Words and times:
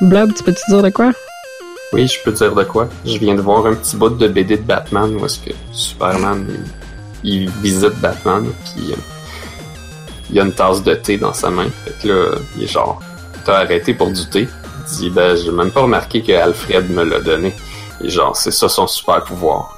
Blob, 0.00 0.32
tu 0.34 0.44
peux-tu 0.44 0.62
dire 0.68 0.82
de 0.82 0.90
quoi? 0.90 1.12
Oui, 1.92 2.06
je 2.06 2.22
peux 2.22 2.32
dire 2.32 2.54
de 2.54 2.64
quoi. 2.64 2.88
Je 3.04 3.18
viens 3.18 3.34
de 3.34 3.40
voir 3.40 3.66
un 3.66 3.74
petit 3.74 3.96
bout 3.96 4.10
de 4.10 4.28
BD 4.28 4.58
de 4.58 4.62
Batman 4.62 5.16
où 5.16 5.24
est-ce 5.24 5.38
que 5.38 5.50
Superman, 5.72 6.46
il, 7.24 7.50
visite 7.62 7.98
Batman, 8.00 8.46
puis 8.64 8.92
euh, 8.92 8.96
il 10.30 10.38
a 10.38 10.44
une 10.44 10.52
tasse 10.52 10.82
de 10.82 10.94
thé 10.94 11.16
dans 11.16 11.32
sa 11.32 11.50
main. 11.50 11.68
Fait 11.84 11.94
que 12.02 12.08
là, 12.08 12.38
il 12.56 12.64
est 12.64 12.66
genre, 12.66 13.00
t'as 13.44 13.60
arrêté 13.60 13.94
pour 13.94 14.10
du 14.10 14.24
thé? 14.28 14.46
Il 14.90 14.96
dit, 14.96 15.10
ben, 15.10 15.36
j'ai 15.36 15.50
même 15.50 15.70
pas 15.70 15.80
remarqué 15.82 16.22
que 16.22 16.32
Alfred 16.32 16.90
me 16.90 17.04
l'a 17.04 17.20
donné. 17.20 17.54
Et 18.02 18.08
genre, 18.08 18.36
c'est 18.36 18.50
ça 18.50 18.68
son 18.68 18.86
super 18.86 19.24
pouvoir. 19.24 19.77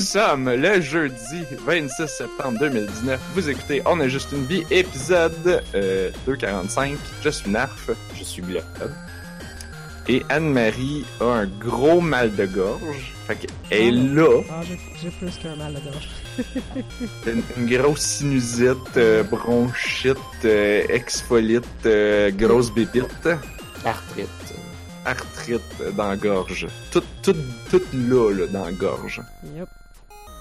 Sommes 0.00 0.50
le 0.50 0.80
jeudi 0.80 1.44
26 1.64 2.06
septembre 2.08 2.58
2019. 2.58 3.20
Vous 3.34 3.48
écoutez 3.48 3.82
On 3.86 4.00
a 4.00 4.08
juste 4.08 4.32
une 4.32 4.44
vie, 4.46 4.64
épisode 4.70 5.62
euh, 5.74 6.10
245. 6.26 6.96
Je 7.22 7.28
suis 7.30 7.50
Narf. 7.50 7.90
Je 8.18 8.24
suis 8.24 8.42
Blob. 8.42 8.62
Et 10.08 10.22
Anne-Marie 10.28 11.04
a 11.20 11.24
un 11.24 11.46
gros 11.46 12.00
mal 12.00 12.34
de 12.34 12.46
gorge. 12.46 13.12
Fait 13.26 13.36
qu'elle 13.36 13.50
est 13.70 13.90
là. 13.92 14.40
Ah, 14.50 14.62
j'ai- 15.00 15.10
plus 15.10 15.36
qu'un 15.38 15.54
mal 15.56 15.74
de 15.74 15.80
gorge. 15.80 16.08
Une, 17.26 17.42
une 17.58 17.76
grosse 17.76 18.00
sinusite, 18.00 18.96
euh, 18.96 19.22
bronchite, 19.24 20.16
euh, 20.44 20.82
exfolite, 20.88 21.64
euh, 21.86 22.30
grosse 22.30 22.72
bébite, 22.72 23.28
Arthrite. 23.84 24.28
arthrite 25.04 25.94
dans 25.96 26.08
la 26.08 26.16
gorge. 26.16 26.66
Tout, 26.90 27.02
tout, 27.22 27.36
tout 27.70 27.82
là, 27.92 28.30
là, 28.32 28.46
dans 28.46 28.64
la 28.64 28.72
gorge. 28.72 29.20
Yep. 29.54 29.68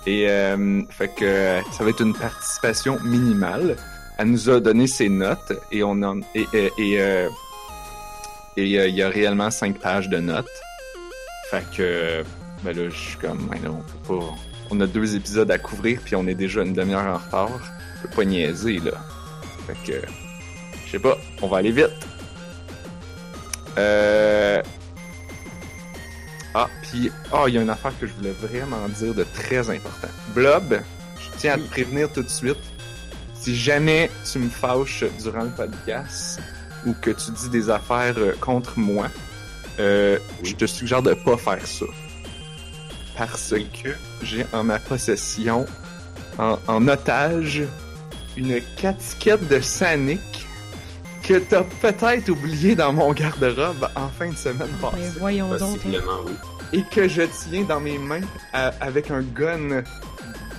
Et 0.09 0.27
euh, 0.27 0.81
fait 0.89 1.09
que 1.09 1.59
ça 1.71 1.83
va 1.83 1.91
être 1.91 2.01
une 2.01 2.15
participation 2.15 2.97
minimale. 3.03 3.77
Elle 4.17 4.31
nous 4.31 4.49
a 4.49 4.59
donné 4.59 4.87
ses 4.87 5.07
notes 5.07 5.53
et 5.71 5.83
on 5.83 6.01
en 6.01 6.19
et 6.33 6.47
et 6.51 6.71
et, 6.79 6.99
euh, 6.99 7.29
euh, 8.57 8.87
il 8.87 8.95
y 8.95 9.03
a 9.03 9.09
réellement 9.09 9.51
cinq 9.51 9.77
pages 9.77 10.09
de 10.09 10.17
notes. 10.17 10.49
Fait 11.51 11.63
que 11.77 12.23
ben 12.63 12.75
là 12.75 12.89
je 12.89 12.97
suis 12.97 13.17
comme 13.17 13.37
ben 13.51 13.59
on 13.67 14.07
peut 14.07 14.17
pas 14.17 14.25
on 14.71 14.81
a 14.81 14.87
deux 14.87 15.15
épisodes 15.15 15.51
à 15.51 15.59
couvrir 15.59 15.99
puis 16.03 16.15
on 16.15 16.25
est 16.25 16.33
déjà 16.33 16.63
une 16.63 16.73
demi-heure 16.73 17.05
en 17.05 17.17
retard. 17.19 17.59
On 17.99 18.07
peut 18.07 18.15
pas 18.15 18.25
niaiser 18.25 18.79
là. 18.79 18.93
Fait 19.67 19.91
que 19.91 20.01
je 20.87 20.91
sais 20.91 20.99
pas, 20.99 21.19
on 21.43 21.47
va 21.47 21.57
aller 21.57 21.71
vite. 21.71 21.91
Euh 23.77 24.63
ah, 26.55 26.67
puis, 26.81 27.11
ah, 27.31 27.43
il 27.47 27.53
y 27.53 27.57
a 27.57 27.61
une 27.61 27.69
affaire 27.69 27.93
que 27.99 28.07
je 28.07 28.13
voulais 28.13 28.31
vraiment 28.31 28.87
dire 28.89 29.13
de 29.13 29.23
très 29.23 29.69
important. 29.69 30.07
Blob, 30.33 30.81
je 31.19 31.37
tiens 31.37 31.53
à 31.53 31.57
te 31.57 31.69
prévenir 31.69 32.11
tout 32.11 32.23
de 32.23 32.29
suite. 32.29 32.57
Si 33.35 33.55
jamais 33.55 34.09
tu 34.29 34.39
me 34.39 34.49
fâches 34.49 35.03
durant 35.21 35.43
le 35.43 35.51
podcast 35.51 36.41
ou 36.85 36.93
que 36.93 37.11
tu 37.11 37.31
dis 37.31 37.49
des 37.49 37.69
affaires 37.69 38.15
euh, 38.17 38.33
contre 38.41 38.77
moi, 38.79 39.07
euh, 39.79 40.17
je 40.43 40.53
te 40.55 40.65
suggère 40.65 41.01
de 41.01 41.13
pas 41.13 41.37
faire 41.37 41.65
ça. 41.65 41.85
Parce 43.15 43.53
que 43.83 43.89
j'ai 44.23 44.45
en 44.51 44.63
ma 44.63 44.79
possession, 44.79 45.65
en, 46.37 46.57
en 46.67 46.87
otage, 46.87 47.63
une 48.35 48.59
casquette 48.77 49.47
de 49.47 49.59
Sanic 49.59 50.47
que 51.29 51.37
t'as 51.37 51.63
peut-être 51.63 52.29
oublié 52.29 52.75
dans 52.75 52.91
mon 52.91 53.13
garde-robe 53.13 53.87
en 53.95 54.09
fin 54.09 54.29
de 54.29 54.35
semaine 54.35 54.67
passée 54.81 55.11
voyons 55.19 55.49
donc. 55.49 55.61
hein. 55.61 55.67
Possiblement, 55.75 56.19
oui. 56.25 56.33
et 56.73 56.83
que 56.83 57.07
je 57.07 57.21
tiens 57.21 57.63
dans 57.63 57.79
mes 57.79 57.97
mains 57.99 58.21
à- 58.51 58.73
avec 58.81 59.11
un 59.11 59.21
gun 59.21 59.83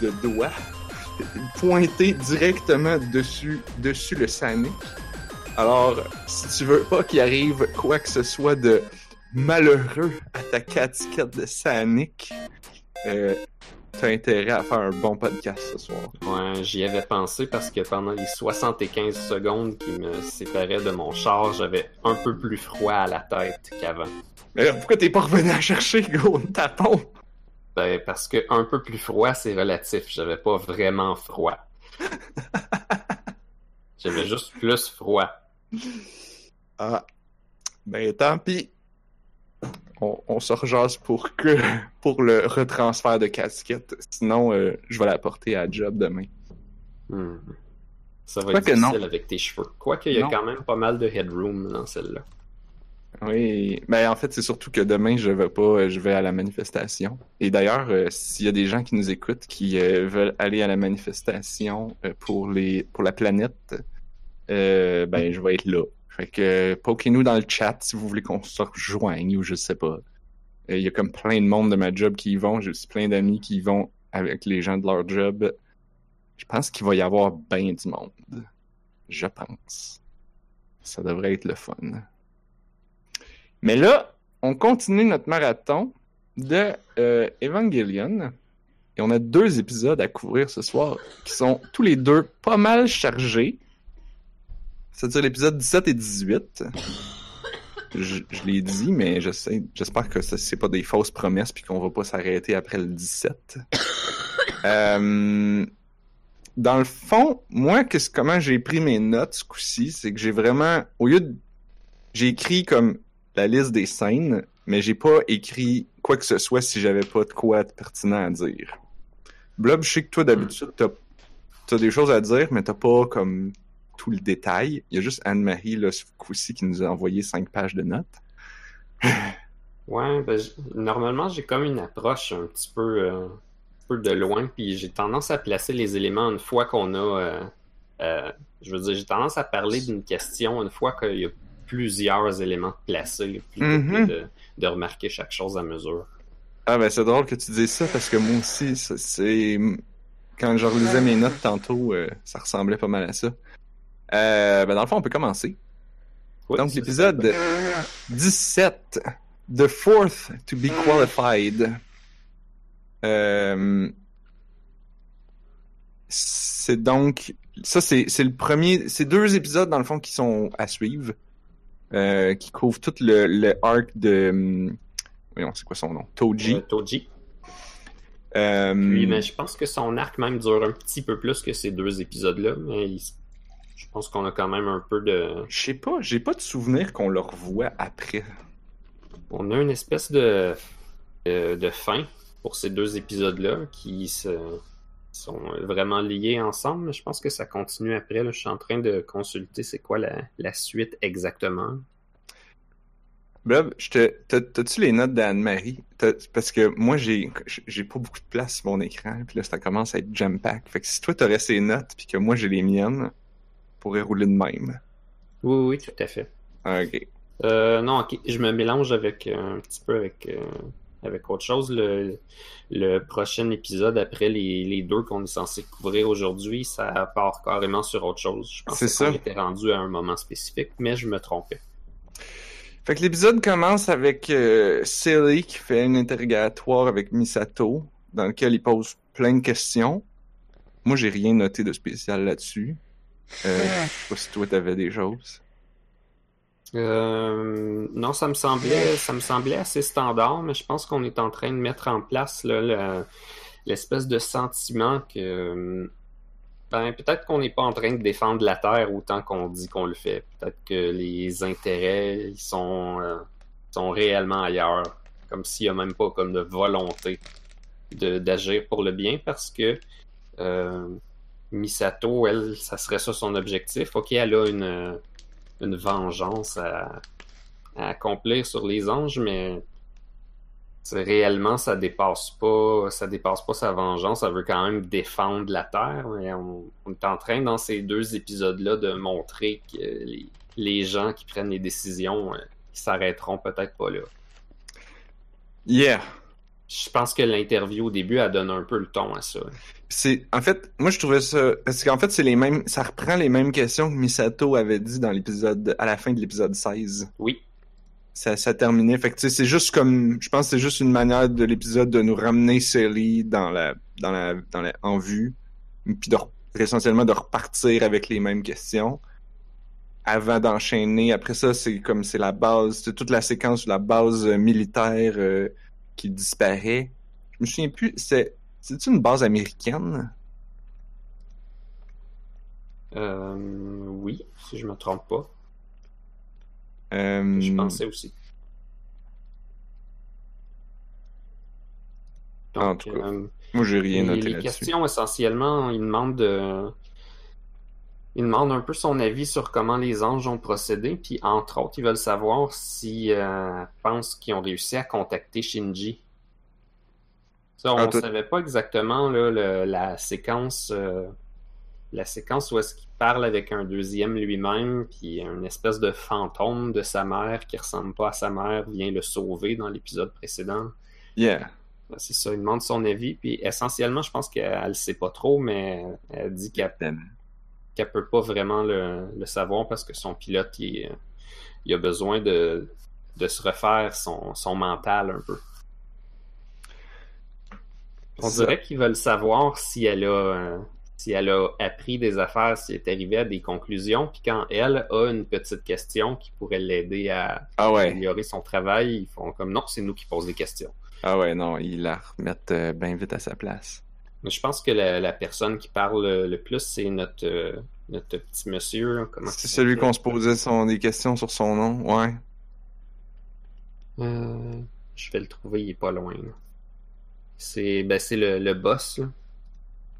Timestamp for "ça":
48.26-48.40, 80.82-81.02, 147.72-147.88, 148.76-148.96, 152.24-152.38, 153.12-153.32, 167.62-167.80, 197.30-197.46, 209.42-209.58, 226.64-227.10, 248.12-248.28, 248.96-249.12, 272.56-272.76, 272.98-273.12, 281.56-281.76, 282.90-283.06, 299.22-299.40, 301.20-301.54, 302.66-302.84, 308.14-308.36, 308.36-308.54, 321.34-321.52, 357.56-357.72, 372.12-372.32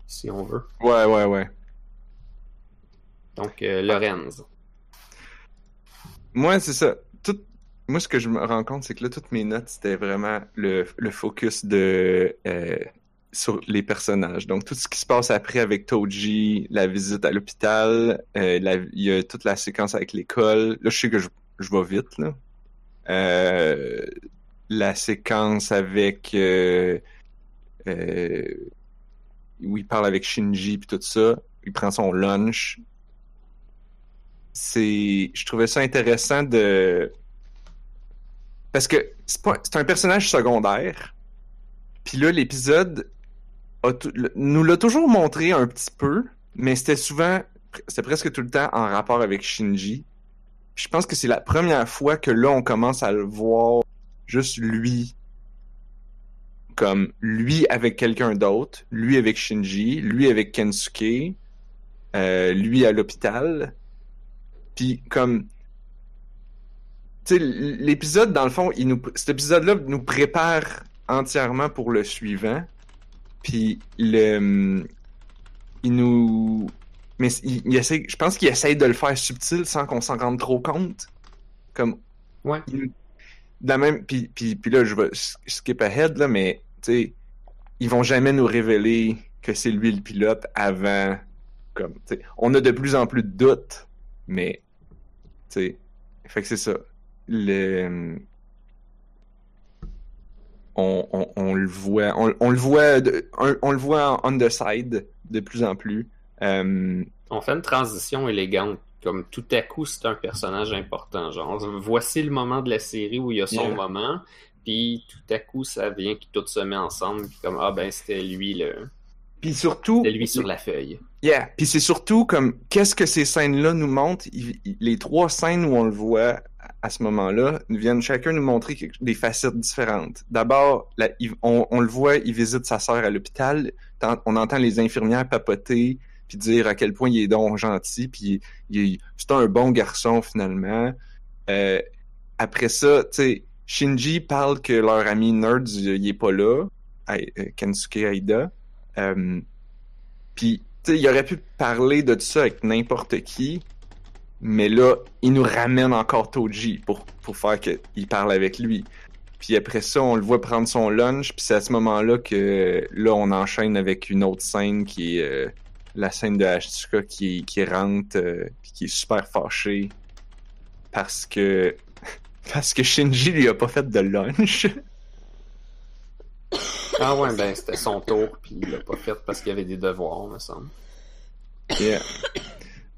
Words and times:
si 0.06 0.30
on 0.30 0.44
veut. 0.44 0.62
Ouais, 0.80 1.04
ouais, 1.04 1.24
ouais. 1.24 1.48
Donc, 3.36 3.62
euh, 3.62 3.80
Lorenz. 3.80 4.44
Moi, 6.34 6.60
c'est 6.60 6.74
ça. 6.74 6.96
Tout... 7.22 7.40
Moi, 7.88 8.00
ce 8.00 8.08
que 8.08 8.18
je 8.18 8.28
me 8.28 8.44
rends 8.44 8.64
compte, 8.64 8.84
c'est 8.84 8.94
que 8.94 9.02
là, 9.02 9.08
toutes 9.08 9.32
mes 9.32 9.44
notes, 9.44 9.68
c'était 9.68 9.96
vraiment 9.96 10.40
le, 10.54 10.86
le 10.96 11.10
focus 11.10 11.64
de 11.64 12.36
sur 13.32 13.60
les 13.66 13.82
personnages. 13.82 14.46
Donc, 14.46 14.64
tout 14.64 14.74
ce 14.74 14.88
qui 14.88 14.98
se 14.98 15.06
passe 15.06 15.30
après 15.30 15.60
avec 15.60 15.86
Toji, 15.86 16.66
la 16.70 16.86
visite 16.86 17.24
à 17.24 17.30
l'hôpital, 17.30 18.22
euh, 18.36 18.86
il 18.92 19.02
y 19.02 19.12
a 19.12 19.22
toute 19.22 19.44
la 19.44 19.56
séquence 19.56 19.94
avec 19.94 20.12
l'école. 20.12 20.78
Là, 20.82 20.90
je 20.90 20.98
sais 20.98 21.10
que 21.10 21.18
je, 21.18 21.28
je 21.58 21.70
vais 21.70 21.84
vite, 21.84 22.18
là. 22.18 22.34
Euh, 23.08 24.06
la 24.68 24.94
séquence 24.94 25.72
avec... 25.72 26.30
euh, 26.34 26.98
où 29.62 29.76
il 29.76 29.86
parle 29.86 30.06
avec 30.06 30.24
Shinji 30.24 30.78
puis 30.78 30.86
tout 30.86 31.00
ça. 31.02 31.36
Il 31.64 31.72
prend 31.72 31.90
son 31.90 32.12
lunch. 32.12 32.78
C'est, 34.52 35.30
je 35.32 35.46
trouvais 35.46 35.66
ça 35.66 35.80
intéressant 35.80 36.42
de, 36.42 37.12
parce 38.72 38.88
que 38.88 39.12
c'est 39.26 39.76
un 39.76 39.84
personnage 39.84 40.30
secondaire. 40.30 41.14
Puis 42.04 42.18
là, 42.18 42.32
l'épisode 42.32 43.08
nous 44.34 44.64
l'a 44.64 44.76
toujours 44.76 45.08
montré 45.08 45.52
un 45.52 45.66
petit 45.66 45.90
peu, 45.96 46.24
mais 46.54 46.76
c'était 46.76 46.96
souvent, 46.96 47.40
c'était 47.88 48.02
presque 48.02 48.32
tout 48.32 48.42
le 48.42 48.50
temps 48.50 48.68
en 48.72 48.86
rapport 48.86 49.22
avec 49.22 49.42
Shinji. 49.42 50.04
Je 50.74 50.88
pense 50.88 51.06
que 51.06 51.14
c'est 51.16 51.28
la 51.28 51.40
première 51.40 51.88
fois 51.88 52.16
que 52.16 52.30
là, 52.30 52.50
on 52.50 52.62
commence 52.62 53.02
à 53.02 53.12
le 53.12 53.22
voir 53.22 53.82
juste 54.26 54.58
lui 54.58 55.14
comme 56.76 57.12
lui 57.20 57.66
avec 57.68 57.96
quelqu'un 57.96 58.34
d'autre, 58.34 58.84
lui 58.90 59.18
avec 59.18 59.36
Shinji, 59.36 60.00
lui 60.00 60.30
avec 60.30 60.52
Kensuke, 60.52 61.34
euh, 62.16 62.52
lui 62.54 62.86
à 62.86 62.92
l'hôpital. 62.92 63.74
Puis 64.74 65.02
comme 65.10 65.46
l'épisode 67.30 68.32
dans 68.32 68.44
le 68.44 68.50
fond, 68.50 68.70
il 68.78 68.88
nous 68.88 69.02
cet 69.14 69.28
épisode-là 69.28 69.74
nous 69.86 70.02
prépare 70.02 70.64
entièrement 71.06 71.68
pour 71.68 71.90
le 71.90 72.02
suivant. 72.02 72.64
Puis 73.42 73.78
le 73.98 74.84
il 75.82 75.92
nous 75.96 76.66
mais 77.18 77.28
il, 77.42 77.62
il 77.66 77.76
essaie, 77.76 78.04
je 78.08 78.16
pense 78.16 78.38
qu'il 78.38 78.48
essaye 78.48 78.76
de 78.76 78.86
le 78.86 78.92
faire 78.94 79.16
subtil 79.16 79.66
sans 79.66 79.86
qu'on 79.86 80.00
s'en 80.00 80.16
rende 80.16 80.38
trop 80.38 80.60
compte. 80.60 81.06
Comme 81.74 81.96
Ouais. 82.44 82.60
il- 82.68 82.90
de 83.60 83.68
la 83.68 83.76
même 83.76 84.04
puis, 84.06 84.30
puis, 84.34 84.56
puis 84.56 84.70
là 84.70 84.84
je 84.84 84.94
vais 84.94 85.10
skip 85.12 85.82
ahead 85.82 86.16
là 86.16 86.28
mais 86.28 86.62
tu 86.80 86.92
sais 86.92 87.14
ils 87.78 87.90
vont 87.90 88.02
jamais 88.02 88.32
nous 88.32 88.46
révéler 88.46 89.18
que 89.42 89.52
c'est 89.52 89.70
lui 89.70 89.92
le 89.92 90.00
pilote 90.00 90.46
avant 90.54 91.18
comme 91.74 91.94
on 92.38 92.54
a 92.54 92.60
de 92.62 92.70
plus 92.70 92.94
en 92.94 93.06
plus 93.06 93.22
de 93.22 93.28
doutes 93.28 93.86
mais 94.28 94.62
tu 95.50 95.60
sais 95.60 95.78
fait 96.26 96.40
que 96.40 96.48
c'est 96.48 96.56
ça 96.56 96.72
le 97.28 98.18
on, 100.80 101.08
on, 101.12 101.26
on 101.36 101.54
le 101.54 101.66
voit 101.68 102.12
on, 102.16 102.32
on 102.40 102.50
le 102.50 102.56
voit 102.58 103.00
de- 103.00 103.28
on, 103.62 103.72
le 103.72 103.78
voit 103.78 104.20
en 104.24 104.32
on 104.32 104.38
the 104.38 104.48
side 104.48 105.06
de 105.30 105.40
plus 105.40 105.62
en 105.64 105.76
plus 105.76 106.08
Euh, 106.42 107.04
On 107.30 107.40
fait 107.40 107.52
une 107.52 107.62
transition 107.62 108.28
élégante. 108.28 108.78
Comme 109.02 109.24
tout 109.30 109.44
à 109.52 109.62
coup, 109.62 109.86
c'est 109.86 110.04
un 110.06 110.14
personnage 110.14 110.72
important. 110.74 111.30
Genre, 111.32 111.58
voici 111.80 112.22
le 112.22 112.30
moment 112.30 112.60
de 112.60 112.68
la 112.70 112.78
série 112.78 113.18
où 113.18 113.30
il 113.32 113.38
y 113.38 113.42
a 113.42 113.46
son 113.46 113.62
Yeah. 113.68 113.74
moment. 113.74 114.20
Puis 114.64 115.04
tout 115.08 115.34
à 115.34 115.38
coup, 115.38 115.64
ça 115.64 115.88
vient 115.90 116.14
que 116.16 116.24
tout 116.32 116.46
se 116.46 116.60
met 116.60 116.76
ensemble. 116.76 117.26
Puis 117.28 117.38
comme, 117.42 117.58
ah 117.60 117.72
ben, 117.72 117.90
c'était 117.90 118.20
lui, 118.22 118.52
le... 118.54 118.90
puis 119.40 119.54
surtout 119.54 120.02
c'était 120.04 120.16
lui 120.18 120.28
sur 120.28 120.46
la 120.46 120.58
feuille. 120.58 120.98
Yeah, 121.22 121.48
puis 121.56 121.66
c'est 121.66 121.80
surtout 121.80 122.26
comme 122.26 122.58
qu'est-ce 122.68 122.94
que 122.94 123.06
ces 123.06 123.24
scènes-là 123.24 123.72
nous 123.72 123.86
montrent? 123.86 124.26
Il- 124.32 124.60
il- 124.66 124.76
les 124.80 124.98
trois 124.98 125.28
scènes 125.30 125.64
où 125.64 125.74
on 125.76 125.84
le 125.84 125.90
voit 125.92 126.40
à 126.82 126.90
ce 126.90 127.02
moment-là 127.02 127.60
viennent 127.68 128.00
chacun 128.00 128.32
nous 128.32 128.42
montrer 128.42 128.90
des 129.00 129.14
facettes 129.14 129.58
différentes. 129.58 130.24
D'abord, 130.30 130.90
on, 131.42 131.80
le 131.80 131.88
voit, 131.88 132.16
il 132.16 132.32
visite 132.32 132.64
sa 132.64 132.78
sœur 132.78 133.04
à 133.04 133.10
l'hôpital. 133.10 133.72
On 134.24 134.36
entend 134.36 134.58
les 134.58 134.80
infirmières 134.80 135.28
papoter 135.28 135.98
puis 136.30 136.38
dire 136.38 136.68
à 136.68 136.76
quel 136.76 136.94
point 136.94 137.10
il 137.10 137.18
est 137.18 137.28
donc 137.28 137.58
gentil, 137.58 138.06
puis 138.06 138.40
c'est 138.70 139.30
un 139.32 139.46
bon 139.46 139.72
garçon 139.72 140.22
finalement. 140.22 140.92
Euh, 141.50 141.82
après 142.38 142.68
ça, 142.68 143.02
tu 143.02 143.08
sais, 143.10 143.42
Shinji 143.66 144.20
parle 144.20 144.60
que 144.60 144.72
leur 144.72 145.08
ami 145.08 145.32
Nerds, 145.32 145.74
il 145.74 146.06
est 146.06 146.12
pas 146.14 146.30
là, 146.30 146.66
Ai- 147.08 147.32
euh, 147.36 147.46
Kensuke 147.56 147.96
Aida. 147.96 148.52
Euh, 148.96 149.40
puis, 150.36 150.62
tu 150.84 150.92
sais, 150.92 150.98
il 151.00 151.08
aurait 151.08 151.24
pu 151.24 151.38
parler 151.58 152.04
de 152.04 152.16
ça 152.20 152.42
avec 152.42 152.62
n'importe 152.62 153.20
qui, 153.22 153.60
mais 154.40 154.68
là, 154.68 154.96
il 155.22 155.32
nous 155.32 155.42
ramène 155.42 155.92
encore 155.92 156.30
Toji 156.30 156.78
pour, 156.78 157.04
pour 157.22 157.36
faire 157.36 157.60
qu'il 157.60 158.06
parle 158.08 158.32
avec 158.32 158.58
lui. 158.58 158.84
Puis 159.38 159.56
après 159.56 159.80
ça, 159.80 160.02
on 160.02 160.16
le 160.16 160.22
voit 160.22 160.40
prendre 160.40 160.68
son 160.68 160.90
lunch, 160.90 161.32
puis 161.32 161.44
c'est 161.44 161.54
à 161.54 161.60
ce 161.60 161.72
moment-là 161.72 162.18
que 162.18 162.86
là, 162.92 163.12
on 163.12 163.30
enchaîne 163.30 163.76
avec 163.76 164.10
une 164.10 164.22
autre 164.22 164.42
scène 164.42 164.84
qui 164.84 165.18
est 165.18 165.22
euh, 165.22 165.48
la 165.94 166.10
scène 166.10 166.36
de 166.36 166.44
Ashtuka 166.44 167.02
qui, 167.02 167.44
qui 167.44 167.64
rentre, 167.64 168.16
euh, 168.16 168.44
puis 168.62 168.72
qui 168.72 168.84
est 168.84 168.94
super 168.94 169.26
fâché 169.26 169.88
parce 170.92 171.26
que 171.26 171.76
parce 172.52 172.74
que 172.74 172.82
Shinji 172.82 173.32
lui 173.32 173.48
a 173.48 173.54
pas 173.54 173.68
fait 173.68 173.88
de 173.88 174.00
lunch. 174.00 174.66
Ah 177.02 177.16
ouais, 177.16 177.34
ben, 177.34 177.54
c'était 177.54 177.78
son 177.78 177.98
tour. 178.02 178.28
Puis 178.42 178.58
il 178.60 178.70
l'a 178.70 178.80
pas 178.80 178.96
fait 178.96 179.14
parce 179.24 179.38
qu'il 179.40 179.48
y 179.48 179.52
avait 179.52 179.64
des 179.64 179.78
devoirs, 179.78 180.26
me 180.26 180.38
semble. 180.38 180.68
Yeah. 181.78 182.02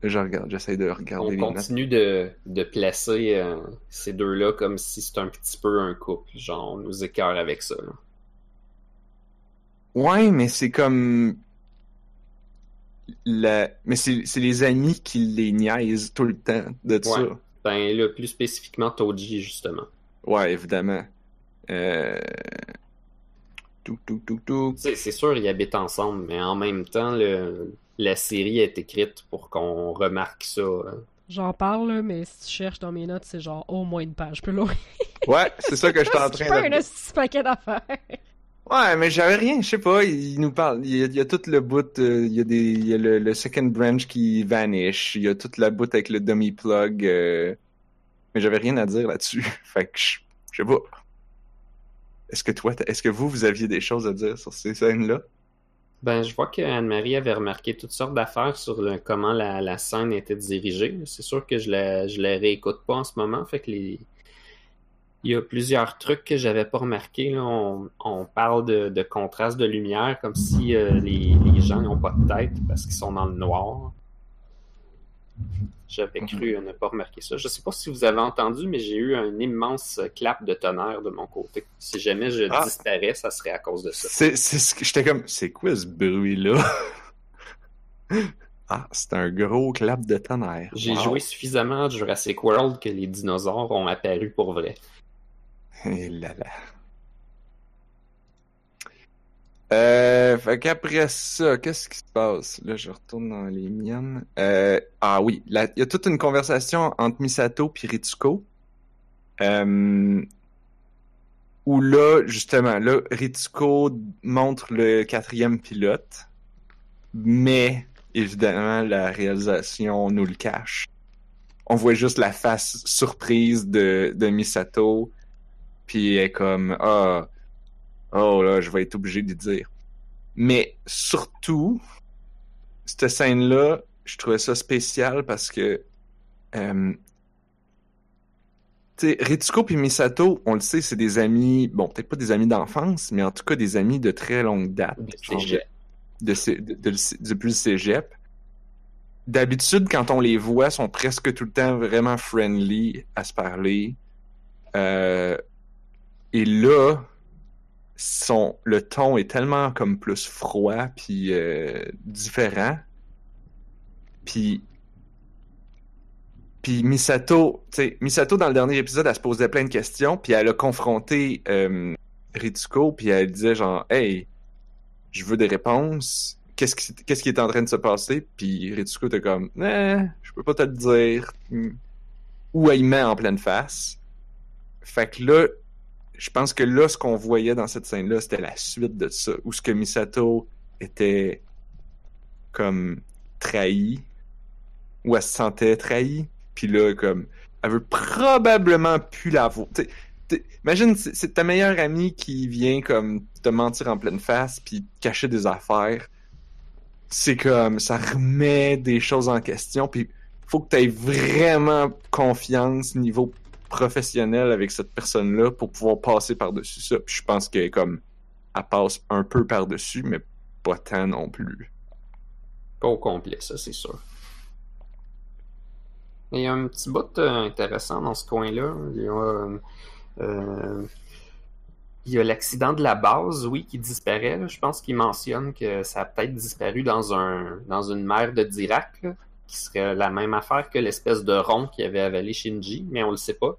Je 0.03 0.19
regarde, 0.19 0.51
j'essaie 0.51 0.77
de 0.77 0.91
On 0.91 0.95
regarder 0.95 1.37
notes. 1.37 1.55
continue 1.55 1.87
de, 1.87 2.31
de 2.47 2.65
placer 2.65 3.35
euh, 3.37 3.57
ces 3.89 4.13
deux-là 4.13 4.53
comme 4.53 4.77
si 4.79 5.01
c'était 5.01 5.21
un 5.21 5.29
petit 5.29 5.57
peu 5.57 5.81
un 5.81 5.95
couple. 5.95 6.29
Genre, 6.35 6.75
on 6.75 6.79
nous 6.79 7.05
écœure 7.05 7.37
avec 7.37 7.63
ça. 7.63 7.77
là. 7.77 7.93
Ouais, 9.95 10.31
mais 10.31 10.49
c'est 10.49 10.71
comme. 10.71 11.37
La... 13.25 13.71
Mais 13.85 13.97
c'est 13.97 14.23
les 14.37 14.63
amis 14.63 15.01
qui 15.01 15.19
les 15.19 15.53
niaisent 15.53 16.13
tout 16.13 16.25
le 16.25 16.37
temps 16.37 16.65
de 16.85 17.01
ça. 17.03 17.21
Ben 17.65 17.97
là, 17.97 18.09
plus 18.09 18.27
spécifiquement 18.27 18.91
Toji, 18.91 19.41
justement. 19.41 19.85
Ouais, 20.27 20.53
évidemment. 20.53 21.05
Euh... 21.71 22.19
Tout, 23.85 23.99
tout, 24.07 24.21
tout, 24.27 24.41
tout. 24.47 24.75
C'est 24.77 24.97
sûr, 25.13 25.37
ils 25.37 25.47
habitent 25.49 25.75
ensemble, 25.75 26.25
mais 26.27 26.41
en 26.41 26.55
même 26.55 26.85
temps, 26.85 27.11
le, 27.13 27.75
la 27.99 28.17
série 28.17 28.59
est 28.61 28.79
écrite 28.79 29.25
pour 29.31 29.51
qu'on 29.51 29.93
remarque 29.93 30.45
ça. 30.45 30.63
hein. 30.63 30.97
J'en 31.29 31.53
parle, 31.55 31.89
là, 31.91 32.03
mais 32.03 32.25
si 32.25 32.47
tu 32.47 32.53
cherches 32.53 32.79
dans 32.79 32.93
mes 32.93 33.07
notes, 33.07 33.25
c'est 33.25 33.41
genre 33.41 33.65
au 33.69 33.85
moins 33.85 34.03
une 34.03 34.15
page 34.15 34.43
plus 34.43 34.53
loin. 34.53 34.71
Ouais, 35.29 35.53
c'est 35.61 35.77
ça 35.77 35.93
que 35.93 36.01
je 36.05 36.11
suis 36.11 36.19
en 36.19 36.27
C'est 36.33 36.45
train 36.47 36.49
pas 36.63 36.69
de. 36.69 36.75
un 36.75 36.81
petit 36.81 37.13
paquet 37.15 37.43
d'affaires. 37.45 37.81
Ouais, 38.69 38.97
mais 38.97 39.09
j'avais 39.09 39.37
rien, 39.37 39.61
je 39.63 39.69
sais 39.69 39.79
pas. 39.79 40.03
Il 40.03 40.41
nous 40.41 40.51
parle. 40.51 40.85
Il 40.85 40.97
y 40.97 41.03
a, 41.05 41.07
il 41.07 41.15
y 41.15 41.21
a 41.21 41.25
tout 41.25 41.41
le 41.47 41.61
bout. 41.61 41.97
euh, 42.01 42.27
il 42.27 42.33
y 42.33 42.41
a 42.41 42.45
des. 42.45 42.57
Il 42.73 42.87
y 42.89 42.93
a 42.95 42.99
le, 42.99 43.21
le 43.21 43.35
second 43.35 43.63
branch 43.67 44.09
qui 44.09 44.43
vanish. 44.43 45.15
Il 45.15 45.23
y 45.23 45.29
a 45.29 45.37
toute 45.37 45.59
la 45.59 45.71
bout 45.71 45.93
avec 45.95 46.09
le 46.09 46.19
dummy 46.19 46.51
plug. 46.51 47.07
euh, 47.07 47.55
Mais 48.35 48.41
j'avais 48.41 48.59
rien 48.59 48.77
à 48.79 48.87
dire 48.87 49.07
là-dessus. 49.07 49.43
fait 49.65 49.85
que 49.87 49.99
je 49.99 50.19
je 50.53 50.63
sais 50.63 50.69
pas. 50.69 50.79
Est-ce 52.31 52.43
que 52.45 52.53
toi, 52.53 52.75
t'as- 52.75 52.85
est-ce 52.87 53.03
que 53.03 53.09
vous, 53.09 53.29
vous 53.29 53.45
aviez 53.45 53.69
des 53.69 53.81
choses 53.81 54.07
à 54.07 54.13
dire 54.13 54.39
sur 54.39 54.53
ces 54.53 54.75
scènes-là? 54.75 55.21
Ben, 56.03 56.23
je 56.23 56.35
vois 56.35 56.49
que 56.49 56.61
Anne-Marie 56.63 57.17
avait 57.17 57.33
remarqué 57.33 57.77
toutes 57.77 57.93
sortes 57.93 58.15
d'affaires 58.15 58.57
sur 58.57 58.83
le- 58.83 58.99
comment 58.99 59.33
la, 59.33 59.61
la 59.61 59.79
scène 59.79 60.13
était 60.13 60.37
dirigée. 60.37 60.99
C'est 61.07 61.23
sûr 61.23 61.47
que 61.47 61.59
je 61.59 61.71
la, 61.71 62.07
je 62.09 62.21
la 62.21 62.39
réécoute 62.39 62.81
pas 62.87 62.95
en 62.97 63.05
ce 63.05 63.13
moment, 63.17 63.45
fait 63.47 63.61
que 63.61 63.71
les... 63.71 64.01
il 65.25 65.31
y 65.33 65.35
a 65.35 65.43
plusieurs 65.43 65.99
trucs 65.99 66.25
que 66.25 66.37
j'avais 66.37 66.65
pas 66.65 66.79
remarqué. 66.79 67.37
On, 67.39 67.91
parle 68.35 68.65
de, 68.65 68.89
de 68.89 69.03
contraste 69.03 69.57
de 69.59 69.65
lumière 69.65 70.19
comme 70.21 70.35
si 70.35 70.75
euh, 70.75 70.91
les, 71.01 71.35
les 71.35 71.61
gens 71.61 71.81
n'ont 71.83 71.99
pas 71.99 72.11
de 72.17 72.27
tête 72.27 72.53
parce 72.69 72.83
qu'ils 72.85 72.95
sont 72.95 73.13
dans 73.13 73.27
le 73.27 73.35
noir. 73.35 73.93
J'avais 75.89 76.21
cru 76.21 76.57
ne 76.65 76.73
pas 76.73 76.89
remarquer 76.89 77.21
ça. 77.21 77.37
Je 77.37 77.49
sais 77.49 77.61
pas 77.61 77.71
si 77.71 77.91
vous 77.91 78.03
avez 78.03 78.19
entendu, 78.19 78.67
mais 78.67 78.79
j'ai 78.79 78.97
eu 78.97 79.15
un 79.15 79.39
immense 79.39 80.01
clap 80.17 80.43
de 80.43 80.55
tonnerre 80.55 81.03
de 81.03 81.11
mon 81.11 81.27
côté. 81.27 81.65
Si 81.79 82.01
jamais 82.01 82.31
je 82.31 82.45
Ah. 82.51 82.63
disparais, 82.65 83.13
ça 83.13 83.31
serait 83.31 83.51
à 83.51 83.59
cause 83.59 83.83
de 83.83 83.91
ça. 83.91 84.09
C'est, 84.11 84.35
c'est 84.37 84.59
ce 84.59 84.75
que 84.75 84.85
j'étais 84.87 85.05
comme, 85.05 85.23
c'est 85.27 85.51
quoi 85.51 85.77
ce 85.77 85.85
bruit-là? 85.87 86.65
ah, 88.69 88.89
c'est 88.91 89.13
un 89.13 89.31
gros 89.31 89.73
clap 89.73 90.05
de 90.07 90.17
tonnerre. 90.17 90.71
J'ai 90.75 90.93
Wow. 90.95 91.03
joué 91.03 91.21
suffisamment 91.21 91.85
à 91.85 91.89
Jurassic 91.91 92.43
World 92.43 92.79
que 92.81 92.89
les 92.89 93.07
dinosaures 93.07 93.71
ont 93.71 93.87
apparu 93.87 94.31
pour 94.31 94.55
vrai. 94.55 94.77
Et 95.85 96.09
là 96.09 96.33
là. 96.39 96.47
Euh, 99.73 100.37
fait 100.37 100.59
qu'après 100.59 101.09
ça, 101.09 101.57
qu'est-ce 101.57 101.89
qui 101.89 101.99
se 101.99 102.05
passe? 102.13 102.61
Là, 102.63 102.77
je 102.77 102.91
retourne 102.91 103.31
dans 103.31 103.47
les 103.47 103.71
miennes. 103.71 104.25
Euh, 104.39 104.79
ah 105.01 105.23
oui, 105.23 105.43
il 105.47 105.73
y 105.77 105.83
a 105.83 105.87
toute 105.87 106.07
une 106.07 106.19
conversation 106.19 106.93
entre 106.99 107.23
Misato 107.23 107.73
et 107.83 107.87
Ritsuko. 107.87 108.45
Euh, 109.41 110.23
où 111.65 111.81
là, 111.81 112.23
justement, 112.27 112.79
là, 112.79 113.01
Ritsuko 113.11 113.99
montre 114.23 114.75
le 114.75 115.05
quatrième 115.05 115.59
pilote. 115.59 116.27
Mais, 117.15 117.87
évidemment, 118.15 118.83
la 118.83 119.11
réalisation 119.11 120.11
nous 120.11 120.27
le 120.27 120.35
cache. 120.35 120.87
On 121.65 121.77
voit 121.77 121.95
juste 121.95 122.19
la 122.19 122.33
face 122.33 122.83
surprise 122.85 123.69
de, 123.69 124.13
de 124.15 124.27
Misato. 124.29 125.11
Puis 125.87 126.17
elle 126.17 126.25
est 126.25 126.33
comme 126.33 126.77
ah 126.79 127.29
oh 128.13 128.43
là 128.43 128.61
je 128.61 128.71
vais 128.71 128.83
être 128.83 128.95
obligé 128.95 129.23
de 129.23 129.35
dire. 129.35 129.71
Mais 130.37 130.77
surtout 130.87 131.81
cette 132.87 133.09
scène 133.09 133.41
là, 133.49 133.81
je 134.05 134.17
trouvais 134.17 134.39
ça 134.39 134.55
spécial 134.55 135.25
parce 135.25 135.51
que 135.51 135.83
euh, 136.55 136.93
tu 138.97 139.09
sais 139.09 139.17
Ritsuko 139.21 139.67
et 139.69 139.77
Misato, 139.77 140.43
on 140.47 140.55
le 140.55 140.61
sait, 140.61 140.81
c'est 140.81 140.97
des 140.97 141.19
amis, 141.19 141.69
bon 141.69 141.89
peut-être 141.89 142.09
pas 142.09 142.17
des 142.17 142.31
amis 142.31 142.47
d'enfance, 142.47 143.11
mais 143.13 143.23
en 143.23 143.31
tout 143.31 143.45
cas 143.45 143.57
des 143.57 143.77
amis 143.77 144.01
de 144.01 144.11
très 144.11 144.43
longue 144.43 144.75
date. 144.75 144.99
De 145.01 145.13
cégep. 145.17 145.63
de- 146.21 146.35
de- 146.75 147.25
depuis 147.25 147.49
le 147.49 147.55
cégep. 147.55 148.15
D'habitude, 149.27 149.89
quand 149.89 150.11
on 150.11 150.21
les 150.21 150.37
voit, 150.37 150.71
sont 150.71 150.89
presque 150.89 151.33
tout 151.35 151.45
le 151.45 151.51
temps 151.53 151.77
vraiment 151.79 152.17
friendly 152.19 153.05
à 153.15 153.23
se 153.25 153.33
parler. 153.33 153.95
Euh, 154.77 155.37
et 156.33 156.45
là, 156.45 156.97
le 158.65 158.83
ton 158.83 159.17
est 159.17 159.31
tellement 159.31 159.71
comme 159.73 159.99
plus 159.99 160.27
froid 160.27 160.89
puis 160.97 161.33
euh, 161.33 161.85
différent. 162.05 162.79
Puis 164.25 164.63
puis 166.63 166.85
Misato, 166.85 167.65
tu 167.73 167.97
Misato 168.01 168.37
dans 168.37 168.47
le 168.47 168.55
dernier 168.55 168.79
épisode, 168.79 169.07
elle 169.07 169.15
se 169.15 169.21
posait 169.21 169.49
plein 169.49 169.65
de 169.65 169.69
questions, 169.69 170.17
puis 170.17 170.33
elle 170.33 170.49
a 170.49 170.53
confronté 170.53 171.43
euh, 171.49 171.95
puis 172.97 173.09
elle 173.09 173.31
disait 173.31 173.55
genre, 173.55 173.85
hey, 173.91 174.27
je 175.11 175.25
veux 175.25 175.37
des 175.37 175.47
réponses. 175.47 176.39
Qu'est-ce 176.57 176.77
qui, 176.77 176.95
qu'est-ce 176.95 177.23
qui 177.23 177.29
est 177.29 177.39
en 177.39 177.49
train 177.49 177.63
de 177.63 177.69
se 177.69 177.77
passer? 177.77 178.27
Puis 178.37 178.73
Ritsuko 178.75 179.07
était 179.07 179.21
comme, 179.21 179.51
eh, 179.57 179.97
je 180.23 180.33
peux 180.33 180.43
pas 180.43 180.55
te 180.55 180.63
le 180.63 180.73
dire. 180.73 181.33
Ou 182.55 182.71
elle 182.71 182.85
met 182.85 183.03
en 183.03 183.17
pleine 183.17 183.39
face. 183.39 183.99
Fait 184.83 185.11
que 185.11 185.25
là, 185.25 185.47
je 186.17 186.31
pense 186.31 186.53
que 186.53 186.63
là, 186.63 186.89
ce 186.89 186.97
qu'on 186.97 187.17
voyait 187.17 187.55
dans 187.55 187.67
cette 187.67 187.87
scène-là, 187.87 188.21
c'était 188.21 188.41
la 188.41 188.57
suite 188.57 188.97
de 188.97 189.09
ça, 189.09 189.33
où 189.45 189.53
ce 189.53 189.63
que 189.63 189.73
Misato 189.73 190.49
était 190.81 191.43
comme 192.53 193.01
trahi, 193.41 194.01
où 195.05 195.17
elle 195.17 195.23
se 195.23 195.35
sentait 195.35 195.77
trahie, 195.77 196.27
puis 196.55 196.67
là, 196.67 196.95
comme, 196.95 197.27
elle 197.63 197.71
veut 197.71 197.85
probablement 197.85 198.99
plus 198.99 199.31
la 199.31 199.49
voir. 199.49 199.69
Imagine, 200.65 200.97
c'est 200.97 201.35
ta 201.35 201.45
meilleure 201.45 201.79
amie 201.79 202.15
qui 202.15 202.47
vient 202.49 202.81
comme 202.81 203.25
te 203.43 203.49
mentir 203.49 203.89
en 203.89 203.99
pleine 203.99 204.21
face 204.21 204.61
puis 204.61 204.87
cacher 205.01 205.29
des 205.29 205.47
affaires. 205.47 206.07
C'est 207.09 207.37
comme 207.37 207.81
ça 207.81 207.99
remet 207.99 208.77
des 208.77 209.01
choses 209.01 209.29
en 209.29 209.41
question 209.41 209.89
puis 209.89 210.09
faut 210.47 210.61
que 210.61 210.71
tu 210.71 210.83
aies 210.83 210.87
vraiment 210.87 211.91
confiance 212.11 212.95
niveau 212.95 213.33
professionnel 213.73 214.53
avec 214.53 214.71
cette 214.71 214.93
personne-là 214.93 215.51
pour 215.51 215.73
pouvoir 215.73 215.99
passer 215.99 216.37
par-dessus 216.37 216.81
ça. 216.83 216.99
Puis 217.01 217.17
je 217.17 217.25
pense 217.25 217.49
que 217.49 217.69
comme 217.69 218.01
elle 218.55 218.65
passe 218.71 219.01
un 219.09 219.25
peu 219.25 219.47
par-dessus 219.47 220.03
mais 220.03 220.21
pas 220.63 220.77
tant 220.77 221.07
non 221.07 221.31
plus. 221.31 221.73
Pas 222.79 222.89
au 222.89 222.99
complet, 222.99 223.39
ça 223.41 223.57
c'est 223.57 223.73
sûr. 223.73 223.99
Il 226.33 226.41
y 226.41 226.47
a 226.47 226.53
un 226.53 226.67
petit 226.69 226.91
bout 226.91 227.19
euh, 227.19 227.47
intéressant 227.47 228.03
dans 228.03 228.15
ce 228.15 228.27
coin-là. 228.27 228.75
Il 228.95 229.03
y 229.03 229.09
a 229.09 229.13
euh, 229.13 229.59
euh, 230.21 230.83
il 232.05 232.13
y 232.13 232.19
a 232.19 232.25
l'accident 232.25 232.73
de 232.75 232.83
la 232.83 232.95
base, 232.95 233.47
oui, 233.47 233.65
qui 233.65 233.79
disparaît. 233.79 234.49
Je 234.49 234.59
pense 234.59 234.83
qu'il 234.83 234.97
mentionne 234.97 235.55
que 235.55 235.83
ça 235.83 236.03
a 236.03 236.05
peut-être 236.05 236.35
disparu 236.35 236.83
dans 236.83 237.15
un 237.15 237.61
dans 237.69 237.91
une 237.91 238.05
mer 238.05 238.35
de 238.35 238.43
Dirac, 238.43 239.03
qui 239.53 239.59
serait 239.59 239.95
la 239.95 240.09
même 240.09 240.33
affaire 240.33 240.71
que 240.71 240.79
l'espèce 240.79 241.25
de 241.25 241.35
rond 241.35 241.67
qui 241.67 241.83
avait 241.83 242.01
avalé 242.01 242.33
Shinji, 242.33 242.87
mais 242.91 243.03
on 243.03 243.11
le 243.11 243.19
sait 243.19 243.35
pas. 243.35 243.59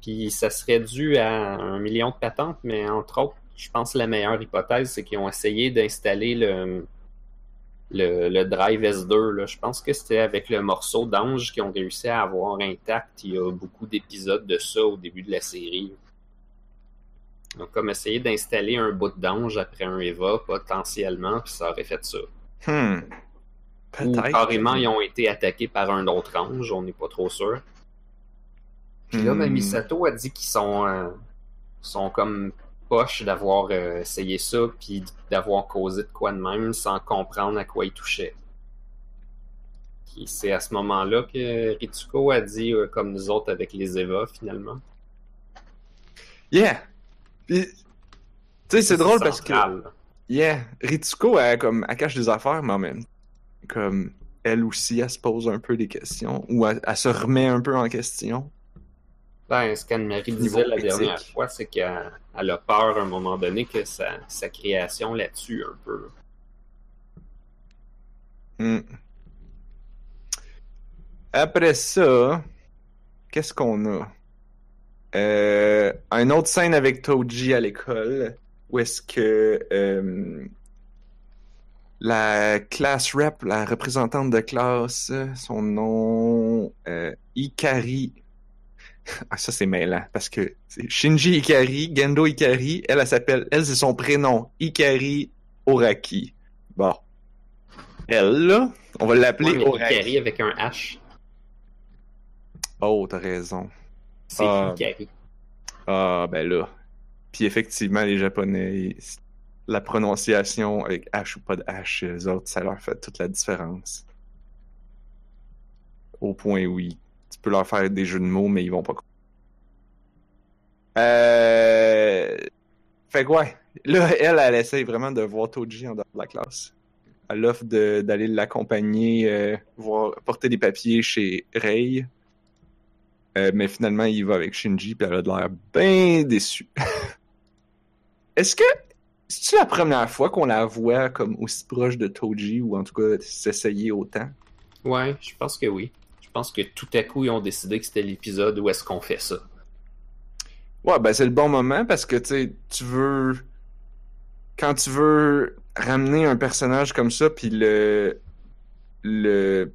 Puis 0.00 0.30
ça 0.30 0.48
serait 0.48 0.80
dû 0.80 1.18
à 1.18 1.56
un 1.56 1.78
million 1.78 2.08
de 2.08 2.14
patentes, 2.14 2.56
mais 2.64 2.88
entre 2.88 3.20
autres, 3.20 3.36
je 3.56 3.70
pense 3.70 3.92
que 3.92 3.98
la 3.98 4.06
meilleure 4.06 4.40
hypothèse, 4.40 4.90
c'est 4.90 5.04
qu'ils 5.04 5.18
ont 5.18 5.28
essayé 5.28 5.70
d'installer 5.70 6.34
le, 6.34 6.86
le, 7.90 8.44
Drive 8.44 8.80
S2. 8.80 9.30
Là. 9.32 9.44
Je 9.44 9.58
pense 9.58 9.82
que 9.82 9.92
c'était 9.92 10.20
avec 10.20 10.48
le 10.48 10.62
morceau 10.62 11.04
d'ange 11.04 11.52
qu'ils 11.52 11.62
ont 11.62 11.72
réussi 11.72 12.08
à 12.08 12.22
avoir 12.22 12.58
intact. 12.62 13.22
Il 13.24 13.34
y 13.34 13.38
a 13.38 13.52
beaucoup 13.52 13.86
d'épisodes 13.86 14.46
de 14.46 14.56
ça 14.56 14.82
au 14.82 14.96
début 14.96 15.22
de 15.22 15.30
la 15.30 15.42
série. 15.42 15.92
Ont 17.58 17.66
comme 17.66 17.90
essayé 17.90 18.18
d'installer 18.18 18.78
un 18.78 18.92
bout 18.92 19.12
d'ange 19.18 19.58
après 19.58 19.84
un 19.84 19.98
Eva, 19.98 20.40
potentiellement, 20.46 21.40
puis 21.40 21.52
ça 21.52 21.70
aurait 21.70 21.84
fait 21.84 22.02
ça. 22.02 22.18
Hmm. 22.66 23.00
Ou 23.98 24.12
carrément, 24.12 24.74
ils 24.74 24.88
ont 24.88 25.00
été 25.00 25.28
attaqués 25.28 25.68
par 25.68 25.90
un 25.90 26.06
autre 26.06 26.36
ange, 26.36 26.70
on 26.72 26.82
n'est 26.82 26.92
pas 26.92 27.08
trop 27.08 27.28
sûr. 27.28 27.60
Puis 29.08 29.22
là, 29.22 29.34
ben, 29.34 29.50
Misato 29.52 30.06
a 30.06 30.12
dit 30.12 30.30
qu'ils 30.30 30.48
sont, 30.48 30.86
euh, 30.86 31.08
sont 31.80 32.10
comme 32.10 32.52
poche 32.88 33.22
d'avoir 33.22 33.68
euh, 33.70 34.00
essayé 34.00 34.38
ça, 34.38 34.58
puis 34.78 35.04
d'avoir 35.30 35.66
causé 35.66 36.02
de 36.04 36.08
quoi 36.12 36.32
de 36.32 36.38
même 36.38 36.72
sans 36.72 37.00
comprendre 37.00 37.58
à 37.58 37.64
quoi 37.64 37.84
il 37.84 37.92
touchait. 37.92 38.34
C'est 40.26 40.52
à 40.52 40.60
ce 40.60 40.74
moment-là 40.74 41.22
que 41.22 41.78
Ritsuko 41.78 42.30
a 42.30 42.40
dit, 42.40 42.72
euh, 42.72 42.86
comme 42.86 43.12
nous 43.12 43.30
autres 43.30 43.50
avec 43.50 43.72
les 43.72 43.98
Eva, 43.98 44.26
finalement. 44.26 44.80
Yeah! 46.52 46.82
tu 47.48 47.64
sais, 48.68 48.82
c'est 48.82 48.96
drôle 48.96 49.20
parce 49.20 49.40
que. 49.40 49.52
Yeah! 50.28 50.60
Ritsuko, 50.82 51.38
elle, 51.38 51.58
comme, 51.58 51.86
elle 51.88 51.96
cache 51.96 52.14
des 52.14 52.28
affaires, 52.28 52.62
mais 52.62 52.78
même 52.78 53.02
comme, 53.68 54.12
elle 54.42 54.64
aussi, 54.64 55.00
elle 55.00 55.10
se 55.10 55.18
pose 55.18 55.48
un 55.48 55.58
peu 55.58 55.76
des 55.76 55.88
questions, 55.88 56.44
ou 56.48 56.66
elle 56.66 56.80
se 56.96 57.08
remet 57.08 57.46
un 57.46 57.60
peu 57.60 57.76
en 57.76 57.88
question. 57.88 58.50
Ben, 59.48 59.74
ce 59.74 59.84
qu'Anne-Marie 59.84 60.32
disait 60.32 60.64
la 60.64 60.76
dernière 60.76 61.20
fois, 61.20 61.48
c'est 61.48 61.66
qu'elle 61.66 62.12
a 62.34 62.58
peur 62.58 62.96
à 62.98 63.00
un 63.00 63.06
moment 63.06 63.36
donné 63.36 63.64
que 63.64 63.84
sa, 63.84 64.10
sa 64.28 64.48
création 64.48 65.12
la 65.12 65.28
tue 65.28 65.64
un 65.64 65.76
peu. 65.84 66.08
Hmm. 68.60 68.80
Après 71.32 71.74
ça, 71.74 72.44
qu'est-ce 73.32 73.52
qu'on 73.52 74.00
a? 74.00 74.12
Euh, 75.16 75.92
un 76.12 76.30
autre 76.30 76.46
scène 76.46 76.74
avec 76.74 77.02
Toji 77.02 77.52
à 77.52 77.60
l'école, 77.60 78.36
où 78.68 78.78
est-ce 78.78 79.02
que 79.02 79.66
euh, 79.72 80.46
la 82.00 82.60
classe 82.60 83.14
rep, 83.14 83.42
la 83.42 83.64
représentante 83.64 84.30
de 84.30 84.40
classe, 84.40 85.12
son 85.34 85.62
nom, 85.62 86.72
euh, 86.88 87.14
Ikari 87.36 88.12
ah, 89.30 89.36
ça, 89.36 89.52
c'est 89.52 89.66
mêlant, 89.66 90.02
parce 90.12 90.28
que 90.28 90.54
c'est 90.68 90.88
Shinji 90.88 91.38
Ikari, 91.38 91.92
Gendo 91.94 92.26
Ikari, 92.26 92.82
elle, 92.88 92.98
elle 92.98 93.06
s'appelle, 93.06 93.48
elle, 93.50 93.64
c'est 93.64 93.74
son 93.74 93.94
prénom, 93.94 94.50
Ikari 94.60 95.30
Oraki. 95.66 96.34
Bon. 96.76 96.94
Elle, 98.08 98.46
là, 98.46 98.72
on 98.98 99.06
va 99.06 99.14
l'appeler 99.14 99.58
Oraki. 99.58 99.94
Ikari 99.94 100.18
avec 100.18 100.40
un 100.40 100.50
H. 100.50 100.98
Oh, 102.80 103.06
t'as 103.08 103.18
raison. 103.18 103.68
C'est 104.28 104.44
ah, 104.46 104.74
Ikari. 104.76 105.08
Ah, 105.86 106.26
ben 106.30 106.48
là. 106.48 106.68
Puis 107.32 107.44
effectivement, 107.44 108.02
les 108.02 108.18
Japonais, 108.18 108.96
la 109.70 109.80
prononciation 109.80 110.84
avec 110.84 111.10
H 111.12 111.36
ou 111.36 111.40
pas 111.40 111.56
de 111.56 111.62
H, 111.62 112.06
les 112.06 112.26
autres, 112.26 112.48
ça 112.48 112.60
leur 112.60 112.80
fait 112.80 113.00
toute 113.00 113.18
la 113.18 113.28
différence. 113.28 114.04
Au 116.20 116.34
point 116.34 116.66
oui 116.66 116.98
tu 117.30 117.38
peux 117.38 117.50
leur 117.50 117.66
faire 117.66 117.88
des 117.88 118.04
jeux 118.04 118.18
de 118.18 118.24
mots, 118.24 118.48
mais 118.48 118.64
ils 118.64 118.70
vont 118.70 118.82
pas. 118.82 118.94
Euh... 120.98 122.36
Fait 123.08 123.24
que 123.24 123.30
ouais. 123.30 123.56
Là, 123.84 124.10
elle, 124.18 124.38
elle 124.40 124.56
essaye 124.56 124.84
vraiment 124.84 125.12
de 125.12 125.22
voir 125.22 125.50
Toji 125.50 125.86
en 125.86 125.94
dehors 125.94 126.06
de 126.12 126.18
la 126.18 126.26
classe. 126.26 126.74
Elle 127.28 127.44
offre 127.44 127.64
d'aller 127.64 128.26
l'accompagner, 128.26 129.30
euh, 129.30 129.56
voir, 129.76 130.16
porter 130.24 130.48
des 130.48 130.58
papiers 130.58 131.02
chez 131.02 131.46
Rei. 131.54 132.04
Euh, 133.38 133.52
mais 133.54 133.68
finalement, 133.68 134.04
il 134.04 134.24
va 134.24 134.34
avec 134.34 134.52
Shinji, 134.52 134.96
puis 134.96 135.06
elle 135.08 135.14
a 135.14 135.22
l'air 135.22 135.48
bien 135.72 136.24
déçue. 136.24 136.68
Est-ce 138.36 138.56
que 138.56 138.64
c'est 139.30 139.56
la 139.56 139.64
première 139.64 140.10
fois 140.10 140.28
qu'on 140.28 140.44
la 140.44 140.66
voit 140.66 141.08
comme 141.08 141.36
aussi 141.38 141.64
proche 141.64 141.96
de 141.96 142.08
Toji, 142.08 142.60
ou 142.60 142.76
en 142.76 142.82
tout 142.82 142.94
cas 142.94 143.20
s'essayer 143.20 143.92
autant? 143.92 144.28
Ouais, 144.84 145.16
je 145.20 145.30
pense 145.38 145.56
que 145.56 145.66
oui. 145.66 145.92
Je 146.20 146.28
pense 146.32 146.50
que 146.50 146.62
tout 146.62 146.88
à 146.94 147.02
coup, 147.02 147.24
ils 147.24 147.30
ont 147.30 147.40
décidé 147.40 147.78
que 147.78 147.86
c'était 147.86 148.02
l'épisode 148.02 148.58
où 148.58 148.68
est-ce 148.68 148.82
qu'on 148.82 149.00
fait 149.00 149.20
ça. 149.20 149.36
Ouais, 150.84 150.98
ben 150.98 151.12
c'est 151.12 151.24
le 151.24 151.30
bon 151.30 151.48
moment 151.48 151.84
parce 151.84 152.06
que 152.06 152.16
tu 152.16 152.84
veux. 152.84 153.38
Quand 154.58 154.74
tu 154.74 154.90
veux 154.90 155.56
ramener 155.76 156.26
un 156.26 156.36
personnage 156.36 156.92
comme 156.92 157.10
ça, 157.10 157.30
puis 157.30 157.50
le. 157.50 158.20
le. 159.02 159.72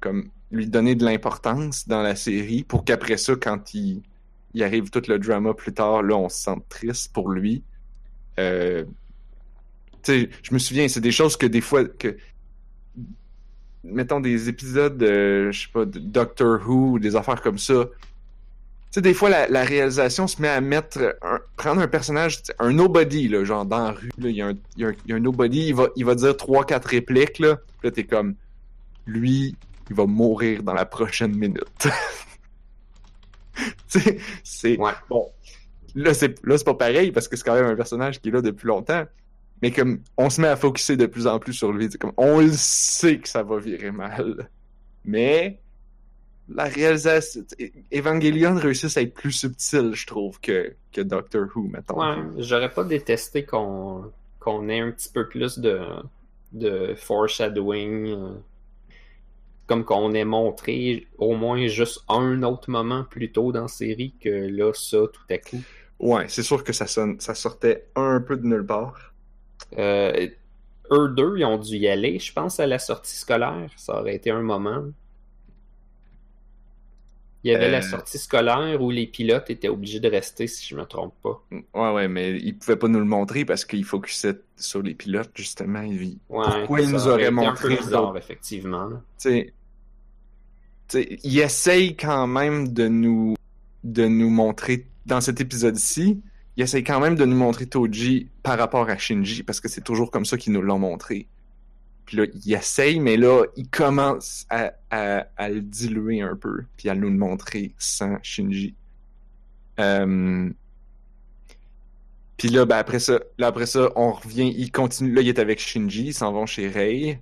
comme 0.00 0.30
lui 0.52 0.68
donner 0.68 0.94
de 0.94 1.04
l'importance 1.04 1.88
dans 1.88 2.02
la 2.02 2.14
série 2.14 2.62
pour 2.62 2.84
qu'après 2.84 3.16
ça, 3.16 3.34
quand 3.34 3.74
il, 3.74 4.02
il 4.54 4.62
arrive 4.62 4.90
tout 4.90 5.02
le 5.08 5.18
drama 5.18 5.54
plus 5.54 5.74
tard, 5.74 6.02
là, 6.02 6.16
on 6.16 6.28
se 6.28 6.44
sent 6.44 6.56
triste 6.68 7.12
pour 7.12 7.30
lui. 7.30 7.64
Euh, 8.38 8.84
tu 10.02 10.12
sais, 10.12 10.30
je 10.42 10.54
me 10.54 10.58
souviens, 10.58 10.88
c'est 10.88 11.00
des 11.00 11.12
choses 11.12 11.36
que 11.36 11.46
des 11.46 11.60
fois, 11.60 11.84
que 11.84 12.16
mettons, 13.82 14.20
des 14.20 14.48
épisodes 14.48 14.98
de, 14.98 15.50
je 15.50 15.62
sais 15.62 15.72
pas, 15.72 15.84
de 15.84 15.98
Doctor 15.98 16.60
Who 16.66 16.92
ou 16.92 16.98
des 16.98 17.16
affaires 17.16 17.40
comme 17.40 17.58
ça. 17.58 17.84
Tu 17.84 17.92
sais, 18.90 19.00
des 19.00 19.14
fois, 19.14 19.30
la, 19.48 19.64
réalisation 19.64 20.26
se 20.26 20.40
met 20.40 20.48
à 20.48 20.60
mettre, 20.60 21.16
prendre 21.56 21.80
un 21.80 21.88
personnage, 21.88 22.42
un 22.58 22.72
nobody, 22.72 23.28
là, 23.28 23.44
genre 23.44 23.64
dans 23.64 23.78
la 23.78 23.90
rue, 23.92 24.10
il 24.18 24.30
y, 24.30 24.42
a 24.42 24.48
un 24.48 25.20
nobody, 25.20 25.68
il 25.68 25.74
va, 25.74 25.88
il 25.96 26.04
va 26.04 26.14
dire 26.14 26.36
trois, 26.36 26.64
quatre 26.64 26.86
répliques, 26.86 27.38
là. 27.38 27.56
Puis 27.56 27.88
là, 27.88 27.90
t'es 27.90 28.04
comme, 28.04 28.34
lui, 29.06 29.54
il 29.90 29.96
va 29.96 30.06
mourir 30.06 30.62
dans 30.62 30.74
la 30.74 30.84
prochaine 30.84 31.34
minute. 31.34 31.88
c'est, 33.86 34.76
bon. 35.08 35.30
Là, 35.96 36.14
c'est, 36.14 36.44
là, 36.44 36.56
c'est 36.56 36.64
pas 36.64 36.74
pareil 36.74 37.10
parce 37.10 37.26
que 37.26 37.36
c'est 37.36 37.44
quand 37.44 37.54
même 37.54 37.66
un 37.66 37.74
personnage 37.74 38.20
qui 38.20 38.28
est 38.28 38.32
là 38.32 38.42
depuis 38.42 38.68
longtemps 38.68 39.04
mais 39.62 39.70
comme 39.70 40.00
on 40.16 40.30
se 40.30 40.40
met 40.40 40.48
à 40.48 40.56
focuser 40.56 40.96
de 40.96 41.06
plus 41.06 41.26
en 41.26 41.38
plus 41.38 41.54
sur 41.54 41.72
lui, 41.72 41.88
comme 41.90 42.12
on 42.16 42.40
le 42.40 42.52
sait 42.52 43.18
que 43.18 43.28
ça 43.28 43.42
va 43.42 43.58
virer 43.58 43.90
mal. 43.90 44.50
Mais 45.04 45.58
la 46.48 46.64
réalisation 46.64 47.42
Evangelion 47.92 48.54
réussit 48.56 48.96
à 48.96 49.02
être 49.02 49.14
plus 49.14 49.32
subtil, 49.32 49.92
je 49.94 50.06
trouve, 50.06 50.40
que, 50.40 50.74
que 50.92 51.00
Doctor 51.00 51.46
Who, 51.54 51.68
mettons. 51.68 51.96
J'aurais 52.38 52.70
pas 52.70 52.84
détesté 52.84 53.44
qu'on 53.44 54.12
qu'on 54.38 54.68
ait 54.68 54.80
un 54.80 54.92
petit 54.92 55.08
peu 55.12 55.28
plus 55.28 55.58
de 55.58 55.80
de 56.52 56.94
foreshadowing 56.94 58.06
euh, 58.10 58.30
comme 59.66 59.84
qu'on 59.84 60.14
ait 60.14 60.24
montré 60.24 61.08
au 61.18 61.34
moins 61.34 61.66
juste 61.66 62.04
un 62.08 62.44
autre 62.44 62.70
moment 62.70 63.02
plus 63.02 63.32
tôt 63.32 63.50
dans 63.50 63.62
la 63.62 63.68
série 63.68 64.14
que 64.20 64.28
là 64.28 64.72
ça 64.72 64.98
tout 65.12 65.26
à 65.28 65.38
coup 65.38 65.60
Ouais, 65.98 66.26
c'est 66.28 66.42
sûr 66.42 66.62
que 66.62 66.72
ça, 66.72 66.86
sonne, 66.86 67.18
ça 67.20 67.34
sortait 67.34 67.86
un 67.96 68.20
peu 68.20 68.36
de 68.36 68.46
nulle 68.46 68.66
part. 68.66 69.14
Euh, 69.78 70.28
eux 70.90 71.08
deux, 71.16 71.38
ils 71.38 71.44
ont 71.44 71.58
dû 71.58 71.76
y 71.76 71.88
aller, 71.88 72.18
je 72.18 72.32
pense, 72.32 72.60
à 72.60 72.66
la 72.66 72.78
sortie 72.78 73.16
scolaire. 73.16 73.70
Ça 73.76 74.00
aurait 74.00 74.14
été 74.14 74.30
un 74.30 74.42
moment. 74.42 74.84
Il 77.44 77.52
y 77.52 77.54
avait 77.54 77.70
la 77.70 77.78
Euh. 77.78 77.82
sortie 77.82 78.18
scolaire 78.18 78.82
où 78.82 78.90
les 78.90 79.06
pilotes 79.06 79.48
étaient 79.50 79.68
obligés 79.68 80.00
de 80.00 80.08
rester, 80.08 80.48
si 80.48 80.66
je 80.66 80.74
me 80.76 80.84
trompe 80.84 81.14
pas. 81.22 81.40
Ouais, 81.74 81.92
ouais, 81.94 82.08
mais 82.08 82.36
ils 82.40 82.58
pouvaient 82.58 82.76
pas 82.76 82.88
nous 82.88 82.98
le 82.98 83.04
montrer 83.04 83.44
parce 83.44 83.64
qu'ils 83.64 83.84
focusaient 83.84 84.40
sur 84.56 84.82
les 84.82 84.94
pilotes, 84.94 85.30
justement. 85.34 85.82
Ils- 85.82 86.18
Ouais, 86.28 86.44
Pourquoi 86.44 86.80
ils 86.80 86.90
nous 86.90 87.06
auraient 87.06 87.30
montré 87.30 87.74
un 87.74 87.76
peu 87.76 87.82
bizarre, 87.84 88.06
d'autres- 88.06 88.18
effectivement. 88.18 88.90
T'sais, 89.16 89.52
t'sais, 90.88 91.18
ils 91.22 91.38
essayent 91.38 91.94
quand 91.94 92.26
même 92.26 92.72
de 92.72 92.88
nous, 92.88 93.36
de 93.84 94.06
nous 94.06 94.30
montrer, 94.30 94.86
dans 95.06 95.20
cet 95.20 95.40
épisode-ci, 95.40 96.20
ils 96.56 96.62
essayent 96.62 96.84
quand 96.84 97.00
même 97.00 97.14
de 97.14 97.24
nous 97.24 97.36
montrer 97.36 97.66
Toji 97.66 98.28
par 98.42 98.58
rapport 98.58 98.88
à 98.88 98.98
Shinji, 98.98 99.42
parce 99.42 99.60
que 99.60 99.68
c'est 99.68 99.82
toujours 99.82 100.10
comme 100.10 100.24
ça 100.24 100.36
qu'ils 100.36 100.52
nous 100.52 100.62
l'ont 100.62 100.78
montré. 100.78 101.28
Puis 102.06 102.16
là, 102.16 102.24
ils 102.44 102.54
essayent, 102.54 103.00
mais 103.00 103.16
là, 103.16 103.44
ils 103.56 103.68
commencent 103.68 104.46
à, 104.50 104.72
le 105.48 105.60
diluer 105.60 106.20
un 106.20 106.36
peu, 106.36 106.64
puis 106.76 106.88
à 106.88 106.94
nous 106.94 107.08
le 107.08 107.16
montrer 107.16 107.74
sans 107.78 108.18
Shinji. 108.22 108.74
Euh... 109.78 110.50
Puis 112.36 112.48
là, 112.48 112.66
ben 112.66 112.76
après 112.76 112.98
ça, 112.98 113.18
après 113.40 113.66
ça, 113.66 113.90
on 113.96 114.12
revient, 114.12 114.52
il 114.56 114.70
continue, 114.70 115.12
là, 115.12 115.22
il 115.22 115.28
est 115.28 115.38
avec 115.38 115.58
Shinji, 115.58 116.08
ils 116.08 116.14
s'en 116.14 116.32
vont 116.32 116.46
chez 116.46 116.68
Rei. 116.68 117.20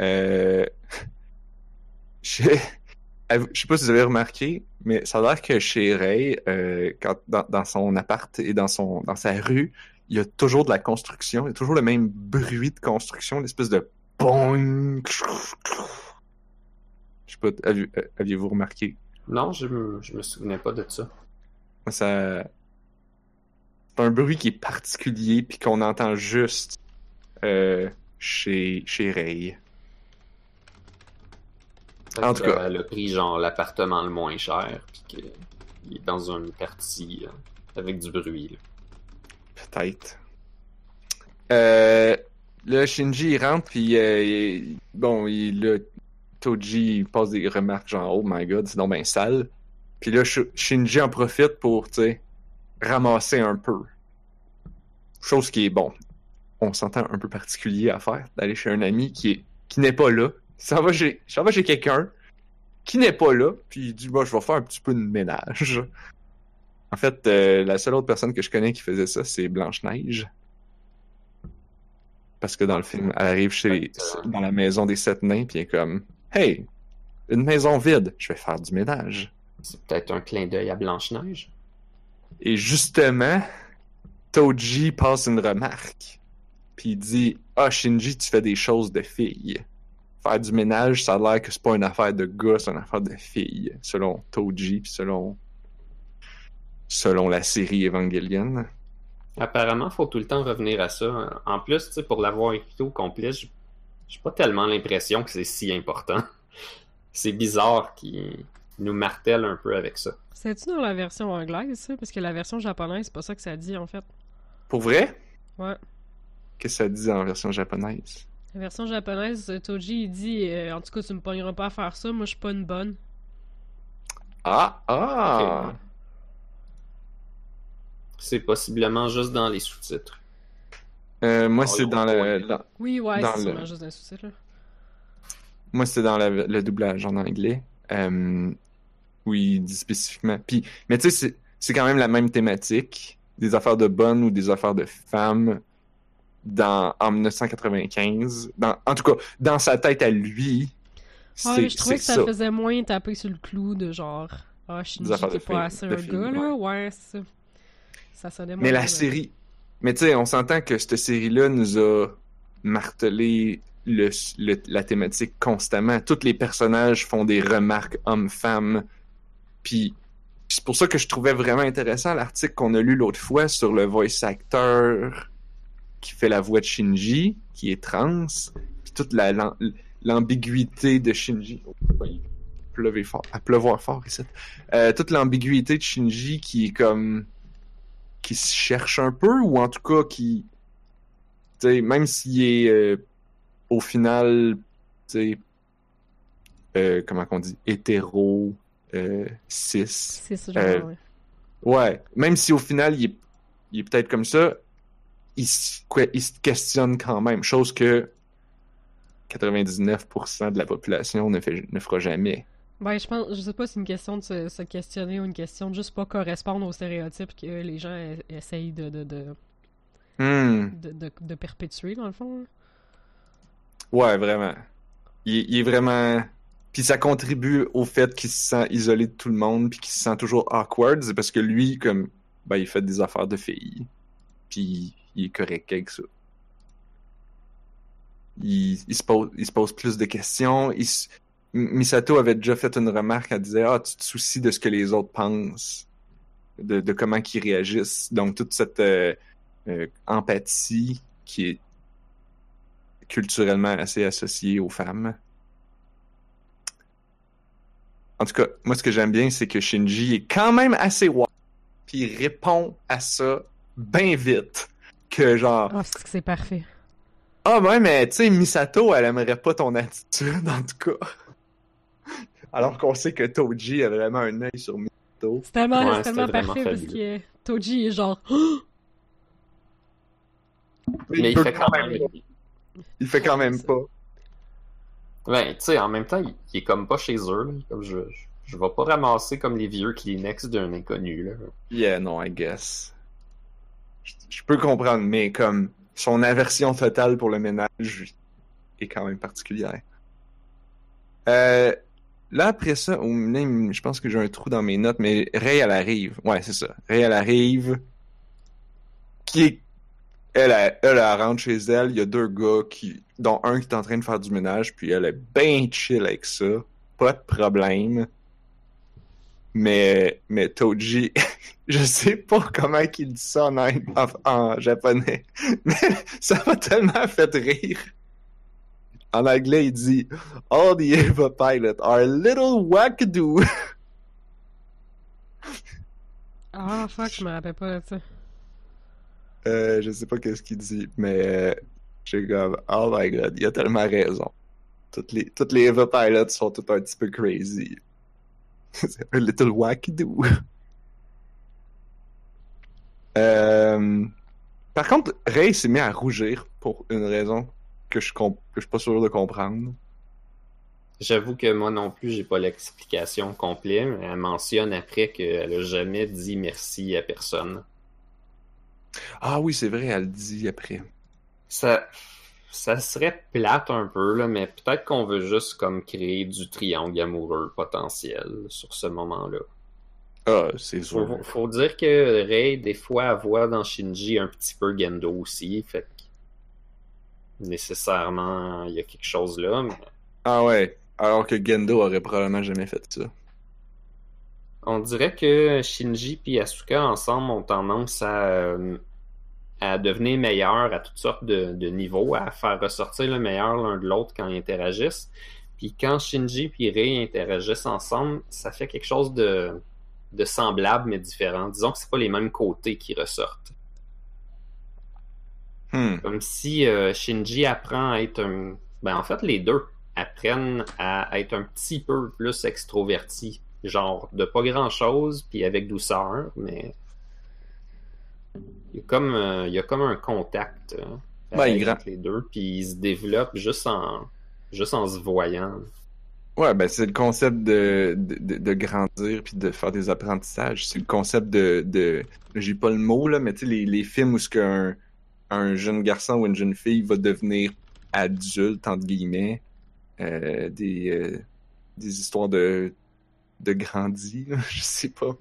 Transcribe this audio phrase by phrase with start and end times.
[0.00, 0.66] Euh...
[2.22, 2.42] je...
[2.42, 6.92] je sais pas si vous avez remarqué, mais ça a l'air que chez Ray, euh,
[7.00, 9.72] quand, dans, dans son appart et dans son dans sa rue,
[10.08, 12.80] il y a toujours de la construction, il y a toujours le même bruit de
[12.80, 13.88] construction, l'espèce de
[14.18, 15.00] boing.
[17.26, 17.86] Je sais pas, euh,
[18.18, 18.96] aviez-vous remarqué?
[19.28, 21.08] Non, je me, je me souvenais pas de ça.
[21.86, 22.44] Ça,
[23.96, 26.78] c'est un bruit qui est particulier puis qu'on entend juste
[27.44, 27.88] euh,
[28.18, 29.56] chez chez Ray.
[32.22, 32.64] En tout cas.
[32.66, 37.80] Elle a pris genre l'appartement le moins cher, puis qu'il est dans une partie euh,
[37.80, 38.48] avec du bruit.
[38.52, 38.56] là.
[39.54, 40.18] Peut-être.
[41.52, 42.16] Euh,
[42.66, 45.78] là, Shinji, il rentre, puis euh, il- bon, il, là,
[46.40, 49.48] Toji il passe des remarques genre «Oh my God, c'est donc bien sale».
[50.00, 52.20] Puis là, Sh- Shinji en profite pour, tu sais,
[52.80, 53.80] ramasser un peu.
[55.20, 55.92] Chose qui est, bon,
[56.60, 59.92] on s'entend un peu particulier à faire, d'aller chez un ami qui est qui n'est
[59.92, 60.30] pas là.
[60.60, 62.10] S'en va chez, va chez quelqu'un
[62.84, 65.00] qui n'est pas là, puis il dit «Moi, je vais faire un petit peu de
[65.00, 65.82] ménage».
[66.92, 70.28] En fait, euh, la seule autre personne que je connais qui faisait ça, c'est Blanche-Neige.
[72.40, 73.92] Parce que dans le film, elle arrive chez
[74.24, 76.66] dans la maison des sept nains, puis elle est comme Hey,
[77.28, 79.32] une maison vide, je vais faire du ménage.
[79.62, 81.50] C'est peut-être un clin d'œil à Blanche-Neige.
[82.40, 83.42] Et justement,
[84.32, 86.18] Toji passe une remarque.
[86.76, 89.62] Puis il dit Ah, Shinji, tu fais des choses de fille.
[90.22, 92.76] Faire du ménage, ça a l'air que c'est pas une affaire de gars, c'est une
[92.76, 95.36] affaire de fille, selon Toji, puis selon,
[96.88, 98.66] selon la série Evangelion.
[99.38, 101.40] Apparemment, faut tout le temps revenir à ça.
[101.46, 103.50] En plus, tu sais, pour l'avoir écouté au complet, j'ai
[104.10, 106.18] j'ai pas tellement l'impression que c'est si important.
[107.12, 108.44] C'est bizarre qu'il
[108.78, 110.12] nous martèle un peu avec ça.
[110.32, 111.96] C'est-tu dans la version anglaise, ça?
[111.96, 114.04] Parce que la version japonaise, c'est pas ça que ça dit, en fait.
[114.68, 115.20] Pour vrai?
[115.58, 115.74] Ouais.
[116.58, 118.28] Qu'est-ce que ça dit en version japonaise?
[118.54, 121.70] La version japonaise, Toji, il dit euh, En tout cas, tu me pogneras pas à
[121.70, 122.94] faire ça, moi, je suis pas une bonne.
[124.44, 124.82] Ah!
[124.88, 125.72] Ah!
[128.18, 130.20] C'est possiblement juste dans les sous-titres.
[131.24, 134.14] Euh, moi, Oh, c'est dans le, dans- Oui, ouais, Dans c'est le- juste un souci,
[134.22, 134.30] là.
[135.72, 137.62] moi, c'était dans le doublage en anglais.
[137.92, 138.50] Euh,
[139.26, 140.38] où il dit spécifiquement.
[140.46, 143.18] Puis, mais tu sais, c'est, c'est quand même la même thématique.
[143.38, 145.60] Des affaires de bonnes ou des affaires de femmes
[146.44, 148.52] dans, en 1995.
[148.58, 150.68] Dans, en tout cas, dans sa tête à lui.
[151.44, 154.30] Ah, c'est, mais je trouvais que ça, faisait moins taper sur le clou de genre.
[154.68, 156.54] Ah, Shinji, affaires de t'es pas assez un gars, là.
[156.54, 157.24] Ouais, c'est ça.
[158.12, 159.30] Ça sonnait moins Mais la série.
[159.80, 162.08] Mais tu sais, on s'entend que cette série-là nous a
[162.62, 166.00] martelé le, le- la thématique constamment.
[166.00, 168.84] Tous les personnages font des remarques hommes-femmes.
[169.62, 169.94] Puis
[170.48, 173.72] c'est pour ça que je trouvais vraiment intéressant l'article qu'on a lu l'autre fois sur
[173.72, 175.12] le voice actor
[176.00, 178.26] qui fait la voix de Shinji, qui est trans.
[178.84, 179.56] Puis toute la, l'am-
[180.02, 181.62] l'ambiguïté de Shinji.
[181.66, 181.74] Oh,
[183.04, 184.22] fort, à pleuvoir fort ici.
[184.72, 187.26] Euh, toute l'ambiguïté de Shinji qui est comme
[188.22, 190.44] qui se cherche un peu ou en tout cas qui
[191.58, 192.96] tu sais même s'il est euh,
[193.68, 194.56] au final
[195.08, 195.38] tu sais
[196.76, 198.54] euh, comment qu'on dit hétéro
[198.94, 200.96] euh, cis genre, ouais.
[201.64, 203.14] ouais même si au final il est,
[203.72, 204.54] il est peut-être comme ça
[205.36, 208.12] il, se- quoi, il se questionne quand même chose que
[209.28, 212.46] 99% de la population ne, fait, ne fera jamais
[212.80, 215.24] Ben, je pense, je sais pas si c'est une question de se, se questionner ou
[215.24, 219.04] une question de juste pas correspondre aux stéréotypes que les gens e- essayent de, de,
[219.04, 219.36] de,
[220.18, 220.70] Hmm.
[220.72, 222.46] de, de- de perpétuer, dans le fond.
[223.92, 224.54] Ouais, vraiment.
[225.24, 226.22] Il, il est vraiment.
[226.72, 229.92] Puis ça contribue au fait qu'il se sent isolé de tout le monde, puis qu'il
[229.92, 231.02] se sent toujours awkward.
[231.04, 232.10] C'est parce que lui, comme,
[232.46, 233.86] ben, il fait des affaires de filles.
[234.50, 236.02] Puis il est correct avec ça.
[238.42, 240.72] Il, il se pose, il se pose plus de questions.
[241.52, 243.32] Misato avait déjà fait une remarque.
[243.32, 245.86] Elle disait Ah, tu te soucies de ce que les autres pensent.
[246.58, 248.12] de, de comment ils réagissent.
[248.12, 249.14] Donc, toute cette euh,
[249.68, 251.58] euh, empathie qui est
[253.08, 255.14] culturellement assez associée aux femmes.
[258.18, 261.08] En tout cas, moi, ce que j'aime bien, c'est que Shinji est quand même assez
[261.08, 261.26] wild.
[261.86, 263.42] Puis il répond à ça
[263.76, 264.68] bien vite.
[265.10, 266.62] Que genre, Oh, c'est que c'est parfait.
[267.44, 271.06] ah ouais, mais tu sais, Misato, elle aimerait pas ton attitude, en tout cas.
[272.52, 275.40] Alors qu'on sait que Toji a vraiment un œil sur Misato.
[275.44, 278.20] C'est tellement, Ouais, c'est tellement parfait parce que Toji est genre.
[281.10, 281.98] Mais il fait quand même.
[283.00, 283.80] Il fait quand même pas.
[285.26, 287.44] Ben, tu sais, en même temps, il, il est comme pas chez eux.
[287.44, 287.52] là.
[287.68, 291.24] Comme je, je, je vais pas ramasser comme les vieux Kleenex d'un inconnu.
[291.24, 291.32] Là.
[291.70, 292.94] Yeah, non, I guess.
[294.04, 298.14] Je, peux comprendre, mais comme son aversion totale pour le ménage
[298.80, 299.80] est quand même particulière.
[301.28, 301.74] Euh,
[302.30, 305.70] là, après ça, je pense que j'ai un trou dans mes notes, mais Ray, elle
[305.70, 306.18] arrive.
[306.24, 306.74] Ouais, c'est ça.
[306.88, 307.78] Ray, elle arrive.
[309.26, 309.60] Qui est.
[310.32, 311.90] Elle, elle, elle, elle rentre chez elle.
[311.90, 314.30] Il y a deux gars qui, dont un qui est en train de faire du
[314.30, 316.46] ménage, puis elle est bien chill avec ça.
[316.96, 318.06] Pas de problème.
[319.54, 321.12] Mais, mais Toji,
[321.68, 325.24] je sais pas comment qu'il dit ça en, ang- en, en japonais,
[325.64, 325.74] mais
[326.20, 327.78] ça m'a tellement fait rire.
[329.12, 330.08] En anglais, il dit
[330.50, 333.40] All the Eva pilots are a little wackadoo.
[336.52, 337.98] Ah, fuck, je me rappelle pas de ça.
[339.48, 341.54] Euh, je sais pas qu'est-ce qu'il dit, mais euh,
[342.04, 344.30] j'ai comme Oh my god, il a tellement raison.
[344.92, 347.76] Toutes les, toutes les Eva pilots sont tout un petit peu crazy.
[348.72, 350.22] C'est un little wackadoo.
[353.18, 354.06] Euh,
[354.74, 357.48] par contre, Ray s'est mis à rougir pour une raison
[357.90, 359.74] que je, comp- que je suis pas sûr de comprendre.
[361.00, 365.62] J'avoue que moi non plus, j'ai pas l'explication complète, mais elle mentionne après qu'elle a
[365.62, 367.64] jamais dit merci à personne.
[369.20, 370.82] Ah oui, c'est vrai, elle le dit après.
[371.48, 371.88] Ça,
[372.50, 377.00] ça serait plate un peu, là, mais peut-être qu'on veut juste comme créer du triangle
[377.00, 379.40] amoureux potentiel sur ce moment-là.
[380.26, 381.06] Ah, c'est sûr.
[381.06, 385.62] Faut, faut dire que Rei, des fois, voit dans Shinji un petit peu Gendo aussi,
[385.62, 386.04] fait que
[387.40, 389.74] nécessairement, il y a quelque chose là, mais
[390.24, 393.12] Ah ouais, alors que Gendo aurait probablement jamais fait ça.
[394.62, 398.78] on dirait que Shinji et Asuka ensemble ont tendance à, euh,
[399.60, 403.76] à devenir meilleurs à toutes sortes de, de niveaux, à faire ressortir le meilleur l'un
[403.76, 405.10] de l'autre quand ils interagissent.
[405.58, 409.60] Puis quand Shinji et Rei interagissent ensemble, ça fait quelque chose de,
[410.12, 411.48] de semblable mais différent.
[411.48, 413.52] Disons que c'est pas les mêmes côtés qui ressortent.
[415.72, 415.98] Hmm.
[415.98, 418.56] Comme si euh, Shinji apprend à être un.
[418.82, 423.42] Ben, en fait, les deux apprennent à être un petit peu plus extroverti.
[423.62, 426.74] Genre, de pas grand chose, puis avec douceur, mais.
[428.72, 430.84] Il y a comme, euh, il y a comme un contact euh,
[431.32, 434.08] il avec les deux, puis ils se développent juste en,
[434.52, 435.54] juste en se voyant.
[436.36, 440.66] Ouais, ben c'est le concept de, de, de- grandir puis de faire des apprentissages.
[440.66, 442.02] C'est le concept de, de
[442.34, 444.76] j'ai pas le mot là, mais tu sais les, les films où ce qu'un
[445.30, 447.52] un jeune garçon ou une jeune fille va devenir
[447.92, 449.42] adulte entre guillemets,
[450.00, 451.18] euh, des euh,
[451.78, 452.74] des histoires de
[453.40, 455.16] de grandi, là, je sais pas.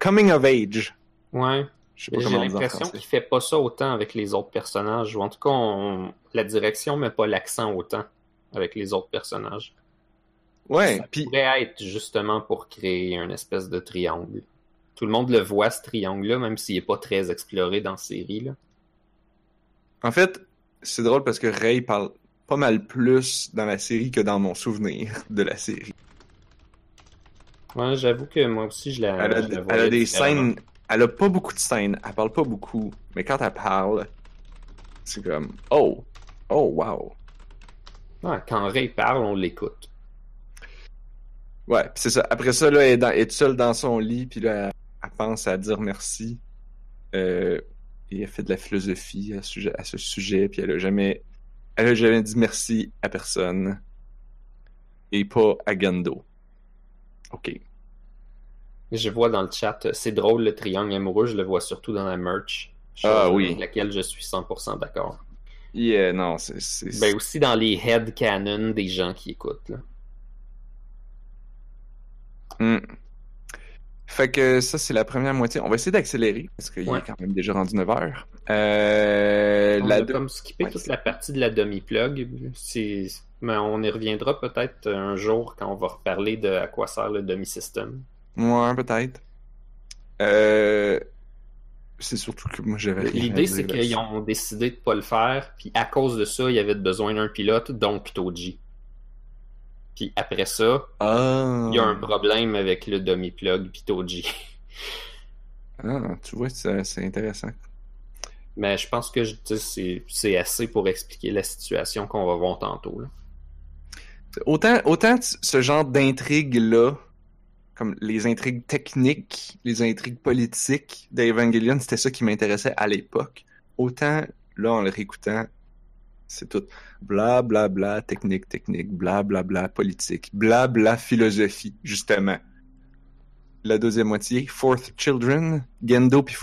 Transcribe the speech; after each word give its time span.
Coming 0.00 0.30
of 0.32 0.44
age. 0.44 0.94
Ouais. 1.32 1.66
J'ai 1.94 2.10
l'impression 2.16 2.88
qu'il 2.88 3.00
fait 3.02 3.20
pas 3.20 3.40
ça 3.40 3.58
autant 3.58 3.92
avec 3.92 4.14
les 4.14 4.34
autres 4.34 4.50
personnages, 4.50 5.14
ou 5.14 5.22
en 5.22 5.28
tout 5.28 5.38
cas, 5.38 5.50
on- 5.50 6.12
la 6.34 6.44
direction 6.44 6.96
met 6.96 7.10
pas 7.10 7.26
l'accent 7.26 7.72
autant 7.72 8.04
avec 8.54 8.74
les 8.74 8.92
autres 8.92 9.08
personnages. 9.08 9.74
Ouais, 10.68 10.98
Ça 10.98 11.06
puis 11.10 11.24
pourrait 11.24 11.62
être 11.62 11.82
justement 11.82 12.40
pour 12.40 12.68
créer 12.68 13.18
un 13.18 13.30
espèce 13.30 13.68
de 13.68 13.78
triangle. 13.78 14.42
Tout 14.94 15.06
le 15.06 15.12
monde 15.12 15.30
le 15.30 15.40
voit, 15.40 15.70
ce 15.70 15.82
triangle-là, 15.82 16.38
même 16.38 16.56
s'il 16.56 16.76
est 16.76 16.80
pas 16.82 16.98
très 16.98 17.30
exploré 17.30 17.80
dans 17.80 17.92
la 17.92 17.96
série. 17.96 18.40
Là. 18.40 18.52
En 20.02 20.12
fait, 20.12 20.40
c'est 20.82 21.02
drôle 21.02 21.24
parce 21.24 21.38
que 21.38 21.46
Ray 21.46 21.80
parle 21.82 22.10
pas 22.46 22.56
mal 22.56 22.86
plus 22.86 23.54
dans 23.54 23.64
la 23.66 23.78
série 23.78 24.10
que 24.10 24.20
dans 24.20 24.38
mon 24.38 24.54
souvenir 24.54 25.12
de 25.30 25.42
la 25.42 25.56
série. 25.56 25.94
Ouais, 27.74 27.96
j'avoue 27.96 28.26
que 28.26 28.44
moi 28.46 28.66
aussi, 28.66 28.92
je 28.92 29.02
la, 29.02 29.24
Elle 29.24 29.32
a, 29.32 29.42
je 29.42 29.48
la 29.48 29.64
elle 29.70 29.80
a 29.80 29.88
des 29.88 30.06
scènes. 30.06 30.56
Elle 30.92 31.02
a 31.02 31.08
pas 31.08 31.28
beaucoup 31.28 31.54
de 31.54 31.58
scènes. 31.58 31.98
Elle 32.04 32.12
parle 32.12 32.32
pas 32.32 32.44
beaucoup. 32.44 32.92
Mais 33.16 33.24
quand 33.24 33.38
elle 33.40 33.54
parle, 33.54 34.06
c'est 35.04 35.22
comme 35.24 35.52
Oh! 35.70 36.04
Oh, 36.48 36.70
wow! 36.74 37.12
Ouais, 38.22 38.38
quand 38.46 38.68
Ray 38.68 38.88
parle, 38.88 39.18
on 39.24 39.34
l'écoute. 39.34 39.88
Ouais, 41.66 41.84
pis 41.84 41.90
c'est 42.02 42.10
ça. 42.10 42.26
Après 42.30 42.52
ça, 42.52 42.70
là, 42.70 42.82
elle 42.84 42.92
est, 42.92 42.96
dans- 42.96 43.10
elle 43.10 43.20
est 43.20 43.32
seule 43.32 43.56
dans 43.56 43.72
son 43.74 43.98
lit, 43.98 44.26
puis 44.26 44.40
là, 44.40 44.66
elle, 44.66 44.72
elle 45.04 45.10
pense 45.10 45.46
à 45.46 45.56
dire 45.56 45.80
merci. 45.80 46.38
Euh, 47.14 47.60
et 48.10 48.22
elle 48.22 48.28
fait 48.28 48.42
de 48.42 48.50
la 48.50 48.56
philosophie 48.56 49.32
à 49.34 49.42
ce 49.42 49.50
sujet, 49.50 49.72
à 49.78 49.84
ce 49.84 49.96
sujet 49.98 50.48
puis 50.48 50.60
elle 50.62 50.70
a 50.70 50.78
jamais. 50.78 51.22
Elle 51.76 51.88
a 51.88 51.94
jamais 51.94 52.22
dit 52.22 52.36
merci 52.36 52.92
à 53.00 53.08
personne. 53.08 53.80
Et 55.10 55.24
pas 55.24 55.56
à 55.66 55.78
Gendo. 55.78 56.24
Ok. 57.32 57.58
Je 58.92 59.08
vois 59.10 59.30
dans 59.30 59.42
le 59.42 59.50
chat, 59.50 59.86
euh, 59.86 59.90
c'est 59.94 60.12
drôle 60.12 60.44
le 60.44 60.54
triangle 60.54 60.92
amoureux, 60.94 61.26
je 61.26 61.36
le 61.36 61.42
vois 61.42 61.60
surtout 61.60 61.92
dans 61.92 62.04
la 62.04 62.16
merch. 62.16 62.72
Ah 63.02 63.30
oui. 63.30 63.46
Avec 63.46 63.58
laquelle 63.58 63.90
je 63.90 64.00
suis 64.00 64.22
100% 64.22 64.78
d'accord. 64.78 65.18
Yeah, 65.74 66.12
non, 66.12 66.36
c'est. 66.38 67.00
Ben 67.00 67.16
aussi 67.16 67.40
dans 67.40 67.54
les 67.54 67.80
head 67.82 68.14
canon 68.14 68.70
des 68.70 68.88
gens 68.88 69.14
qui 69.14 69.30
écoutent. 69.30 69.70
Là. 69.70 69.78
Hmm. 72.60 72.78
Fait 74.06 74.30
que 74.30 74.60
ça, 74.60 74.76
c'est 74.76 74.92
la 74.92 75.06
première 75.06 75.32
moitié. 75.32 75.60
On 75.62 75.70
va 75.70 75.76
essayer 75.76 75.90
d'accélérer 75.92 76.50
parce 76.56 76.68
qu'il 76.70 76.86
Ouais. 76.88 76.98
est 76.98 77.02
quand 77.02 77.18
même 77.18 77.32
déjà 77.32 77.54
rendu 77.54 77.74
9 77.74 77.88
heures. 77.88 78.28
Euh, 78.50 79.80
On 79.82 79.86
la 79.86 79.94
a 79.96 80.02
comme 80.02 80.28
Ouais, 80.60 80.70
toute 80.70 80.86
la 80.86 80.98
partie 80.98 81.32
de 81.32 81.40
la 81.40 81.48
demi-plug. 81.48 82.28
Mais 83.40 83.56
on 83.56 83.82
y 83.82 83.90
reviendra 83.90 84.38
peut-être 84.38 84.86
un 84.88 85.16
jour 85.16 85.56
quand 85.56 85.72
on 85.72 85.76
va 85.76 85.88
reparler 85.88 86.36
de 86.36 86.50
à 86.50 86.66
quoi 86.68 86.86
sert 86.86 87.08
le 87.08 87.22
demi-système. 87.22 88.02
Ouais, 88.36 88.74
peut-être. 88.76 89.20
Euh, 90.20 90.98
c'est 91.98 92.16
surtout 92.16 92.48
que 92.48 92.62
moi 92.62 92.78
j'avais 92.78 93.10
L'idée, 93.10 93.46
c'est 93.46 93.66
qu'ils 93.66 93.96
ont 93.96 94.20
décidé 94.20 94.70
de 94.70 94.76
pas 94.76 94.94
le 94.94 95.02
faire, 95.02 95.52
puis 95.56 95.70
à 95.74 95.84
cause 95.84 96.16
de 96.16 96.24
ça, 96.24 96.48
il 96.50 96.54
y 96.54 96.58
avait 96.58 96.74
besoin 96.74 97.14
d'un 97.14 97.28
pilote, 97.28 97.70
donc 97.72 98.12
Toji. 98.14 98.58
Puis 99.94 100.12
après 100.16 100.46
ça, 100.46 100.86
Ah. 101.00 101.68
il 101.70 101.76
y 101.76 101.78
a 101.78 101.84
un 101.84 101.94
problème 101.96 102.54
avec 102.54 102.86
le 102.86 103.00
demi-plug 103.00 103.70
puis 103.70 103.82
Toji. 103.86 104.26
Ah, 105.84 106.00
tu 106.22 106.36
vois, 106.36 106.48
c'est 106.48 107.04
intéressant. 107.04 107.50
Mais 108.56 108.76
je 108.78 108.88
pense 108.88 109.10
que 109.10 109.22
c'est 110.08 110.36
assez 110.36 110.66
pour 110.68 110.86
expliquer 110.88 111.30
la 111.30 111.42
situation 111.42 112.06
qu'on 112.06 112.26
va 112.26 112.34
voir 112.36 112.58
tantôt. 112.58 113.00
là. 113.00 113.08
Autant, 114.46 114.78
autant 114.84 115.16
ce 115.20 115.60
genre 115.60 115.84
d'intrigue-là, 115.84 116.96
comme 117.74 117.96
les 118.00 118.26
intrigues 118.26 118.66
techniques, 118.66 119.58
les 119.64 119.82
intrigues 119.82 120.18
politiques 120.18 121.08
d'Evangelion, 121.10 121.78
c'était 121.80 121.96
ça 121.96 122.10
qui 122.10 122.24
m'intéressait 122.24 122.74
à 122.76 122.86
l'époque. 122.86 123.44
Autant, 123.78 124.24
là, 124.56 124.72
en 124.72 124.82
le 124.82 124.90
réécoutant, 124.90 125.46
c'est 126.26 126.48
tout 126.48 126.64
bla 127.00 127.42
bla 127.42 127.68
bla, 127.68 128.02
technique, 128.02 128.48
technique, 128.48 128.90
bla 128.90 129.22
bla 129.22 129.42
bla, 129.42 129.68
politique, 129.68 130.30
bla 130.32 130.66
bla, 130.68 130.96
philosophie, 130.96 131.74
justement. 131.82 132.38
La 133.64 133.78
deuxième 133.78 134.08
moitié, 134.08 134.46
Fourth 134.46 134.92
Children, 134.96 135.64
Gendo 135.84 136.22
puis 136.22 136.36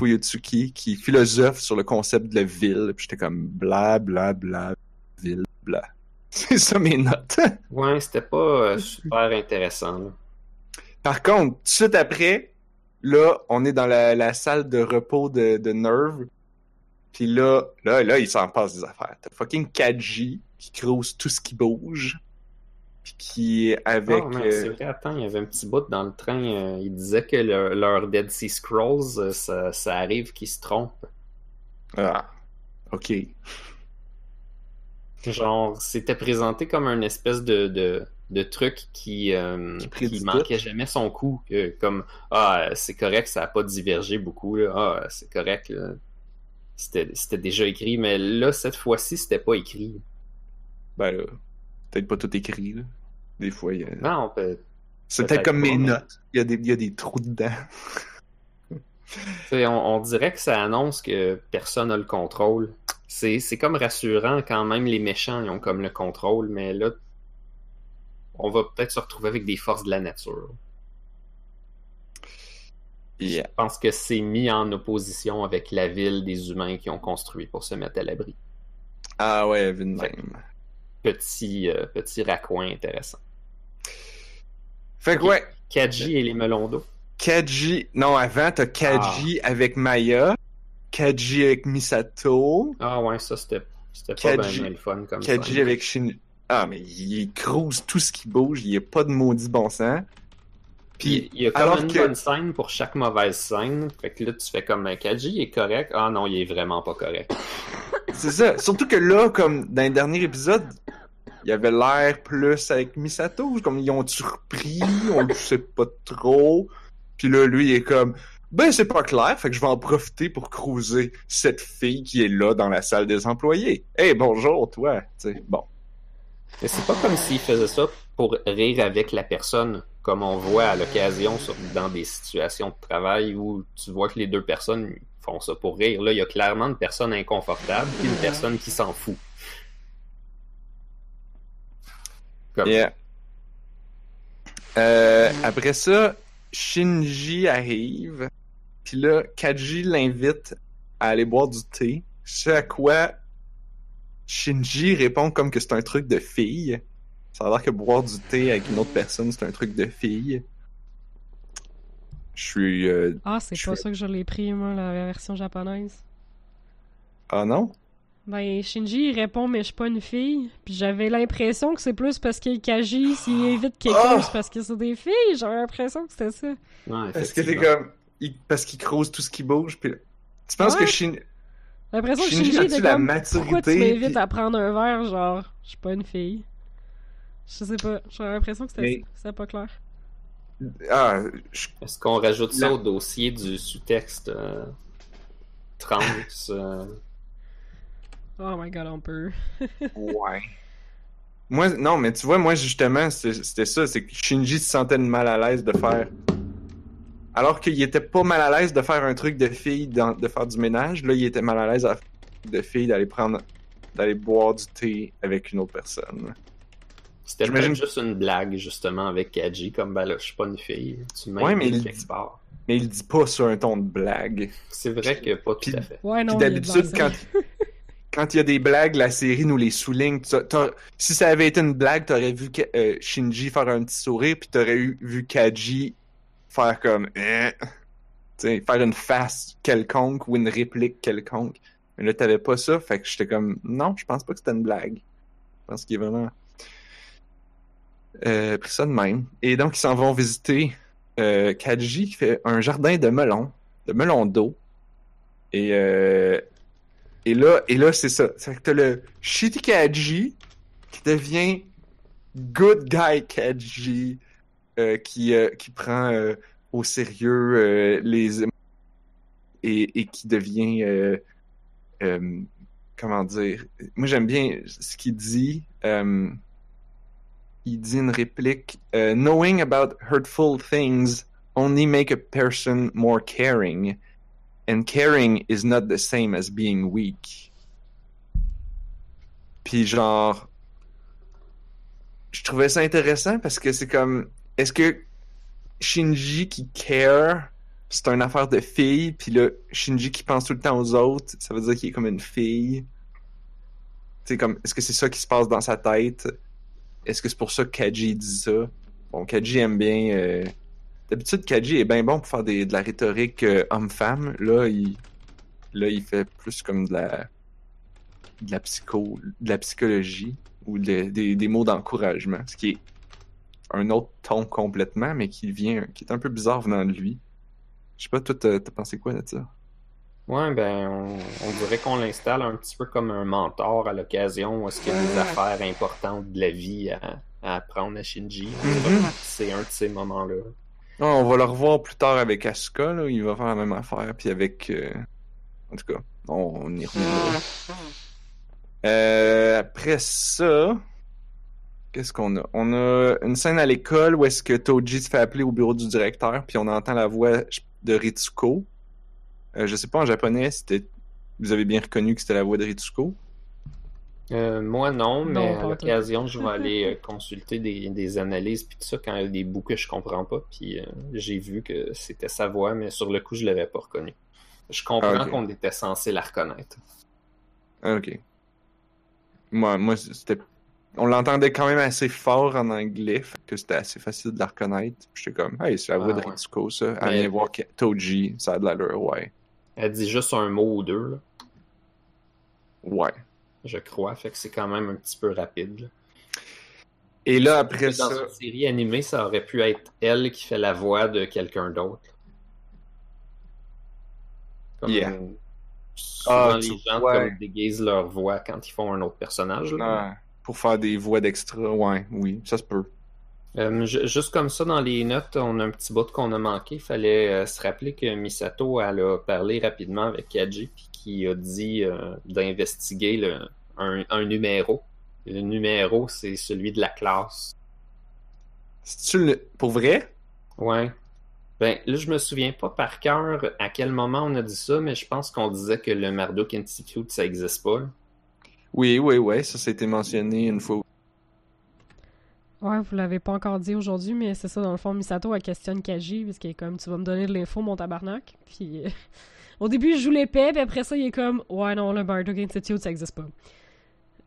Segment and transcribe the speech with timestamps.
[0.73, 2.93] qui philosophe sur le concept de la ville.
[2.95, 4.73] Puis j'étais comme bla bla bla,
[5.21, 5.83] ville, bla.
[6.29, 7.39] C'est ça mes notes.
[7.71, 10.13] Ouais, c'était pas euh, super intéressant.
[11.03, 12.53] Par contre, tout de suite après,
[13.01, 16.25] là, on est dans la, la salle de repos de, de Nerve.
[17.11, 19.15] Puis là, là, là, il s'en passe des affaires.
[19.21, 22.19] T'as fucking Kaji qui crouse tout ce qui bouge.
[23.03, 24.23] Puis qui avec...
[24.33, 26.43] C'est euh, vrai, attends, il y avait un petit bout dans le train.
[26.43, 30.59] euh, il disait que leur, leur Dead Sea Scrolls, euh, ça, ça arrive qu'ils se
[30.59, 31.07] trompent.
[31.97, 32.29] Ah,
[32.91, 33.13] ok.
[35.25, 40.09] Genre, c'était présenté comme un espèce de, de, de truc qui, euh, Qui
[40.57, 40.57] tout.
[40.57, 41.41] jamais son coup.
[41.79, 44.55] comme, ah, c'est correct, ça a pas divergé beaucoup.
[44.55, 44.71] Là.
[44.75, 45.69] Ah, c'est correct.
[45.69, 45.93] là.
[46.75, 49.99] C'était c'était déjà écrit, mais là, cette fois-ci, c'était pas écrit.
[50.97, 51.23] Ben là,
[51.91, 52.83] peut-être pas tout écrit, là.
[53.39, 53.95] Des fois, il y a...
[53.95, 54.59] Non, on peut-
[55.07, 56.19] C'est peut-être comme pas, mes mais- notes.
[56.33, 57.51] Il y, a des, il y a des trous dedans.
[59.51, 62.73] On, on dirait que ça annonce que personne n'a le contrôle.
[63.07, 66.91] C'est c'est comme rassurant quand même les méchants ils ont comme le contrôle, mais là,
[68.39, 70.49] on va peut-être se retrouver avec des forces de la nature.
[73.19, 73.43] Yeah.
[73.49, 77.47] Je pense que c'est mis en opposition avec la ville des humains qui ont construit
[77.47, 78.33] pour se mettre à l'abri.
[79.17, 80.37] Ah ouais, même.
[81.03, 83.19] Petit, euh, petit raccoin intéressant.
[84.99, 86.85] Fait que ouais, Kaji et les melons d'eau.
[87.17, 87.87] Kaji...
[87.93, 90.35] Non, avant, t'as Kaji avec Maya.
[90.91, 92.73] Kaji avec Misato.
[92.79, 95.61] Ah ouais, ça c'était c'était pas Kaji- bien le fun comme Kaji ça.
[95.61, 96.11] avec Shin...
[96.49, 98.63] Ah, mais il crouse tout ce qui bouge.
[98.63, 100.01] Il n'y a pas de maudit bon sens.
[100.97, 103.87] Puis il y a comme alors une que- bonne scène pour chaque mauvaise scène.
[104.01, 105.91] Fait que là, tu fais comme Kaji est correct.
[105.93, 107.31] Ah non, il est vraiment pas correct.
[108.13, 108.57] c'est ça.
[108.57, 110.67] Surtout que là, comme dans le dernier épisode,
[111.45, 113.59] il y avait l'air plus avec Misato.
[113.63, 114.81] Comme ils ont surpris,
[115.13, 116.67] on le sait pas trop.
[117.15, 118.15] Puis là, lui, il est comme...
[118.51, 122.23] Ben, c'est pas clair, fait que je vais en profiter pour cruiser cette fille qui
[122.25, 123.85] est là dans la salle des employés.
[123.95, 125.03] Hey, bonjour, toi.
[125.19, 125.63] Sais, bon.
[126.61, 130.65] Mais c'est pas comme s'il faisait ça pour rire avec la personne, comme on voit
[130.65, 131.37] à l'occasion
[131.73, 135.77] dans des situations de travail où tu vois que les deux personnes font ça pour
[135.77, 136.01] rire.
[136.01, 139.15] Là, il y a clairement une personne inconfortable et une personne qui s'en fout.
[142.53, 142.93] Comme Yeah.
[144.77, 146.15] Euh, après ça,
[146.51, 148.29] Shinji arrive.
[148.83, 150.55] Puis là, Kaji l'invite
[150.99, 152.03] à aller boire du thé.
[152.23, 153.13] Ce à quoi
[154.31, 156.79] Shinji répond comme que c'est un truc de fille.
[157.33, 159.87] Ça a l'air que boire du thé avec une autre personne, c'est un truc de
[159.87, 160.43] fille.
[162.35, 162.87] Je suis...
[162.87, 166.03] euh, Ah, c'est pas ça que je l'ai pris, moi, la version japonaise.
[167.29, 167.71] Ah non?
[168.27, 170.51] Ben, Shinji, il répond, mais je suis pas une fille.
[170.63, 174.21] Puis j'avais l'impression que c'est plus parce qu'il Kaji, s'il évite quelqu'un, Ah!
[174.21, 175.35] c'est parce que c'est des filles.
[175.37, 176.47] J'avais l'impression que c'était ça.
[176.49, 177.77] Ouais, Parce que c'est effectivement.
[177.77, 177.91] comme...
[178.19, 179.79] il- Parce qu'il croise tout ce qui bouge.
[179.79, 179.93] Puis...
[180.47, 180.81] Tu penses Ouais.
[180.81, 181.13] que Shin...
[181.91, 184.71] J'ai l'impression que Shinji était la comme, maturité, pourquoi tu m'invites puis- à prendre un
[184.73, 186.43] verre, genre, je suis pas une fille.
[187.47, 189.67] Je sais pas, j'avais l'impression que c'était Mais- c'était pas clair.
[190.91, 191.21] Ah,
[191.51, 194.65] je Est-ce qu'on rajoute ça au dossier du sous-texte euh,
[195.79, 195.99] trans?
[196.49, 196.85] euh,
[198.37, 199.31] Oh my god, on peut.
[199.95, 200.41] Ouais.
[201.49, 203.87] Moi, non, mais tu vois, moi, justement, c'était ça.
[203.87, 206.07] C'est que Shinji se sentait mal à l'aise de faire.
[207.39, 210.27] Alors qu'il était pas mal à l'aise de faire un truc de fille, dans- de
[210.27, 211.97] faire du ménage, là, il était mal à l'aise à-
[212.49, 213.39] de fille d'aller prendre.
[213.95, 216.33] d'aller boire du thé avec une autre personne.
[217.25, 220.57] C'était J'imagine- juste une blague, justement, avec Kaji, comme ben là, je suis pas une
[220.57, 220.99] fille.
[221.21, 222.39] Tu Ouais, mais il- quelque part.
[222.67, 224.51] Mais il dit pas sur un ton de blague.
[224.69, 225.99] C'est vrai que pas tout à fait.
[226.03, 227.09] Ouais, non, Puis d'habitude, quand,
[228.13, 230.21] quand il y a des blagues, la série nous les souligne.
[230.21, 233.95] T'as- t'as- si ça avait été une blague, t'aurais vu euh, Shinji faire un petit
[233.97, 235.95] sourire, puis t'aurais eu, vu Kaji
[236.49, 237.09] faire comme...
[237.15, 237.51] Eh.
[238.37, 241.57] Tu sais, faire une face quelconque ou une réplique quelconque.
[241.97, 243.59] Mais là, t'avais pas ça, fait que j'étais comme...
[243.63, 244.95] Non, je pense pas que c'était une blague.
[244.95, 246.29] Je pense qu'il est vraiment...
[248.25, 249.25] Euh, pris ça de même.
[249.41, 250.75] Et donc, ils s'en vont visiter
[251.19, 253.51] euh, Kaji qui fait un jardin de melons.
[253.87, 254.55] de melon d'eau.
[255.53, 256.39] Et, euh,
[257.25, 258.29] et là, et là c'est ça.
[258.37, 260.35] C'est que t'as le Shitty Kaji
[260.91, 261.63] qui devient
[262.35, 264.19] Good Guy Kaji,
[264.97, 266.35] qui, euh, qui prend euh,
[266.71, 268.43] au sérieux euh, les
[269.63, 271.17] et, et qui devient euh,
[272.03, 272.41] euh,
[272.95, 273.65] comment dire
[273.95, 276.29] moi j'aime bien ce qu'il dit euh,
[277.65, 281.25] il dit une réplique euh, knowing about hurtful things
[281.55, 283.97] only make a person more caring
[284.67, 287.51] and caring is not the same as being weak
[289.63, 290.47] puis genre
[292.31, 295.01] je trouvais ça intéressant parce que c'est comme est-ce que
[295.79, 297.49] Shinji qui care
[297.89, 301.33] c'est une affaire de fille, puis là, Shinji qui pense tout le temps aux autres,
[301.39, 302.85] ça veut dire qu'il est comme une fille?
[304.25, 306.27] Sais, comme, est-ce que c'est ça qui se passe dans sa tête?
[307.03, 308.69] Est-ce que c'est pour ça que Kaji dit ça?
[309.11, 310.15] Bon, Kaji aime bien...
[310.15, 310.45] euh,
[311.09, 314.35] D'habitude, Kaji est bien bon pour faire de la rhétorique euh, homme-femme.
[314.39, 314.95] Là, il...
[315.73, 317.27] Là, il fait plus comme de la...
[318.41, 319.19] de la psycho...
[319.41, 320.35] de la psychologie
[320.67, 322.77] ou de- des, des mots d'encouragement, ce qui est
[323.71, 325.85] un autre ton complètement, mais qui vient...
[325.93, 327.19] qui est un peu bizarre venant de lui.
[327.97, 329.47] Je sais pas, toi, t'as t'as pensé quoi de ça?
[330.27, 331.17] Ouais, ben, on,
[331.47, 334.93] on dirait qu'on l'installe un petit peu comme un mentor à l'occasion où est-ce qu'il
[334.93, 338.47] y a des affaires importantes de la vie à, à apprendre à Shinji.
[338.63, 339.05] Mhm.
[339.21, 340.35] C'est un de ces moments-là.
[340.99, 343.09] Ah, on va le revoir plus tard avec Asuka, là.
[343.09, 344.69] Il va faire la même affaire, puis avec...
[344.69, 344.93] euh,
[345.71, 347.43] En tout cas, on, on y reviendra.
[348.85, 350.77] Euh, après ça...
[351.91, 352.47] Qu'est-ce qu'on a?
[352.53, 355.73] On a une scène à l'école où est-ce que Toji se fait appeler au bureau
[355.73, 357.43] du directeur, puis on entend la voix
[357.83, 358.63] de Ritsuko.
[359.57, 360.87] Euh, je sais pas en japonais, c'était...
[361.39, 363.15] Vous avez bien reconnu que c'était la voix de Ritsuko?
[364.31, 368.63] Euh, moi, non, mais Non, à l'occasion, je vais aller euh, consulter des, des analyses
[368.63, 370.41] puis tout ça quand il y a des bouts que je comprends pas.
[370.51, 373.79] Puis euh, j'ai vu que c'était sa voix, mais sur le coup, je l'avais pas
[373.79, 374.13] reconnu.
[374.69, 376.77] Je comprends Ah, qu'on était censé la reconnaître.
[377.81, 378.19] Ah, ok.
[379.51, 380.37] Moi, moi c'était.
[380.99, 384.47] On l'entendait quand même assez fort en anglais, fait que c'était assez facile de la
[384.47, 385.07] reconnaître.
[385.13, 386.31] J'étais comme, hey, c'est la voix Ah, de ouais.
[386.31, 386.95] Ritsuko, ça.
[387.01, 389.31] Elle voir Toji, ça a de l'allure, ouais.
[389.75, 391.17] Elle dit juste un mot ou deux, là,
[392.83, 393.13] Ouais.
[393.65, 394.15] je crois.
[394.15, 395.81] Fait que c'est quand même un petit peu rapide.
[395.81, 395.87] là.
[397.25, 398.23] Et là, après Dans ça.
[398.23, 402.01] une série animée, ça aurait pu être elle qui fait la voix de quelqu'un d'autre.
[404.79, 405.11] Comme Yeah.
[405.11, 405.35] souvent
[406.27, 407.13] Ah, les gens ouais.
[407.29, 409.73] comme déguisent leur voix quand ils font un autre personnage.
[409.73, 410.15] là.
[410.49, 412.83] Pour faire des voix d'extra, ouais, oui, ça se peut.
[413.59, 416.39] Euh, ju- juste comme ça, dans les notes, on a un petit bout qu'on a
[416.39, 416.77] manqué.
[416.77, 421.27] Il fallait euh, se rappeler que Misato elle a parlé rapidement avec Kaji puis qui
[421.27, 423.31] a dit euh, d'investiguer
[423.77, 424.81] un, un numéro.
[425.27, 427.55] Le numéro, c'est celui de la classe.
[428.81, 429.47] C'est-tu le...
[429.59, 430.11] Pour vrai?
[430.57, 430.91] Ouais.
[431.59, 434.81] Ben, là, je me souviens pas par cœur à quel moment on a dit ça,
[434.81, 437.81] mais je pense qu'on disait que le Marduk Institute, ça existe pas.
[437.81, 437.89] là.
[438.79, 440.81] Oui, oui, oui, ça, ça a été mentionné une fois.
[442.61, 445.41] Ouais, vous l'avez pas encore dit aujourd'hui, mais c'est ça, dans le fond, Misato, elle
[445.41, 448.35] questionne Kaji, parce qu'elle est comme, tu vas me donner de l'info, mon tabarnak.
[448.45, 448.89] Puis, euh,
[449.59, 452.37] au début, il joue l'épée, puis après ça, il est comme, ouais, non, le Bardock
[452.37, 453.27] Institute, ça existe pas.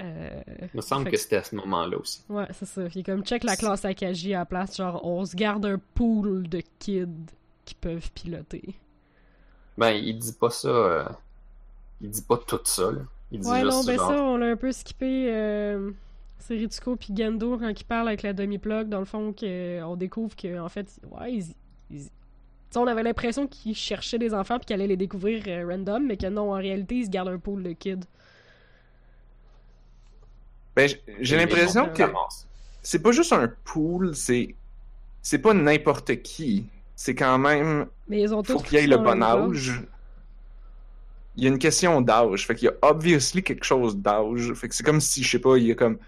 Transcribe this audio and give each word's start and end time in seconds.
Euh, 0.02 0.42
Il 0.60 0.68
me 0.76 0.82
semble 0.82 1.04
Fait 1.04 1.10
que 1.12 1.16
que- 1.16 1.22
c'était 1.22 1.36
à 1.36 1.44
ce 1.44 1.54
moment-là 1.56 1.96
aussi. 1.96 2.22
ouais, 2.28 2.46
c'est 2.52 2.66
ça. 2.66 2.82
Puis, 2.84 2.92
il 2.96 3.00
est 3.00 3.04
comme, 3.04 3.24
check 3.24 3.44
la 3.44 3.56
classe 3.56 3.86
à 3.86 3.94
Kaji 3.94 4.34
à 4.34 4.40
la 4.40 4.44
place, 4.44 4.76
genre, 4.76 5.02
on 5.02 5.24
se 5.24 5.34
garde 5.34 5.64
un 5.64 5.78
pool 5.94 6.46
de 6.46 6.62
kids 6.78 7.06
qui 7.64 7.74
peuvent 7.74 8.10
piloter. 8.12 8.74
Ben, 9.78 9.92
il 9.92 10.18
dit 10.18 10.32
pas 10.34 10.50
ça. 10.50 10.68
euh, 10.68 11.04
Il 12.02 12.10
dit 12.10 12.20
pas 12.22 12.36
tout 12.36 12.60
ça, 12.64 12.90
là. 12.92 13.00
Il 13.32 13.40
dit 13.40 13.48
Ouais, 13.48 13.60
juste 13.60 13.72
non, 13.72 13.84
ben 13.84 13.98
genre. 13.98 14.08
ça, 14.08 14.22
on 14.22 14.36
l'a 14.36 14.46
un 14.46 14.56
peu 14.56 14.72
skippé. 14.72 15.26
Euh, 15.32 15.90
c'est 16.38 16.54
Ritsuko 16.56 16.96
puis 16.96 17.14
Gendo 17.16 17.58
quand 17.58 17.68
ils 17.80 17.84
parlent 17.84 18.08
avec 18.08 18.22
la 18.22 18.32
demi-plug, 18.32 18.88
dans 18.88 18.98
le 19.00 19.04
fond, 19.04 19.32
que, 19.32 19.82
on 19.82 19.96
découvre 19.96 20.36
que 20.36 20.58
en 20.60 20.68
fait, 20.68 20.88
ouais, 21.10 21.32
ils. 21.34 21.44
ils- 21.90 22.04
tu 22.70 22.78
sais, 22.78 22.78
on 22.80 22.86
avait 22.86 23.02
l'impression 23.02 23.46
qu'ils 23.46 23.76
cherchaient 23.76 24.18
des 24.18 24.32
enfants 24.34 24.58
puis 24.58 24.66
qu'ils 24.66 24.74
allaient 24.74 24.86
les 24.86 24.96
découvrir 24.96 25.44
euh, 25.46 25.66
random, 25.68 26.06
mais 26.06 26.16
que 26.16 26.26
non, 26.26 26.52
en 26.54 26.56
réalité, 26.56 26.96
ils 26.96 27.04
se 27.06 27.10
gardent 27.10 27.28
un 27.28 27.38
pool 27.38 27.62
de 27.62 27.72
kids. 27.72 28.00
Ben, 30.76 30.88
j'ai 31.20 31.36
l'impression 31.36 31.88
que 31.90 32.02
c'est 32.82 33.02
pas 33.02 33.12
juste 33.12 33.32
un 33.32 33.48
pool, 33.64 34.14
c'est 34.16 34.54
c'est 35.22 35.38
pas 35.38 35.54
n'importe 35.54 36.22
qui. 36.22 36.66
C'est 36.96 37.14
quand 37.14 37.38
même 37.38 37.86
Mais 38.08 38.22
ils 38.22 38.34
ont 38.34 38.42
tous. 38.42 38.52
faut 38.54 38.60
qu'il 38.60 38.78
y 38.78 38.82
ait 38.82 38.86
le 38.86 38.98
bon 38.98 39.22
âge. 39.22 39.82
Il 41.36 41.44
y 41.44 41.46
a 41.46 41.50
une 41.50 41.58
question 41.58 42.00
d'âge. 42.00 42.46
Fait 42.46 42.54
qu'il 42.54 42.66
y 42.66 42.68
a 42.68 42.74
obviously 42.82 43.42
quelque 43.42 43.64
chose 43.64 43.96
d'âge. 43.96 44.52
Fait 44.54 44.68
que 44.68 44.74
c'est 44.74 44.84
comme 44.84 45.00
si, 45.00 45.22
je 45.22 45.30
sais 45.30 45.38
pas, 45.38 45.56
il 45.56 45.64
y 45.66 45.72
a 45.72 45.74
comme 45.74 45.98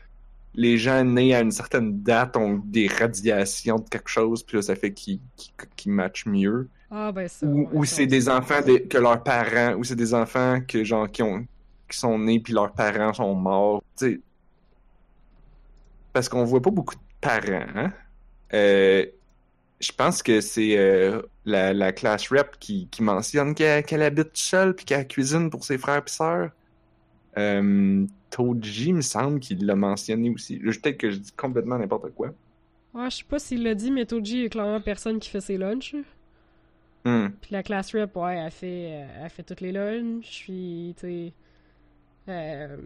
les 0.55 0.79
gens 0.79 1.03
nés 1.03 1.35
à 1.35 1.41
une 1.41 1.51
certaine 1.51 2.01
date 2.03 2.37
ont 2.37 2.63
des 2.65 2.87
radiations 2.87 3.79
de 3.81 3.89
quelque 3.89 4.09
chose, 4.09 4.43
puis 4.45 4.57
là, 4.59 4.63
ça 4.63 4.77
fait 4.77 4.93
qu'ils 4.93 5.19
qu'ils- 5.37 5.53
qu'ils 5.75 5.93
matchent 5.93 6.27
mieux. 6.27 6.69
Ah, 6.91 7.11
ben 7.11 7.27
ça. 7.27 7.45
Ou, 7.47 7.69
ou 7.73 7.85
c'est 7.85 8.07
des 8.07 8.29
enfants 8.29 8.61
que 8.89 8.99
leurs 8.99 9.23
parents, 9.23 9.75
ou 9.75 9.83
c'est 9.83 9.97
des 9.97 10.15
enfants 10.15 10.61
que 10.67 10.85
genre 10.85 11.11
qui 11.11 11.23
ont 11.23 11.45
qui 11.89 11.99
sont 11.99 12.19
nés 12.19 12.39
puis 12.41 12.53
leurs 12.53 12.73
parents 12.73 13.13
sont 13.13 13.35
morts. 13.35 13.83
Tu 13.99 14.07
sais, 14.07 14.21
parce 16.13 16.29
qu'on 16.29 16.45
voit 16.45 16.63
pas 16.63 16.71
beaucoup 16.71 16.95
de 16.95 17.01
parents. 17.21 17.67
Hein? 17.75 17.93
Euh, 18.53 19.07
je 19.85 19.93
pense 19.93 20.23
que 20.23 20.41
c'est 20.41 20.77
euh, 20.79 21.23
la, 21.45 21.73
la 21.75 21.93
classe 21.93 22.29
rep 22.31 22.59
qui, 22.59 22.89
qui 22.91 23.03
mentionne 23.03 23.55
qu'elle 23.55 24.03
habite 24.03 24.37
seule 24.37 24.75
puis 24.75 24.85
qu'elle 24.87 25.07
cuisine 25.09 25.51
pour 25.51 25.65
ses 25.65 25.79
frères 25.79 26.03
et 26.07 26.11
sœurs. 26.11 26.51
Euh, 27.39 28.07
Toji, 28.31 28.89
il 28.91 28.95
me 28.97 29.03
semble 29.03 29.41
qu'il 29.41 29.65
l'a 29.67 29.77
mentionné 29.77 30.31
aussi. 30.31 30.59
Peut-être 30.59 30.99
que 30.99 31.11
je 31.11 31.19
dis 31.19 31.33
complètement 31.33 31.79
n'importe 31.79 32.13
quoi. 32.15 32.35
Ouais, 32.95 33.11
je 33.11 33.17
sais 33.19 33.25
pas 33.25 33.39
s'il 33.39 33.63
l'a 33.63 33.75
dit, 33.75 33.91
mais 33.91 34.07
Toji 34.07 34.45
est 34.45 34.49
clairement 34.51 34.81
personne 34.81 35.19
qui 35.21 35.29
fait 35.29 35.41
ses 35.43 35.59
lunchs. 35.59 35.97
Hmm. 37.05 37.29
Puis 37.41 37.51
la 37.53 37.63
classe 37.63 37.95
rep, 37.95 38.17
ouais, 38.17 38.37
elle 38.37 38.51
fait, 38.51 38.89
euh, 38.93 39.25
elle 39.25 39.31
fait 39.31 39.43
toutes 39.43 39.61
les 39.61 39.73
lunchs. 39.73 40.43
Puis, 40.45 40.95
tu 40.99 41.07
sais. 41.07 41.35
euh, 42.29 42.77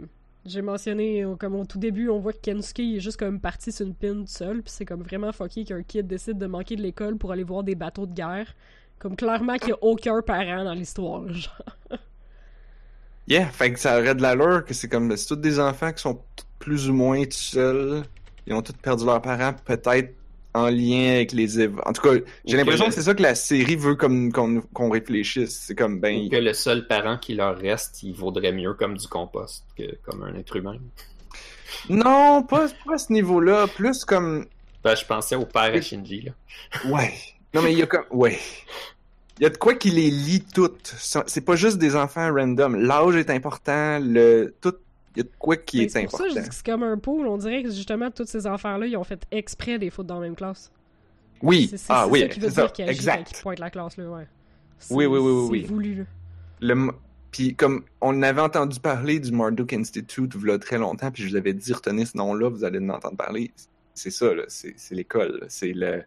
J'ai 0.48 0.62
mentionné, 0.62 1.24
euh, 1.24 1.36
comme 1.36 1.54
au 1.56 1.66
tout 1.66 1.78
début, 1.78 2.08
on 2.08 2.18
voit 2.20 2.32
que 2.32 2.40
Kensuke 2.40 2.80
est 2.80 3.00
juste 3.00 3.18
comme 3.18 3.38
parti 3.38 3.70
sur 3.70 3.86
une 3.86 3.94
pin 3.94 4.14
tout 4.14 4.26
seul. 4.26 4.62
Puis 4.62 4.72
c'est 4.74 4.86
comme 4.86 5.02
vraiment 5.02 5.30
fucké 5.30 5.64
qu'un 5.64 5.82
kid 5.82 6.06
décide 6.06 6.38
de 6.38 6.46
manquer 6.46 6.74
de 6.76 6.82
l'école 6.82 7.18
pour 7.18 7.32
aller 7.32 7.44
voir 7.44 7.62
des 7.62 7.74
bateaux 7.74 8.06
de 8.06 8.14
guerre. 8.14 8.54
Comme 8.98 9.14
clairement 9.14 9.56
qu'il 9.56 9.68
n'y 9.68 9.72
a 9.74 9.78
aucun 9.82 10.22
parent 10.22 10.64
dans 10.64 10.72
l'histoire, 10.72 11.28
genre. 11.32 11.62
Yeah, 13.26 13.46
fait 13.46 13.74
que 13.74 13.78
ça 13.78 13.98
aurait 14.00 14.14
de 14.14 14.22
l'allure 14.22 14.64
que 14.64 14.72
c'est 14.72 14.88
comme, 14.88 15.14
c'est 15.14 15.26
tous 15.26 15.36
des 15.36 15.60
enfants 15.60 15.92
qui 15.92 16.00
sont 16.00 16.22
plus 16.58 16.88
ou 16.88 16.94
moins 16.94 17.24
tout 17.24 17.32
seuls. 17.32 18.02
Ils 18.46 18.54
ont 18.54 18.62
tous 18.62 18.72
perdu 18.72 19.04
leurs 19.04 19.20
parents, 19.20 19.52
peut-être 19.52 20.14
en 20.54 20.68
lien 20.70 21.12
avec 21.16 21.32
les 21.32 21.60
év- 21.60 21.78
En 21.84 21.92
tout 21.92 22.02
cas, 22.02 22.14
j'ai 22.44 22.54
Ou 22.54 22.58
l'impression 22.58 22.84
que 22.86 22.90
que 22.90 22.94
c'est 22.96 23.02
ça 23.02 23.14
que 23.14 23.22
la 23.22 23.34
série 23.34 23.76
veut 23.76 23.94
comme 23.94 24.32
qu'on 24.32 24.90
réfléchisse. 24.90 25.64
C'est 25.66 25.74
comme, 25.74 26.00
ben, 26.00 26.28
Que 26.30 26.36
le 26.36 26.52
seul 26.52 26.86
parent 26.86 27.18
qui 27.18 27.34
leur 27.34 27.56
reste, 27.58 28.02
il 28.02 28.14
vaudrait 28.14 28.52
mieux 28.52 28.74
comme 28.74 28.96
du 28.96 29.06
compost 29.08 29.64
que 29.76 29.96
comme 30.04 30.22
un 30.22 30.34
être 30.34 30.56
humain. 30.56 30.78
non, 31.88 32.42
pas, 32.42 32.66
pas 32.86 32.94
à 32.94 32.98
ce 32.98 33.12
niveau-là. 33.12 33.66
Plus 33.68 34.04
comme, 34.04 34.46
Ben, 34.82 34.94
je 34.94 35.04
pensais 35.04 35.36
au 35.36 35.44
père 35.46 35.74
à 35.74 35.80
Shinji, 35.80 36.22
là. 36.22 36.32
ouais. 36.90 37.12
Non, 37.54 37.62
mais 37.62 37.72
il 37.72 37.78
y 37.78 37.82
a 37.82 37.86
comme, 37.86 38.04
ouais. 38.10 38.38
Il 39.38 39.44
y 39.44 39.46
a 39.46 39.50
de 39.50 39.56
quoi 39.56 39.74
qui 39.74 39.90
les 39.90 40.10
lie 40.10 40.42
toutes. 40.52 40.94
C'est 40.98 41.40
pas 41.44 41.54
juste 41.56 41.78
des 41.78 41.94
enfants 41.94 42.32
random. 42.34 42.74
L'âge 42.74 43.14
est 43.16 43.30
important, 43.30 43.98
le, 44.02 44.54
tout, 44.60 44.74
y 45.18 45.20
a 45.20 45.24
de 45.24 45.30
quoi 45.38 45.56
qui 45.56 45.82
est 45.82 45.88
C'est 45.88 46.02
pour 46.04 46.10
ça 46.12 46.16
important. 46.18 46.34
que 46.34 46.38
je 46.40 46.42
dis 46.44 46.48
que 46.48 46.54
c'est 46.54 46.66
comme 46.66 46.82
un 46.82 46.98
pool. 46.98 47.26
On 47.26 47.36
dirait 47.38 47.62
que 47.62 47.70
justement, 47.70 48.10
tous 48.10 48.26
ces 48.26 48.46
enfants-là, 48.46 48.86
ils 48.86 48.96
ont 48.96 49.04
fait 49.04 49.24
exprès 49.30 49.78
des 49.78 49.90
fautes 49.90 50.06
dans 50.06 50.16
la 50.16 50.20
même 50.22 50.36
classe. 50.36 50.70
Oui, 51.42 51.68
C'est 51.70 51.76
c'est- 51.76 51.86
ah 51.92 52.02
c'est 52.06 52.10
oui, 52.10 52.20
ça 52.20 52.28
qui 52.28 52.40
veut 52.40 52.48
c'est 52.50 52.54
ça, 52.54 52.72
exact. 52.86 53.40
pointe 53.42 53.58
la 53.60 53.70
classe, 53.70 53.96
là, 53.96 54.08
ouais. 54.10 54.26
C'est- 54.78 54.94
Oui, 54.94 55.06
oui, 55.06 55.18
oui, 55.18 55.30
oui, 55.30 55.44
C'est 55.46 55.50
oui. 55.52 55.62
voulu, 55.64 55.94
là. 55.94 56.04
le 56.60 56.90
puis 57.30 57.54
comme 57.54 57.84
on 58.00 58.22
avait 58.22 58.40
entendu 58.40 58.80
parler 58.80 59.20
du 59.20 59.32
Marduk 59.32 59.72
Institute 59.74 60.32
il 60.34 60.48
y 60.48 60.50
a 60.50 60.58
très 60.58 60.78
longtemps 60.78 61.10
puis 61.10 61.22
je 61.24 61.28
vous 61.28 61.36
avais 61.36 61.52
dit 61.52 61.72
retenez 61.74 62.06
ce 62.06 62.16
nom-là 62.16 62.48
vous 62.48 62.64
allez 62.64 62.78
en 62.78 62.88
entendre 62.88 63.18
parler 63.18 63.52
c'est 63.92 64.10
ça 64.10 64.32
là 64.32 64.44
c'est 64.48 64.72
c'est 64.78 64.94
l'école 64.94 65.44
c'est 65.48 65.74
le 65.74 66.04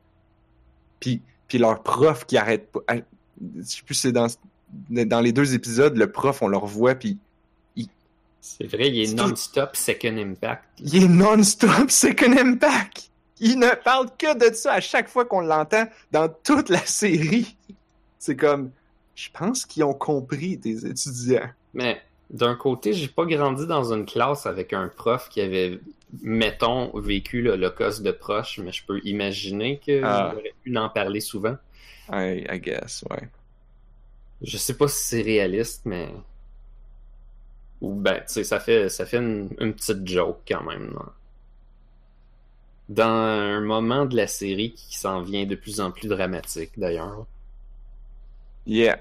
puis 1.00 1.22
puis 1.48 1.60
leur 1.60 1.84
prof 1.84 2.26
qui 2.26 2.38
arrête 2.38 2.72
pas 2.72 2.80
ah, 2.88 2.96
je 2.96 3.62
sais 3.62 3.84
plus 3.86 3.94
si 3.94 4.02
c'est 4.02 4.12
dans 4.12 4.28
dans 4.90 5.22
les 5.22 5.32
deux 5.32 5.54
épisodes 5.54 5.96
le 5.96 6.12
prof 6.12 6.42
on 6.42 6.48
le 6.48 6.58
revoit 6.58 6.96
puis 6.96 7.20
C'est 8.44 8.66
vrai, 8.66 8.90
il 8.90 9.00
est 9.10 9.14
non-stop 9.14 9.76
Second 9.76 10.18
Impact. 10.18 10.64
il 10.80 11.04
est 11.04 11.08
non-stop 11.08 11.90
Second 11.92 12.32
Impact 12.38 13.10
il 13.44 13.58
ne 13.58 13.74
parle 13.84 14.08
que 14.20 14.38
de 14.38 14.54
ça 14.54 14.74
à 14.74 14.82
chaque 14.82 15.08
fois 15.10 15.26
qu'on 15.26 15.42
l'entend 15.42 15.86
dans 16.12 16.28
toute 16.44 16.70
la 16.70 16.86
série 16.86 17.56
c'est 18.20 18.36
comme 18.36 18.72
je 19.16 19.30
pense 19.34 19.66
qu'ils 19.66 19.84
ont 19.84 19.94
compris 19.94 20.58
des 20.58 20.86
étudiants 20.86 21.50
Mais 21.74 22.02
d'un 22.30 22.56
côté, 22.56 22.94
j'ai 22.94 23.08
pas 23.10 23.26
grandi 23.26 23.68
dans 23.68 23.92
une 23.94 24.06
classe 24.06 24.46
avec 24.46 24.72
un 24.74 24.88
prof 24.88 25.28
qui 25.30 25.42
avait, 25.42 25.80
mettons, 26.22 26.98
vécu 26.98 27.42
l'Holocauste 27.42 28.04
de 28.04 28.12
proche, 28.12 28.58
mais 28.60 28.72
je 28.72 28.86
peux 28.86 29.02
imaginer 29.04 29.80
qu'il 29.80 30.02
Ah. 30.06 30.32
aurait 30.34 30.54
pu 30.64 30.76
en 30.78 30.88
parler 30.90 31.20
souvent. 31.20 31.58
I, 32.10 32.46
I 32.50 32.60
guess 32.60 33.04
ouais 33.10 33.28
Je 34.42 34.58
sais 34.58 34.76
pas 34.78 34.88
si 34.88 35.04
c'est 35.04 35.22
réaliste, 35.24 35.82
mais. 35.86 36.08
Ou 37.82 37.96
ben, 37.96 38.18
tu 38.20 38.26
sais, 38.28 38.44
ça 38.44 38.60
fait, 38.60 38.88
une, 39.14 39.50
petite 39.50 40.08
joke 40.08 40.40
quand 40.48 40.64
même. 40.64 40.92
là. 40.94 41.06
Dans 42.90 43.06
un 43.06 43.62
moment 43.62 44.06
de 44.06 44.16
la 44.16 44.28
série 44.28 44.74
qui 44.74 44.98
s'en 44.98 45.22
vient 45.22 45.46
de 45.46 45.56
plus 45.56 45.80
en 45.80 45.92
plus 45.92 46.08
dramatique, 46.08 46.72
d'ailleurs. 46.78 47.26
Yeah. 48.68 49.00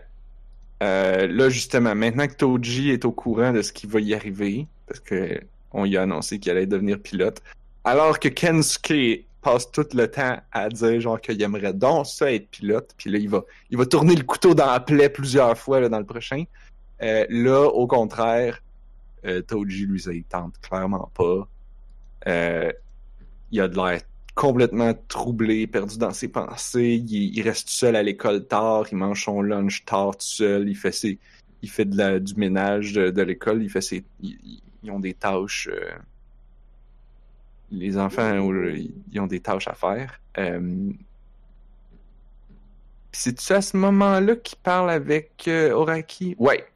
Euh, 0.83 1.27
là, 1.27 1.49
justement, 1.51 1.95
maintenant 1.95 2.27
que 2.27 2.35
Toji 2.35 2.91
est 2.91 3.05
au 3.05 3.13
courant 3.13 3.53
de 3.53 3.63
ce 3.63 3.73
qui 3.73 3.87
va 3.87 4.01
y 4.01 4.15
arriver, 4.15 4.67
parce 4.87 5.01
que 5.01 5.41
on 5.73 5.85
lui 5.85 5.97
a 5.97 6.03
annoncé 6.03 6.39
qu'il 6.39 6.53
allait 6.53 6.67
devenir 6.67 6.99
pilote, 6.99 7.43
alors 7.85 8.19
que 8.19 8.29
Kensuke 8.29 9.25
passe 9.43 9.71
tout 9.71 9.87
le 9.95 10.09
temps 10.09 10.39
à 10.53 10.69
dire 10.69 11.01
genre 11.01 11.21
qu'il 11.21 11.41
aimerait 11.43 11.73
donc 11.73 12.07
ça 12.07 12.33
être 12.33 12.49
pilote, 12.49 12.95
puis 12.97 13.11
là, 13.11 13.19
il 13.19 13.77
va, 13.77 13.87
tourner 13.87 14.15
le 14.15 14.25
couteau 14.25 14.55
dans 14.55 14.67
la 14.67 14.81
plaie 14.81 15.09
plusieurs 15.09 15.57
fois 15.57 15.87
dans 15.89 15.99
le 15.99 16.05
prochain. 16.05 16.45
Euh, 17.03 17.25
là, 17.31 17.67
au 17.67 17.87
contraire, 17.87 18.63
euh, 19.25 19.43
Toji, 19.43 19.87
lui, 19.87 20.01
ça 20.01 20.13
il 20.13 20.25
tente 20.25 20.59
clairement 20.61 21.11
pas. 21.15 21.49
Euh, 22.27 22.73
il 23.51 23.61
a 23.61 23.69
de 23.69 23.77
l'air 23.77 24.01
complètement 24.35 24.95
troublé, 25.09 25.67
perdu 25.67 25.99
dans 25.99 26.13
ses 26.13 26.29
pensées. 26.29 27.03
Il, 27.07 27.43
reste 27.43 27.69
tout 27.69 27.75
seul 27.75 27.97
à 27.97 28.03
l'école 28.03 28.47
tard, 28.47 28.87
il 28.91 28.97
mange 28.99 29.25
son 29.25 29.43
lunch 29.43 29.85
tard 29.85 30.17
tout 30.17 30.27
seul, 30.27 30.69
il 30.69 30.77
fait 30.77 30.93
ses, 30.93 31.19
il 31.63 31.71
fait 31.71 31.85
du 31.85 32.35
ménage 32.37 32.93
de, 32.93 33.23
l'école, 33.23 33.63
il 33.63 33.71
fait 33.71 33.81
ses, 33.81 34.05
ils, 34.21 34.91
ont 34.91 35.01
des 35.01 35.15
tâches. 35.15 35.69
euh, 35.71 35.91
les 37.71 37.99
enfants, 37.99 38.51
ils- 38.75 39.21
ont 39.21 39.27
des 39.27 39.41
tâches 39.41 39.69
à 39.69 39.75
faire. 39.75 40.21
Euh, 40.39 40.91
c'est-tu 43.13 43.53
à 43.53 43.61
ce 43.61 43.77
moment-là 43.77 44.37
qu'il 44.37 44.59
parle 44.59 44.91
avec 44.91 45.45
euh, 45.49 45.73
Oraki? 45.73 46.35
Ouais. 46.39 46.67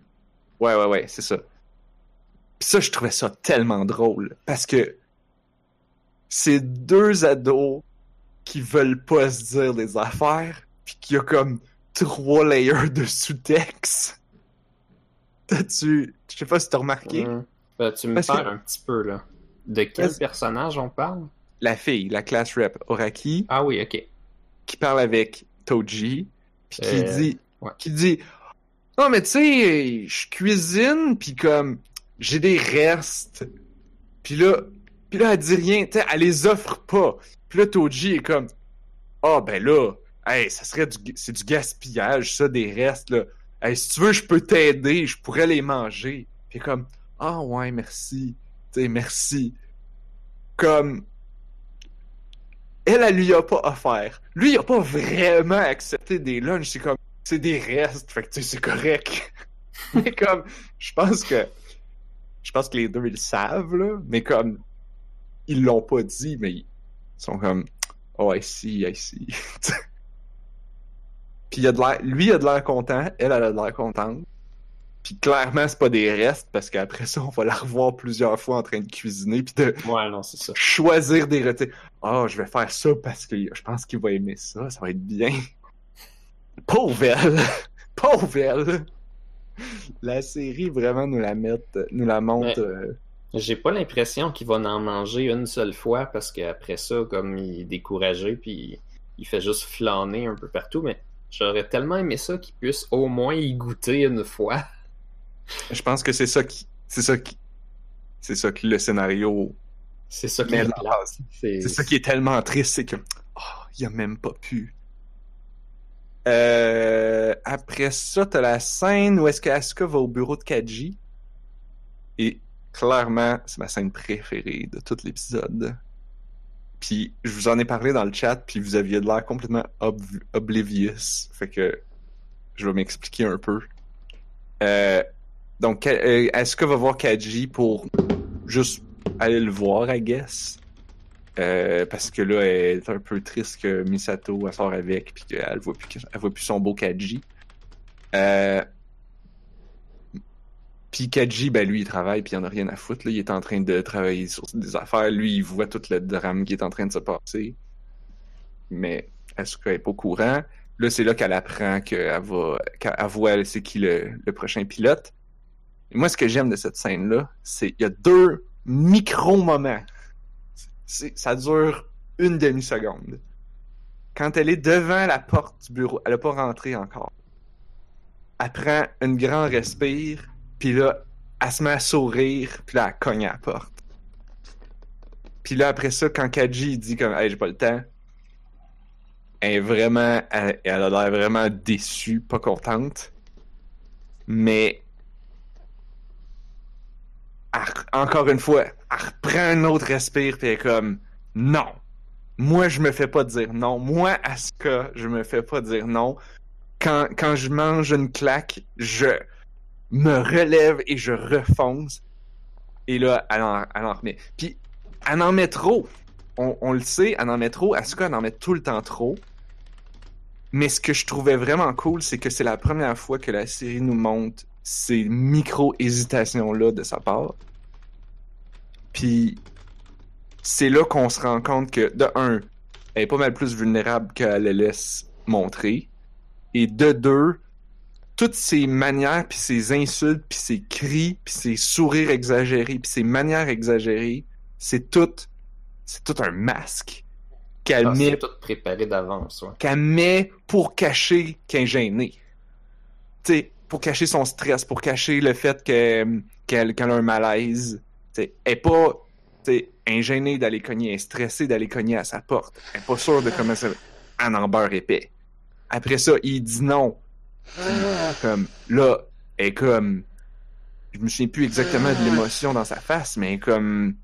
Ouais, 0.61 0.75
ouais, 0.75 0.87
ouais, 0.87 1.05
c'est 1.09 1.23
ça. 1.23 1.39
Puis 2.65 2.71
ça, 2.71 2.81
je 2.81 2.91
trouvais 2.91 3.11
ça 3.11 3.29
tellement 3.29 3.85
drôle. 3.85 4.37
Parce 4.47 4.65
que 4.65 4.97
c'est 6.31 6.61
deux 6.61 7.27
ados 7.27 7.83
qui 8.47 8.63
veulent 8.63 9.05
pas 9.05 9.29
se 9.31 9.43
dire 9.53 9.75
des 9.75 9.99
affaires, 9.99 10.63
puis 10.87 10.97
qu'il 10.99 11.17
y 11.17 11.19
a 11.19 11.23
comme 11.23 11.61
trois 11.93 12.43
layers 12.43 12.89
de 12.89 13.05
sous-texte. 13.05 14.19
T'as-tu... 15.47 16.15
Je 16.33 16.37
sais 16.39 16.47
pas 16.47 16.59
si 16.59 16.71
t'as 16.71 16.79
remarqué. 16.79 17.27
Hum. 17.27 17.45
Ben, 17.79 17.93
tu 17.93 18.09
me 18.09 18.19
que- 18.23 18.27
perds 18.27 18.49
un 18.49 18.57
petit 18.57 18.81
peu, 18.87 19.03
là. 19.03 19.23
De 19.67 19.85
quel 19.85 20.07
Parce- 20.07 20.19
personnage 20.19 20.79
on 20.79 20.89
parle? 20.89 21.27
La 21.61 21.77
fille, 21.77 22.09
la 22.09 22.23
class 22.23 22.55
rep, 22.57 22.83
Oraki, 22.87 23.45
Ah 23.51 23.63
oui, 23.63 23.79
ok. 23.83 24.03
qui 24.65 24.77
parle 24.79 25.01
avec 25.01 25.45
Toji, 25.67 26.29
puis 26.71 26.81
qui 26.81 26.97
Euh, 26.97 27.19
dit... 27.19 27.39
ouais. 27.61 27.73
Qui 27.77 27.91
dit... 27.91 28.21
Non, 28.97 29.11
mais 29.11 29.21
tu 29.21 29.29
sais, 29.29 30.07
je 30.07 30.31
cuisine, 30.31 31.19
puis 31.19 31.35
comme... 31.37 31.79
J'ai 32.19 32.39
des 32.39 32.59
restes. 32.59 33.47
Puis 34.23 34.37
là... 34.37 34.63
Puis 35.11 35.19
là, 35.19 35.33
elle 35.33 35.39
dit 35.39 35.55
rien. 35.55 35.87
Tu 35.87 35.99
sais, 35.99 36.05
elle 36.13 36.21
les 36.21 36.47
offre 36.47 36.81
pas. 36.81 37.17
Puis 37.49 37.59
là, 37.59 37.67
Toji 37.67 38.15
est 38.15 38.23
comme... 38.23 38.49
Ah, 39.23 39.41
ben 39.41 39.63
là... 39.63 39.93
Hey, 40.27 40.51
ça 40.51 40.65
serait 40.65 40.87
du... 40.87 40.99
C'est 41.17 41.33
du 41.33 41.45
gaspillage, 41.45 42.37
ça, 42.37 42.49
des 42.49 42.73
restes, 42.73 43.11
là. 43.11 43.25
Hey, 43.63 43.77
si 43.77 43.91
tu 43.91 44.01
veux, 44.01 44.13
je 44.13 44.25
peux 44.25 44.41
t'aider. 44.41 45.07
Je 45.07 45.19
pourrais 45.19 45.47
les 45.47 45.63
manger. 45.63 46.27
Puis 46.49 46.59
comme... 46.59 46.87
Ah, 47.19 47.41
ouais, 47.41 47.71
merci. 47.71 48.35
Tu 48.73 48.83
sais, 48.83 48.89
merci. 48.89 49.55
Comme... 50.57 51.05
Elle, 52.85 53.03
elle 53.03 53.17
lui 53.17 53.33
a 53.33 53.43
pas 53.43 53.61
offert. 53.65 54.21
Lui, 54.35 54.53
il 54.53 54.59
a 54.59 54.63
pas 54.63 54.81
vraiment 54.81 55.57
accepté 55.57 56.19
des 56.19 56.41
lunchs. 56.41 56.69
C'est 56.69 56.81
comme, 56.81 56.99
c'est 57.25 57.39
des 57.39 57.59
restes. 57.59 58.11
Fait 58.11 58.23
que, 58.23 58.31
tu 58.31 58.43
c'est 58.43 58.61
correct. 58.61 59.33
mais 59.95 60.13
comme, 60.13 60.45
je 60.79 60.93
pense 60.93 61.25
que, 61.25 61.47
je 62.45 62.53
pense 62.53 62.69
que 62.69 62.77
les 62.77 62.89
deux, 62.89 63.07
ils 63.07 63.13
le 63.13 63.17
savent, 63.17 63.75
là. 63.75 63.99
Mais 64.07 64.23
comme, 64.23 64.59
ils 65.49 65.65
l'ont 65.65 65.83
pas 65.83 66.03
dit, 66.05 66.37
mais 66.39 66.53
ils 66.53 66.67
sont 67.17 67.39
comme, 67.39 67.65
oh, 68.19 68.33
I 68.33 68.41
see, 68.43 68.83
I 68.87 68.95
see. 68.95 69.27
Puis 71.51 71.63
il 71.63 71.67
a 71.67 71.73
de 71.73 71.79
l'air, 71.79 71.99
lui, 72.03 72.27
il 72.27 72.33
a 72.33 72.39
de 72.39 72.45
l'air 72.45 72.63
content. 72.63 73.05
Elle, 73.19 73.33
elle 73.33 73.33
a 73.33 73.53
de 73.53 73.57
l'air 73.57 73.73
contente. 73.73 74.19
Puis 75.03 75.17
clairement, 75.19 75.69
c'est 75.69 75.79
pas 75.79 75.91
des 75.91 76.11
restes 76.13 76.49
parce 76.51 76.71
qu'après 76.71 77.07
ça, 77.07 77.23
on 77.23 77.29
va 77.29 77.45
la 77.45 77.55
revoir 77.55 77.95
plusieurs 77.95 78.41
fois 78.41 78.57
en 78.57 78.63
train 78.63 78.81
de 78.81 78.91
cuisiner 78.91 79.43
puis 79.43 79.55
de 79.55 79.75
Ouais, 79.87 80.11
non, 80.11 80.23
ça. 80.23 80.53
choisir 80.57 81.29
des 81.29 81.43
retés. 81.43 81.71
Ah, 82.03 82.25
je 82.27 82.39
vais 82.39 82.47
faire 82.47 82.71
ça 82.71 82.91
parce 83.03 83.27
que 83.27 83.37
je 83.37 83.63
pense 83.63 83.85
qu'il 83.85 83.99
va 83.99 84.13
aimer 84.13 84.37
ça, 84.37 84.71
ça 84.71 84.81
va 84.81 84.91
être 84.91 85.07
bien. 85.07 85.31
Pauvre 86.67 87.05
elle! 87.05 87.39
Pauvre 87.95 88.37
elle! 88.39 88.87
La 90.03 90.23
série 90.23 90.71
vraiment 90.71 91.07
nous 91.07 91.19
la 91.19 91.35
met, 91.35 91.61
nous 91.91 92.07
la 92.07 92.21
montre. 92.21 92.61
euh, 92.61 92.99
J'ai 93.35 93.57
pas 93.57 93.73
l'impression 93.73 94.31
qu'il 94.33 94.47
va 94.47 94.57
en 94.57 94.81
manger 94.81 95.25
une 95.31 95.47
seule 95.47 95.75
fois 95.75 96.07
parce 96.07 96.31
qu'après 96.33 96.77
ça, 96.77 97.05
comme 97.09 97.37
il 97.39 97.61
est 97.61 97.65
découragé, 97.65 98.37
puis 98.37 98.81
il 99.19 99.27
fait 99.27 99.41
juste 99.41 99.65
flâner 99.65 100.27
un 100.27 100.35
peu 100.37 100.49
partout, 100.49 100.83
mais 100.83 101.01
j'aurais 101.31 101.69
tellement 101.69 101.97
aimé 101.97 102.17
ça 102.17 102.39
qu'il 102.39 102.55
puisse 102.55 102.87
au 102.91 103.09
moins 103.09 103.35
y 103.35 103.55
goûter 103.55 104.03
une 104.03 104.25
fois. 104.25 104.65
Je 105.71 105.83
pense 105.83 106.03
que 106.03 106.13
c'est 106.13 106.27
ça 106.27 106.45
qui, 106.45 106.67
c'est 106.89 107.03
ça 107.03 107.19
qui, 107.19 107.39
c'est 108.21 108.37
ça 108.37 108.53
que 108.53 108.67
le 108.67 108.79
scénario, 108.79 109.57
C'est 110.09 110.29
ça 110.29 110.45
qui 110.45 110.57
est 110.57 110.71
c'est 111.61 111.69
ça 111.69 111.85
qui 111.85 111.97
est 111.97 112.05
tellement 112.05 112.41
triste, 112.43 112.75
c'est 112.75 112.85
que, 112.85 112.97
oh, 113.37 113.41
il 113.79 113.87
a 113.87 113.91
même 113.91 114.19
pas 114.19 114.33
pu. 114.41 114.75
Euh, 116.27 117.35
après 117.45 117.91
ça, 117.91 118.25
t'as 118.25 118.41
la 118.41 118.59
scène 118.61 119.21
où 119.21 119.29
est-ce 119.29 119.41
que 119.41 119.51
Asuka 119.51 119.87
va 119.87 119.99
au 119.99 120.09
bureau 120.09 120.37
de 120.37 120.43
Kaji. 120.43 120.97
Et 122.19 122.39
clairement, 122.73 123.39
c'est 123.47 123.59
ma 123.59 123.69
scène 123.69 123.91
préférée 123.91 124.69
de 124.73 124.81
tout 124.81 124.97
l'épisode. 125.05 125.77
Puis 126.81 127.13
je 127.25 127.31
vous 127.31 127.49
en 127.49 127.59
ai 127.59 127.65
parlé 127.65 127.93
dans 127.93 128.05
le 128.05 128.13
chat, 128.13 128.37
puis 128.37 128.61
vous 128.61 128.75
aviez 128.75 129.01
de 129.01 129.07
l'air 129.07 129.25
complètement 129.25 129.65
ob- 129.81 130.01
oblivious. 130.33 131.29
Fait 131.33 131.49
que 131.49 131.81
je 132.57 132.67
vais 132.67 132.73
m'expliquer 132.73 133.25
un 133.25 133.39
peu. 133.39 133.61
Euh, 134.63 135.03
donc, 135.61 135.87
euh, 135.87 136.29
Asuka 136.33 136.67
va 136.67 136.77
voir 136.77 136.97
Kaji 136.97 137.47
pour 137.47 137.87
juste 138.47 138.83
aller 139.19 139.41
le 139.41 139.51
voir, 139.51 139.95
I 139.95 140.01
guess. 140.01 140.59
Euh, 141.39 141.85
parce 141.87 142.11
que 142.11 142.23
là, 142.23 142.43
elle 142.43 142.79
est 142.79 142.89
un 142.89 142.99
peu 142.99 143.21
triste 143.21 143.61
que 143.61 143.83
Misato 143.83 144.47
elle 144.47 144.53
sort 144.53 144.73
avec, 144.73 145.15
puis 145.15 145.25
qu'elle 145.25 145.59
voit 145.59 145.75
plus, 145.75 146.07
voit 146.15 146.33
plus 146.33 146.45
son 146.45 146.61
beau 146.61 146.75
Kaji. 146.75 147.21
Euh... 148.15 148.63
Puis 150.93 151.11
Kaji, 151.11 151.51
ben 151.51 151.69
lui, 151.69 151.81
il 151.81 151.87
travaille, 151.87 152.23
puis 152.23 152.35
il 152.35 152.37
en 152.37 152.45
a 152.45 152.49
rien 152.49 152.69
à 152.69 152.77
foutre. 152.77 153.05
Là. 153.07 153.11
Il 153.11 153.19
est 153.19 153.31
en 153.31 153.41
train 153.41 153.61
de 153.61 153.81
travailler 153.81 154.29
sur 154.29 154.45
des 154.55 154.77
affaires. 154.77 155.11
Lui, 155.11 155.35
il 155.35 155.43
voit 155.43 155.67
tout 155.67 155.83
le 155.91 155.99
drame 155.99 156.45
qui 156.45 156.53
est 156.53 156.63
en 156.63 156.71
train 156.71 156.87
de 156.87 156.93
se 156.93 157.01
passer. 157.01 157.57
Mais 158.71 159.09
qu'elle 159.37 159.75
est 159.75 159.79
pas 159.79 159.91
au 159.91 159.95
courant? 159.95 160.43
Là, 160.79 160.91
c'est 160.91 161.05
là 161.05 161.15
qu'elle 161.15 161.33
apprend 161.33 161.81
qu'elle 161.81 162.21
va, 162.23 162.59
qu'elle 162.79 162.95
voit 163.09 163.45
c'est 163.45 163.63
qui 163.63 163.81
le, 163.81 164.13
le 164.25 164.33
prochain 164.33 164.65
pilote. 164.65 165.13
Et 165.91 165.99
moi, 165.99 166.09
ce 166.09 166.17
que 166.17 166.29
j'aime 166.29 166.49
de 166.49 166.57
cette 166.57 166.77
scène-là, 166.77 167.29
c'est 167.43 167.75
il 167.79 167.83
y 167.83 167.85
a 167.85 167.91
deux 167.91 168.45
micro-moments. 168.65 169.83
Ça 170.87 171.35
dure 171.35 171.87
une 172.19 172.39
demi-seconde. 172.39 173.21
Quand 174.15 174.37
elle 174.37 174.49
est 174.49 174.57
devant 174.57 175.07
la 175.07 175.19
porte 175.19 175.67
du 175.67 175.73
bureau, 175.73 176.01
elle 176.05 176.13
n'a 176.13 176.19
pas 176.19 176.33
rentré 176.33 176.77
encore. 176.77 177.13
Elle 178.39 178.53
prend 178.53 178.85
une 179.01 179.17
grande 179.17 179.51
respire, 179.51 180.25
puis 180.59 180.73
là, 180.73 181.05
elle 181.41 181.53
se 181.53 181.63
met 181.63 181.71
à 181.71 181.81
sourire, 181.81 182.63
puis 182.67 182.77
là, 182.77 182.89
elle 182.89 182.99
cogne 183.01 183.27
à 183.27 183.33
la 183.33 183.39
porte. 183.39 183.73
Puis 185.43 185.57
là, 185.57 185.69
après 185.69 185.91
ça, 185.91 186.09
quand 186.09 186.29
Kaji 186.29 186.79
dit 186.79 186.97
comme 186.97 187.13
«Hey, 187.15 187.31
j'ai 187.31 187.37
pas 187.37 187.47
le 187.47 187.57
temps», 187.57 187.83
elle 189.41 189.53
est 189.53 189.61
vraiment... 189.61 190.23
Elle, 190.31 190.59
a 190.65 190.89
l'air 190.89 191.11
vraiment 191.11 191.49
déçue, 191.51 192.21
pas 192.21 192.39
contente. 192.39 193.13
Mais 194.27 194.83
encore 197.93 198.29
une 198.29 198.39
fois, 198.39 198.65
elle 198.95 199.07
reprend 199.07 199.39
un 199.39 199.65
autre 199.65 199.87
respire, 199.87 200.39
puis 200.39 200.57
comme 200.57 200.99
non. 201.35 201.67
Moi, 202.39 202.69
je 202.69 202.81
me 202.81 202.93
fais 202.93 203.07
pas 203.07 203.25
dire 203.25 203.53
non. 203.53 203.79
Moi, 203.79 204.19
Asuka, 204.23 204.91
je 204.95 205.09
me 205.09 205.23
fais 205.23 205.43
pas 205.43 205.61
dire 205.61 205.87
non. 205.87 206.17
Quand, 206.81 207.35
je 207.35 207.49
mange 207.49 207.93
une 207.93 208.11
claque, 208.11 208.61
je 208.77 209.09
me 209.91 210.19
relève 210.19 210.83
et 210.87 210.97
je 210.97 211.13
refonce. 211.13 212.03
Et 212.87 212.99
là, 212.99 213.25
elle 213.31 213.43
en, 213.43 213.95
remet. 213.95 214.19
Puis, 214.37 214.59
elle 215.11 215.23
en 215.23 215.33
met 215.33 215.49
trop. 215.49 215.89
On, 216.37 216.59
on 216.61 216.73
le 216.73 216.81
sait, 216.81 217.15
elle 217.19 217.31
en 217.31 217.39
met 217.39 217.51
trop. 217.51 217.75
Asuka, 217.75 218.07
elle 218.07 218.15
en 218.15 218.21
met 218.21 218.33
tout 218.33 218.53
le 218.53 218.63
temps 218.63 218.83
trop. 218.83 219.15
Mais 220.53 220.69
ce 220.69 220.81
que 220.81 220.93
je 220.93 221.07
trouvais 221.07 221.37
vraiment 221.37 221.73
cool, 221.73 222.03
c'est 222.03 222.19
que 222.19 222.31
c'est 222.31 222.45
la 222.45 222.57
première 222.57 222.99
fois 222.99 223.19
que 223.19 223.33
la 223.33 223.47
série 223.47 223.81
nous 223.81 223.95
montre 223.95 224.45
ces 224.63 225.05
micro-hésitations-là 225.05 226.71
de 226.71 226.83
sa 226.83 226.99
part. 226.99 227.35
Puis 228.95 229.37
c'est 230.43 230.71
là 230.71 230.85
qu'on 230.85 231.11
se 231.11 231.21
rend 231.21 231.43
compte 231.43 231.71
que, 231.71 231.95
de 231.95 232.07
un, 232.15 232.41
elle 232.95 233.03
est 233.03 233.07
pas 233.07 233.19
mal 233.19 233.35
plus 233.35 233.55
vulnérable 233.55 234.13
qu'elle 234.15 234.45
le 234.45 234.53
laisse 234.53 235.07
montrer. 235.27 235.89
Et 236.55 236.67
de 236.67 236.93
deux, 236.93 237.41
toutes 238.17 238.35
ces 238.35 238.67
manières, 238.67 239.27
puis 239.29 239.39
ces 239.39 239.73
insultes, 239.73 240.25
puis 240.29 240.39
ces 240.39 240.63
cris, 240.63 241.19
puis 241.25 241.35
ces 241.35 241.57
sourires 241.57 242.11
exagérés, 242.11 242.79
puis 242.79 242.91
ces 242.91 243.03
manières 243.03 243.49
exagérées, 243.49 244.25
c'est 244.57 244.91
tout, 244.91 245.11
c'est 245.85 246.05
tout 246.05 246.15
un 246.23 246.31
masque 246.31 247.05
qu'elle 247.65 247.89
Ah, 247.89 247.95
met 247.95 248.17
tout 248.19 248.29
préparé 248.41 248.87
d'avance. 248.87 249.43
Ouais. 249.43 249.49
qu'elle 249.59 249.77
met 249.79 250.31
pour 250.47 250.75
cacher 250.77 251.39
qu'elle 251.49 251.63
est 251.63 251.67
gênée. 251.67 252.15
Tu 253.25 253.33
sais, 253.33 253.53
pour 253.69 253.81
cacher 253.81 254.07
son 254.07 254.25
stress, 254.27 254.65
pour 254.65 254.81
cacher 254.83 255.21
le 255.21 255.33
fait 255.33 255.65
que- 255.65 256.21
qu'elle 256.47 256.75
qu'elle 256.75 256.91
a 256.91 256.95
un 256.95 257.03
malaise. 257.03 257.83
Elle 258.17 258.33
est 258.45 258.57
pas 258.57 258.95
gênée 259.87 260.39
d'aller 260.39 260.61
cogner, 260.61 260.91
elle 260.91 260.95
est 260.95 260.99
stressée 260.99 261.47
d'aller 261.47 261.69
cogner 261.69 261.97
à 261.97 262.05
sa 262.05 262.21
porte. 262.21 262.61
Elle 262.73 262.81
est 262.81 262.87
pas 262.87 262.97
sûre 262.97 263.23
de 263.23 263.31
comment 263.31 263.55
ça 263.55 263.69
en 264.21 264.49
beurre 264.49 264.73
épais. 264.73 265.11
Après 265.71 265.99
ça, 265.99 266.13
il 266.23 266.43
dit 266.43 266.63
non. 266.63 266.97
Comme, 268.23 268.47
là, 268.69 268.99
elle 269.37 269.47
est 269.47 269.55
comme... 269.55 270.05
Je 270.93 271.01
me 271.01 271.09
souviens 271.09 271.29
plus 271.29 271.45
exactement 271.45 271.93
de 271.93 272.05
l'émotion 272.05 272.53
dans 272.53 272.65
sa 272.65 272.77
face, 272.77 273.17
mais 273.17 273.39
comme... 273.39 273.97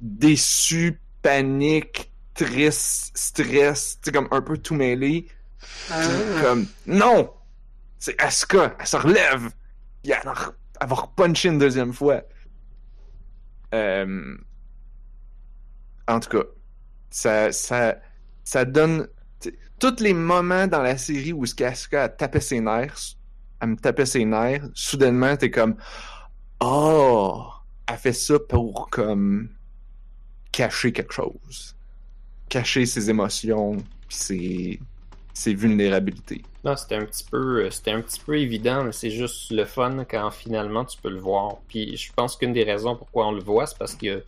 Déçue, 0.00 1.00
panique, 1.22 2.12
triste, 2.34 3.16
stress, 3.16 3.98
tu 4.02 4.12
comme 4.12 4.28
un 4.30 4.42
peu 4.42 4.58
tout 4.58 4.74
mêlé. 4.74 5.26
Comme, 6.42 6.66
non! 6.86 7.32
C'est 7.98 8.20
Asuka, 8.22 8.76
elle 8.78 8.86
se 8.86 8.96
relève! 8.96 9.50
Puis 10.02 10.12
elle, 10.12 10.20
elle 10.80 10.88
va 10.88 10.94
repuncher 10.94 11.48
une 11.48 11.58
deuxième 11.58 11.92
fois. 11.92 12.22
Euh, 13.74 14.36
En 16.08 16.20
tout 16.20 16.30
cas, 16.30 16.44
ça, 17.10 17.52
ça, 17.52 17.96
ça 18.44 18.64
donne. 18.64 19.08
Tous 19.78 20.00
les 20.00 20.14
moments 20.14 20.66
dans 20.66 20.82
la 20.82 20.96
série 20.96 21.32
où 21.32 21.44
ce 21.46 21.54
qu'Asuka 21.54 22.04
a 22.04 22.08
tapé 22.08 22.40
ses 22.40 22.60
nerfs, 22.60 23.16
elle 23.60 23.68
me 23.70 23.76
tapait 23.76 24.06
ses 24.06 24.24
nerfs, 24.24 24.68
soudainement, 24.74 25.36
t'es 25.36 25.50
comme, 25.50 25.76
oh! 26.60 27.44
Elle 27.88 27.98
fait 27.98 28.12
ça 28.12 28.38
pour, 28.48 28.88
comme, 28.90 29.50
cacher 30.52 30.92
quelque 30.92 31.12
chose. 31.12 31.76
Cacher 32.48 32.86
ses 32.86 33.10
émotions, 33.10 33.76
puis 34.08 34.16
ses, 34.16 34.80
ses 35.36 35.52
vulnérabilités. 35.52 36.42
Non, 36.64 36.76
c'était 36.76 36.94
un 36.94 37.04
petit 37.04 37.24
peu, 37.24 37.64
euh, 37.66 37.70
c'était 37.70 37.90
un 37.90 38.00
petit 38.00 38.18
peu 38.20 38.38
évident, 38.38 38.84
mais 38.84 38.92
c'est 38.92 39.10
juste 39.10 39.50
le 39.52 39.66
fun 39.66 40.06
quand 40.06 40.30
finalement 40.30 40.86
tu 40.86 40.98
peux 41.00 41.10
le 41.10 41.18
voir. 41.18 41.58
Puis 41.68 41.94
je 41.98 42.10
pense 42.14 42.36
qu'une 42.36 42.54
des 42.54 42.64
raisons 42.64 42.96
pourquoi 42.96 43.26
on 43.26 43.32
le 43.32 43.42
voit, 43.42 43.66
c'est 43.66 43.76
parce 43.76 43.94
que 43.94 44.24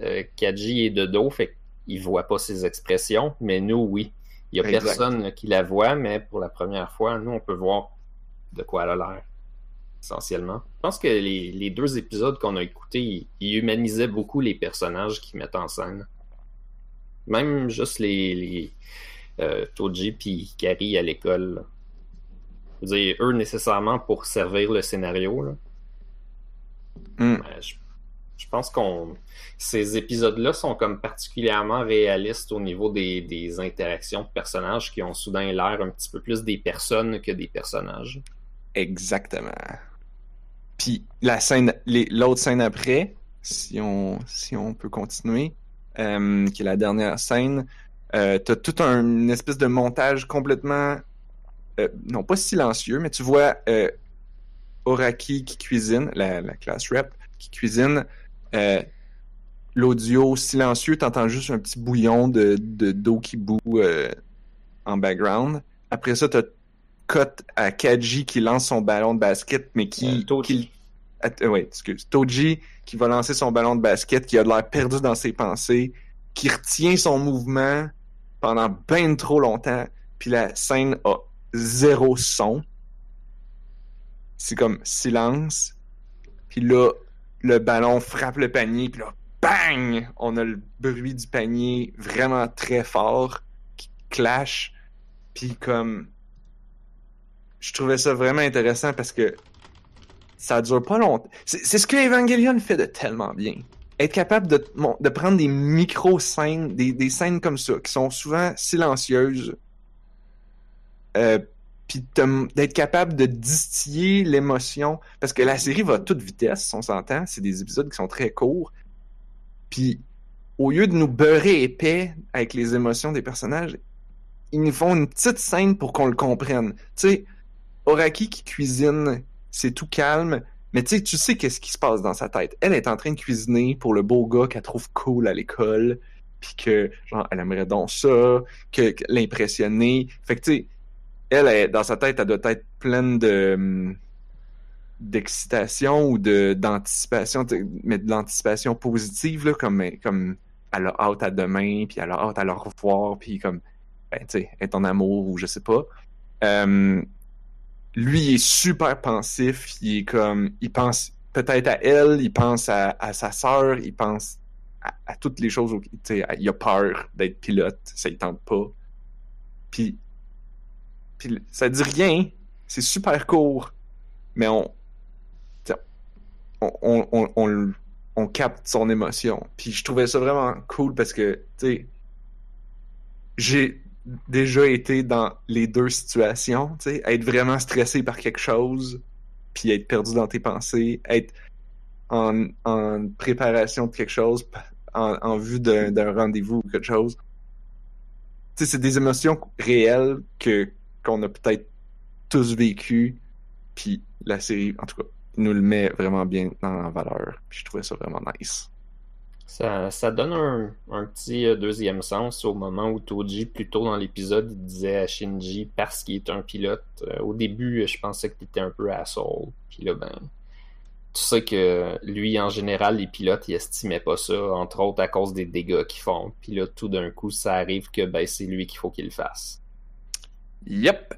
euh, 0.00 0.22
Kaji 0.36 0.86
est 0.86 0.90
de 0.90 1.04
dos, 1.04 1.30
fait 1.30 1.56
qu'il 1.84 2.00
voit 2.00 2.28
pas 2.28 2.38
ses 2.38 2.64
expressions, 2.64 3.34
mais 3.40 3.60
nous, 3.60 3.78
oui. 3.90 4.12
Il 4.52 4.58
y 4.58 4.60
a 4.60 4.68
Exact. 4.68 4.84
personne 4.84 5.32
qui 5.32 5.48
la 5.48 5.64
voit, 5.64 5.96
mais 5.96 6.20
pour 6.20 6.38
la 6.38 6.48
première 6.48 6.92
fois, 6.92 7.18
nous, 7.18 7.32
on 7.32 7.40
peut 7.40 7.54
voir 7.54 7.96
de 8.52 8.62
quoi 8.62 8.84
elle 8.84 8.90
a 8.90 8.96
l'air, 8.96 9.22
essentiellement. 10.00 10.62
Je 10.76 10.80
pense 10.82 10.98
que 11.00 11.08
les, 11.08 11.50
les 11.50 11.70
deux 11.70 11.98
épisodes 11.98 12.38
qu'on 12.38 12.54
a 12.56 12.62
écoutés, 12.62 13.00
ils, 13.00 13.26
ils 13.40 13.56
humanisaient 13.56 14.06
beaucoup 14.08 14.40
les 14.40 14.54
personnages 14.54 15.20
qu'ils 15.20 15.40
mettent 15.40 15.56
en 15.56 15.66
scène. 15.66 16.06
Même 17.26 17.68
juste 17.68 17.98
les, 17.98 18.34
les 18.36 18.72
euh, 19.40 19.66
Toji 19.74 20.12
puis 20.12 20.54
Kari 20.58 20.96
à 20.98 21.02
l'école. 21.02 21.64
dire, 22.82 23.16
eux 23.20 23.32
nécessairement 23.32 23.98
pour 23.98 24.26
servir 24.26 24.70
le 24.72 24.82
scénario. 24.82 25.42
Là. 25.42 25.52
Hmm. 27.18 27.38
Mais 27.42 27.60
je, 27.60 27.76
je 28.36 28.48
pense 28.48 28.70
qu'on 28.70 29.16
ces 29.56 29.96
épisodes-là 29.96 30.52
sont 30.52 30.74
comme 30.74 31.00
particulièrement 31.00 31.82
réalistes 31.82 32.50
au 32.50 32.60
niveau 32.60 32.90
des, 32.90 33.20
des 33.20 33.60
interactions 33.60 34.22
de 34.22 34.28
personnages 34.34 34.90
qui 34.90 35.02
ont 35.02 35.14
soudain 35.14 35.52
l'air 35.52 35.78
un 35.80 35.90
petit 35.90 36.10
peu 36.10 36.20
plus 36.20 36.42
des 36.42 36.58
personnes 36.58 37.20
que 37.20 37.30
des 37.30 37.46
personnages. 37.46 38.20
Exactement. 38.74 39.50
Puis 40.76 41.04
la 41.20 41.38
scène, 41.38 41.72
l'autre 41.86 42.40
scène 42.40 42.60
après, 42.60 43.14
si 43.40 43.80
on, 43.80 44.18
si 44.26 44.56
on 44.56 44.74
peut 44.74 44.88
continuer, 44.88 45.52
euh, 45.98 46.46
qui 46.48 46.62
est 46.62 46.64
la 46.64 46.76
dernière 46.76 47.18
scène, 47.18 47.66
euh, 48.14 48.38
t'as 48.38 48.56
tout 48.56 48.82
un 48.82 49.00
une 49.00 49.30
espèce 49.30 49.58
de 49.58 49.66
montage 49.66 50.26
complètement, 50.26 50.96
euh, 51.80 51.88
non 52.10 52.22
pas 52.22 52.36
silencieux, 52.36 52.98
mais 52.98 53.10
tu 53.10 53.22
vois 53.22 53.56
euh, 53.68 53.88
Oraki 54.84 55.44
qui 55.44 55.56
cuisine, 55.56 56.10
la, 56.14 56.40
la 56.40 56.54
classe 56.54 56.90
rep 56.90 57.12
qui 57.38 57.50
cuisine, 57.50 58.04
euh, 58.54 58.82
l'audio 59.74 60.36
silencieux, 60.36 60.96
t'entends 60.96 61.28
juste 61.28 61.50
un 61.50 61.58
petit 61.58 61.78
bouillon 61.78 62.28
de 62.28 62.56
de- 62.58 62.92
d'eau 62.92 63.20
qui 63.20 63.36
bout 63.36 63.60
euh, 63.76 64.10
en 64.84 64.96
background. 64.96 65.62
Après 65.90 66.14
ça, 66.14 66.28
t'as 66.28 66.42
cut 67.08 67.42
à 67.56 67.70
Kaji 67.72 68.24
qui 68.24 68.40
lance 68.40 68.66
son 68.66 68.80
ballon 68.80 69.14
de 69.14 69.20
basket, 69.20 69.70
mais 69.74 69.88
qui... 69.88 70.06
Euh, 70.20 70.22
qui- 70.42 70.70
euh, 71.42 71.46
oui, 71.46 71.60
excuse. 71.60 72.06
Toji 72.08 72.60
qui 72.84 72.96
va 72.96 73.06
lancer 73.08 73.32
son 73.34 73.52
ballon 73.52 73.76
de 73.76 73.80
basket, 73.80 74.26
qui 74.26 74.36
a 74.38 74.44
de 74.44 74.48
l'air 74.48 74.68
perdu 74.68 75.00
dans 75.00 75.14
ses 75.14 75.32
pensées, 75.32 75.92
qui 76.34 76.48
retient 76.48 76.96
son 76.96 77.18
mouvement 77.18 77.88
pendant 78.42 78.68
bien 78.88 79.14
trop 79.14 79.40
longtemps, 79.40 79.86
puis 80.18 80.28
la 80.28 80.54
scène 80.54 80.98
a 81.04 81.16
zéro 81.54 82.16
son. 82.16 82.62
C'est 84.36 84.56
comme 84.56 84.80
silence. 84.82 85.74
Puis 86.48 86.60
là, 86.60 86.90
le 87.40 87.58
ballon 87.60 88.00
frappe 88.00 88.36
le 88.36 88.50
panier, 88.50 88.90
puis 88.90 89.00
là, 89.00 89.14
bang! 89.40 90.08
On 90.16 90.36
a 90.36 90.44
le 90.44 90.60
bruit 90.80 91.14
du 91.14 91.26
panier 91.26 91.94
vraiment 91.96 92.48
très 92.48 92.82
fort 92.84 93.42
qui 93.76 93.90
clash. 94.10 94.74
Puis 95.34 95.54
comme... 95.54 96.08
Je 97.60 97.72
trouvais 97.72 97.96
ça 97.96 98.12
vraiment 98.12 98.42
intéressant 98.42 98.92
parce 98.92 99.12
que 99.12 99.36
ça 100.36 100.60
dure 100.62 100.82
pas 100.82 100.98
longtemps. 100.98 101.30
C'est 101.44 101.78
ce 101.78 101.86
que 101.86 101.96
Evangelion 101.96 102.58
fait 102.58 102.76
de 102.76 102.86
tellement 102.86 103.34
bien. 103.34 103.54
Être 103.98 104.12
capable 104.12 104.46
de, 104.46 105.08
prendre 105.08 105.36
des 105.36 105.48
micro-scènes, 105.48 106.74
des, 106.74 107.10
scènes 107.10 107.40
comme 107.40 107.58
ça, 107.58 107.74
qui 107.82 107.92
sont 107.92 108.10
souvent 108.10 108.52
silencieuses, 108.56 109.56
euh, 111.16 111.38
puis 111.86 112.04
d'être 112.56 112.72
capable 112.72 113.14
de 113.14 113.26
distiller 113.26 114.24
l'émotion, 114.24 114.98
parce 115.20 115.32
que 115.32 115.42
la 115.42 115.58
série 115.58 115.82
va 115.82 115.94
à 115.94 115.98
toute 115.98 116.22
vitesse, 116.22 116.72
on 116.72 116.82
s'entend, 116.82 117.24
c'est 117.26 117.42
des 117.42 117.60
épisodes 117.60 117.90
qui 117.90 117.96
sont 117.96 118.08
très 118.08 118.30
courts, 118.30 118.72
puis 119.68 120.00
au 120.58 120.70
lieu 120.70 120.86
de 120.86 120.94
nous 120.94 121.08
beurrer 121.08 121.62
épais 121.62 122.14
avec 122.32 122.54
les 122.54 122.74
émotions 122.74 123.12
des 123.12 123.22
personnages, 123.22 123.76
ils 124.52 124.62
nous 124.62 124.72
font 124.72 124.94
une 124.94 125.06
petite 125.06 125.38
scène 125.38 125.76
pour 125.76 125.92
qu'on 125.92 126.06
le 126.06 126.14
comprenne. 126.14 126.74
Tu 126.96 127.08
sais, 127.08 127.24
Oraki 127.86 128.28
qui 128.28 128.44
cuisine, 128.44 129.22
c'est 129.50 129.72
tout 129.72 129.86
calme, 129.86 130.42
mais 130.72 130.82
tu 130.82 130.96
sais, 130.96 131.02
tu 131.02 131.16
sais 131.16 131.36
qu'est-ce 131.36 131.60
qui 131.60 131.70
se 131.70 131.78
passe 131.78 132.02
dans 132.02 132.14
sa 132.14 132.28
tête. 132.28 132.56
Elle 132.60 132.72
est 132.72 132.88
en 132.88 132.96
train 132.96 133.12
de 133.12 133.20
cuisiner 133.20 133.76
pour 133.76 133.94
le 133.94 134.02
beau 134.02 134.26
gars 134.26 134.46
qu'elle 134.46 134.62
trouve 134.62 134.90
cool 134.92 135.28
à 135.28 135.34
l'école, 135.34 135.98
puis 136.40 136.54
que, 136.56 136.90
genre, 137.06 137.26
elle 137.30 137.40
aimerait 137.40 137.66
donc 137.66 137.90
ça, 137.90 138.42
que, 138.72 138.94
l'impressionner. 139.08 140.08
Fait 140.24 140.36
que, 140.36 140.40
tu 140.40 140.52
sais, 140.52 140.66
elle, 141.30 141.48
est, 141.48 141.68
dans 141.68 141.82
sa 141.82 141.96
tête, 141.96 142.18
elle 142.18 142.26
doit 142.26 142.38
être 142.44 142.64
pleine 142.78 143.18
de 143.18 143.54
hum, 143.54 143.96
d'excitation 145.00 146.08
ou 146.08 146.18
de 146.18 146.54
d'anticipation, 146.54 147.44
mais 147.82 147.98
de 147.98 148.08
l'anticipation 148.08 148.74
positive, 148.74 149.46
là, 149.46 149.54
comme, 149.54 149.82
comme 150.02 150.36
elle 150.72 150.86
a 150.86 150.94
hâte 150.98 151.22
à 151.22 151.30
demain, 151.30 151.86
puis 151.86 151.98
elle 152.00 152.12
a 152.12 152.18
hâte 152.18 152.38
à 152.38 152.44
le 152.44 152.52
revoir, 152.52 153.18
puis 153.18 153.38
comme, 153.38 153.60
ben, 154.10 154.20
tu 154.20 154.40
sais, 154.40 154.50
être 154.60 154.74
en 154.74 154.84
amour 154.84 155.28
ou 155.28 155.38
je 155.38 155.46
sais 155.46 155.60
pas. 155.60 155.84
Euh, 156.44 157.02
lui, 157.94 158.20
il 158.22 158.34
est 158.34 158.38
super 158.44 159.00
pensif, 159.00 159.74
il 159.82 159.98
est 159.98 160.04
comme, 160.04 160.50
il 160.60 160.72
pense 160.72 161.12
peut-être 161.32 161.68
à 161.68 161.82
elle, 161.82 162.20
il 162.20 162.32
pense 162.32 162.68
à, 162.68 162.96
à 162.98 163.12
sa 163.12 163.32
sœur, 163.32 163.78
il 163.78 163.94
pense 163.94 164.38
à, 164.82 164.94
à 165.06 165.16
toutes 165.16 165.40
les 165.40 165.50
choses, 165.50 165.72
tu 165.82 165.98
sais, 166.04 166.26
il 166.38 166.48
a 166.48 166.52
peur 166.52 167.08
d'être 167.14 167.40
pilote, 167.40 167.80
ça 167.84 168.08
il 168.08 168.18
tente 168.18 168.40
pas. 168.42 168.66
Puis, 169.70 169.98
puis 171.18 171.38
ça 171.50 171.68
dit 171.68 171.82
rien, 171.82 172.28
c'est 172.66 172.82
super 172.82 173.26
court, 173.26 173.72
mais 174.34 174.48
on, 174.48 174.70
on, 176.60 177.08
on, 177.12 177.28
on, 177.36 177.72
on 178.16 178.26
capte 178.28 178.66
son 178.66 178.88
émotion. 178.90 179.46
Puis 179.56 179.72
je 179.72 179.84
trouvais 179.84 180.06
ça 180.06 180.18
vraiment 180.18 180.54
cool 180.68 180.94
parce 180.94 181.12
que, 181.12 181.44
tu 181.58 181.66
sais, 181.66 181.88
j'ai 183.36 183.81
déjà 184.28 184.66
été 184.66 185.02
dans 185.02 185.32
les 185.48 185.66
deux 185.66 185.88
situations, 185.88 186.76
tu 186.78 186.90
sais, 186.90 187.02
être 187.04 187.24
vraiment 187.24 187.58
stressé 187.58 188.02
par 188.02 188.16
quelque 188.16 188.38
chose, 188.40 189.00
puis 189.54 189.70
être 189.70 189.86
perdu 189.86 190.14
dans 190.14 190.26
tes 190.26 190.40
pensées, 190.40 191.00
être 191.08 191.32
en, 192.10 192.48
préparation 193.16 193.86
de 193.86 193.96
quelque 193.96 194.10
chose, 194.10 194.44
en, 194.94 195.38
vue 195.38 195.60
d'un 195.60 196.12
rendez-vous 196.12 196.62
ou 196.64 196.68
quelque 196.70 196.84
chose. 196.84 197.16
C'est 198.56 198.78
des 198.78 198.96
émotions 198.96 199.40
réelles 199.58 200.18
que 200.38 200.70
qu'on 201.04 201.22
a 201.22 201.28
peut-être 201.28 201.68
tous 202.28 202.54
vécues, 202.54 203.18
puis 203.74 204.02
la 204.24 204.38
série, 204.38 204.74
en 204.78 204.86
tout 204.86 204.96
cas, 204.96 205.08
nous 205.36 205.52
le 205.52 205.62
met 205.62 205.88
vraiment 205.98 206.24
bien 206.26 206.50
en 206.62 206.90
valeur, 206.90 207.40
puis 207.48 207.60
je 207.60 207.64
trouvais 207.64 207.82
ça 207.82 207.96
vraiment 207.96 208.20
nice. 208.38 208.71
Ça, 209.46 209.90
ça 209.90 210.10
donne 210.10 210.32
un, 210.32 210.74
un 210.90 211.04
petit 211.04 211.46
euh, 211.46 211.56
deuxième 211.56 212.00
sens 212.00 212.44
au 212.44 212.54
moment 212.54 212.90
où 212.90 213.00
Toji, 213.00 213.46
plus 213.46 213.68
tôt 213.68 213.84
dans 213.84 213.96
l'épisode, 213.96 214.50
il 214.50 214.64
disait 214.64 214.96
à 214.96 215.06
Shinji, 215.06 215.68
parce 215.76 216.04
qu'il 216.04 216.14
est 216.14 216.30
un 216.30 216.42
pilote, 216.42 216.84
euh, 217.02 217.18
au 217.20 217.34
début, 217.34 217.86
je 217.86 217.98
pensais 218.00 218.30
que 218.30 218.38
t'étais 218.38 218.60
un 218.60 218.70
peu 218.70 218.90
asshole. 218.92 219.50
Puis 219.68 219.84
là, 219.84 219.94
ben, 219.94 220.12
tu 221.14 221.22
sais 221.22 221.44
que 221.44 221.98
lui, 222.02 222.40
en 222.40 222.48
général, 222.48 222.96
les 222.96 223.06
pilotes, 223.06 223.46
ils 223.48 223.54
estimaient 223.54 224.00
pas 224.00 224.16
ça, 224.16 224.42
entre 224.54 224.80
autres 224.80 225.02
à 225.02 225.08
cause 225.08 225.34
des 225.34 225.44
dégâts 225.44 225.84
qu'ils 225.84 226.02
font. 226.02 226.32
Puis 226.40 226.54
là, 226.54 226.66
tout 226.66 226.88
d'un 226.88 227.10
coup, 227.10 227.30
ça 227.30 227.54
arrive 227.54 227.90
que 227.90 228.06
ben, 228.06 228.26
c'est 228.26 228.46
lui 228.46 228.66
qu'il 228.66 228.78
faut 228.78 228.90
qu'il 228.90 229.04
le 229.06 229.10
fasse. 229.10 229.60
Yep! 230.66 231.14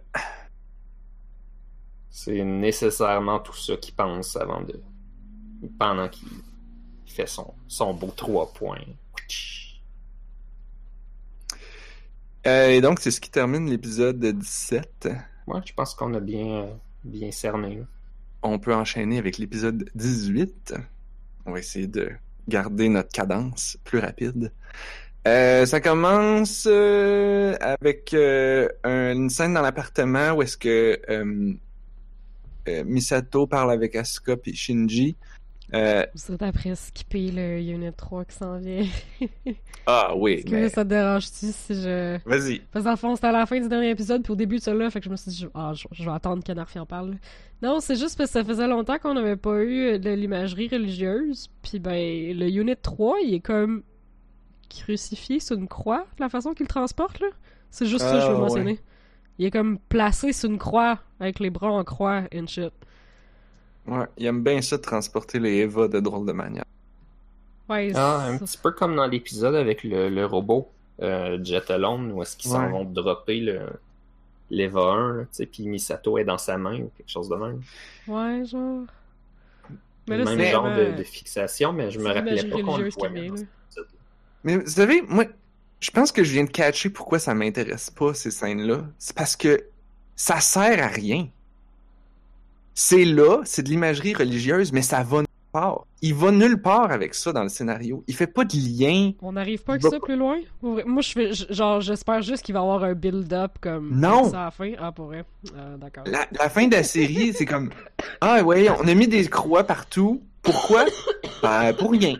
C'est 2.11 2.45
nécessairement 2.45 3.39
tout 3.41 3.57
ça 3.57 3.77
qu'il 3.77 3.95
pense 3.95 4.37
avant 4.37 4.63
de. 4.63 4.81
pendant 5.79 6.09
qu'il 6.09 6.29
fait 7.07 7.27
son, 7.27 7.55
son 7.69 7.95
beau 7.95 8.13
trois 8.15 8.53
points. 8.53 8.81
Euh, 12.47 12.69
et 12.69 12.81
donc, 12.81 13.01
c'est 13.01 13.11
ce 13.11 13.21
qui 13.21 13.31
termine 13.31 13.71
l'épisode 13.71 14.21
17. 14.25 15.09
Moi, 15.47 15.63
je 15.65 15.73
pense 15.73 15.95
qu'on 15.95 16.13
a 16.15 16.21
bien, 16.21 16.69
bien 17.05 17.31
cerné. 17.31 17.77
là. 17.77 17.85
On 18.43 18.59
peut 18.59 18.75
enchaîner 18.75 19.19
avec 19.19 19.39
l'épisode 19.39 19.89
18. 19.95 20.75
On 21.47 21.53
va 21.53 21.59
essayer 21.59 21.87
de 21.87 22.11
garder 22.49 22.89
notre 22.89 23.11
cadence 23.11 23.79
plus 23.85 23.99
rapide. 23.99 24.53
Euh, 25.27 25.65
ça 25.65 25.81
commence 25.81 26.69
euh, 26.71 27.57
avec 27.61 28.13
euh, 28.13 28.69
une 28.85 29.31
scène 29.31 29.55
dans 29.55 29.63
l'appartement 29.63 30.33
où 30.33 30.43
est-ce 30.43 30.59
que 30.59 31.01
Misato 32.85 33.47
parle 33.47 33.73
avec 33.73 33.97
Asuka 33.97 34.37
et 34.45 34.55
Shinji. 34.55 35.17
Euh, 35.75 36.07
Vous 36.15 36.35
êtes 36.35 36.43
après 36.43 36.75
skipper 36.75 37.31
le 37.33 37.59
Unit 37.61 37.93
3 37.97 38.25
qui 38.25 38.35
s'en 38.37 38.59
vient. 38.59 38.87
ah 39.87 40.15
oui, 40.17 40.35
Est-ce 40.35 40.45
que 40.47 40.51
mais... 40.51 40.69
ça 40.69 40.85
te 40.85 40.91
dérange-tu 40.91 41.47
si 41.53 41.75
je... 41.75 42.19
Vas-y. 42.25 42.61
Parce 42.73 42.83
que 42.83 42.85
dans 42.85 42.91
le 42.93 42.97
fond, 42.97 43.15
c'était 43.17 43.27
à 43.29 43.33
la 43.33 43.45
fin 43.47 43.61
du 43.61 43.69
dernier 43.69 43.91
épisode, 43.91 44.23
puis 44.23 44.33
au 44.33 44.37
début 44.37 44.57
de 44.59 44.63
celui-là, 44.63 44.91
fait 44.91 45.01
que 45.01 45.07
je 45.07 45.11
me 45.11 45.17
suis 45.17 45.31
dit, 45.31 45.39
je, 45.39 45.47
ah, 45.55 45.73
je, 45.75 45.87
je 45.91 46.05
vais 46.05 46.11
attendre 46.15 46.43
qu'Anarfie 46.45 46.79
en 46.79 46.87
parle. 46.87 47.17
Non, 47.63 47.81
c'est 47.81 47.97
juste 47.97 48.17
parce 48.17 48.31
que 48.31 48.39
ça 48.39 48.45
faisait 48.45 48.67
longtemps 48.69 48.99
qu'on 48.99 49.15
n'avait 49.15 49.37
pas 49.37 49.63
eu 49.63 49.99
de 49.99 50.11
l'imagerie 50.11 50.69
religieuse, 50.69 51.49
puis 51.63 51.79
ben, 51.81 52.37
le 52.39 52.49
Unit 52.51 52.77
3, 52.81 53.17
il 53.25 53.35
est 53.35 53.41
comme 53.41 53.83
crucifié 54.71 55.41
sur 55.41 55.57
une 55.57 55.69
croix, 55.69 56.07
la 56.19 56.29
façon 56.29 56.53
qu'il 56.55 56.67
transporte, 56.67 57.21
là. 57.21 57.29
C'est 57.71 57.87
juste 57.87 58.03
ça 58.05 58.13
que 58.13 58.21
je 58.21 58.25
Ah, 58.27 58.29
veux 58.29 58.35
ouais. 58.37 58.41
mentionner. 58.41 58.79
Il 59.39 59.47
est 59.47 59.51
comme 59.51 59.79
placé 59.89 60.33
sur 60.33 60.49
une 60.49 60.59
croix, 60.59 61.01
avec 61.19 61.41
les 61.41 61.51
bras 61.51 61.71
en 61.73 61.83
croix 61.85 62.23
and 62.35 62.47
shit. 62.47 62.73
Ouais, 63.87 64.07
il 64.17 64.27
aime 64.27 64.43
bien 64.43 64.61
ça 64.63 64.77
de 64.77 64.83
transporter 64.83 65.39
les 65.39 65.59
Eva 65.59 65.89
de 65.89 66.01
drôle 66.01 66.27
de 66.27 66.33
manière. 66.33 66.65
Ouais, 67.69 67.93
Ah, 67.95 68.27
un 68.29 68.39
c'est- 68.39 68.45
petit 68.45 68.59
peu 68.59 68.73
comme 68.73 68.95
dans 68.97 69.07
l'épisode 69.07 69.55
avec 69.55 69.85
le, 69.85 70.09
le 70.09 70.27
robot 70.27 70.69
euh, 71.03 71.39
Jet 71.43 71.71
Alone, 71.71 72.13
où 72.13 72.23
est-ce 72.23 72.37
qu'ils 72.37 72.51
s'en 72.51 72.65
Ouais. 72.65 72.71
vont 72.71 72.85
dropper 72.85 73.41
le 73.41 73.61
l'Eva 74.51 74.81
1, 74.83 75.13
là, 75.17 75.23
tu 75.23 75.29
sais, 75.33 75.47
puis 75.47 75.67
Misato 75.67 76.19
est 76.19 76.25
dans 76.25 76.37
sa 76.39 76.59
main 76.59 76.79
ou 76.79 76.91
quelque 76.97 77.09
chose 77.11 77.29
de 77.31 77.35
même. 77.35 77.63
Ouais, 78.07 78.45
genre... 78.45 78.85
Mais 80.07 80.19
le 80.19 80.25
là, 80.25 80.35
même 80.37 80.53
genre 80.53 80.71
de, 80.71 80.97
de 80.97 81.03
fixation, 81.03 81.73
mais 81.73 81.91
je 81.91 81.99
me 81.99 82.13
rappelais 82.13 82.45
pas 82.45 82.61
qu'on 82.63 82.77
le 82.77 82.91
voyait 82.91 83.29
dans 83.31 83.37
cet. 83.71 83.85
Mais 84.45 84.59
vous 84.59 84.67
savez, 84.69 85.01
moi, 85.09 85.25
je 85.81 85.91
pense 85.91 86.13
que 86.13 86.23
je 86.23 86.31
viens 86.33 86.45
de 86.45 86.51
catcher 86.51 86.91
pourquoi 86.91 87.19
ça 87.19 87.35
m'intéresse 87.35 87.91
pas, 87.91 88.13
ces 88.13 88.31
scènes-là. 88.31 88.85
C'est 88.99 89.17
parce 89.17 89.35
que 89.35 89.65
ça 90.15 90.41
sert 90.41 90.85
à 90.85 90.89
rien. 90.89 91.27
C'est 92.75 93.05
là, 93.05 93.41
c'est 93.45 93.63
de 93.63 93.69
l'imagerie 93.69 94.15
religieuse, 94.15 94.73
mais 94.73 94.83
ça 94.83 95.03
va 95.03 95.19
nulle 95.19 95.27
part. 95.53 95.87
Il 96.03 96.15
va 96.15 96.33
nulle 96.33 96.61
part 96.61 96.91
avec 96.91 97.15
ça 97.15 97.33
dans 97.33 97.45
le 97.45 97.49
scénario. 97.49 98.03
Il 98.09 98.15
fait 98.15 98.27
pas 98.27 98.45
de 98.45 98.57
lien. 98.57 99.13
On 99.23 99.33
n'arrive 99.33 99.63
pas 99.63 99.73
avec 99.75 99.85
Va 99.85 99.91
ça 99.91 100.01
plus 100.01 100.17
loin? 100.17 100.39
Moi, 100.61 101.01
je 101.03 101.13
fais, 101.13 101.31
genre, 101.33 101.81
j'espère 101.81 102.21
juste 102.23 102.43
qu'il 102.43 102.53
va 102.53 102.61
y 102.61 102.63
avoir 102.63 102.83
un 102.85 102.95
build-up 102.95 103.53
comme 103.61 103.91
Non. 103.99 104.29
ça 104.31 104.43
à 104.43 104.45
la 104.47 104.51
fin. 104.51 104.73
Ah, 104.79 104.91
pour 104.93 105.07
vrai. 105.07 105.25
Ah, 105.57 105.77
d'accord. 105.79 106.05
La, 106.07 106.27
la 106.39 106.49
fin 106.51 106.67
de 106.67 106.75
la 106.75 106.83
série, 106.83 107.33
c'est 107.33 107.47
comme 107.47 107.71
Ah 108.21 108.43
ouais, 108.43 108.69
on 108.71 108.89
a 108.89 108.95
mis 108.95 109.07
des 109.09 109.27
croix 109.29 109.65
partout. 109.65 110.21
Pourquoi? 110.43 110.85
Ben, 111.43 111.73
pour 111.75 111.93
rien. 111.93 112.17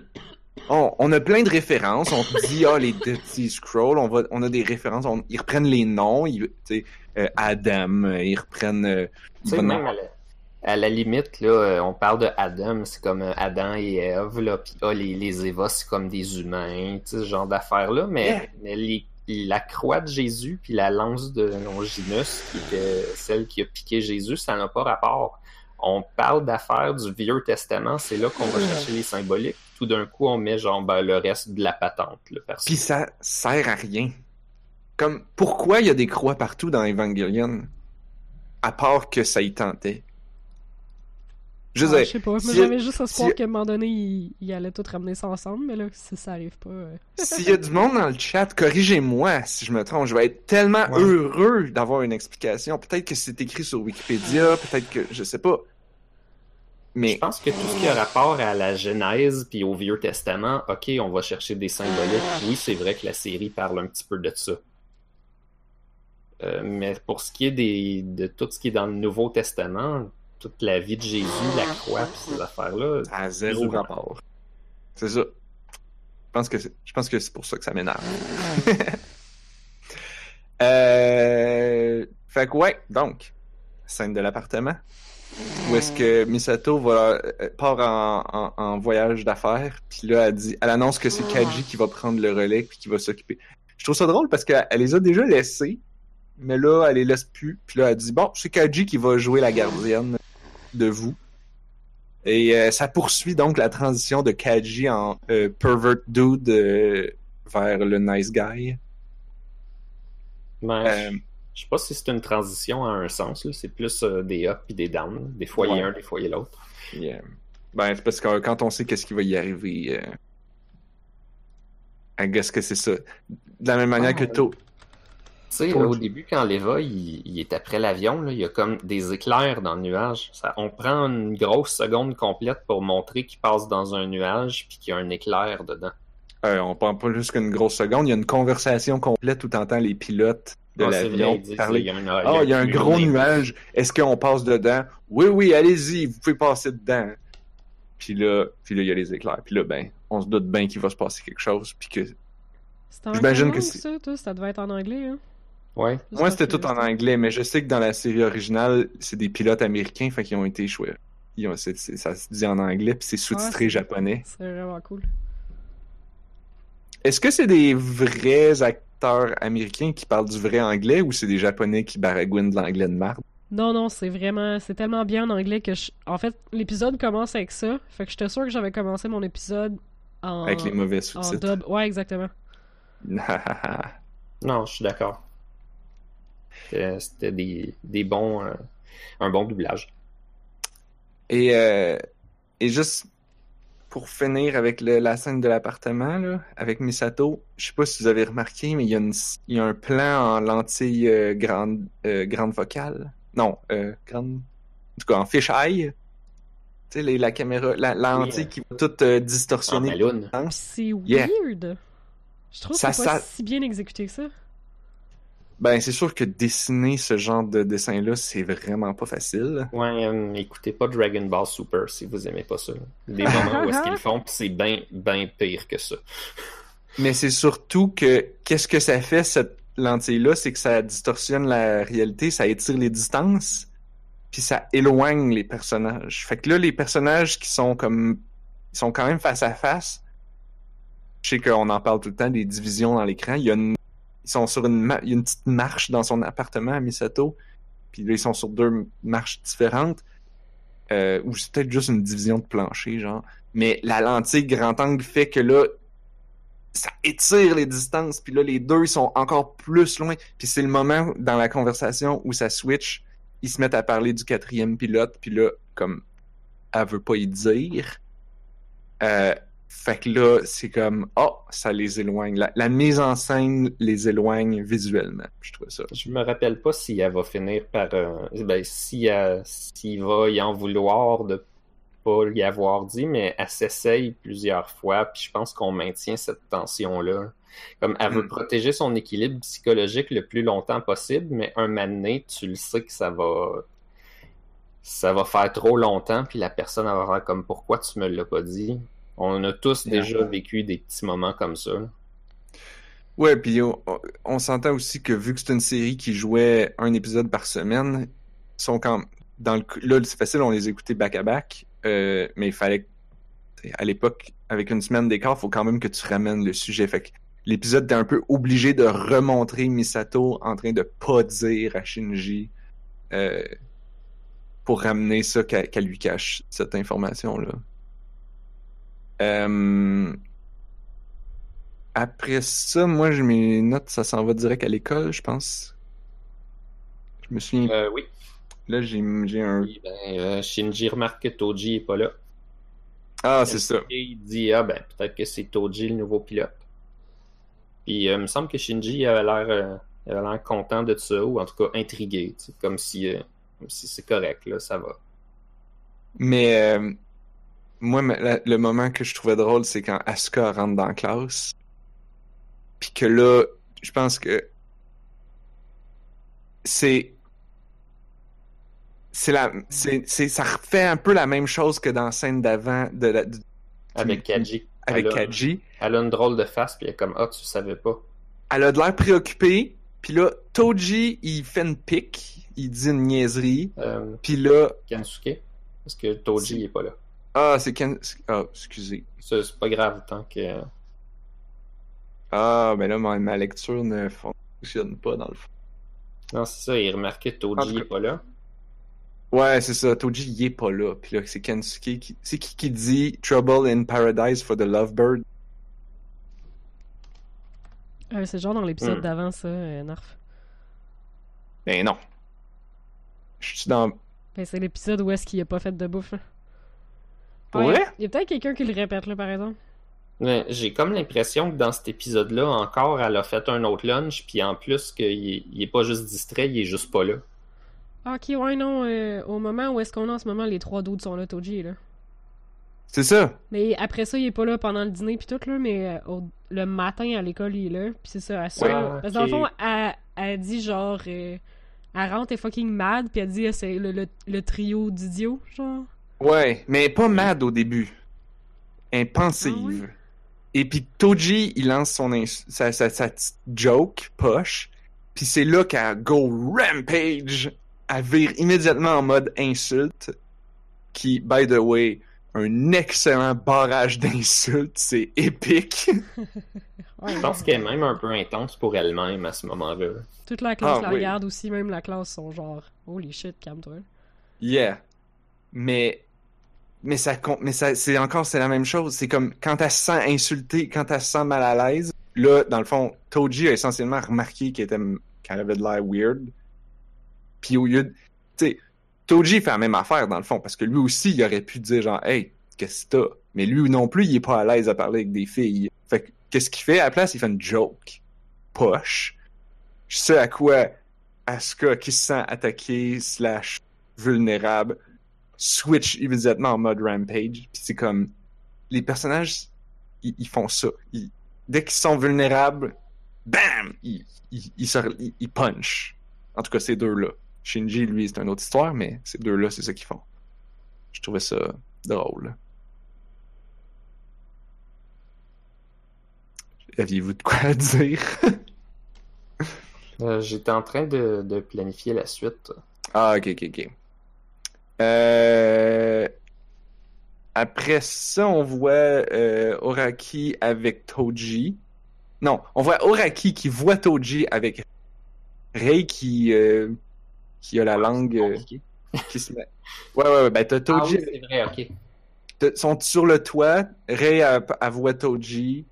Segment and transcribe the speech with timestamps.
[0.71, 2.11] On, on a plein de références.
[2.13, 5.05] On dit, ah, les Dead Sea Scrolls, on, va, on a des références.
[5.05, 6.25] On- ils reprennent les noms.
[6.27, 6.85] Ils, tu sais,
[7.19, 8.87] euh, Adam, euh, ils reprennent.
[8.87, 9.07] euh,
[9.53, 9.93] même à la,
[10.65, 14.41] à la limite, là, euh, on parle de Adam, c'est comme euh, Adam et Ève,
[14.41, 18.43] là, puis ah, les, les Eva, c'est comme des humains, ce genre d'affaires-là, mais, Yeah.
[18.63, 23.63] mais les- la croix de Jésus puis la lance de Longinus, qui était celle qui
[23.63, 25.41] a piqué Jésus, ça n'a pas rapport.
[25.79, 29.57] On parle d'affaires du Vieux Testament, c'est là qu'on va chercher les symboliques.
[29.79, 32.21] Tout d'un coup, on met genre ben, le reste de la patente.
[32.31, 34.11] Là, parce Puis ça sert à rien.
[34.97, 37.63] Comme, pourquoi il y a des croix partout dans Evangelion?
[38.63, 40.03] À part que ça y tentait?
[41.75, 42.05] Je Ah, sais.
[42.05, 42.31] je sais pas.
[42.31, 45.15] Moi, si- j'avais juste espoir si- qu'à un moment donné, ils il allaient tout ramener
[45.17, 46.71] ça ensemble, mais là, si ça arrive pas.
[46.71, 50.07] euh, S'il y a du monde dans le chat, corrigez-moi si je me trompe.
[50.07, 51.03] Je vais être tellement Ouais.
[51.03, 52.79] heureux d'avoir une explication.
[52.79, 55.59] Peut-être que c'est écrit sur Wikipédia, peut-être que je sais pas.
[56.95, 59.99] Je Mais pense que tout ce qui a rapport à la Genèse puis au Vieux
[59.99, 62.23] Testament, ok, on va chercher des symboliques.
[62.47, 64.53] Oui, c'est vrai que la série parle un petit peu de ça.
[66.45, 69.29] Euh, mais pour ce qui est des, de tout ce qui est dans le Nouveau
[69.29, 70.09] Testament,
[70.45, 71.27] toute la vie de Jésus,
[71.57, 74.21] la croix puis ces affaires-là, ça a zéro rapport.
[74.95, 75.23] C'est ça.
[76.33, 78.05] pense que c'est, je pense que c'est pour ça que ça m'énerve.
[80.63, 83.33] euh, fait que ouais, donc,
[83.87, 84.75] scène de l'appartement.
[85.71, 90.35] Où est-ce que Misato va, euh, part en, en, en voyage d'affaires, puis là, elle,
[90.35, 93.39] dit, elle annonce que c'est Kaji qui va prendre le relais puis qui va s'occuper.
[93.79, 95.81] Je trouve ça drôle parce qu'elle elle les a déjà laissés,
[96.37, 97.59] mais là, elle les laisse plus.
[97.67, 100.19] Puis là, elle dit, bon, c'est Kaji qui va jouer la gardienne
[100.75, 101.15] de vous.
[102.25, 107.11] Et euh, ça poursuit donc la transition de Kaji en euh, pervert dude euh,
[107.53, 108.77] vers le nice guy.
[110.63, 111.19] Ben, Euh, je-
[111.55, 113.47] je sais pas si c'est une transition en un sens.
[113.53, 115.33] C'est plus des up et des down.
[115.37, 116.59] Des fois, il y a un, des fois, il y a l'autre.
[116.95, 117.21] Yeah.
[117.75, 120.01] Ben, c'est parce que quand on sait qu'est-ce qui va y arriver.
[122.19, 122.93] I guess que c'est ça.
[122.93, 124.53] De la même manière Ah, que To.
[125.57, 128.49] Tu sais, au tu- début, quand Leva il, il est après l'avion, il y a
[128.49, 130.31] comme des éclairs dans le nuage.
[130.33, 134.79] Ça, on prend une grosse seconde complète pour montrer qu'il passe dans un nuage puis
[134.79, 135.91] qu'il y a un éclair dedans.
[136.45, 138.07] Euh, on prend pas juste qu'une grosse seconde.
[138.07, 141.81] Il y a une conversation complète où t'entends les pilotes de Ah, l'avion parler.
[141.81, 143.55] il y a un, Ah, il y a un gros nuage.
[143.75, 144.83] Est-ce qu'on passe dedans?
[145.09, 147.11] Oui, oui, allez-y, vous pouvez passer dedans.
[147.97, 149.39] Puis là, puis là, il y a les éclairs.
[149.45, 151.73] Puis là, ben, on se doute bien qu'il va se passer quelque chose.
[151.79, 152.01] Puis que
[152.91, 154.17] C'est en J'imagine que c'est- ça, toi?
[154.17, 155.19] Ça devait être en anglais, hein?
[155.77, 155.99] Ouais.
[156.13, 159.29] moi, c'était tout en anglais, mais je sais que dans la série originale, c'est des
[159.29, 160.95] pilotes américains, fait qu'ils ont été choisis.
[161.37, 164.23] Ils ont, c'est- c'est- ça se dit en anglais, puis c'est sous-titré japonais.
[164.25, 165.03] C'est vraiment cool.
[167.03, 171.39] Est-ce que c'est des vrais acteurs américains qui parlent du vrai anglais ou c'est des
[171.39, 173.21] japonais qui baragouinent de l'anglais de marde?
[173.51, 174.59] Non, non, c'est vraiment...
[174.61, 175.91] C'est tellement bien en anglais que je...
[176.07, 177.79] En fait, l'épisode commence avec ça.
[177.91, 179.77] Fait que j'étais sûr que j'avais commencé mon épisode
[180.23, 180.45] en...
[180.45, 181.57] Avec les mauvais en sous-titres.
[181.57, 181.65] dub.
[181.69, 182.29] Ouais, exactement.
[184.43, 185.24] Non, je suis d'accord.
[186.99, 188.53] C'était des, des bons, euh,
[189.21, 189.89] un bon doublage.
[191.29, 191.99] et, euh,
[192.61, 193.07] et juste
[193.91, 198.03] pour finir avec le- la scène de l'appartement, là, avec Misato, je sais pas si
[198.03, 199.13] vous avez remarqué, mais il y a, une,
[199.49, 203.13] il y a un plan en lentille euh, grande, euh, grande focale.
[203.37, 204.35] Non, euh, grande.
[204.37, 205.93] En tout cas, en fisheye.
[206.91, 209.21] Tu sais, les- la caméra, la, lentille euh, qui va toute euh.
[210.33, 210.47] Hein?
[210.51, 211.27] C'est Yeah.
[211.45, 211.77] weird.
[212.53, 214.25] Je trouve Ça- que c'est pas ça- si bien exécuté que ça.
[215.65, 219.67] Ben, c'est sûr que dessiner ce genre de dessin-là, c'est vraiment pas facile.
[219.73, 222.75] Ouais, euh, écoutez pas Dragon Ball Super si vous aimez pas ça.
[223.09, 225.97] Des moments où est-ce qu'ils le font, c'est bien ben pire que ça.
[226.99, 231.83] Mais c'est surtout que qu'est-ce que ça fait cette lentille-là, c'est que ça distorsionne la
[231.83, 233.67] réalité, ça étire les distances,
[234.31, 236.27] puis ça éloigne les personnages.
[236.27, 238.19] Fait que là, les personnages qui sont comme
[238.75, 240.03] ils sont quand même face à face.
[241.23, 243.33] Je sais qu'on en parle tout le temps des divisions dans l'écran.
[243.33, 243.77] Il y a une
[244.25, 247.37] ils sont sur une il y a une petite marche dans son appartement à Misato,
[247.93, 250.05] puis là ils sont sur deux marches différentes.
[250.93, 253.25] Euh, ou c'est peut-être juste une division de plancher, genre.
[253.55, 255.65] Mais la lentille grand angle fait que là,
[256.75, 260.15] ça étire les distances, puis là, les deux, ils sont encore plus loin.
[260.39, 263.05] Puis c'est le moment dans la conversation où ça switch,
[263.43, 266.03] ils se mettent à parler du quatrième pilote, puis là, comme,
[266.73, 268.01] elle veut pas y dire.
[269.03, 269.35] Euh,
[269.77, 272.39] fait que là, c'est comme, oh, ça les éloigne.
[272.39, 275.27] La, la mise en scène les éloigne visuellement.
[275.41, 275.85] Je trouve ça.
[275.93, 277.89] Je me rappelle pas si elle va finir par.
[277.93, 281.45] euh, ben, si elle- s'il va y en vouloir de
[282.05, 286.49] pas y avoir dit, mais elle s'essaye plusieurs fois, puis je pense qu'on maintient cette
[286.51, 287.33] tension-là.
[287.81, 288.29] Comme elle veut Mm.
[288.29, 292.93] protéger son équilibre psychologique le plus longtemps possible, mais un donné, tu le sais que
[292.93, 293.63] ça va.
[294.83, 298.25] Ça va faire trop longtemps, puis la personne va faire comme pourquoi tu me l'as
[298.27, 298.79] pas dit?
[299.17, 300.03] On a tous Yeah.
[300.03, 301.73] déjà vécu des petits moments comme ça.
[303.17, 303.81] Ouais, puis on,
[304.25, 308.09] on s'entend aussi que vu que c'est une série qui jouait un épisode par semaine,
[308.59, 309.03] ils sont quand
[309.39, 312.87] dans le là c'est facile, on les écoutait back à back, euh, mais il fallait
[313.79, 316.87] à l'époque avec une semaine d'écart, faut quand même que tu ramènes le sujet.
[316.89, 317.11] Fait que
[317.47, 322.51] l'épisode t'es un peu obligé de remontrer Misato en train de pas dire à Shinji
[323.13, 323.45] euh,
[324.65, 327.53] pour ramener ça qu'elle qu'elle lui cache cette information là.
[329.23, 330.13] Euh,
[331.95, 335.77] après ça, moi, j'ai mes notes, ça s'en va direct à l'école, je pense.
[337.29, 337.71] Je me souviens.
[337.71, 338.05] Euh, oui.
[338.67, 339.27] Là, j'ai un.
[339.63, 342.11] Ben, euh, Shinji remarque que Toji est pas là.
[343.23, 343.77] Ah, c'est ça.
[343.91, 346.51] Et il dit Ah ben peut-être que c'est Toji le nouveau pilote.
[347.87, 351.41] Puis euh, il me semble que Shinji avait l'air avait l'air content de ça, ou
[351.41, 353.15] en tout cas intrigué, comme si
[353.59, 354.99] comme si c'est correct, là, ça va.
[356.19, 356.79] Mais
[357.85, 361.53] moi, la- le moment que je trouvais drôle, c'est quand Asuka rentre dans la classe.
[362.81, 363.45] Puis que là,
[363.83, 364.49] je pense que
[366.65, 367.13] c'est.
[369.13, 369.53] C'est la.
[369.69, 373.07] C'est, c'est, ça refait un peu la même chose que dans la scène d'avant de
[373.09, 373.25] la,
[373.95, 374.67] Avec Kaji.
[374.87, 375.61] avec Elle a- Kaji.
[375.81, 378.01] Elle a une drôle de face, puis elle est comme, ah, tu savais pas.
[378.55, 379.77] Elle a de l'air préoccupée.
[380.03, 382.47] Puis là, Toji, il fait une pique.
[382.57, 383.73] Il dit une niaiserie.
[383.79, 385.41] Euh, Puis là, Kensuke,
[385.85, 386.91] parce que Toji il est pas là.
[387.35, 387.99] Ah, c'est Ken...
[388.29, 389.05] Ah, excusez.
[389.21, 390.63] C'est c'est pas grave tant que.
[392.31, 395.49] Ah, mais là, ma, ma lecture ne fonctionne pas dans le fond.
[396.33, 398.23] Non, c'est ça, il remarquait que Toji tout est pas là.
[399.33, 399.95] Ouais, c'est ça.
[399.97, 400.95] Toji, il est pas là.
[400.95, 402.17] Puis là, c'est Kensuke qui...
[402.23, 405.23] C'est qui qui dit Trouble in Paradise for the Lovebird?
[408.13, 409.03] Euh, c'est genre dans l'épisode Hmm.
[409.03, 410.17] d'avant, ça, euh, Narf.
[411.67, 411.97] Ben non.
[413.41, 413.89] Je suis dans...
[414.37, 416.13] Ben, c'est l'épisode où est-ce qu'il a pas fait de bouffe.
[416.13, 416.19] là.
[417.55, 417.87] Pour Ouais, vrai?
[417.99, 419.57] Il y a peut-être quelqu'un qui le répète, là, par exemple.
[420.19, 424.27] Mais j'ai comme l'impression que dans cet épisode-là, encore, elle a fait un autre lunch,
[424.27, 427.15] puis en plus, qu'il est, il est pas juste distrait, il est juste pas là.
[428.07, 428.85] Ok, ouais, non.
[428.85, 431.27] euh, au moment où est-ce qu'on est en ce moment, les trois doutes sont là,
[431.27, 431.75] Toji est là.
[432.87, 433.39] C'est ça.
[433.51, 435.99] Mais après ça, il est pas là pendant le dîner puis tout, là, mais euh,
[436.13, 437.91] au- le matin à l'école, il est là.
[438.03, 438.95] Puis c'est ça, elle sort.
[438.95, 441.01] Ouais, Parce que dans le fond, elle, elle dit genre.
[441.07, 441.39] euh,
[441.95, 445.41] elle rentre, est fucking mad, puis elle dit euh, c'est le, le, le trio d'idiots,
[445.57, 445.85] genre.
[446.21, 447.93] Ouais, mais pas mad au début.
[448.93, 449.89] Impensive.
[450.55, 454.71] Et puis Toji, il lance son ins- sa, sa, sa petite joke, poche.
[455.15, 457.53] Puis c'est là qu'elle go rampage.
[457.89, 460.17] Elle vire immédiatement en mode insulte.
[460.93, 462.01] Qui, by the way,
[462.35, 464.77] un excellent barrage d'insultes.
[464.79, 465.91] C'est épique.
[467.03, 469.89] Ouais, Je pense qu'elle est même un peu intense pour elle-même à ce moment-là.
[470.25, 470.95] Toute la classe Ah, la oui.
[470.95, 472.63] regarde aussi, même la classe sont genre.
[472.87, 473.75] Holy shit, calme-toi.
[474.41, 474.81] Yeah.
[475.55, 476.01] Mais
[476.83, 479.85] mais ça mais ça c'est encore c'est la même chose, c'est comme quand elle se
[479.85, 483.53] sent insultée, quand elle se sent mal à l'aise, là dans le fond, Toji a
[483.53, 484.79] essentiellement remarqué qu'elle était
[485.23, 486.29] qu'elle avait de l'air weird.
[487.41, 487.95] Puis au lieu de
[488.37, 488.59] tu sais
[489.07, 491.59] Toji fait la même affaire dans le fond parce que lui aussi il aurait pu
[491.59, 494.69] dire genre hey, qu'est-ce que t'as Mais lui non plus, il est pas à l'aise
[494.69, 495.71] à parler avec des filles.
[495.89, 498.03] Fait que qu'est-ce qu'il fait à la place, il fait une joke
[498.53, 499.17] poche.
[499.89, 500.69] Ce à quoi
[501.27, 503.61] Asuka qui se sent attaqué slash
[503.99, 504.79] vulnérable
[505.37, 507.49] switch immédiatement en mode rampage.
[507.53, 508.11] Puis c'est comme
[508.71, 509.49] les personnages,
[510.03, 510.69] ils, ils font ça.
[510.93, 511.11] Ils-
[511.49, 512.77] dès qu'ils sont vulnérables,
[513.27, 515.97] bam, ils, ils, ils, se- ils- ils punch.
[516.37, 517.09] En tout cas, ces deux-là.
[517.43, 520.01] Shinji, lui, c'est une autre histoire, mais ces deux-là, c'est ça qu'ils font.
[520.93, 521.37] Je trouvais ça
[521.85, 522.35] drôle.
[526.79, 528.01] Aviez-vous de quoi à dire?
[530.01, 532.53] Euh, J'étais en train de, de planifier la suite.
[532.93, 533.71] Ah, ok, ok, ok.
[534.81, 536.09] Euh,
[537.35, 541.57] Après ça, on voit euh, Oraki avec Toji.
[542.23, 544.65] Non, on voit Oraki qui voit Toji avec
[545.55, 546.71] Rei qui, euh,
[547.41, 548.37] qui a la langue euh,
[549.11, 549.47] qui se met.
[549.97, 550.31] Ouais, ouais, ouais.
[550.31, 550.97] Ben, t'as Ah Toji.
[550.99, 551.69] oui, c'est vrai, ok.
[552.57, 553.65] Sont sur le toit.
[553.89, 555.65] Ray elle, elle voit Toji.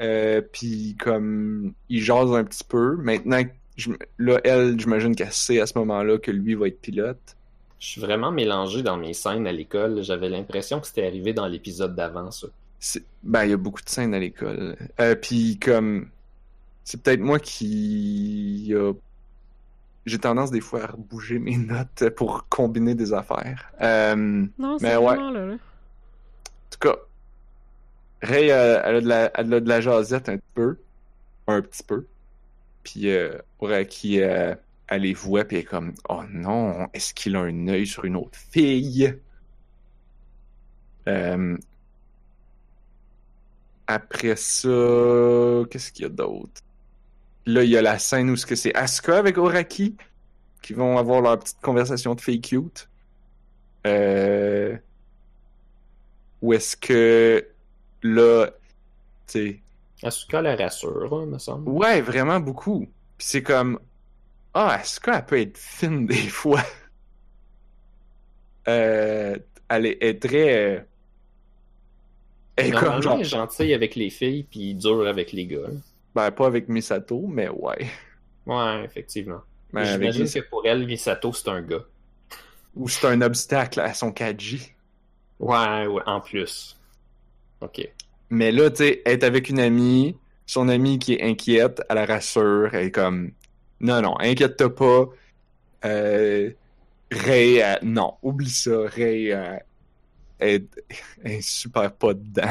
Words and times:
Euh, 0.00 0.40
puis 0.52 0.96
comme 0.98 1.72
il 1.88 2.00
jase 2.02 2.32
un 2.32 2.44
petit 2.44 2.64
peu. 2.64 2.96
Maintenant, 2.96 3.42
je, 3.76 3.90
là, 4.18 4.40
elle, 4.44 4.78
j'imagine 4.78 5.14
qu'elle 5.14 5.32
sait 5.32 5.60
à 5.60 5.66
ce 5.66 5.76
moment-là 5.78 6.18
que 6.18 6.30
lui 6.30 6.54
va 6.54 6.68
être 6.68 6.80
pilote. 6.80 7.36
Je 7.80 7.86
suis 7.86 8.00
vraiment 8.00 8.32
mélangé 8.32 8.82
dans 8.82 8.96
mes 8.96 9.12
scènes 9.12 9.46
à 9.46 9.52
l'école. 9.52 10.02
J'avais 10.02 10.28
l'impression 10.28 10.80
que 10.80 10.86
c'était 10.86 11.06
arrivé 11.06 11.32
dans 11.32 11.46
l'épisode 11.46 11.94
d'avant, 11.94 12.30
ça. 12.30 12.48
C'est- 12.80 13.04
Ben, 13.22 13.44
il 13.44 13.50
y 13.50 13.52
a 13.52 13.56
beaucoup 13.56 13.82
de 13.82 13.88
scènes 13.88 14.14
à 14.14 14.18
l'école. 14.18 14.76
Euh, 15.00 15.14
puis 15.14 15.58
comme 15.58 16.08
c'est 16.84 17.00
peut-être 17.02 17.20
moi 17.20 17.38
qui 17.38 18.72
a 18.76 18.92
j'ai 20.06 20.18
tendance 20.18 20.50
des 20.50 20.62
fois 20.62 20.84
à 20.84 20.92
bouger 20.96 21.38
mes 21.38 21.58
notes 21.58 22.08
pour 22.16 22.48
combiner 22.48 22.94
des 22.94 23.12
affaires. 23.12 23.70
Euh, 23.82 24.16
Non, 24.58 24.78
c'est 24.78 24.96
ouais. 24.96 25.04
vraiment 25.04 25.30
là, 25.30 25.44
là. 25.44 25.52
En 25.54 26.70
tout 26.70 26.78
cas, 26.80 26.96
Ray, 28.22 28.50
euh, 28.50 28.80
elle, 28.84 28.96
a 28.96 29.00
de 29.02 29.06
la, 29.08 29.30
elle 29.34 29.52
a 29.54 29.60
de 29.60 29.68
la 29.68 29.80
jasette 29.82 30.28
un 30.30 30.38
peu. 30.54 30.78
Un 31.46 31.60
petit 31.62 31.82
peu. 31.82 32.06
Puis 32.82 33.10
euh, 33.10 33.36
Oraki, 33.60 34.20
euh, 34.22 34.54
elle 34.88 35.02
les 35.02 35.14
voit, 35.14 35.44
puis 35.44 35.56
elle 35.56 35.62
est 35.62 35.66
comme 35.66 35.94
Oh 36.08 36.22
non, 36.30 36.88
est-ce 36.94 37.14
qu'il 37.14 37.36
a 37.36 37.40
un 37.40 37.68
œil 37.68 37.86
sur 37.86 38.04
une 38.04 38.16
autre 38.16 38.38
fille? 38.52 39.18
Euh, 41.08 41.56
Après 43.86 44.36
ça, 44.36 44.68
qu'est-ce 45.70 45.92
qu'il 45.92 46.02
y 46.02 46.06
a 46.06 46.08
d'autre? 46.10 46.62
Là, 47.46 47.64
il 47.64 47.70
y 47.70 47.76
a 47.76 47.82
la 47.82 47.98
scène 47.98 48.30
où 48.30 48.36
ce 48.36 48.46
que 48.46 48.54
c'est 48.56 48.74
Asuka 48.74 49.16
avec 49.18 49.38
Oraki 49.38 49.96
qui 50.62 50.74
vont 50.74 50.98
avoir 50.98 51.20
leur 51.22 51.38
petite 51.38 51.60
conversation 51.60 52.14
de 52.14 52.20
fake 52.20 52.42
cute. 52.42 52.90
Euh... 53.86 54.76
Ou 56.42 56.52
est-ce 56.54 56.76
que 56.76 57.48
là, 58.02 58.50
tu 59.26 59.32
sais, 59.32 59.62
Asuka 60.02 60.42
la 60.42 60.56
rassure, 60.56 61.12
hein, 61.14 61.26
me 61.26 61.38
semble. 61.38 61.68
ouais, 61.68 62.00
vraiment 62.00 62.40
beaucoup. 62.40 62.88
Puis 63.16 63.26
c'est 63.28 63.42
comme, 63.42 63.80
ah, 64.58 64.74
Asuka, 64.74 65.18
elle 65.18 65.26
peut 65.26 65.40
être 65.40 65.58
fine 65.58 66.06
des 66.06 66.14
fois? 66.28 66.62
euh, 68.68 69.36
elle 69.68 69.86
est, 69.86 69.98
elle 70.00 70.08
est 70.16 70.20
très, 70.22 70.76
euh, 70.78 70.80
elle 72.56 72.66
est 72.68 72.72
comme 72.74 72.98
Normalement, 72.98 73.00
genre, 73.00 73.16
il 73.16 73.20
est 73.20 73.24
gentil 73.24 73.72
avec 73.74 73.94
les 73.96 74.10
filles, 74.10 74.44
puis 74.44 74.74
dur 74.74 75.06
avec 75.06 75.32
les 75.32 75.46
gars. 75.46 75.70
ben 76.14 76.30
pas 76.32 76.46
avec 76.46 76.68
Misato, 76.68 77.26
mais 77.28 77.48
ouais. 77.48 77.88
Ouais, 78.46 78.84
effectivement. 78.84 79.42
Ben, 79.72 79.84
J'imagine 79.84 80.28
que 80.30 80.40
pour 80.40 80.66
elle, 80.66 80.86
Misato, 80.86 81.32
c'est 81.32 81.48
un 81.48 81.62
gars. 81.62 81.84
Ou 82.74 82.88
c'est 82.88 83.06
un 83.06 83.20
obstacle 83.20 83.78
à 83.80 83.92
son 83.92 84.10
Kaji. 84.10 84.72
Ouais, 85.40 85.86
ouais, 85.88 86.02
en 86.06 86.20
plus. 86.20 86.80
Ok. 87.60 87.78
Mais 88.30 88.52
là, 88.52 88.70
tu 88.70 88.78
sais, 88.84 89.02
être 89.06 89.24
avec 89.24 89.48
une 89.48 89.60
amie, 89.60 90.16
son 90.46 90.68
amie 90.68 90.98
qui 90.98 91.14
est 91.14 91.22
inquiète, 91.22 91.82
elle 91.88 91.96
la 91.96 92.06
rassure, 92.06 92.74
elle 92.74 92.86
est 92.86 92.90
comme, 92.90 93.32
non, 93.80 94.02
non, 94.02 94.18
inquiète-toi 94.20 94.74
pas. 94.74 95.08
Euh, 95.84 96.50
Ray, 97.10 97.56
elle- 97.56 97.78
non, 97.82 98.14
oublie 98.22 98.50
ça, 98.50 98.82
Ray, 98.86 99.32
euh, 99.32 99.56
elle 100.38 100.66
est 101.24 101.40
super 101.40 101.92
pas 101.92 102.14
dedans. 102.14 102.42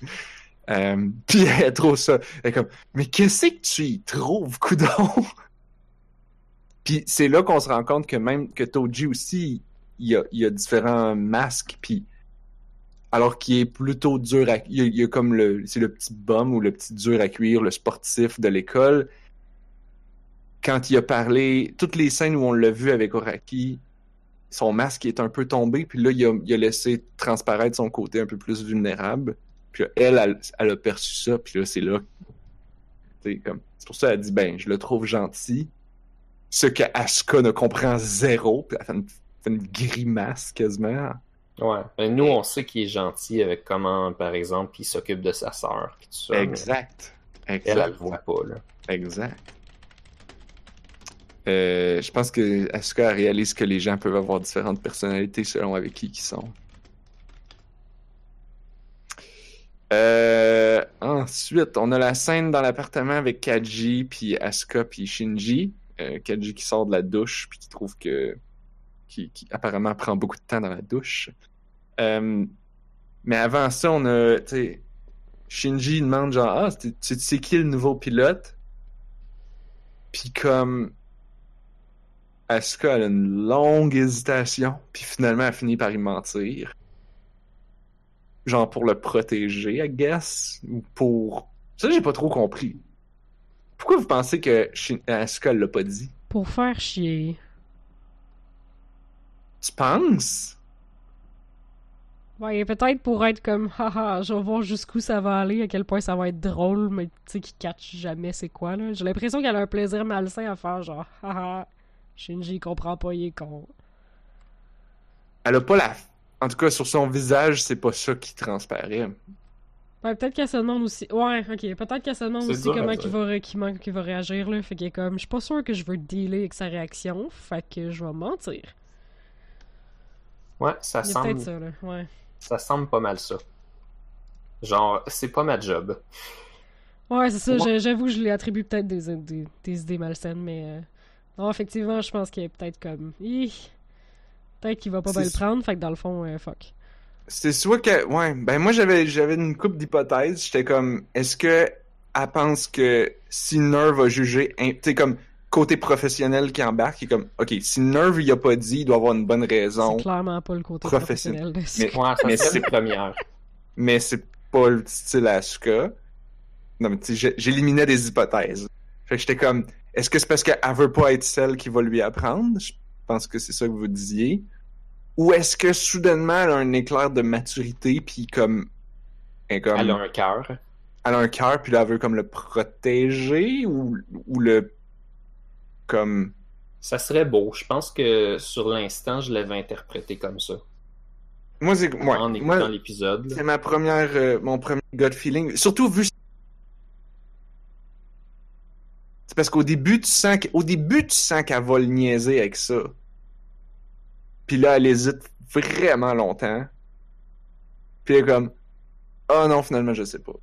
euh, 0.70 1.08
Puis 1.26 1.44
elle 1.44 1.72
trouve 1.72 1.96
ça, 1.96 2.18
elle 2.42 2.50
est 2.50 2.52
comme, 2.52 2.68
mais 2.94 3.06
qu'est-ce 3.06 3.46
que 3.46 3.60
tu 3.60 3.82
y 3.84 4.00
trouves, 4.00 4.58
coudon? 4.58 4.86
Puis 6.84 7.02
c'est 7.06 7.28
là 7.28 7.42
qu'on 7.42 7.60
se 7.60 7.68
rend 7.68 7.82
compte 7.82 8.06
que 8.06 8.16
même 8.16 8.52
que 8.52 8.62
Toji 8.62 9.06
aussi, 9.06 9.62
il 9.98 10.24
y 10.32 10.44
a, 10.44 10.50
différents 10.50 11.16
masques, 11.16 11.78
puis 11.80 12.04
alors 13.10 13.38
qu'il 13.38 13.58
est 13.58 13.64
plutôt 13.64 14.18
dur 14.18 14.50
à... 14.50 14.56
Il 14.68 14.82
y 14.82 14.86
il 14.88 14.96
y 14.96 15.02
a 15.04 15.06
comme 15.06 15.34
le... 15.34 15.62
C'est 15.66 15.80
le 15.80 15.90
petit 15.90 16.12
bum 16.12 16.52
ou 16.52 16.60
le 16.60 16.72
petit 16.72 16.92
dur 16.92 17.20
à 17.20 17.28
cuire, 17.28 17.62
le 17.62 17.70
sportif 17.70 18.40
de 18.40 18.48
l'école. 18.48 19.08
Quand 20.64 20.90
il 20.90 20.96
a 20.96 21.02
parlé, 21.02 21.74
toutes 21.78 21.94
les 21.94 22.10
scènes 22.10 22.34
où 22.36 22.44
on 22.44 22.52
l'a 22.52 22.70
vu 22.70 22.90
avec 22.90 23.14
Oraki, 23.14 23.78
son 24.50 24.72
masque 24.72 25.04
est 25.04 25.20
un 25.20 25.28
peu 25.28 25.46
tombé, 25.46 25.84
puis 25.84 26.00
là, 26.00 26.10
il 26.10 26.24
a, 26.24 26.32
il 26.44 26.54
a 26.54 26.56
laissé 26.56 27.04
transparaître 27.16 27.76
son 27.76 27.90
côté 27.90 28.20
un 28.20 28.26
peu 28.26 28.36
plus 28.36 28.64
vulnérable. 28.64 29.36
Puis 29.72 29.84
elle, 29.96 30.18
elle, 30.18 30.40
elle 30.58 30.70
a 30.70 30.76
perçu 30.76 31.14
ça, 31.16 31.38
puis 31.38 31.58
là, 31.58 31.66
c'est 31.66 31.80
là... 31.80 32.00
C'est 33.22 33.36
comme... 33.38 33.60
C'est 33.78 33.86
pour 33.86 33.96
ça 33.96 34.08
qu'elle 34.08 34.20
a 34.20 34.22
dit, 34.22 34.32
ben, 34.32 34.58
je 34.58 34.68
le 34.68 34.78
trouve 34.78 35.04
gentil. 35.04 35.68
Ce 36.48 36.66
que 36.66 36.84
Asuka 36.94 37.42
ne 37.42 37.50
comprend 37.50 37.98
zéro, 37.98 38.62
puis 38.62 38.78
elle 38.80 38.86
fait 38.86 38.92
une, 38.92 39.08
fait 39.42 39.50
une 39.50 39.66
grimace 39.66 40.52
quasiment. 40.52 41.10
Ouais. 41.60 41.80
Mais 41.98 42.08
nous, 42.08 42.24
on 42.24 42.42
sait 42.42 42.64
qu'il 42.64 42.82
est 42.82 42.88
gentil 42.88 43.42
avec 43.42 43.64
comment, 43.64 44.12
par 44.12 44.34
exemple, 44.34 44.72
il 44.78 44.84
s'occupe 44.84 45.20
de 45.20 45.32
sa 45.32 45.52
sœur. 45.52 45.98
mais 46.30 46.42
Exact. 46.42 47.14
Elle, 47.46 47.56
Exact. 47.56 47.76
elle 47.76 47.90
le 47.90 47.96
voit 47.96 48.18
pas, 48.18 48.46
là. 48.46 48.56
Exact. 48.88 49.53
Euh, 51.46 52.00
je 52.00 52.10
pense 52.10 52.30
que 52.30 52.74
Asuka 52.74 53.10
réalise 53.10 53.52
que 53.52 53.64
les 53.64 53.78
gens 53.78 53.98
peuvent 53.98 54.16
avoir 54.16 54.40
différentes 54.40 54.82
personnalités 54.82 55.44
selon 55.44 55.74
avec 55.74 55.92
qui 55.92 56.06
ils 56.06 56.16
sont? 56.16 56.48
Euh, 59.92 60.82
ensuite, 61.00 61.76
on 61.76 61.92
a 61.92 61.98
la 61.98 62.14
scène 62.14 62.50
dans 62.50 62.62
l'appartement 62.62 63.12
avec 63.12 63.40
Kaji, 63.40 64.04
puis 64.04 64.36
Asuka, 64.38 64.84
puis 64.84 65.06
Shinji. 65.06 65.72
Euh, 66.00 66.18
Kaji 66.18 66.54
qui 66.54 66.64
sort 66.64 66.86
de 66.86 66.92
la 66.92 67.02
douche, 67.02 67.46
puis 67.50 67.58
qui 67.58 67.68
trouve 67.68 67.96
que... 67.98 68.38
Qui, 69.06 69.30
apparemment 69.52 69.94
prend 69.94 70.16
beaucoup 70.16 70.36
de 70.36 70.42
temps 70.42 70.60
dans 70.60 70.70
la 70.70 70.82
douche. 70.82 71.30
Mais 71.98 73.36
avant 73.36 73.70
ça, 73.70 73.92
on 73.92 74.04
a... 74.06 74.38
Shinji 75.48 76.00
demande 76.00 76.32
genre, 76.32 76.48
ah, 76.48 76.68
tu 76.72 76.94
sais 77.00 77.38
qui 77.38 77.58
le 77.58 77.64
nouveau 77.64 77.94
pilote? 77.94 78.56
Puis 80.10 80.32
comme 80.32 80.92
Asuka 82.48 82.94
a 82.94 82.98
une 82.98 83.46
longue 83.46 83.94
hésitation, 83.94 84.74
puis 84.92 85.04
finalement 85.04 85.44
elle 85.44 85.52
finit 85.52 85.76
par 85.76 85.90
y 85.90 85.98
mentir. 85.98 86.74
Genre 88.46 88.68
pour 88.68 88.84
le 88.84 88.98
protéger, 89.00 89.84
I 89.84 89.88
guess, 89.88 90.60
ou 90.68 90.82
pour... 90.94 91.48
Ça, 91.76 91.90
j'ai 91.90 92.00
pas 92.00 92.12
trop 92.12 92.28
compris. 92.28 92.76
Pourquoi 93.78 93.96
vous 93.96 94.06
pensez 94.06 94.40
que 94.40 94.70
Asuka 95.06 95.52
l'a 95.52 95.68
pas 95.68 95.82
dit? 95.82 96.10
Pour 96.28 96.48
faire 96.48 96.78
chier. 96.78 97.38
Tu 99.60 99.72
penses? 99.72 100.58
Ouais, 102.40 102.64
peut-être 102.64 103.00
pour 103.00 103.24
être 103.24 103.40
comme, 103.40 103.70
haha, 103.78 104.20
je 104.22 104.34
vais 104.34 104.42
voir 104.42 104.62
jusqu'où 104.62 105.00
ça 105.00 105.20
va 105.20 105.40
aller, 105.40 105.62
à 105.62 105.68
quel 105.68 105.84
point 105.84 106.00
ça 106.00 106.16
va 106.16 106.28
être 106.28 106.40
drôle, 106.40 106.90
mais 106.90 107.06
tu 107.06 107.12
sais, 107.26 107.40
qui 107.40 107.54
catch 107.54 107.96
jamais 107.96 108.32
c'est 108.32 108.48
quoi, 108.48 108.76
là. 108.76 108.92
J'ai 108.92 109.04
l'impression 109.04 109.40
qu'elle 109.40 109.56
a 109.56 109.60
un 109.60 109.66
plaisir 109.66 110.04
malsain 110.04 110.50
à 110.50 110.56
faire, 110.56 110.82
genre, 110.82 111.06
haha, 111.22 111.66
Shinji 112.16 112.54
il 112.56 112.60
comprend 112.60 112.96
pas, 112.96 113.14
il 113.14 113.26
est 113.26 113.30
con. 113.32 113.66
Elle 115.44 115.56
a 115.56 115.60
pas 115.60 115.76
la... 115.76 115.94
En 116.40 116.48
tout 116.48 116.56
cas, 116.56 116.70
sur 116.70 116.86
son 116.86 117.06
visage, 117.08 117.62
c'est 117.62 117.76
pas 117.76 117.92
ça 117.92 118.14
qui 118.14 118.34
transparaît. 118.34 119.08
Ouais, 120.02 120.14
peut-être 120.14 120.34
qu'elle 120.34 120.48
se 120.48 120.58
demande 120.58 120.82
aussi. 120.82 121.06
Ouais, 121.10 121.40
ok. 121.50 121.76
Peut-être 121.76 122.02
qu'elle 122.02 122.14
se 122.14 122.24
demande 122.24 122.44
aussi 122.50 122.62
dur 122.62 122.74
comment 122.74 122.94
qu'il 122.96 123.10
va, 123.10 124.00
va 124.00 124.02
réagir, 124.02 124.50
là. 124.50 124.62
Fait 124.62 124.76
qu'elle 124.76 124.88
est 124.88 124.90
comme, 124.90 125.14
je 125.14 125.20
suis 125.20 125.28
pas 125.28 125.40
sûr 125.40 125.64
que 125.64 125.72
je 125.72 125.84
veux 125.84 125.96
dealer 125.96 126.40
avec 126.40 126.54
sa 126.54 126.66
réaction, 126.66 127.30
fait 127.30 127.64
que 127.68 127.90
je 127.90 128.04
vais 128.04 128.12
mentir. 128.12 128.62
Ouais, 130.60 130.74
ça 130.80 131.02
Il 131.04 131.12
semble, 131.12 131.26
peut-être 131.28 131.40
ça, 131.40 131.58
là. 131.58 131.70
Ouais. 131.82 132.08
ça 132.38 132.58
semble 132.58 132.88
pas 132.88 133.00
mal 133.00 133.18
ça. 133.18 133.36
Genre, 134.62 135.02
c'est 135.06 135.28
pas 135.30 135.44
ma 135.44 135.60
job. 135.60 135.96
Ouais, 137.10 137.30
c'est 137.30 137.38
ça. 137.38 137.78
J'avoue, 137.78 138.08
je 138.08 138.18
lui 138.18 138.30
attribue 138.30 138.64
peut-être 138.64 138.86
des, 138.86 139.16
des, 139.16 139.44
des 139.62 139.80
idées 139.80 139.98
malsaines, 139.98 140.40
mais. 140.40 140.82
Non, 141.38 141.50
effectivement, 141.50 142.00
je 142.00 142.10
pense 142.10 142.30
qu'il 142.30 142.44
est 142.44 142.48
peut-être 142.48 142.78
comme. 142.78 143.12
Peut-être 144.60 144.78
qu'il 144.80 144.92
va 144.92 145.02
pas 145.02 145.12
bien 145.12 145.24
le 145.24 145.30
prendre, 145.30 145.64
fait 145.64 145.74
que 145.74 145.80
dans 145.80 145.90
le 145.90 145.96
fond, 145.96 146.24
euh, 146.24 146.38
fuck. 146.38 146.72
C'est 147.26 147.52
soit 147.52 147.78
que, 147.80 148.04
ouais, 148.06 148.34
ben 148.34 148.58
moi 148.58 148.72
j'avais 148.72 149.06
j'avais 149.06 149.34
une 149.34 149.56
coupe 149.56 149.76
d'hypothèses. 149.76 150.44
J'étais 150.44 150.64
comme, 150.64 151.04
est-ce 151.14 151.36
que 151.36 151.70
elle 152.16 152.30
pense 152.32 152.66
que 152.66 153.12
si 153.28 153.58
Nerve 153.58 154.00
a 154.00 154.08
jugé, 154.08 154.54
tu 154.58 154.78
sais 154.82 154.94
comme 154.94 155.16
côté 155.50 155.76
professionnel 155.76 156.52
qui 156.52 156.62
embarque, 156.62 157.00
il 157.02 157.04
est 157.06 157.08
comme, 157.08 157.28
ok, 157.38 157.54
si 157.60 157.80
Nerve 157.80 158.20
il 158.20 158.30
a 158.30 158.36
pas 158.36 158.56
dit, 158.56 158.80
il 158.80 158.84
doit 158.84 158.96
avoir 158.96 159.14
une 159.14 159.24
bonne 159.24 159.44
raison, 159.44 159.96
C'est 159.96 160.02
clairement 160.02 160.40
pas 160.42 160.54
le 160.54 160.62
côté 160.62 160.86
Professionnel. 160.88 161.52
professionnel 161.52 161.52
de 161.52 161.58
Mais- 162.26 162.36
c'est- 162.36 162.60
première. 162.60 163.14
mais 163.76 163.98
c'est 164.00 164.24
pas 164.50 164.68
le 164.68 164.82
style 164.86 165.26
Asuka. 165.26 165.90
Non 166.80 166.90
mais 166.90 166.98
tu 166.98 167.16
sais, 167.16 167.34
j'éliminais 167.38 167.86
des 167.86 168.08
hypothèses. 168.08 168.68
Fait 169.06 169.14
que 169.16 169.20
j'étais 169.20 169.36
comme, 169.36 169.64
est-ce 169.94 170.10
que 170.10 170.18
c'est 170.18 170.26
parce 170.26 170.42
qu'elle 170.42 170.58
veut 170.74 170.92
pas 170.92 171.12
être 171.12 171.22
celle 171.24 171.56
qui 171.56 171.68
va 171.68 171.82
lui 171.82 172.00
apprendre? 172.02 172.58
Je 172.60 172.72
pense 173.06 173.26
que 173.26 173.38
c'est 173.38 173.52
ça 173.52 173.66
que 173.66 173.72
vous 173.72 173.88
disiez. 173.88 174.42
Ou 175.16 175.32
est-ce 175.32 175.56
que 175.56 175.72
soudainement 175.72 176.42
elle 176.42 176.50
a 176.50 176.56
un 176.56 176.72
éclair 176.72 177.10
de 177.10 177.22
maturité 177.22 178.00
puis 178.00 178.26
comme, 178.26 178.68
elle 179.48 179.58
est 179.58 179.60
comme 179.60 179.78
Elle 179.78 179.90
a 179.90 179.96
un 179.96 180.08
cœur. 180.08 180.58
elle 181.04 181.14
a 181.14 181.18
un 181.18 181.28
cœur, 181.28 181.62
puis 181.62 181.70
là, 181.70 181.82
elle 181.82 181.88
veut 181.88 181.98
comme 181.98 182.16
le 182.16 182.26
protéger 182.26 183.64
ou, 183.66 183.96
ou 184.26 184.40
le. 184.40 184.72
Comme. 185.86 186.32
Ça 186.80 186.98
serait 186.98 187.24
beau. 187.24 187.52
Je 187.54 187.64
pense 187.64 187.90
que 187.90 188.36
sur 188.38 188.68
l'instant, 188.68 189.20
je 189.20 189.32
l'avais 189.32 189.58
interprété 189.58 190.16
comme 190.16 190.40
ça. 190.40 190.54
Moi, 191.60 191.76
c'est. 191.76 191.94
Ouais, 191.94 192.16
en 192.16 192.34
écoutant 192.34 192.68
l'épisode. 192.68 193.30
c'est 193.32 193.42
ma 193.44 193.58
première. 193.58 194.10
euh, 194.14 194.38
mon 194.42 194.58
premier 194.58 194.80
gut 194.94 195.12
feeling. 195.12 195.56
Surtout 195.56 195.88
vu. 195.88 196.06
C'est 199.26 199.34
parce 199.34 199.48
qu'au 199.50 199.62
début, 199.64 200.00
tu 200.00 200.10
sens 200.10 200.38
qu'au 200.38 200.62
début, 200.62 201.06
tu 201.06 201.16
sens 201.16 201.42
qu'elle 201.44 201.62
va 201.62 201.78
le 201.78 201.86
niaiser 201.86 202.40
avec 202.40 202.56
ça. 202.56 202.82
Puis 204.46 204.56
là, 204.58 204.76
elle 204.76 204.86
hésite 204.86 205.30
vraiment 205.50 206.14
longtemps. 206.14 206.66
Puis 208.04 208.14
elle 208.14 208.24
est 208.24 208.26
comme. 208.26 208.50
Ah 209.28 209.46
non, 209.48 209.62
finalement, 209.62 209.94
je 209.94 210.04
sais 210.04 210.18
pas. 210.18 210.34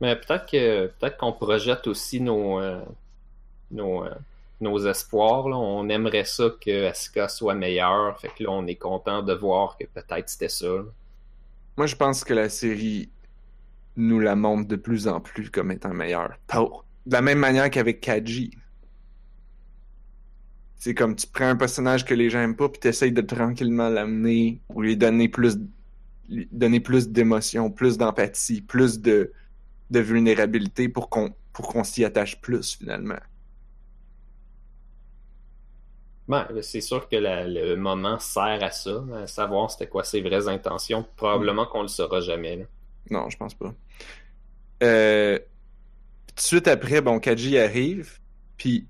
Mais 0.00 0.16
peut-être 0.16 0.46
que 0.50 0.86
peut-être 0.98 1.16
qu'on 1.16 1.32
projette 1.32 1.86
aussi 1.86 2.20
nos 2.20 2.60
euh, 2.60 2.84
nos, 3.70 4.04
euh, 4.04 4.14
nos 4.60 4.86
espoirs. 4.86 5.48
Là. 5.48 5.56
On 5.56 5.88
aimerait 5.88 6.24
ça 6.24 6.50
que 6.60 6.86
Asuka 6.88 7.28
soit 7.28 7.54
meilleure. 7.54 8.20
Fait 8.20 8.28
que 8.28 8.42
là, 8.42 8.50
on 8.50 8.66
est 8.66 8.76
content 8.76 9.22
de 9.22 9.32
voir 9.32 9.78
que 9.78 9.84
peut-être 9.86 10.28
c'était 10.28 10.48
ça. 10.50 10.66
là. 10.66 10.82
Moi, 11.78 11.86
je 11.86 11.96
pense 11.96 12.22
que 12.24 12.34
la 12.34 12.50
série 12.50 13.08
nous 13.96 14.20
la 14.20 14.36
montre 14.36 14.68
de 14.68 14.76
plus 14.76 15.08
en 15.08 15.20
plus 15.20 15.50
comme 15.50 15.70
étant 15.70 15.94
meilleure. 15.94 16.34
Pour- 16.46 16.84
De 17.06 17.12
la 17.12 17.22
même 17.22 17.38
manière 17.38 17.70
qu'avec 17.70 18.00
Kaji. 18.00 18.50
C'est 20.76 20.94
comme 20.94 21.14
tu 21.14 21.26
prends 21.28 21.48
un 21.48 21.56
personnage 21.56 22.04
que 22.04 22.14
les 22.14 22.28
gens 22.28 22.40
aiment 22.40 22.56
pas, 22.56 22.68
puis 22.68 22.80
t'essayes 22.80 23.12
de 23.12 23.20
tranquillement 23.20 23.88
l'amener, 23.88 24.60
ou 24.68 24.82
lui 24.82 24.96
donner 24.96 25.28
plus, 25.28 25.56
lui 26.28 26.48
donner 26.50 26.80
plus 26.80 27.08
d'émotion, 27.08 27.70
plus 27.70 27.98
d'empathie, 27.98 28.62
plus 28.62 29.00
de, 29.00 29.32
de 29.90 30.00
vulnérabilité 30.00 30.88
pour 30.88 31.08
qu'on 31.10 31.34
pour 31.52 31.68
qu'on 31.68 31.84
s'y 31.84 32.04
attache 32.04 32.40
plus 32.40 32.76
finalement. 32.78 33.18
Ben, 36.28 36.48
c'est 36.62 36.80
sûr 36.80 37.08
que 37.08 37.16
la- 37.16 37.46
le 37.46 37.76
moment 37.76 38.18
sert 38.18 38.62
à 38.62 38.70
ça, 38.70 39.04
à 39.14 39.26
savoir 39.26 39.70
c'était 39.70 39.88
quoi 39.88 40.04
ses 40.04 40.20
vraies 40.22 40.48
intentions. 40.48 41.04
Probablement 41.16 41.66
qu'on 41.66 41.82
le 41.82 41.88
saura 41.88 42.20
jamais. 42.20 42.56
là. 42.56 42.64
Non, 43.10 43.28
je 43.30 43.36
pense 43.36 43.54
pas. 43.54 43.74
Euh, 44.82 45.38
suite 46.36 46.68
après, 46.68 47.00
bon, 47.00 47.18
Kaji 47.18 47.58
arrive, 47.58 48.18
puis, 48.56 48.86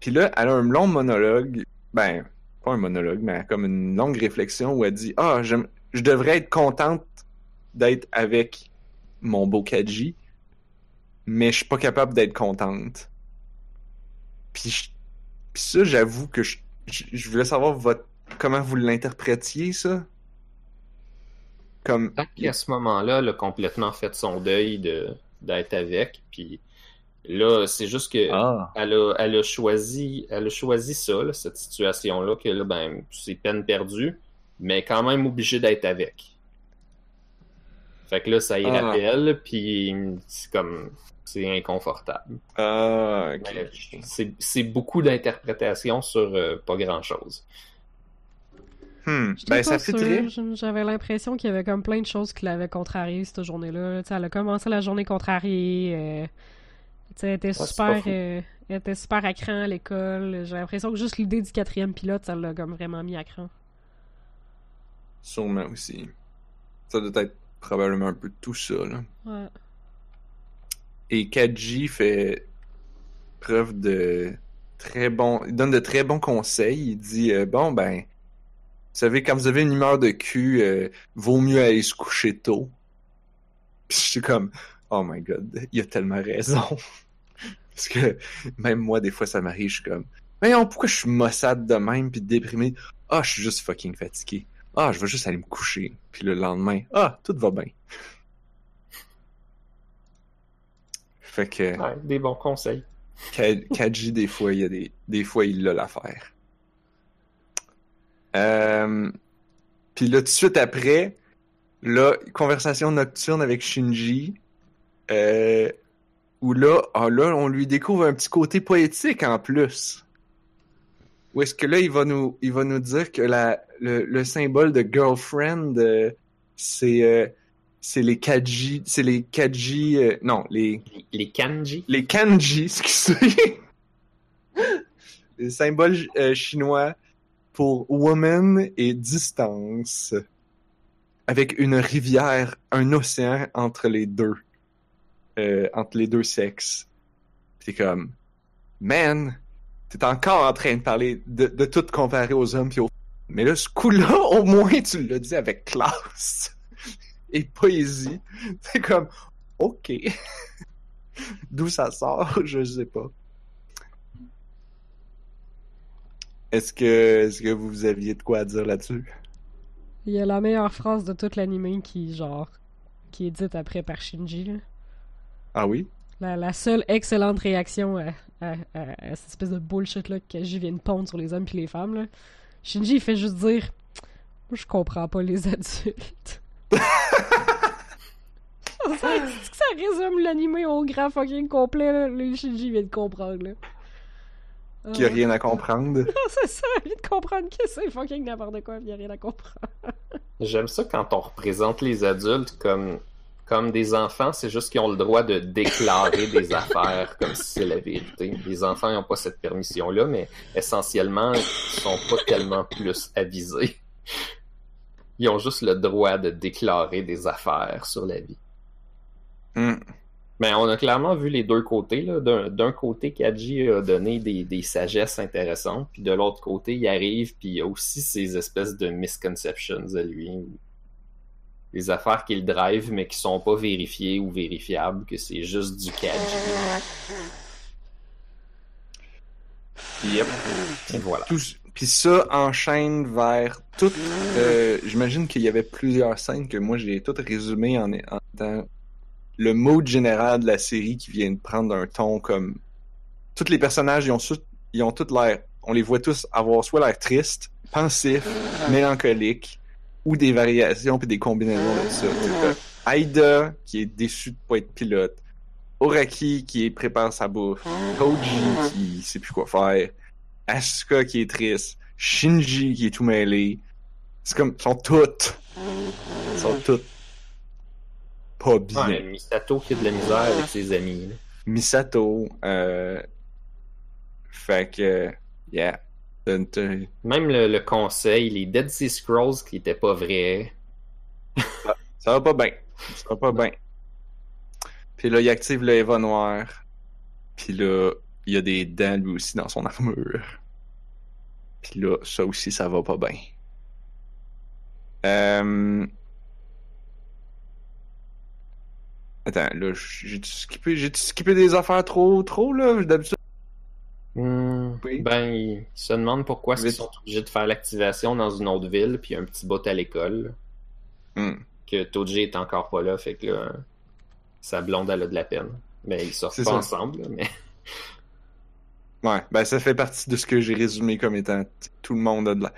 puis 0.00 0.10
là, 0.10 0.30
elle 0.36 0.48
a 0.48 0.52
un 0.52 0.62
long 0.62 0.86
monologue, 0.86 1.62
ben, 1.94 2.24
pas 2.64 2.72
un 2.72 2.76
monologue, 2.76 3.20
mais 3.22 3.44
comme 3.48 3.64
une 3.64 3.96
longue 3.96 4.16
réflexion 4.16 4.72
où 4.74 4.84
elle 4.84 4.94
dit 4.94 5.14
Ah, 5.16 5.42
j'aime- 5.42 5.68
je 5.92 6.02
devrais 6.02 6.38
être 6.38 6.50
contente 6.50 7.04
d'être 7.74 8.08
avec 8.12 8.70
mon 9.20 9.46
beau 9.46 9.62
Kaji, 9.62 10.14
mais 11.26 11.52
je 11.52 11.58
suis 11.58 11.66
pas 11.66 11.78
capable 11.78 12.14
d'être 12.14 12.32
contente. 12.32 13.10
Puis, 14.52 14.92
ça, 15.54 15.84
j'avoue 15.84 16.28
que 16.28 16.42
je, 16.42 16.58
je, 16.86 17.30
voulais 17.30 17.44
savoir 17.44 17.74
votre, 17.74 18.04
comment 18.38 18.60
vous 18.60 18.76
l'interprétiez, 18.76 19.72
ça? 19.72 20.04
Comme. 21.84 22.12
Peut-être 22.12 22.34
qu'à 22.34 22.52
ce 22.52 22.70
moment-là, 22.70 23.18
elle 23.18 23.28
a 23.28 23.32
complètement 23.32 23.92
fait 23.92 24.14
son 24.14 24.40
deuil 24.40 24.78
de 24.78 25.16
d'être 25.42 25.74
avec. 25.74 26.22
Puis 26.30 26.60
là, 27.24 27.66
c'est 27.66 27.86
juste 27.86 28.12
que 28.12 28.30
Ah. 28.32 28.72
elle, 28.74 28.92
a, 28.94 29.14
elle 29.18 29.36
a 29.36 29.42
choisi 29.42 30.26
elle 30.30 30.46
a 30.46 30.50
choisi 30.50 30.94
ça, 30.94 31.22
là, 31.22 31.32
cette 31.32 31.56
situation-là, 31.56 32.36
que 32.36 32.48
là, 32.48 32.64
ben, 32.64 33.04
c'est 33.10 33.34
peine 33.34 33.64
perdue, 33.64 34.20
mais 34.60 34.84
quand 34.84 35.02
même 35.02 35.26
obligée 35.26 35.60
d'être 35.60 35.84
avec. 35.84 36.36
Fait 38.08 38.20
que 38.20 38.30
là, 38.30 38.40
ça 38.40 38.58
y 38.60 38.66
Ah. 38.66 38.80
rappelle, 38.80 39.40
puis 39.44 39.94
c'est 40.26 40.50
comme 40.50 40.90
c'est 41.24 41.48
inconfortable. 41.56 42.36
Ah, 42.56 43.32
ok. 43.36 43.50
Mais 43.54 43.70
C'est 44.02 44.34
c'est 44.38 44.64
beaucoup 44.64 45.00
d'interprétations 45.02 46.02
sur 46.02 46.34
euh, 46.34 46.56
pas 46.66 46.76
grand-chose. 46.76 47.44
Hmm. 49.06 49.32
Ben, 49.48 49.62
ça. 49.62 49.78
J- 49.78 50.56
J'avais 50.56 50.84
l'impression 50.84 51.36
qu'il 51.36 51.50
y 51.50 51.52
avait 51.52 51.64
comme 51.64 51.82
plein 51.82 52.00
de 52.00 52.06
choses 52.06 52.32
qui 52.32 52.44
l'avaient 52.44 52.68
contrariée 52.68 53.24
cette 53.24 53.42
journée-là. 53.42 54.02
Elle 54.08 54.24
a 54.24 54.28
commencé 54.30 54.68
la 54.70 54.80
journée 54.80 55.04
contrariée. 55.04 55.94
euh, 55.96 56.26
elle 57.22 57.30
était 57.34 57.52
super, 57.52 58.02
euh, 58.06 58.40
elle 58.68 58.76
était 58.76 58.94
super 58.94 59.24
à 59.24 59.34
cran 59.34 59.62
à 59.62 59.66
l'école. 59.66 60.42
J'ai 60.44 60.54
l'impression 60.54 60.90
que 60.90 60.96
juste 60.96 61.18
l'idée 61.18 61.42
du 61.42 61.50
quatrième 61.52 61.92
pilote, 61.94 62.24
ça 62.24 62.34
l'a 62.36 62.54
comme 62.54 62.74
vraiment 62.74 63.02
mis 63.02 63.16
à 63.16 63.24
cran. 63.24 63.48
Sûrement 65.22 65.66
aussi. 65.66 66.08
Ça 66.88 67.00
doit 67.00 67.22
être 67.22 67.34
probablement 67.60 68.08
un 68.08 68.12
peu 68.14 68.30
tout 68.40 68.54
ça, 68.54 68.74
là. 68.74 69.02
Ouais. 69.26 69.48
Et 71.10 71.28
Kaji 71.28 71.88
fait 71.88 72.46
preuve 73.40 73.78
de 73.78 74.32
très 74.78 75.10
bon. 75.10 75.40
Il 75.46 75.54
donne 75.54 75.70
de 75.70 75.78
très 75.78 76.04
bons 76.04 76.20
conseils. 76.20 76.92
Il 76.92 76.96
dit 76.96 77.32
euh, 77.32 77.44
Bon, 77.46 77.72
ben, 77.72 78.02
savez, 78.92 79.22
quand 79.22 79.34
vous 79.34 79.46
avez 79.46 79.62
une 79.62 79.72
humeur 79.72 79.98
de 79.98 80.10
cul, 80.10 80.62
euh, 80.62 80.88
vaut 81.14 81.40
mieux 81.40 81.62
aller 81.62 81.82
se 81.82 81.94
coucher 81.94 82.36
tôt. 82.36 82.68
Puis 83.88 83.98
je 83.98 84.04
suis 84.04 84.20
comme 84.20 84.50
Oh 84.90 85.02
my 85.02 85.20
god, 85.20 85.66
il 85.72 85.80
a 85.80 85.84
tellement 85.86 86.22
raison. 86.22 86.60
Parce 87.74 87.88
que 87.88 88.18
même 88.58 88.78
moi, 88.78 89.00
des 89.00 89.10
fois, 89.10 89.26
ça 89.26 89.40
m'arrive, 89.40 89.68
je 89.70 89.74
suis 89.76 89.84
comme 89.84 90.04
Voyons, 90.40 90.66
pourquoi 90.66 90.88
je 90.88 90.96
suis 90.96 91.08
maussade 91.08 91.66
de 91.66 91.76
même 91.76 92.10
puis 92.10 92.20
déprimé? 92.20 92.74
Ah, 93.08 93.22
je 93.22 93.30
suis 93.30 93.42
juste 93.42 93.60
fucking 93.60 93.94
fatigué. 93.94 94.46
Ah, 94.74 94.90
je 94.92 94.98
vais 94.98 95.06
juste 95.06 95.26
aller 95.26 95.36
me 95.36 95.42
coucher. 95.42 95.94
Puis 96.10 96.24
le 96.24 96.34
lendemain, 96.34 96.80
ah, 96.92 97.18
tout 97.22 97.34
va 97.36 97.50
bien. 97.50 97.64
Fait 101.20 101.48
que. 101.48 101.78
Ouais, 101.78 101.96
des 102.02 102.18
bons 102.18 102.34
conseils. 102.34 102.82
Ka- 103.32 103.54
Kaji, 103.74 104.12
des 104.12 104.26
fois, 104.26 104.52
il 104.52 104.60
y 104.60 104.64
a 104.64 104.68
des, 104.68 104.90
des 105.08 105.24
fois, 105.24 105.46
il 105.46 105.62
l'a 105.62 105.72
l'affaire. 105.72 106.32
Euh... 108.36 109.10
Puis 109.94 110.08
là, 110.08 110.18
tout 110.18 110.24
de 110.24 110.28
suite 110.28 110.56
après, 110.56 111.16
là, 111.82 112.16
conversation 112.32 112.90
nocturne 112.90 113.42
avec 113.42 113.62
Shinji, 113.62 114.34
euh... 115.10 115.70
où 116.40 116.52
là, 116.54 116.82
ah, 116.94 117.10
là, 117.10 117.36
on 117.36 117.48
lui 117.48 117.66
découvre 117.66 118.04
un 118.06 118.14
petit 118.14 118.28
côté 118.28 118.60
poétique 118.60 119.22
en 119.22 119.38
plus. 119.38 120.04
Où 121.34 121.42
est-ce 121.42 121.54
que 121.54 121.66
là, 121.66 121.78
il 121.78 121.90
va 121.90 122.04
nous, 122.04 122.36
il 122.42 122.52
va 122.52 122.64
nous 122.64 122.78
dire 122.78 123.10
que 123.10 123.22
la, 123.22 123.62
le, 123.80 124.04
le 124.04 124.24
symbole 124.24 124.72
de 124.72 124.82
girlfriend, 124.82 125.76
euh, 125.78 126.10
c'est, 126.56 127.02
euh, 127.02 127.26
c'est 127.80 128.02
les 128.02 128.18
Kaji, 128.18 128.82
c'est 128.84 129.02
les 129.02 129.22
Kaji, 129.22 129.96
euh, 129.96 130.16
non, 130.22 130.44
les, 130.50 130.82
Les, 130.94 131.18
les 131.18 131.30
kanji? 131.30 131.84
les 131.88 132.04
kanji, 132.04 132.64
excusez. 132.80 133.60
les 135.38 135.50
symboles 135.50 135.96
euh, 136.16 136.34
chinois 136.34 136.94
pour 137.52 137.90
woman 137.90 138.70
et 138.76 138.94
distance. 138.94 140.14
Avec 141.26 141.58
une 141.58 141.76
rivière, 141.76 142.56
un 142.72 142.92
océan 142.92 143.46
entre 143.54 143.88
les 143.88 144.06
deux. 144.06 144.34
Euh, 145.38 145.68
entre 145.72 145.96
les 145.96 146.06
deux 146.06 146.22
sexes. 146.22 146.88
T'es 147.64 147.72
comme, 147.72 148.10
man, 148.80 149.38
t'es 149.88 150.04
encore 150.04 150.46
en 150.46 150.52
train 150.52 150.76
de 150.76 150.82
parler 150.82 151.22
de, 151.26 151.64
tout 151.64 151.86
comparer 151.90 152.34
aux 152.34 152.54
hommes 152.54 152.68
pis 152.68 152.80
aux 152.80 152.88
Mais 153.28 153.44
là, 153.44 153.56
ce 153.56 153.68
coup-là, 153.68 154.14
au 154.14 154.44
moins, 154.44 154.82
tu 154.82 155.06
l'as 155.06 155.18
dit 155.18 155.34
avec 155.34 155.64
classe 155.64 156.56
et 157.32 157.44
poésie. 157.44 158.20
C'est 158.60 158.80
comme, 158.80 159.08
ok. 159.58 159.92
D'où 161.50 161.68
ça 161.68 161.90
sort, 161.90 162.40
je 162.44 162.62
sais 162.64 162.86
pas. 162.86 163.10
Est-ce 166.52 166.72
que, 166.72 166.84
est-ce 167.26 167.42
que 167.42 167.48
vous 167.48 167.84
aviez 167.86 168.14
de 168.14 168.22
quoi 168.22 168.40
à 168.40 168.44
dire 168.44 168.64
là-dessus? 168.66 169.04
Il 170.06 170.12
y 170.12 170.18
a 170.20 170.26
la 170.26 170.40
meilleure 170.40 170.72
phrase 170.72 171.04
de 171.04 171.12
toute 171.12 171.36
l'anime 171.36 171.80
qui, 171.82 172.14
genre, 172.14 172.50
qui 173.10 173.26
est 173.26 173.30
dite 173.30 173.54
après 173.54 173.82
par 173.82 174.00
Shinji. 174.00 174.44
là. 174.44 174.54
Ah 175.54 175.66
oui? 175.66 175.86
La, 176.20 176.36
la 176.36 176.52
seule 176.52 176.84
excellente 176.88 177.38
réaction 177.40 177.96
à, 177.96 178.10
à- 178.40 178.54
à- 178.74 179.10
à 179.12 179.16
cette 179.16 179.28
espèce 179.28 179.50
de 179.50 179.58
bullshit-là 179.58 180.20
que 180.20 180.24
Kaji 180.28 180.58
vient 180.58 180.72
de 180.72 180.78
pondre 180.80 181.08
sur 181.08 181.18
les 181.18 181.32
hommes 181.32 181.44
puis 181.46 181.58
les 181.58 181.66
femmes. 181.66 181.94
Là. 181.94 182.06
Shinji, 182.62 182.94
il 182.96 183.00
fait 183.00 183.16
juste 183.16 183.36
dire 183.36 183.70
Moi, 184.50 184.56
je 184.56 184.66
comprends 184.66 185.08
pas 185.08 185.22
les 185.22 185.48
adultes. 185.52 186.42
ça, 186.72 186.78
ça 188.98 189.64
résume 189.76 190.18
l'anime 190.20 190.56
au 190.66 190.84
grand 190.84 191.10
fucking 191.10 191.48
complet. 191.48 191.92
Là. 191.92 192.08
Le 192.08 192.34
Shinji 192.34 192.70
vient 192.70 192.82
de 192.82 192.90
comprendre. 192.90 193.42
Là. 193.44 193.50
Qu'il 194.92 195.00
n'y 195.00 195.04
a 195.04 195.08
Ah. 195.08 195.14
rien 195.14 195.30
à 195.30 195.38
comprendre. 195.38 196.04
c'est 196.28 196.48
ça, 196.48 196.66
il 196.84 196.88
vient 196.88 196.96
de 197.02 197.08
comprendre 197.08 197.48
que 197.48 197.68
c'est 197.68 197.90
fucking 197.90 198.24
n'importe 198.24 198.62
quoi, 198.64 198.78
il 198.80 198.88
y 198.88 198.92
a 198.92 198.96
rien 198.96 199.10
à 199.10 199.16
comprendre. 199.16 199.56
J'aime 200.40 200.66
ça 200.68 200.84
quand 200.84 201.12
on 201.12 201.20
représente 201.20 201.82
les 201.82 202.02
adultes 202.02 202.58
comme, 202.58 202.98
comme 203.46 203.70
des 203.70 203.94
enfants, 203.94 204.32
c'est 204.32 204.50
juste 204.50 204.72
qu'ils 204.72 204.80
ont 204.80 204.90
le 204.90 204.96
droit 204.96 205.22
de 205.22 205.38
déclarer 205.38 206.26
des 206.26 206.52
affaires 206.54 207.16
comme 207.18 207.34
si 207.36 207.44
c'est 207.44 207.64
la 207.64 207.78
vérité. 207.78 208.34
Les 208.44 208.64
enfants 208.64 208.92
n'ont 208.92 209.04
pas 209.04 209.14
cette 209.16 209.40
permission-là, 209.40 210.06
mais 210.06 210.28
essentiellement, 210.56 211.32
ils 211.32 211.42
sont 211.42 211.96
pas 212.10 212.20
tellement 212.26 212.64
plus 212.64 213.12
avisés. 213.14 213.76
Ils 215.20 215.28
ont 215.28 215.38
juste 215.38 215.62
le 215.62 215.76
droit 215.76 216.18
de 216.18 216.30
déclarer 216.30 217.02
des 217.02 217.28
affaires 217.28 217.86
sur 217.86 218.04
la 218.04 218.18
vie. 218.18 218.36
Hmm. 219.54 219.74
Mais 220.42 220.52
on 220.54 220.64
a 220.68 220.76
clairement 220.76 221.14
vu 221.14 221.28
les 221.28 221.44
deux 221.44 221.62
côtés. 221.62 222.04
D'un 222.04 222.72
côté, 222.72 223.12
Kaji 223.12 223.68
a 223.68 223.80
donné 223.80 224.18
des, 224.18 224.42
des 224.42 224.62
sagesses 224.62 225.20
intéressantes, 225.20 225.88
puis 225.92 226.02
de 226.02 226.10
l'autre 226.10 226.40
côté, 226.40 226.74
il 226.74 226.84
arrive, 226.88 227.36
puis 227.38 227.48
il 227.50 227.54
y 227.54 227.60
a 227.60 227.66
aussi 227.66 228.02
ces 228.02 228.36
espèces 228.36 228.76
de 228.76 228.88
misconceptions 228.90 229.94
à 229.94 230.02
lui. 230.02 230.30
Des 231.72 231.90
affaires 231.90 232.24
qu'il 232.24 232.44
drive, 232.44 232.90
mais 232.90 233.06
qui 233.06 233.16
sont 233.20 233.38
pas 233.38 233.54
vérifiées 233.54 234.18
ou 234.18 234.32
vérifiables, 234.32 235.06
que 235.06 235.16
c'est 235.16 235.44
juste 235.44 235.76
du 235.80 235.92
Kaji. 235.92 236.18
Yep. 240.04 240.26
Voilà. 241.04 241.24
Puis 241.74 241.86
ça 241.86 242.26
enchaîne 242.32 243.14
vers 243.14 243.60
tout. 243.78 243.92
euh, 244.36 244.78
J'imagine 244.84 245.28
qu'il 245.28 245.42
y 245.42 245.48
avait 245.48 245.62
plusieurs 245.62 246.18
scènes 246.18 246.48
que 246.48 246.58
moi 246.58 246.78
j'ai 246.78 247.00
toutes 247.00 247.20
résumées 247.20 247.78
en, 247.78 247.92
le 249.36 249.54
mode 249.54 249.86
général 249.86 250.40
de 250.40 250.46
la 250.46 250.58
série 250.58 250.96
qui 250.96 251.10
vient 251.10 251.30
de 251.30 251.38
prendre 251.38 251.74
un 251.74 251.86
ton 251.86 252.20
comme. 252.20 252.56
Tous 253.34 253.48
les 253.48 253.58
personnages, 253.58 254.06
ils 254.06 254.12
ont, 254.12 254.18
su- 254.18 254.34
ils 254.72 254.82
ont 254.82 254.92
tous 254.92 255.12
l'air. 255.12 255.40
On 255.62 255.72
les 255.72 255.82
voit 255.82 256.00
tous 256.00 256.26
avoir 256.32 256.62
soit 256.64 256.80
l'air 256.86 256.98
triste, 256.98 257.50
pensif, 257.70 258.26
mélancolique, 258.70 259.58
ou 260.04 260.16
des 260.16 260.32
variations 260.32 260.98
puis 260.98 261.08
des 261.08 261.18
combinaisons 261.18 261.84
de 261.84 261.88
ça. 261.90 262.92
Aida 262.92 263.54
qui 263.64 263.82
est 263.82 263.86
déçu 263.86 264.32
de 264.32 264.36
pas 264.48 264.58
être 264.58 264.72
pilote. 264.74 265.16
Oraki 265.80 266.44
qui 266.44 266.68
prépare 266.70 267.12
sa 267.12 267.26
bouffe. 267.28 267.64
Koji 267.98 268.72
qui 268.72 269.02
sait 269.02 269.18
plus 269.18 269.32
quoi 269.32 269.46
faire. 269.46 269.88
Asuka 270.46 271.04
qui 271.04 271.22
est 271.22 271.30
triste, 271.30 271.78
Shinji 271.96 272.74
qui 272.74 272.86
est 272.86 272.90
tout 272.90 273.04
mêlé. 273.04 273.58
C'est 274.24 274.36
comme, 274.36 274.54
ils 274.58 274.62
sont 274.62 274.74
toutes, 274.74 275.38
ils 276.34 276.38
sont 276.40 276.56
toutes 276.64 276.84
pas 278.42 278.58
bien. 278.58 278.88
Ouais, 278.88 279.02
Misato 279.02 279.60
qui 279.60 279.74
a 279.74 279.76
de 279.76 279.84
la 279.84 279.90
misère 279.90 280.16
avec 280.16 280.46
ses 280.46 280.72
amis. 280.72 281.06
là. 281.06 281.14
Misato, 281.46 282.28
euh, 282.44 283.02
fait 284.30 284.70
que, 284.74 285.12
yeah. 285.52 285.80
Même 286.26 287.28
le, 287.28 287.48
le 287.48 287.60
conseil, 287.60 288.30
les 288.30 288.46
Dead 288.46 288.70
Sea 288.70 288.88
Scrolls 288.88 289.42
qui 289.48 289.56
étaient 289.56 289.74
pas 289.74 289.92
vrais. 289.94 290.52
Ça 291.98 292.12
va 292.12 292.20
pas 292.20 292.32
bien. 292.32 292.52
Ça 292.94 293.04
va 293.10 293.16
pas 293.16 293.32
bien. 293.32 293.50
Puis 294.96 295.10
là, 295.10 295.20
il 295.20 295.28
active 295.28 295.62
le 295.64 295.74
Eva 295.74 295.98
noir. 295.98 296.64
Puis 297.34 297.52
là, 297.52 297.92
il 298.26 298.34
y 298.34 298.36
a 298.36 298.40
des 298.40 298.64
dents 298.64 298.96
lui 299.02 299.14
aussi 299.14 299.36
dans 299.36 299.48
son 299.48 299.66
armure. 299.66 300.22
Puis 301.60 301.80
là, 301.80 301.96
ça 302.04 302.24
aussi, 302.24 302.52
ça 302.52 302.68
va 302.68 302.82
pas 302.82 302.96
bien. 302.96 303.18
Euh... 305.04 305.86
Attends, 309.24 309.48
là, 309.54 309.72
j'ai-tu 309.74 310.30
skippé, 310.30 310.76
j'ai 310.76 310.90
skippé 310.94 311.34
des 311.34 311.54
affaires 311.54 311.84
trop, 311.84 312.22
trop, 312.22 312.52
là? 312.52 312.82
D'habitude, 312.82 313.16
Hmm, 314.14 314.72
Oui. 314.84 315.00
Ben, 315.00 315.32
ils 315.32 315.66
se 315.74 315.94
demandent 315.94 316.26
pourquoi 316.26 316.56
Vite. 316.56 316.72
sont 316.72 316.90
obligés 317.00 317.22
de 317.22 317.28
faire 317.30 317.46
l'activation 317.46 318.14
dans 318.14 318.28
une 318.30 318.46
autre 318.48 318.68
ville, 318.68 318.98
puis 319.00 319.14
un 319.14 319.24
petit 319.24 319.46
bout 319.46 319.66
à 319.66 319.72
l'école. 319.72 320.34
Hmm. 321.16 321.34
Que 321.66 321.82
Toji 321.84 322.20
est 322.20 322.36
encore 322.36 322.68
pas 322.68 322.82
là, 322.82 322.98
fait 322.98 323.14
que 323.14 323.28
là, 323.28 323.52
sa 324.42 324.60
blonde, 324.60 324.90
elle 324.90 325.04
a 325.04 325.06
de 325.06 325.14
la 325.14 325.24
peine. 325.24 325.48
Mais 325.86 326.04
ils 326.04 326.12
sortent 326.12 326.36
pas 326.36 326.44
ça. 326.44 326.54
ensemble, 326.54 327.02
mais... 327.10 327.28
Ouais, 329.04 329.20
ben 329.32 329.44
ça 329.44 329.58
fait 329.58 329.74
partie 329.74 330.08
de 330.10 330.14
ce 330.16 330.26
que 330.26 330.40
j'ai 330.40 330.54
résumé 330.54 330.96
comme 330.96 331.16
étant 331.16 331.42
tout 331.82 331.94
le 331.94 332.00
monde 332.00 332.28
a 332.28 332.34
de 332.36 332.40
l'air. 332.42 332.52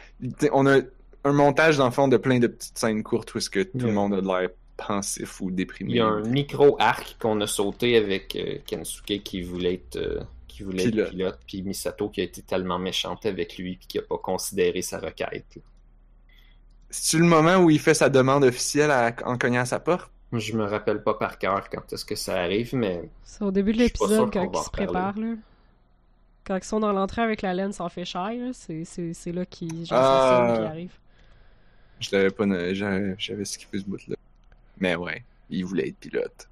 On 0.52 0.66
a 0.66 0.80
un 1.24 1.32
montage 1.32 1.78
dans 1.78 1.86
le 1.86 1.90
fond 1.90 2.06
de 2.06 2.18
plein 2.18 2.38
de 2.38 2.48
petites 2.48 2.76
scènes 2.76 3.02
courtes 3.02 3.32
où 3.34 3.38
est-ce 3.38 3.48
que 3.48 3.60
tout 3.62 3.86
le 3.86 3.92
monde 3.92 4.12
a 4.12 4.20
de 4.20 4.26
l'air 4.26 4.50
pensif 4.76 5.40
ou 5.40 5.50
déprimé. 5.50 5.90
Il 5.92 5.96
y 5.96 6.00
a 6.00 6.06
un 6.06 6.22
micro-arc 6.22 7.16
qu'on 7.20 7.40
a 7.40 7.46
sauté 7.46 7.96
avec 7.96 8.34
euh, 8.36 8.58
Kensuke 8.66 9.22
qui 9.22 9.42
voulait 9.42 9.74
être, 9.74 9.96
euh, 9.96 10.20
qui 10.48 10.62
voulait 10.62 10.84
Pilote. 10.84 11.06
être 11.06 11.10
pilote, 11.12 11.38
puis 11.46 11.62
Misato 11.62 12.08
qui 12.08 12.20
a 12.20 12.24
été 12.24 12.42
tellement 12.42 12.78
méchante 12.78 13.24
avec 13.26 13.56
lui, 13.58 13.76
puis 13.76 13.86
qui 13.86 13.98
a 13.98 14.02
pas 14.02 14.18
considéré 14.18 14.82
sa 14.82 14.98
requête. 14.98 15.58
C'est-tu 16.90 17.18
le 17.22 17.28
moment 17.28 17.56
où 17.56 17.70
il 17.70 17.80
fait 17.80 17.94
sa 17.94 18.08
demande 18.08 18.44
officielle 18.44 18.90
à- 18.90 19.14
en 19.24 19.36
cognant 19.38 19.62
à 19.62 19.64
sa 19.64 19.80
porte? 19.80 20.10
Je 20.32 20.52
me 20.56 20.64
rappelle 20.64 21.02
pas 21.02 21.14
par 21.14 21.38
cœur 21.38 21.68
quand 21.70 21.92
est-ce 21.92 22.04
que 22.04 22.14
ça 22.16 22.40
arrive, 22.40 22.74
mais 22.74 23.08
C'est 23.22 23.44
au 23.44 23.50
début 23.52 23.72
de 23.72 23.78
l'épisode 23.78 24.32
quand 24.32 24.50
ils 24.52 24.64
se 24.64 24.70
préparent, 24.70 25.18
là. 25.18 25.34
Quand 26.44 26.56
ils 26.56 26.64
sont 26.64 26.80
dans 26.80 26.92
l'entrée 26.92 27.22
avec 27.22 27.40
la 27.42 27.54
laine 27.54 27.72
sans 27.72 27.86
là, 27.86 28.50
c'est 28.52 28.84
c'est- 28.84 29.14
c'est 29.14 29.32
là 29.32 29.46
qu'ils 29.46 29.86
Ah. 29.90 30.54
qui 30.56 30.62
arrive. 30.64 30.92
Je 32.00 32.08
l'avais 32.12 32.30
pas, 32.30 32.44
j'avais 32.74 33.44
skippé 33.44 33.78
ce 33.78 33.84
bout-là. 33.84 34.16
Mais 34.78 34.96
ouais, 34.96 35.24
il 35.50 35.64
voulait 35.64 35.88
être 35.88 35.98
pilote. 35.98 36.48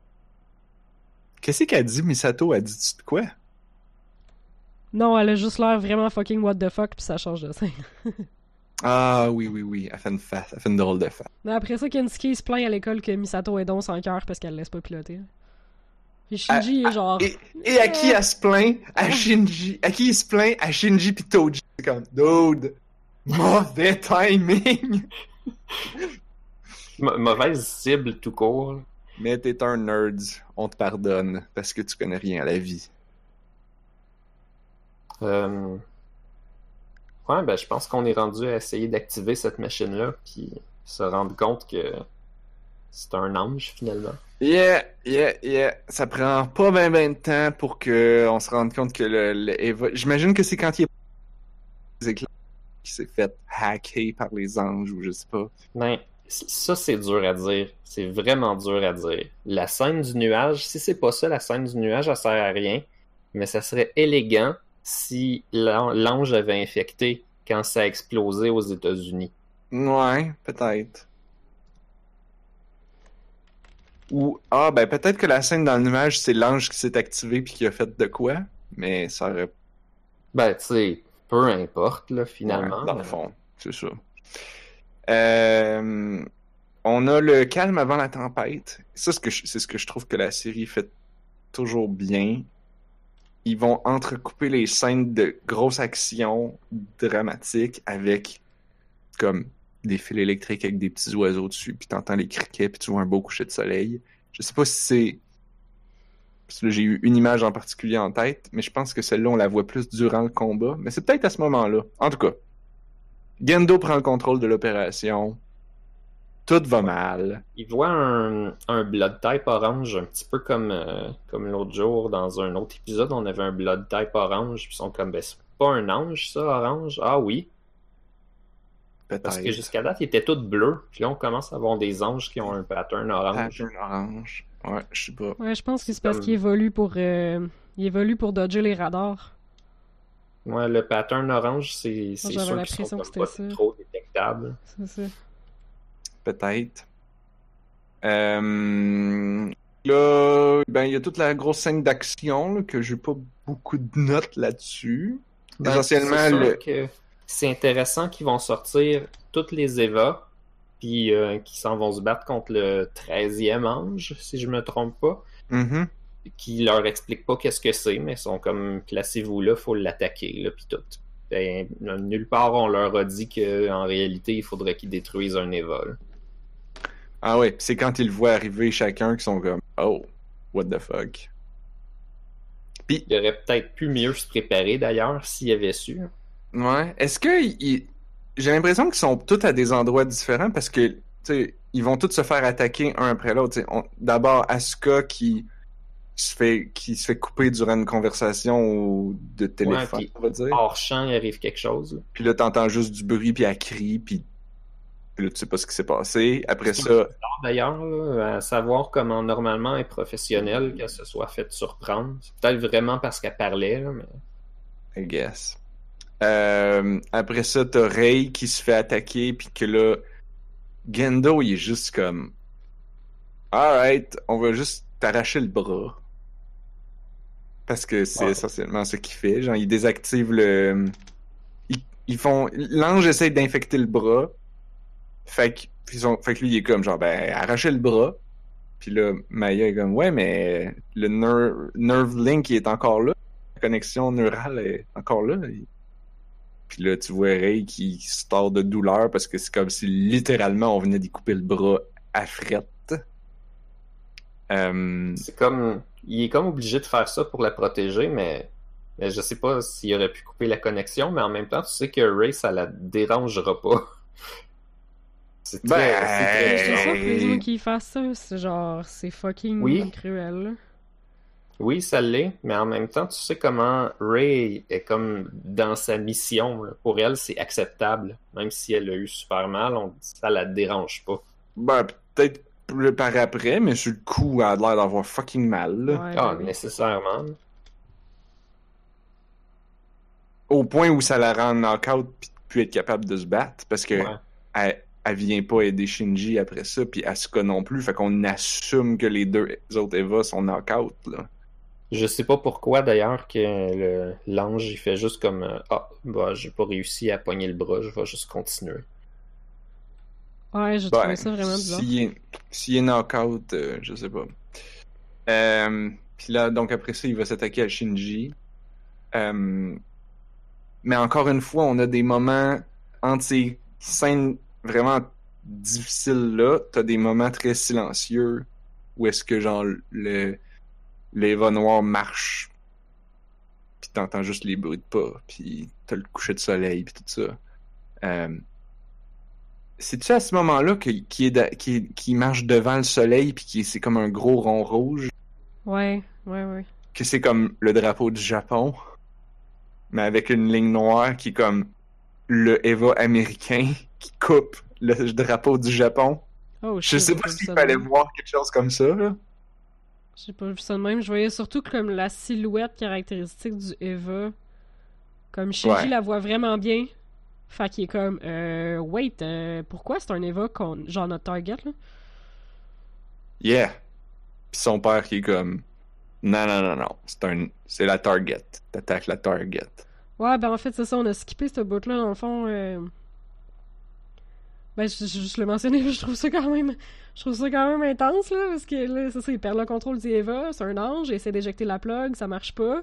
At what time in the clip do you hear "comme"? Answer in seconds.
21.85-22.03, 99.19-99.47, 120.41-120.71, 121.29-121.47, 124.91-125.13, 136.17-136.25, 168.39-168.83, 179.41-179.61, 221.93-222.33, 236.63-236.85, 239.75-239.95, 249.55-249.71, 255.37-255.81, 256.29-256.47, 274.81-275.31, 305.21-305.43, 343.81-343.97, 347.21-347.55, 351.33-351.67, 358.51-358.71, 361.63-361.91, 365.33-365.53, 367.89-368.19, 375.23-375.63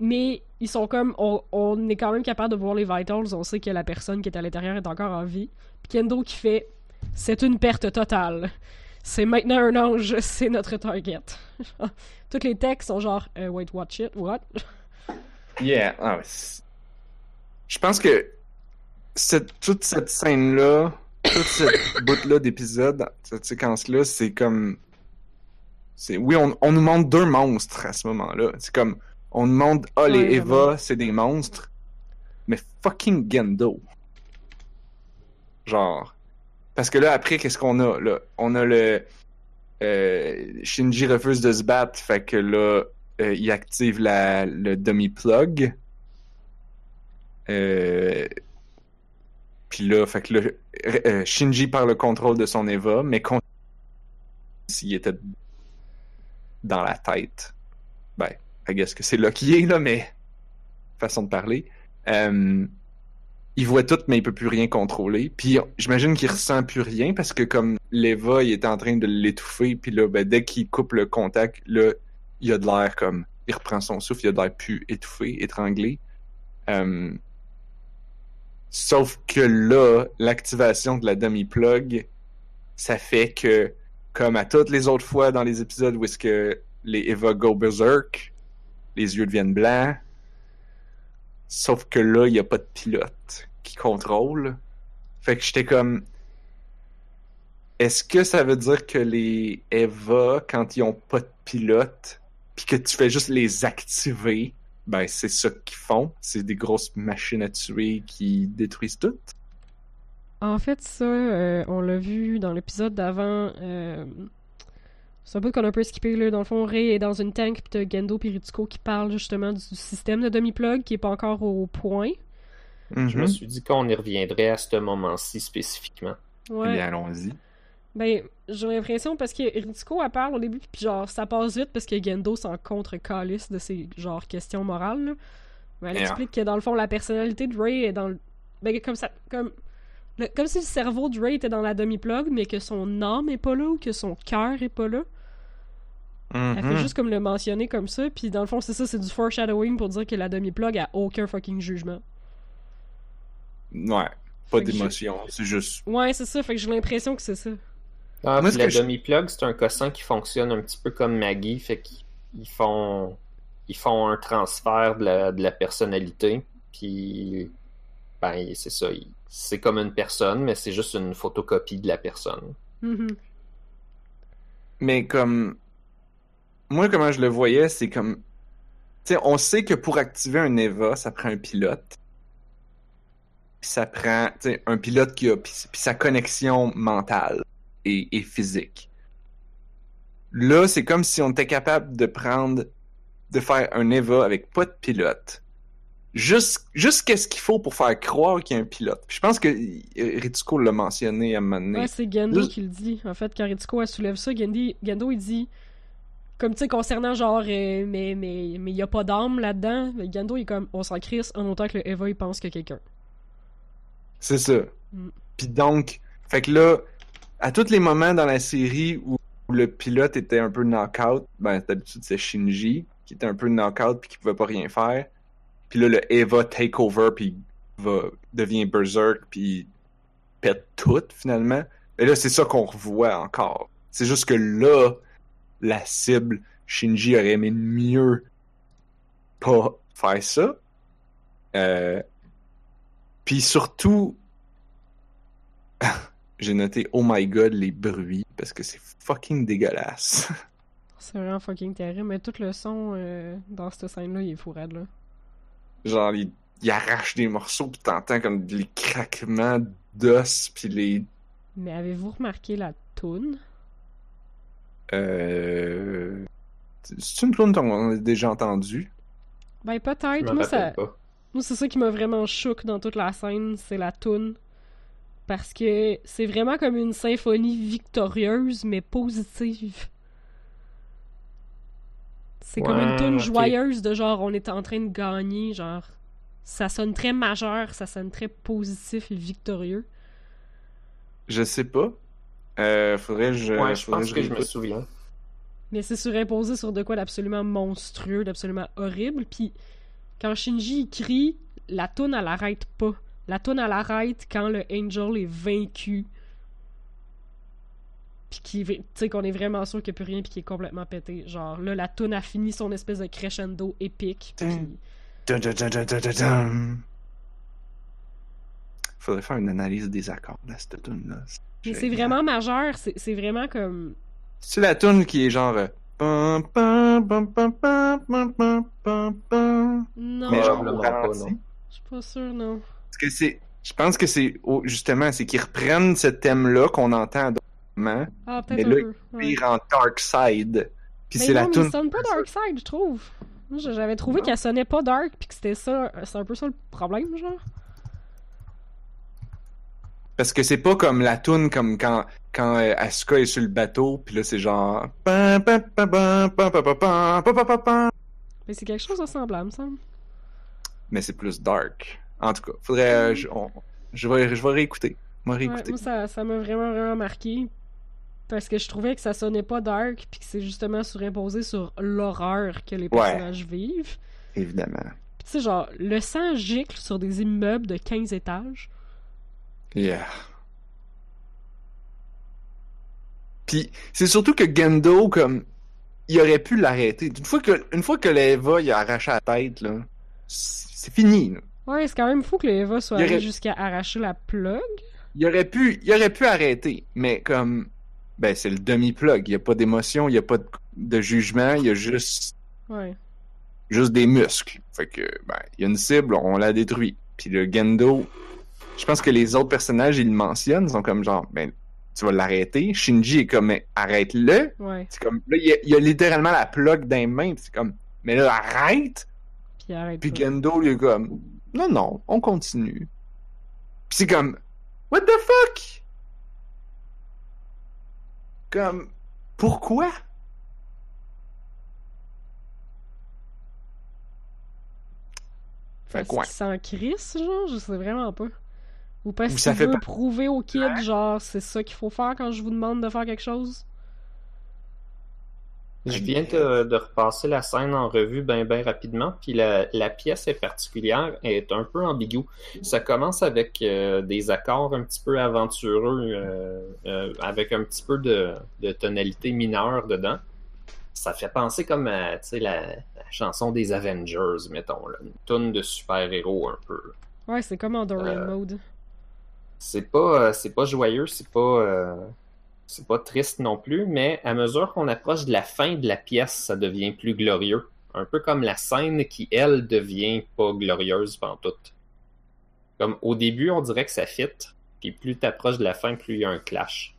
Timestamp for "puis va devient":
227.14-228.66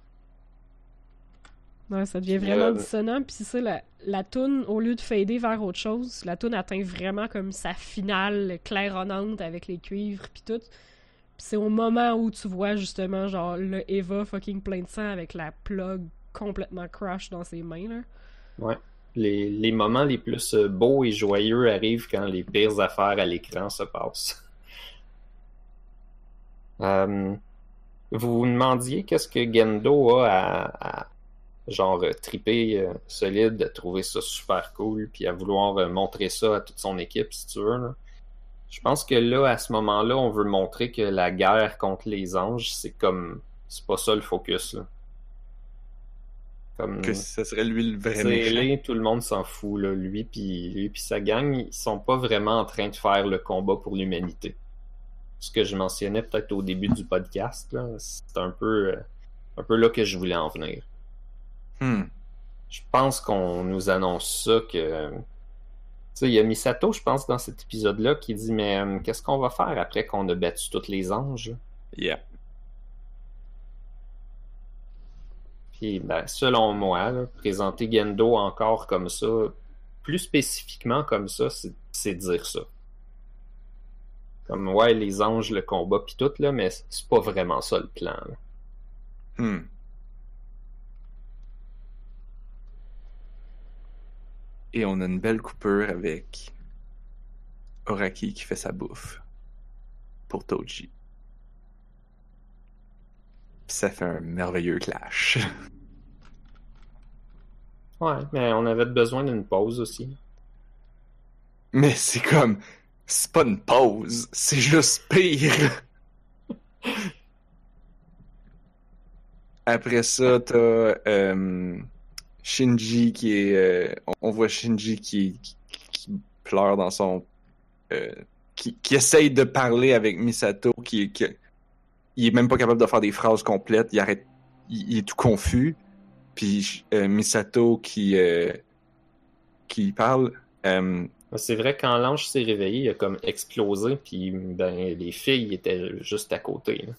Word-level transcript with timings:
Ouais, 1.89 2.05
ça 2.05 2.19
devient 2.19 2.37
vraiment 2.37 2.71
dissonant. 2.71 3.21
Puis 3.23 3.35
c'est 3.37 3.43
ça, 3.45 3.61
la, 3.61 3.81
la 4.05 4.23
toune, 4.23 4.63
au 4.67 4.79
lieu 4.79 4.95
de 4.95 5.01
fader 5.01 5.37
vers 5.37 5.63
autre 5.63 5.79
chose, 5.79 6.23
la 6.25 6.37
toune 6.37 6.53
atteint 6.53 6.83
vraiment 6.83 7.27
comme 7.27 7.51
sa 7.51 7.73
finale 7.73 8.59
claironnante 8.63 9.41
avec 9.41 9.67
les 9.67 9.77
cuivres 9.77 10.27
puis 10.29 10.43
tout. 10.45 10.61
C'est 11.39 11.55
au 11.55 11.69
moment 11.69 12.13
où 12.13 12.29
tu 12.29 12.49
vois 12.49 12.75
justement 12.75 13.27
genre 13.27 13.55
le 13.55 13.89
Eva 13.89 14.25
fucking 14.25 14.61
plein 14.61 14.81
de 14.81 14.89
sang 14.89 15.09
avec 15.09 15.33
la 15.33 15.53
plug 15.63 16.01
complètement 16.33 16.87
crush 16.87 17.29
dans 17.29 17.45
ses 17.45 17.63
mains 17.63 17.87
là. 17.87 18.01
Ouais. 18.59 18.77
Les, 19.15 19.71
moments 19.71 20.03
les 20.03 20.17
plus 20.17 20.53
euh, 20.53 20.67
beaux 20.67 21.03
et 21.03 21.11
joyeux 21.11 21.71
arrivent 21.71 22.07
quand 22.09 22.25
les 22.25 22.43
pires 22.43 22.79
affaires 22.79 23.17
à 23.17 23.25
l'écran 23.25 23.69
se 23.69 23.83
passent. 23.83 24.43
Euh, 26.81 27.35
vous 28.09 28.39
vous 28.39 28.45
demandiez 28.45 29.03
qu'est-ce 29.03 29.27
que 29.27 29.53
Gendo 29.53 30.19
a 30.19 30.71
à, 30.79 31.07
genre 31.67 32.01
euh, 32.05 32.13
triper 32.13 32.87
solide, 33.05 33.61
à 33.61 33.67
trouver 33.67 34.01
ça 34.01 34.21
super 34.21 34.71
cool, 34.71 35.09
puis 35.11 35.27
à 35.27 35.33
vouloir 35.33 35.89
montrer 35.89 36.29
ça 36.29 36.55
à 36.55 36.61
toute 36.61 36.79
son 36.79 36.97
équipe, 36.97 37.33
si 37.33 37.47
tu 37.47 37.59
veux. 37.59 37.77
Là. 37.79 37.95
Je 38.69 38.81
pense 38.81 39.03
que 39.03 39.15
là, 39.15 39.45
à 39.45 39.57
ce 39.57 39.71
moment-là, 39.73 40.15
on 40.15 40.29
veut 40.29 40.43
montrer 40.43 40.91
que 40.91 41.01
la 41.01 41.31
guerre 41.31 41.77
contre 41.77 42.07
les 42.07 42.35
anges, 42.35 42.71
c'est 42.71 42.91
comme. 42.91 43.41
C'est 43.67 43.85
pas 43.85 43.97
ça 43.97 44.15
le 44.15 44.21
focus. 44.21 44.73
Là. 44.73 44.87
Comme, 46.77 47.01
que 47.01 47.13
ce 47.13 47.43
serait 47.43 47.65
lui 47.65 47.91
le 47.91 47.99
vrai 47.99 48.23
méchant. 48.23 48.81
tout 48.83 48.93
le 48.93 49.01
monde 49.01 49.21
s'en 49.21 49.43
fout. 49.43 49.81
Là. 49.81 49.91
Lui 49.91 50.23
puis 50.23 50.71
lui 50.73 50.91
sa 50.95 51.19
gang, 51.19 51.53
ils 51.67 51.73
sont 51.73 51.99
pas 51.99 52.15
vraiment 52.15 52.59
en 52.59 52.65
train 52.65 52.87
de 52.87 52.95
faire 52.95 53.27
le 53.27 53.37
combat 53.37 53.75
pour 53.75 53.95
l'humanité. 53.95 54.55
Ce 55.39 55.51
que 55.51 55.63
je 55.63 55.75
mentionnais 55.75 56.21
peut-être 56.23 56.51
au 56.51 56.61
début 56.61 56.87
du 56.87 57.03
podcast, 57.03 57.75
c'est 57.97 58.37
un 58.37 58.49
peu, 58.51 58.95
un 59.57 59.63
peu 59.63 59.75
là 59.75 59.89
que 59.89 60.03
je 60.03 60.17
voulais 60.17 60.35
en 60.35 60.47
venir. 60.47 60.83
Hmm. 61.81 62.03
Je 62.69 62.81
pense 62.91 63.19
qu'on 63.19 63.63
nous 63.63 63.89
annonce 63.89 64.43
ça 64.45 64.61
que. 64.71 65.11
Il 66.21 66.31
y 66.31 66.39
a 66.39 66.43
Misato, 66.43 66.91
je 66.91 67.01
pense, 67.01 67.27
dans 67.27 67.37
cet 67.37 67.63
épisode-là, 67.63 68.15
qui 68.15 68.33
dit 68.33 68.51
Mais 68.51 68.79
euh, 68.79 68.99
qu'est-ce 68.99 69.21
qu'on 69.21 69.37
va 69.37 69.49
faire 69.49 69.77
après 69.77 70.05
qu'on 70.05 70.27
a 70.29 70.35
battu 70.35 70.69
tous 70.69 70.87
les 70.87 71.11
anges? 71.11 71.53
Yeah. 71.97 72.19
Puis, 75.73 75.99
ben, 75.99 76.27
selon 76.27 76.73
moi, 76.73 77.11
présenter 77.37 77.89
Gendo 77.89 78.35
encore 78.35 78.85
comme 78.85 79.07
ça, 79.07 79.27
plus 80.03 80.19
spécifiquement 80.19 81.03
comme 81.03 81.29
ça, 81.29 81.47
c'est 81.91 82.15
dire 82.15 82.45
ça. 82.45 82.61
Comme, 84.47 84.67
ouais, 84.67 84.93
les 84.93 85.21
anges, 85.21 85.51
le 85.51 85.61
combat, 85.61 85.99
puis 86.05 86.15
tout, 86.17 86.31
là, 86.39 86.51
mais 86.51 86.69
c'est 86.69 87.07
pas 87.07 87.19
vraiment 87.19 87.61
ça 87.61 87.77
le 87.79 87.87
plan. 87.87 88.17
Là. 88.27 88.35
Hmm. 89.37 89.67
Et 94.73 94.85
on 94.85 95.01
a 95.01 95.05
une 95.05 95.19
belle 95.19 95.41
coupure 95.41 95.89
avec 95.89 96.53
Oraki 97.85 98.33
qui 98.33 98.43
fait 98.43 98.55
sa 98.55 98.71
bouffe 98.71 99.21
pour 100.27 100.45
Toji. 100.45 100.89
Ça 103.67 103.89
fait 103.89 104.05
un 104.05 104.19
merveilleux 104.19 104.79
clash. 104.79 105.39
Ouais, 107.99 108.15
mais 108.31 108.53
on 108.53 108.65
avait 108.65 108.85
besoin 108.85 109.25
d'une 109.25 109.45
pause 109.45 109.79
aussi. 109.81 110.15
Mais 111.73 111.93
c'est 111.95 112.21
comme. 112.21 112.59
C'est 113.05 113.31
pas 113.31 113.43
une 113.43 113.59
pause, 113.59 114.29
c'est 114.31 114.59
juste 114.59 115.07
pire. 115.09 115.81
Après 119.65 120.03
ça, 120.03 120.39
t'as. 120.39 120.55
Euh, 121.07 121.79
Shinji 122.43 123.13
qui 123.13 123.33
est. 123.33 123.55
Euh, 123.55 123.93
on 124.21 124.31
voit 124.31 124.47
Shinji 124.47 124.99
qui, 124.99 125.39
qui, 125.91 126.19
pleure 126.43 126.77
dans 126.77 126.89
son. 126.89 127.23
Euh, 127.91 128.11
qui, 128.55 128.75
qui, 128.81 128.95
essaye 128.95 129.31
de 129.31 129.43
parler 129.43 129.93
avec 129.93 130.17
Misato, 130.17 130.73
qui, 130.83 131.11
qui, 131.11 131.25
il 132.15 132.27
est 132.27 132.31
même 132.31 132.47
pas 132.47 132.57
capable 132.57 132.79
de 132.79 132.85
faire 132.85 133.01
des 133.01 133.11
phrases 133.11 133.43
complètes, 133.43 133.89
il 133.91 133.99
arrête. 133.99 134.25
Il, 134.69 134.97
est 134.97 135.07
tout 135.07 135.15
confus. 135.15 135.75
Puis 136.35 136.85
euh, 136.93 137.07
Misato 137.07 137.77
qui. 137.77 138.15
qui 139.67 139.91
parle. 139.91 140.33
C'est 141.35 141.55
vrai, 141.55 141.77
quand 141.77 141.95
l'ange 141.97 142.27
s'est 142.27 142.41
réveillé, 142.41 142.85
il 142.85 142.89
a 142.89 142.93
comme 142.95 143.17
explosé, 143.21 143.97
puis 143.97 144.31
ben, 144.31 144.97
les 144.97 145.11
filles 145.11 145.53
étaient 145.53 146.01
juste 146.01 146.33
à 146.33 146.39
côté. 146.39 146.85
Là. 146.87 146.93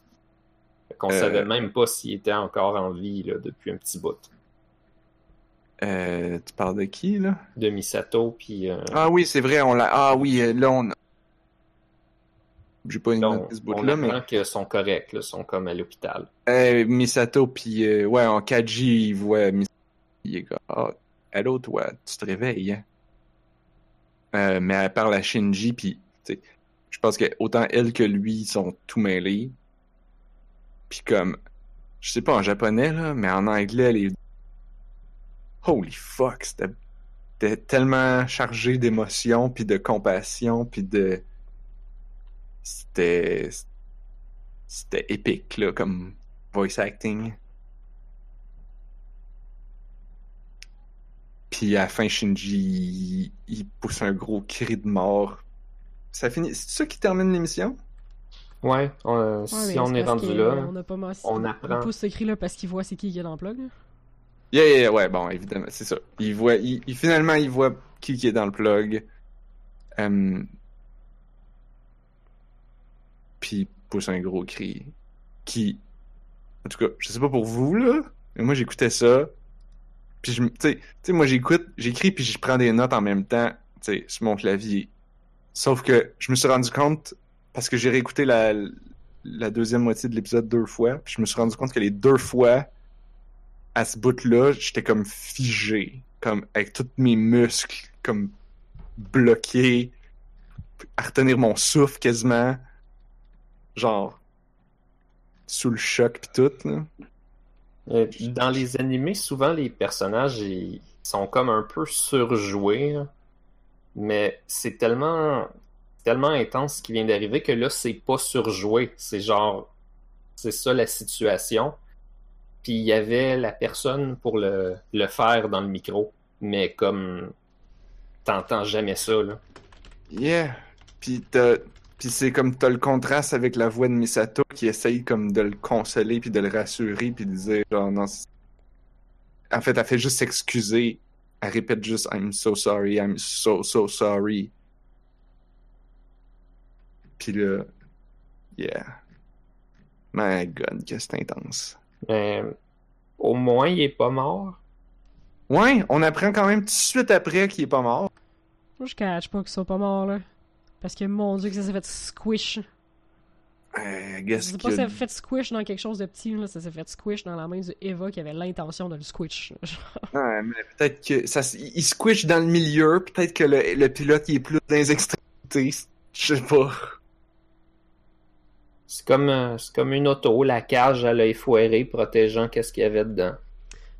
Qu'on 0.98 1.10
savait 1.10 1.44
même 1.44 1.72
pas 1.72 1.86
s'il 1.86 2.12
était 2.14 2.32
encore 2.32 2.76
en 2.76 2.90
vie 2.90 3.22
là, 3.22 3.34
depuis 3.38 3.70
un 3.70 3.76
petit 3.76 3.98
bout. 3.98 4.18
Euh, 5.82 6.38
tu 6.44 6.52
parles 6.52 6.76
de 6.76 6.84
qui, 6.84 7.18
là? 7.18 7.38
De 7.56 7.70
Misato, 7.70 8.36
puis... 8.38 8.70
Euh... 8.70 8.82
Ah 8.92 9.08
oui, 9.08 9.24
c'est 9.24 9.40
vrai, 9.40 9.62
on 9.62 9.74
l'a... 9.74 9.88
Ah 9.90 10.14
oui, 10.14 10.40
euh, 10.40 10.52
là, 10.52 10.70
on... 10.70 10.90
J'ai 12.88 12.98
pas 12.98 13.14
une 13.14 13.20
note 13.20 13.54
ce 13.54 13.60
bout-là, 13.60 13.96
mais... 13.96 14.08
Qu'ils 14.26 14.44
sont 14.44 14.64
corrects, 14.64 15.12
là, 15.12 15.22
sont 15.22 15.42
comme 15.42 15.68
à 15.68 15.74
l'hôpital. 15.74 16.26
Euh, 16.48 16.84
Misato, 16.86 17.46
puis... 17.46 18.04
Ouais, 18.04 18.26
en 18.26 18.40
4G, 18.40 18.82
il 18.82 19.14
voit 19.14 19.50
Misato, 19.50 19.72
il 20.24 20.36
est 20.36 20.42
comme... 20.42 20.58
Ah, 20.68 20.90
allô, 21.32 21.58
toi, 21.58 21.90
tu 22.04 22.16
te 22.16 22.24
réveilles, 22.26 22.72
hein? 22.72 22.84
Euh, 24.34 24.60
mais 24.60 24.74
elle 24.74 24.92
parle 24.92 25.14
à 25.14 25.22
Shinji, 25.22 25.72
puis... 25.72 25.98
Je 26.28 26.98
pense 26.98 27.16
que 27.16 27.24
autant 27.38 27.66
elle 27.70 27.92
que 27.92 28.02
lui 28.02 28.44
sont 28.44 28.76
tout 28.86 29.00
mêlés. 29.00 29.50
Puis 30.90 31.00
comme... 31.06 31.36
Je 32.00 32.12
sais 32.12 32.20
pas 32.20 32.34
en 32.34 32.42
japonais, 32.42 32.92
là, 32.92 33.14
mais 33.14 33.30
en 33.30 33.46
anglais, 33.46 33.92
les 33.92 34.10
holy 35.64 35.92
fuck, 35.92 36.44
c'était 36.44 37.56
tellement 37.56 38.26
chargé 38.26 38.78
d'émotions, 38.78 39.50
puis 39.50 39.64
de 39.64 39.76
compassion, 39.76 40.64
puis 40.64 40.82
de... 40.82 41.22
C'était... 42.62 43.50
C'était 44.66 45.06
épique, 45.08 45.56
là, 45.56 45.72
comme 45.72 46.14
voice 46.52 46.78
acting. 46.78 47.32
Puis 51.50 51.76
à 51.76 51.80
la 51.80 51.88
fin, 51.88 52.06
Shinji, 52.06 53.32
il, 53.48 53.66
pousse 53.80 54.02
un 54.02 54.12
gros 54.12 54.42
cri 54.42 54.76
de 54.76 54.86
mort. 54.86 55.42
Ça 56.12 56.30
finit... 56.30 56.54
C'est 56.54 56.70
ça 56.70 56.86
qui 56.86 57.00
termine 57.00 57.32
l'émission? 57.32 57.76
Ouais, 58.62 58.92
si 59.46 59.78
on 59.78 59.94
est 59.94 60.04
rendu 60.04 60.34
là, 60.34 60.66
on, 60.68 60.76
a 60.76 60.82
pas 60.82 60.94
on 61.24 61.44
apprend. 61.44 61.80
Il 61.80 61.82
pousse 61.82 61.96
ce 61.96 62.06
cri-là 62.06 62.36
parce 62.36 62.54
qu'il 62.54 62.68
voit 62.68 62.84
c'est 62.84 62.94
qui 62.94 63.10
qui 63.10 63.18
est 63.18 63.22
dans 63.22 63.32
le 63.32 63.38
plug. 63.38 63.56
Yeah, 64.52 64.66
yeah, 64.66 64.92
ouais, 64.92 65.08
bon, 65.08 65.28
évidemment, 65.30 65.66
c'est 65.68 65.84
ça. 65.84 65.96
Il 66.18 66.34
voit, 66.34 66.56
il, 66.56 66.82
finalement, 66.96 67.34
il 67.34 67.48
voit 67.50 67.76
qui, 68.00 68.26
est 68.26 68.32
dans 68.32 68.46
le 68.46 68.52
plug. 68.52 69.04
Um, 69.98 70.46
puis 73.38 73.68
pousse 73.88 74.08
un 74.08 74.20
gros 74.20 74.44
cri. 74.44 74.86
Qui, 75.44 75.78
en 76.64 76.68
tout 76.68 76.78
cas, 76.78 76.92
je 76.98 77.08
sais 77.08 77.20
pas 77.20 77.28
pour 77.28 77.44
vous, 77.44 77.74
là, 77.74 78.02
mais 78.36 78.44
moi, 78.44 78.54
j'écoutais 78.54 78.90
ça. 78.90 79.28
Puis, 80.22 80.34
tu 80.34 80.78
sais, 81.02 81.12
moi, 81.12 81.26
j'écoute, 81.26 81.66
j'écris, 81.78 82.10
puis 82.10 82.24
je 82.24 82.38
prends 82.38 82.58
des 82.58 82.72
notes 82.72 82.92
en 82.92 83.00
même 83.00 83.24
temps, 83.24 83.50
tu 83.80 83.92
sais, 83.92 84.04
sur 84.08 84.24
mon 84.24 84.36
clavier. 84.36 84.88
Sauf 85.54 85.82
que 85.82 86.12
je 86.18 86.30
me 86.30 86.36
suis 86.36 86.48
rendu 86.48 86.70
compte, 86.70 87.14
parce 87.52 87.68
que 87.68 87.76
j'ai 87.76 87.90
réécouté 87.90 88.24
la, 88.24 88.52
la 89.24 89.50
deuxième 89.50 89.82
moitié 89.82 90.08
de 90.08 90.14
l'épisode 90.14 90.48
deux 90.48 90.66
fois, 90.66 90.96
puis 90.96 91.14
je 91.16 91.20
me 91.20 91.26
suis 91.26 91.36
rendu 91.36 91.56
compte 91.56 91.72
que 91.72 91.80
les 91.80 91.90
deux 91.90 92.16
fois, 92.16 92.66
à 93.80 93.84
ce 93.86 93.98
bout-là, 93.98 94.52
j'étais 94.52 94.82
comme 94.82 95.06
figé, 95.06 96.02
comme 96.20 96.44
avec 96.52 96.74
tous 96.74 96.86
mes 96.98 97.16
muscles, 97.16 97.88
comme 98.02 98.30
bloqués, 98.98 99.90
à 100.98 101.04
retenir 101.04 101.38
mon 101.38 101.56
souffle 101.56 101.98
quasiment, 101.98 102.58
genre 103.76 104.20
sous 105.46 105.70
le 105.70 105.78
choc 105.78 106.20
pis 106.20 106.28
tout. 106.34 106.52
Euh, 107.88 108.06
dans 108.20 108.50
les 108.50 108.76
animés, 108.76 109.14
souvent 109.14 109.54
les 109.54 109.70
personnages 109.70 110.38
ils 110.40 110.82
sont 111.02 111.26
comme 111.26 111.48
un 111.48 111.62
peu 111.62 111.86
surjoués, 111.86 112.98
mais 113.96 114.42
c'est 114.46 114.76
tellement 114.76 115.48
tellement 116.04 116.28
intense 116.28 116.76
ce 116.76 116.82
qui 116.82 116.92
vient 116.92 117.06
d'arriver 117.06 117.42
que 117.42 117.52
là 117.52 117.70
c'est 117.70 117.94
pas 117.94 118.18
surjoué, 118.18 118.92
c'est 118.98 119.20
genre 119.22 119.74
c'est 120.36 120.52
ça 120.52 120.74
la 120.74 120.86
situation 120.86 121.72
puis 122.62 122.72
il 122.72 122.82
y 122.82 122.92
avait 122.92 123.36
la 123.36 123.52
personne 123.52 124.16
pour 124.16 124.38
le, 124.38 124.76
le 124.92 125.06
faire 125.06 125.48
dans 125.48 125.60
le 125.60 125.68
micro. 125.68 126.12
Mais 126.40 126.72
comme 126.72 127.32
t'entends 128.24 128.64
jamais 128.64 128.96
ça, 128.96 129.22
là. 129.22 129.40
Yeah. 130.10 130.56
Puis 131.00 131.24
Puis 131.98 132.10
c'est 132.10 132.32
comme 132.32 132.56
t'as 132.56 132.68
le 132.68 132.78
contraste 132.78 133.34
avec 133.34 133.56
la 133.56 133.68
voix 133.68 133.88
de 133.88 133.92
Misato 133.92 134.42
qui 134.54 134.66
essaye 134.66 135.04
comme 135.04 135.32
de 135.32 135.42
le 135.42 135.56
consoler 135.56 136.20
puis 136.20 136.30
de 136.30 136.40
le 136.40 136.48
rassurer 136.48 137.10
puis 137.12 137.26
de 137.26 137.34
dire 137.34 137.64
genre 137.70 137.90
non 137.90 138.06
En 139.52 139.60
fait, 139.60 139.76
elle 139.76 139.84
fait 139.84 139.98
juste 139.98 140.18
s'excuser. 140.18 140.98
Elle 141.40 141.52
répète 141.52 141.84
juste 141.84 142.08
I'm 142.12 142.32
so 142.32 142.54
sorry, 142.54 142.96
I'm 142.96 143.18
so, 143.18 143.62
so 143.62 143.88
sorry. 143.88 144.50
Puis 147.18 147.32
là, 147.32 147.64
yeah. 148.56 148.86
My 150.12 150.46
god, 150.46 150.84
que 150.84 150.98
c'est 150.98 151.14
intense. 151.14 151.79
Mais 152.08 152.42
au 153.18 153.34
moins, 153.34 153.68
il 153.68 153.80
est 153.80 153.88
pas 153.88 154.10
mort. 154.10 154.58
Ouais, 155.48 155.84
on 155.88 156.02
apprend 156.02 156.32
quand 156.32 156.46
même 156.46 156.60
tout 156.60 156.66
de 156.66 156.70
suite 156.70 157.10
après 157.10 157.48
qu'il 157.48 157.64
est 157.64 157.68
pas 157.68 157.82
mort. 157.82 158.10
Moi, 158.78 158.86
je 158.86 158.94
catch 158.94 159.28
pas 159.28 159.40
qu'ils 159.40 159.48
sont 159.50 159.64
pas 159.64 159.76
morts, 159.78 160.06
là. 160.06 160.20
Parce 160.80 160.94
que, 160.94 161.04
mon 161.04 161.36
dieu, 161.36 161.50
que 161.50 161.56
ça 161.56 161.62
s'est 161.62 161.72
fait 161.72 161.84
squish. 161.84 162.60
Euh, 163.78 164.20
Je 164.26 164.38
sais 164.40 164.58
pas 164.58 164.70
ça 164.70 164.76
s'est 164.76 164.88
fait 164.88 165.10
squish 165.10 165.52
dans 165.52 165.62
quelque 165.62 165.78
chose 165.78 165.98
de 165.98 166.06
petit, 166.06 166.34
là. 166.34 166.46
Ça 166.46 166.60
s'est 166.60 166.70
fait 166.70 166.88
squish 166.88 167.24
dans 167.24 167.36
la 167.36 167.46
main 167.46 167.60
de 167.60 167.74
Eva 167.80 168.10
qui 168.10 168.20
avait 168.20 168.32
l'intention 168.32 168.88
de 168.88 168.96
le 168.96 169.02
squish. 169.02 169.52
Ouais, 170.12 170.42
mais 170.42 170.56
peut-être 170.76 171.06
que 171.06 171.26
ça, 171.28 171.40
il 171.56 171.82
squish 171.84 172.24
dans 172.26 172.40
le 172.40 172.46
milieu, 172.50 173.04
peut-être 173.04 173.32
que 173.32 173.44
le, 173.44 173.74
le 173.74 173.88
pilote 173.88 174.24
il 174.28 174.36
est 174.36 174.40
plus 174.40 174.58
dans 174.68 174.74
les 174.74 174.90
extrémités. 174.90 175.70
Je 176.12 176.34
sais 176.34 176.40
pas. 176.42 176.72
C'est 178.92 179.06
comme, 179.06 179.28
euh, 179.28 179.56
c'est 179.56 179.72
comme 179.72 179.92
une 179.92 180.08
auto, 180.08 180.42
la 180.42 180.62
cage 180.62 181.04
à 181.04 181.12
l'œil 181.14 181.32
foiré 181.32 181.84
protégeant 181.84 182.48
qu'est-ce 182.48 182.72
qu'il 182.72 182.82
y 182.82 182.86
avait 182.86 183.04
dedans. 183.04 183.36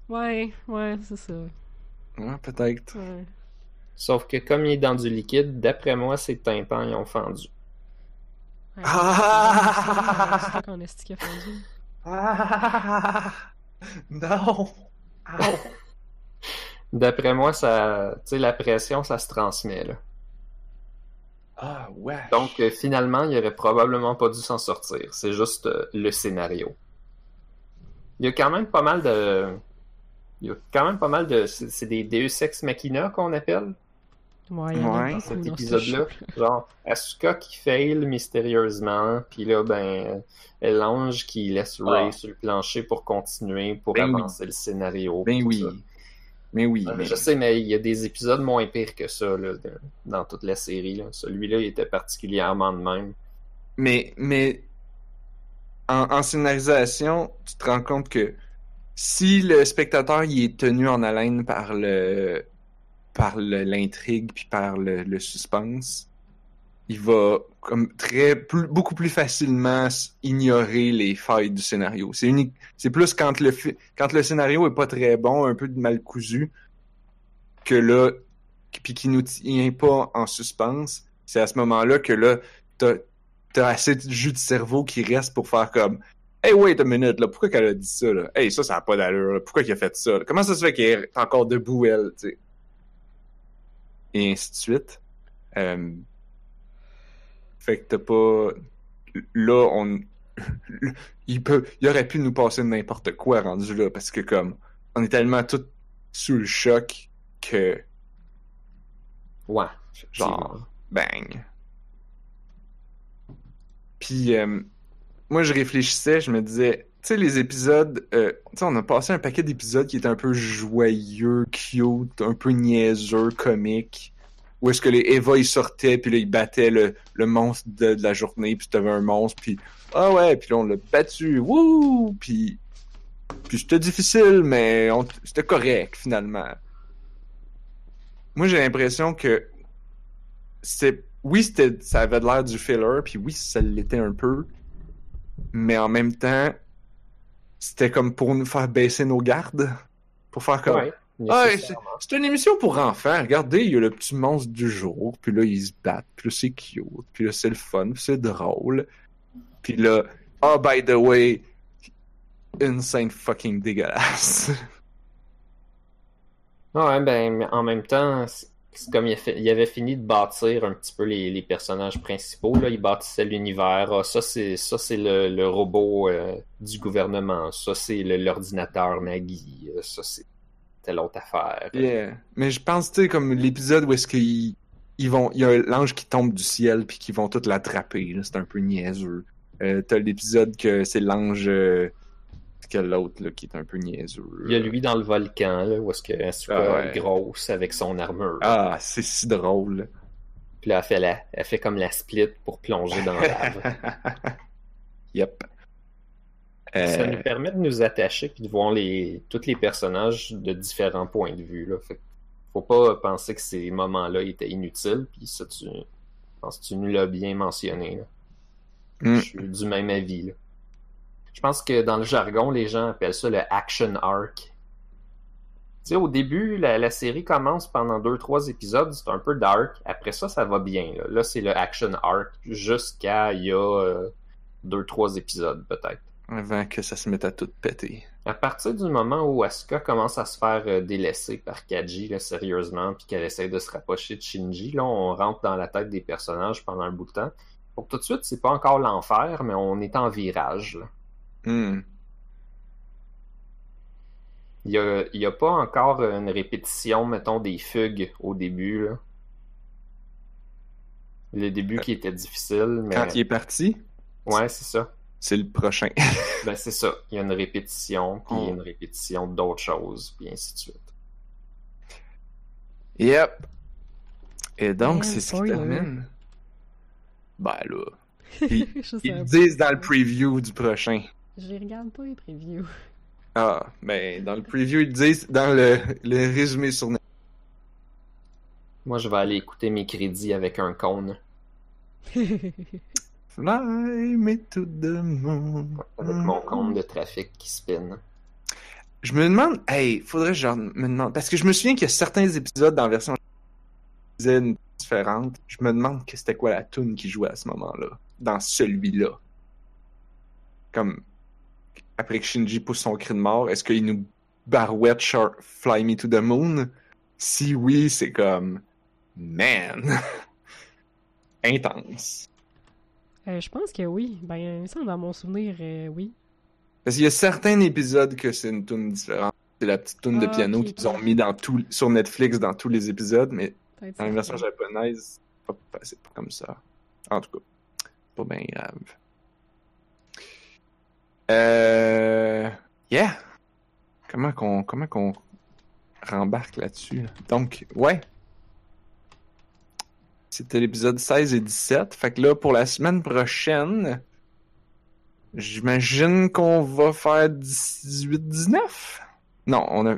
ouais, 0.09 0.53
ouais, 0.67 0.99
c'est 1.05 1.17
ça. 1.17 1.33
Ouais, 2.19 2.37
peut-être. 2.43 2.97
Ouais. 2.97 3.25
Sauf 3.95 4.27
que 4.27 4.39
comme 4.39 4.67
il 4.67 4.73
est 4.73 4.77
dans 4.79 4.97
du 4.97 5.09
liquide, 5.09 5.61
d'après 5.61 5.95
moi, 5.95 6.17
ses 6.17 6.39
tympans 6.39 6.83
ils 6.83 6.93
ont 6.93 7.05
fendu. 7.05 7.47
Ouais, 8.77 8.83
Ah! 8.85 10.61
Qu'on 10.65 10.81
est 10.81 11.05
qui 11.05 11.13
a 11.13 11.17
fondu. 11.17 11.61
Ah, 12.05 13.33
non. 14.11 14.75
D'après 16.93 17.33
moi, 17.33 17.53
ça, 17.53 18.17
tu 18.25 18.31
sais, 18.31 18.39
la 18.39 18.53
pression, 18.53 19.05
ça 19.05 19.19
se 19.19 19.29
transmet, 19.29 19.85
là. 19.85 19.95
Ah 21.63 21.89
ouais. 21.97 22.17
Donc, 22.33 22.59
euh, 22.61 22.71
finalement, 22.71 23.25
il 23.25 23.37
aurait 23.39 23.55
probablement 23.55 24.15
pas 24.15 24.29
dû 24.31 24.39
s'en 24.41 24.57
sortir. 24.59 25.13
C'est 25.13 25.33
juste 25.33 25.67
euh, 25.67 25.85
le 25.93 26.11
scénario. 26.11 26.75
Il 28.19 28.27
y 28.27 28.29
a 28.29 28.33
quand 28.33 28.51
même 28.51 28.67
pas 28.67 28.83
mal 28.83 29.03
de... 29.03 29.55
Il 30.41 30.49
y 30.49 30.51
a 30.51 30.55
quand 30.73 30.85
même 30.87 30.99
pas 30.99 31.09
mal 31.09 31.27
de... 31.27 31.45
C'est 31.47 31.87
des 31.87 32.03
Deus 32.05 32.43
Ex 32.43 32.63
Machina 32.63 33.11
qu'on 33.11 33.33
appelle. 33.35 33.75
Ouais, 34.51 34.75
il 34.75 34.83
y 34.83 34.85
Ouais, 34.85 35.21
cet 35.21 35.39
dans 35.39 35.45
ce 35.45 35.49
épisode-là. 35.51 36.07
Genre, 36.37 36.69
Asuka 36.85 37.35
qui 37.35 37.57
fail 37.57 37.95
mystérieusement, 38.07 39.21
puis 39.31 39.45
là, 39.45 39.63
ben, 39.63 40.23
l'ange 40.63 41.27
qui 41.27 41.51
laisse 41.51 41.81
Ray 41.81 42.09
Ah. 42.09 42.13
sur 42.13 42.29
le 42.31 42.35
plancher 42.35 42.83
pour 42.83 43.05
continuer, 43.05 43.77
pour 43.77 43.95
Ben 43.95 44.09
oui. 44.13 44.21
avancer 44.21 44.47
le 44.47 44.51
scénario. 44.53 45.23
Ben 45.25 45.43
oui. 45.45 45.61
ça. 45.61 45.69
Mais 46.53 46.67
oui. 46.67 46.87
Mais- 46.97 47.05
Je 47.05 47.15
sais, 47.15 47.37
mais 47.37 47.61
il 47.61 47.67
y 47.69 47.75
a 47.75 47.79
des 47.79 48.05
épisodes 48.05 48.41
moins 48.43 48.67
pires 48.67 48.95
que 48.95 49.07
ça 49.09 49.37
là, 49.37 49.55
de- 49.55 49.79
dans 50.07 50.25
toute 50.25 50.43
la 50.43 50.57
série. 50.57 50.97
Là. 50.97 51.05
Celui-là, 51.13 51.59
il 51.59 51.67
était 51.67 51.87
particulièrement 51.87 52.73
de 52.73 52.79
même. 52.83 53.13
Mais, 53.77 54.13
mais 54.17 54.63
en, 55.89 56.07
en 56.11 56.23
scénarisation, 56.23 57.31
tu 57.47 57.55
te 57.55 57.65
rends 57.65 57.83
compte 57.83 58.09
que 58.09 58.35
si 58.97 59.41
le 59.43 59.65
spectateur 59.65 60.25
il 60.25 60.45
est 60.45 60.57
tenu 60.57 60.89
en 60.89 61.03
haleine 61.03 61.45
par 61.45 61.73
le 61.75 62.45
par 63.15 63.37
le- 63.37 63.63
l'intrigue 63.65 64.31
puis 64.35 64.47
par 64.51 64.77
le, 64.77 65.03
le 65.05 65.19
suspense, 65.19 66.09
il 66.91 66.99
va 66.99 67.39
comme 67.61 67.95
très 67.95 68.35
beaucoup 68.69 68.97
plus 68.97 69.11
facilement 69.11 69.87
ignorer 70.25 70.91
les 70.91 71.15
failles 71.15 71.53
du 71.53 71.63
scénario. 71.63 72.13
C'est 72.13 72.27
unique, 72.27 72.53
c'est 72.77 72.91
plus 72.91 73.15
quand 73.15 73.39
le 73.39 73.53
quand 73.97 74.13
le 74.13 74.25
scénario 74.25 74.67
est 74.67 74.75
pas 74.75 74.89
très 74.89 75.17
bon, 75.17 75.45
un 75.45 75.55
peu 75.55 75.69
mal 75.69 76.03
cousu, 76.03 76.51
que 77.65 77.77
là 77.77 78.11
puis 78.83 78.93
qui 78.95 79.09
nous 79.09 79.23
tient 79.23 79.71
pas 79.71 80.11
en 80.15 80.27
suspense, 80.27 81.05
c'est 81.27 81.41
à 81.41 81.47
ce 81.47 81.57
moment-là 81.59 82.01
que 82.01 82.13
là 82.13 82.39
t'as 82.77 82.95
t'as 83.53 83.69
assez 83.69 83.95
de 83.95 84.11
jus 84.11 84.33
de 84.33 84.39
cerveau 84.39 84.83
qui 84.83 85.05
reste 85.05 85.33
pour 85.33 85.49
faire 85.49 85.71
comme 85.71 86.01
Hey, 86.43 86.55
wait 86.55 86.81
a 86.81 86.85
minute, 86.85 87.21
là, 87.21 87.29
pourquoi 87.29 87.51
qu'elle 87.51 87.67
a 87.67 87.75
dit 87.75 87.87
ça, 87.87 88.13
là? 88.15 88.31
Hey, 88.35 88.51
ça, 88.51 88.63
ça 88.65 88.75
n'a 88.75 88.81
pas 88.81 88.97
d'allure. 88.97 89.45
Pourquoi 89.45 89.63
qu'il 89.63 89.73
a 89.73 89.77
fait 89.77 89.95
ça? 89.95 90.21
Comment 90.27 90.43
ça 90.43 90.55
se 90.55 90.65
fait 90.65 90.73
qu'elle 90.73 91.05
est 91.05 91.19
encore 91.19 91.45
debout, 91.45 91.85
elle, 91.85 92.13
tu 92.19 92.31
sais? 92.31 92.39
Et 94.15 94.33
ainsi 94.33 94.51
de 94.51 94.57
suite. 94.57 95.03
Euh, 95.59 95.93
Fait 97.71 97.79
que 97.81 97.87
t'as 97.89 97.99
pas... 97.99 98.53
Là, 99.35 99.69
on... 99.73 100.01
il 101.27 101.43
peut... 101.43 101.67
Il 101.81 101.89
aurait 101.89 102.07
pu 102.09 102.19
nous 102.19 102.33
passer 102.33 102.63
n'importe 102.65 103.13
quoi 103.17 103.41
rendu 103.43 103.75
là, 103.75 103.91
parce 103.91 104.11
que, 104.11 104.21
comme, 104.21 104.57
on 104.95 105.03
est 105.03 105.09
tellement 105.09 105.43
tous 105.45 105.65
sous 106.13 106.39
le 106.39 106.47
choc 106.47 107.11
que, 107.41 107.83
Ouais. 109.49 109.67
genre, 110.13 110.67
bang. 110.91 111.45
Puis, 113.99 114.37
euh, 114.37 114.61
moi, 115.31 115.43
je 115.45 115.55
réfléchissais, 115.55 116.21
je 116.21 116.31
me 116.33 116.43
disais, 116.43 116.91
tu 117.03 117.09
sais, 117.09 117.19
les 117.19 117.39
épisodes, 117.39 118.07
euh, 118.15 118.33
tu 118.53 118.59
sais, 118.59 118.65
on 118.67 118.77
a 118.77 118.85
passé 118.85 119.15
un 119.15 119.21
paquet 119.21 119.43
d'épisodes 119.43 119.87
qui 119.87 119.97
étaient 119.99 120.09
un 120.09 120.17
peu 120.17 120.33
joyeux, 120.35 121.47
cute, 121.53 122.23
un 122.23 122.35
peu 122.35 122.51
niaiseux, 122.51 123.31
comique, 123.33 124.10
où 124.63 124.71
est-ce 124.71 124.81
que 124.81 124.89
les 124.89 125.01
Eva, 125.07 125.39
ils 125.39 125.47
sortaient, 125.47 125.99
puis 125.99 126.11
là, 126.11 126.19
ils 126.19 126.31
battaient 126.31 126.71
le, 126.71 126.95
le 127.15 127.27
monstre 127.27 127.69
de, 127.69 127.97
la 128.01 128.13
journée, 128.13 128.57
puis 128.57 128.69
t'avais 128.69 128.91
un 128.91 129.01
monstre, 129.01 129.41
puis 129.41 129.59
ah 129.95 130.13
ouais, 130.13 130.37
puis 130.37 130.51
là, 130.51 130.57
on 130.59 130.65
l'a 130.65 130.77
battu, 130.93 131.39
wouh, 131.39 132.15
puis 132.21 132.59
puis 133.49 133.59
c'était 133.59 133.79
difficile, 133.79 134.43
mais 134.45 134.91
on- 134.91 135.07
c'était 135.25 135.43
correct, 135.45 135.97
finalement. 135.97 136.49
Moi, 138.35 138.47
j'ai 138.49 138.59
l'impression 138.59 139.15
que 139.15 139.49
c'est 140.63 141.05
oui, 141.23 141.45
c'était 141.45 141.77
ça 141.81 142.03
avait 142.03 142.21
l'air 142.21 142.45
du 142.45 142.59
filler, 142.59 143.01
puis 143.05 143.19
oui, 143.19 143.33
ça 143.33 143.61
l'était 143.61 143.99
un 143.99 144.13
peu, 144.13 144.47
mais 145.53 145.77
en 145.79 145.89
même 145.89 146.15
temps, 146.15 146.53
c'était 147.59 147.91
comme 147.91 148.15
pour 148.15 148.35
nous 148.35 148.47
faire 148.47 148.69
baisser 148.69 149.05
nos 149.05 149.19
gardes, 149.19 149.71
pour 150.31 150.43
faire 150.43 150.63
comme 150.63 150.77
Ouais, 150.77 150.93
ah, 151.29 151.47
c'est 152.01 152.17
une 152.17 152.25
émission 152.25 152.57
pour 152.59 152.79
enfants. 152.79 153.21
Regardez, 153.21 153.65
il 153.65 153.73
y 153.73 153.77
a 153.77 153.81
le 153.81 153.91
petit 153.91 154.15
monstre 154.15 154.51
du 154.51 154.71
jour, 154.71 155.17
puis 155.21 155.33
là, 155.33 155.43
ils 155.45 155.67
se 155.67 155.73
battent, 155.85 156.07
puis 156.17 156.29
là, 156.29 156.35
c'est 156.39 156.51
cute, 156.51 156.85
puis 157.13 157.25
là, 157.25 157.33
c'est 157.33 157.49
le 157.49 157.55
fun, 157.55 157.91
puis 157.91 158.03
c'est 158.03 158.21
drôle. 158.21 158.87
Puis 159.63 159.77
là, 159.77 160.05
oh, 160.43 160.57
by 160.59 160.85
the 160.85 160.95
way, 160.95 161.43
insane 162.61 163.11
fucking 163.11 163.61
dégueulasse. 163.61 164.51
Ouais, 166.75 167.01
ben, 167.01 167.49
en 167.51 167.63
même 167.65 167.83
temps, 167.83 168.27
c'est 168.29 168.91
comme 168.93 169.07
il, 169.09 169.15
a 169.15 169.17
fait- 169.17 169.41
il 169.41 169.49
avait 169.51 169.67
fini 169.67 169.97
de 169.97 170.03
bâtir 170.03 170.65
un 170.65 170.73
petit 170.73 170.93
peu 170.97 171.03
les, 171.03 171.29
les 171.31 171.43
personnages 171.43 172.01
principaux. 172.01 172.55
Là. 172.55 172.69
Il 172.69 172.81
bâtissait 172.81 173.25
l'univers. 173.25 173.93
Ah, 173.93 174.05
ça, 174.05 174.23
c'est 174.23 174.57
ça 174.57 174.79
c'est 174.79 174.97
le, 174.97 175.29
le 175.29 175.49
robot 175.49 176.09
euh, 176.09 176.37
du 176.61 176.79
gouvernement. 176.79 177.51
Ça, 177.51 177.75
c'est 177.75 178.03
l'ordinateur 178.05 179.01
Nagui. 179.01 179.69
Euh, 179.77 179.83
Ça, 179.83 180.03
c'est 180.05 180.25
telle 180.83 180.99
autre 180.99 181.19
affaire. 181.19 181.71
Yeah. 181.75 182.17
Mais 182.37 182.51
je 182.51 182.61
pense, 182.61 182.91
tu 182.93 183.03
sais, 183.03 183.09
comme 183.09 183.33
l'épisode 183.35 183.85
où 183.85 183.93
est-ce 183.93 184.07
qu'ils 184.07 184.55
ils 184.99 185.11
vont, 185.11 185.31
il 185.33 185.41
y 185.41 185.45
a 185.45 185.57
l'ange 185.59 185.95
qui 185.95 186.05
tombe 186.07 186.35
du 186.35 186.43
ciel, 186.43 186.85
puis 186.87 186.99
qu'ils 186.99 187.15
vont 187.15 187.29
tous 187.29 187.49
l'attraper, 187.49 188.17
c'est 188.23 188.37
un 188.37 188.45
peu 188.45 188.59
niaiseux. 188.59 189.25
Euh, 189.63 189.83
T'as 189.83 189.99
l'épisode 189.99 190.57
que 190.57 190.85
c'est 190.85 191.01
l'ange, 191.01 191.49
euh, 191.49 191.89
que 192.71 192.79
l'autre, 192.79 193.29
qui 193.31 193.47
est 193.47 193.57
un 193.57 193.65
peu 193.65 193.79
niaiseux. 193.79 194.23
Il 194.47 194.53
y 194.53 194.55
a 194.55 194.59
lui 194.59 194.81
dans 194.81 194.95
le 194.95 195.03
volcan, 195.03 195.65
là, 195.65 195.81
où 195.81 195.91
est-ce 195.91 196.03
que 196.03 196.13
Asuka 196.23 196.55
Ah 196.57 196.75
ouais. 196.77 196.89
est 196.89 196.99
grosse 196.99 197.51
avec 197.51 197.73
son 197.73 197.99
armure. 197.99 198.39
Ah, 198.43 198.77
c'est 198.79 199.03
si 199.03 199.27
drôle. 199.27 199.89
Puis 200.61 200.69
là, 200.71 200.79
elle 200.79 200.85
fait, 200.85 201.01
la, 201.01 201.19
elle 201.33 201.45
fait 201.45 201.59
comme 201.59 201.77
la 201.77 201.91
split 201.91 202.29
pour 202.45 202.61
plonger 202.61 203.03
dans 203.03 203.15
la 203.15 203.27
lave. 203.29 203.75
yep. 205.15 205.43
Ça 206.85 207.03
Euh, 207.03 207.07
nous 207.07 207.23
permet 207.23 207.51
de 207.53 207.59
nous 207.59 207.83
attacher 207.83 208.29
puis 208.29 208.45
de 208.45 208.49
voir 208.49 208.73
les, 208.73 209.25
tous 209.29 209.47
les 209.47 209.57
personnages 209.57 210.33
de 210.33 210.53
différents 210.53 211.07
points 211.07 211.35
de 211.35 211.43
vue. 211.43 211.67
Là. 211.67 211.79
Fait 211.81 212.01
faut 212.53 212.63
pas 212.63 212.97
penser 212.97 213.35
que 213.35 213.41
ces 213.41 213.71
moments-là 213.71 214.23
étaient 214.23 214.51
inutiles. 214.51 215.07
Puis 215.13 215.27
ça, 215.27 215.47
tu, 215.47 215.67
je 215.67 215.85
pense 216.41 216.59
que 216.59 216.65
tu 216.65 216.77
nous 216.77 216.89
l'as 216.89 217.07
bien 217.07 217.35
mentionné. 217.35 217.97
Là. 217.97 218.05
Mm. 219.03 219.17
Je 219.17 219.21
suis 219.21 219.49
du 219.49 219.67
même 219.67 219.91
avis. 219.91 220.23
Là. 220.23 220.33
Je 221.33 221.41
pense 221.41 221.63
que 221.63 221.83
dans 221.83 221.97
le 221.99 222.05
jargon, 222.05 222.51
les 222.51 222.69
gens 222.69 222.89
appellent 222.91 223.15
ça 223.15 223.31
le 223.31 223.41
action 223.53 223.95
arc. 223.97 224.55
Tu 225.85 225.91
sais, 225.91 225.97
au 225.97 226.09
début, 226.09 226.59
la, 226.59 226.79
la 226.79 226.91
série 226.91 227.25
commence 227.25 227.71
pendant 227.71 227.99
deux, 228.01 228.19
trois 228.19 228.49
épisodes, 228.49 228.93
c'est 228.93 229.09
un 229.09 229.19
peu 229.19 229.35
dark. 229.35 229.81
Après 229.85 230.13
ça, 230.13 230.29
ça 230.29 230.45
va 230.45 230.59
bien. 230.59 230.93
Là, 230.97 231.05
Là, 231.09 231.23
c'est 231.25 231.41
le 231.41 231.57
action 231.57 231.93
arc 232.03 232.33
jusqu'à 232.45 233.33
il 233.33 233.45
y 233.45 233.53
a 233.53 233.57
euh, 233.81 234.11
deux, 234.65 234.85
trois 234.87 235.17
épisodes 235.17 235.67
peut-être. 235.69 236.03
Avant 236.31 236.65
que 236.65 236.83
ça 236.83 236.97
se 236.97 237.09
mette 237.09 237.25
à 237.25 237.33
tout 237.33 237.51
péter. 237.61 238.05
À 238.25 238.35
partir 238.35 238.75
du 238.75 238.85
moment 238.85 239.23
où 239.23 239.43
Asuka 239.43 239.81
commence 239.81 240.19
à 240.19 240.25
se 240.25 240.39
faire 240.39 240.63
euh, 240.67 240.81
délaisser 240.81 241.39
par 241.39 241.67
Kaji, 241.67 242.09
là, 242.09 242.19
sérieusement, 242.19 242.95
puis 242.95 243.07
qu'elle 243.07 243.25
essaie 243.25 243.49
de 243.49 243.59
se 243.59 243.71
rapprocher 243.71 244.17
de 244.17 244.23
Shinji, 244.23 244.73
là, 244.73 244.85
on 244.85 245.15
rentre 245.15 245.41
dans 245.43 245.57
la 245.57 245.69
tête 245.69 245.91
des 245.91 246.01
personnages 246.01 246.65
pendant 246.65 246.83
un 246.83 246.93
bout 246.93 247.07
de 247.07 247.13
temps. 247.13 247.31
Pour 247.75 247.89
tout 247.89 247.99
de 247.99 248.03
suite, 248.03 248.21
c'est 248.23 248.41
pas 248.41 248.51
encore 248.51 248.79
l'enfer, 248.79 249.43
mais 249.43 249.55
on 249.55 249.81
est 249.81 249.97
en 249.97 250.09
virage. 250.09 250.79
là. 250.79 250.89
Hmm. 251.51 251.83
Il 254.67 254.73
y 254.73 255.27
a, 255.27 255.33
pas 255.33 255.51
encore 255.51 256.03
une 256.05 256.29
répétition, 256.29 257.07
mettons, 257.07 257.41
des 257.41 257.57
fugues 257.57 258.13
au 258.21 258.35
début. 258.35 258.85
Là. 258.85 258.99
Le 261.33 261.51
début 261.51 261.79
qui 261.79 261.93
était 261.93 262.13
difficile, 262.13 262.83
mais... 262.85 262.95
Quand 262.95 263.15
il 263.15 263.21
est 263.21 263.25
parti, 263.25 263.77
Ouais, 264.27 264.49
c'est 264.49 264.65
ça. 264.65 264.93
C'est 265.21 265.37
le 265.37 265.47
prochain. 265.49 265.89
Ben, 266.47 266.57
c'est 266.57 266.71
ça. 266.71 266.95
Il 267.11 267.17
y 267.17 267.19
a 267.19 267.23
une 267.23 267.33
répétition, 267.33 268.21
puis 268.27 268.35
Oh. 268.39 268.49
une 268.49 268.61
répétition 268.63 269.27
d'autres 269.27 269.63
choses, 269.63 270.15
puis 270.19 270.31
ainsi 270.31 270.55
de 270.55 270.59
suite. 270.59 270.81
yep. 272.99 273.31
Et 274.59 274.73
donc, 274.75 275.05
c'est 275.05 275.21
ce 275.21 275.37
qui 275.37 275.43
termine. 275.51 276.07
Ben 277.39 277.59
là. 277.69 277.85
Ils, 278.51 278.67
ils 279.05 279.25
disent 279.25 279.57
dans 279.57 279.71
le 279.71 279.81
preview 279.81 280.41
du 280.41 280.53
prochain. 280.53 281.03
Je 281.37 281.47
les 281.49 281.59
regarde 281.59 281.91
pas 281.91 282.05
les 282.05 282.15
previews. 282.15 282.67
Ah, 283.35 283.67
ben 283.83 284.23
dans 284.25 284.35
le 284.35 284.43
preview, 284.43 284.81
ils 284.81 284.93
disent 284.93 285.27
dans 285.31 285.55
le, 285.55 285.79
le 286.05 286.17
résumé 286.35 286.71
sur. 286.73 286.91
Moi, 288.87 288.99
je 288.99 289.09
vais 289.09 289.17
aller 289.17 289.37
écouter 289.37 289.69
mes 289.71 289.85
crédits 289.87 290.33
avec 290.33 290.59
un 290.59 290.73
cône. 290.73 291.17
Fly 293.31 294.17
me 294.17 294.37
to 294.51 294.65
the 294.65 295.03
moon. 295.03 295.69
Avec 295.99 296.17
mon 296.17 296.41
compte 296.41 296.75
de 296.75 296.83
trafic 296.83 297.31
qui 297.39 297.49
spin. 297.49 297.99
Je 299.03 299.13
me 299.15 299.25
demande, 299.25 299.61
hey, 299.69 300.01
faudrait 300.01 300.31
que 300.31 300.35
je 300.35 300.49
me 300.49 300.89
demande, 300.89 301.15
parce 301.15 301.29
que 301.29 301.37
je 301.37 301.45
me 301.45 301.53
souviens 301.53 301.75
qu'il 301.75 301.83
y 301.83 301.85
a 301.87 301.89
certains 301.89 302.29
épisodes 302.29 302.75
dans 302.75 302.83
la 302.83 302.89
version 302.89 303.15
différente. 304.19 305.37
Je 305.47 305.57
me 305.61 305.73
demande 305.73 306.05
que 306.05 306.17
c'était 306.17 306.35
quoi 306.35 306.51
la 306.51 306.63
tune 306.65 306.95
qui 306.97 307.09
jouait 307.09 307.31
à 307.31 307.37
ce 307.37 307.49
moment-là, 307.49 307.99
dans 308.19 308.41
celui-là. 308.41 309.19
Comme 310.73 311.01
après 311.97 312.19
que 312.19 312.27
Shinji 312.27 312.61
pousse 312.61 312.81
son 312.81 312.97
cri 312.97 313.15
de 313.15 313.21
mort, 313.21 313.49
est-ce 313.49 313.63
qu'il 313.63 313.85
nous 313.85 314.05
barouette 314.47 315.03
Fly 315.41 315.85
Me 315.85 315.95
to 315.95 316.09
the 316.09 316.21
Moon? 316.21 316.69
Si 317.17 317.55
oui, 317.55 317.89
c'est 317.89 318.13
comme 318.13 318.61
man, 319.17 320.01
intense. 321.45 322.30
Euh, 323.31 323.41
je 323.41 323.49
pense 323.49 323.73
que 323.73 323.83
oui. 323.83 324.19
Ben, 324.23 324.67
ça, 324.67 324.83
dans 324.83 324.99
mon 324.99 325.13
souvenir, 325.13 325.57
euh, 325.61 325.89
oui. 325.89 326.13
Parce 326.85 326.97
qu'il 326.97 327.05
y 327.05 327.09
a 327.09 327.11
certains 327.11 327.61
épisodes 327.61 328.17
que 328.17 328.33
c'est 328.33 328.51
une 328.51 328.65
tune 328.65 328.91
différente. 328.91 329.35
C'est 329.61 329.67
la 329.67 329.79
petite 329.79 330.01
tune 330.01 330.19
de 330.19 330.27
Ah, 330.27 330.31
piano 330.31 330.63
qu'ils 330.63 330.89
ont 330.89 330.99
mis 330.99 331.15
dans 331.15 331.35
tout, 331.35 331.63
sur 331.69 331.91
Netflix 331.91 332.39
dans 332.39 332.55
tous 332.55 332.69
les 332.69 332.89
épisodes, 332.89 333.31
mais 333.31 333.55
dans 333.81 334.07
la 334.07 334.11
version 334.11 334.37
japonaise, 334.37 335.21
c'est 335.83 336.01
pas, 336.01 336.11
comme 336.15 336.31
ça. 336.31 336.57
En 337.11 337.21
tout 337.21 337.31
cas, 337.31 337.45
pas 338.17 338.25
bien 338.25 338.45
grave. 338.51 338.79
Euh... 341.31 342.51
Yeah! 342.91 343.19
Comment 344.09 344.33
qu'on 344.33 344.63
comment 344.65 344.87
qu'on 344.87 345.13
rembarque 346.03 346.57
là-dessus? 346.57 347.03
là? 347.03 347.11
Donc, 347.29 347.67
ouais. 347.77 348.01
C'était 350.31 350.61
l'épisode 350.61 350.99
16 350.99 351.35
et 351.35 351.41
17. 351.41 351.95
Fait 351.95 352.13
que 352.13 352.21
là, 352.23 352.35
pour 352.37 352.53
la 352.53 352.65
semaine 352.65 353.03
prochaine, 353.03 354.01
j'imagine 355.35 356.31
qu'on 356.31 356.63
va 356.63 356.93
faire 356.93 357.29
18-19? 357.29 358.59
Non, 359.49 359.67
on 359.69 359.87
a... 359.87 359.97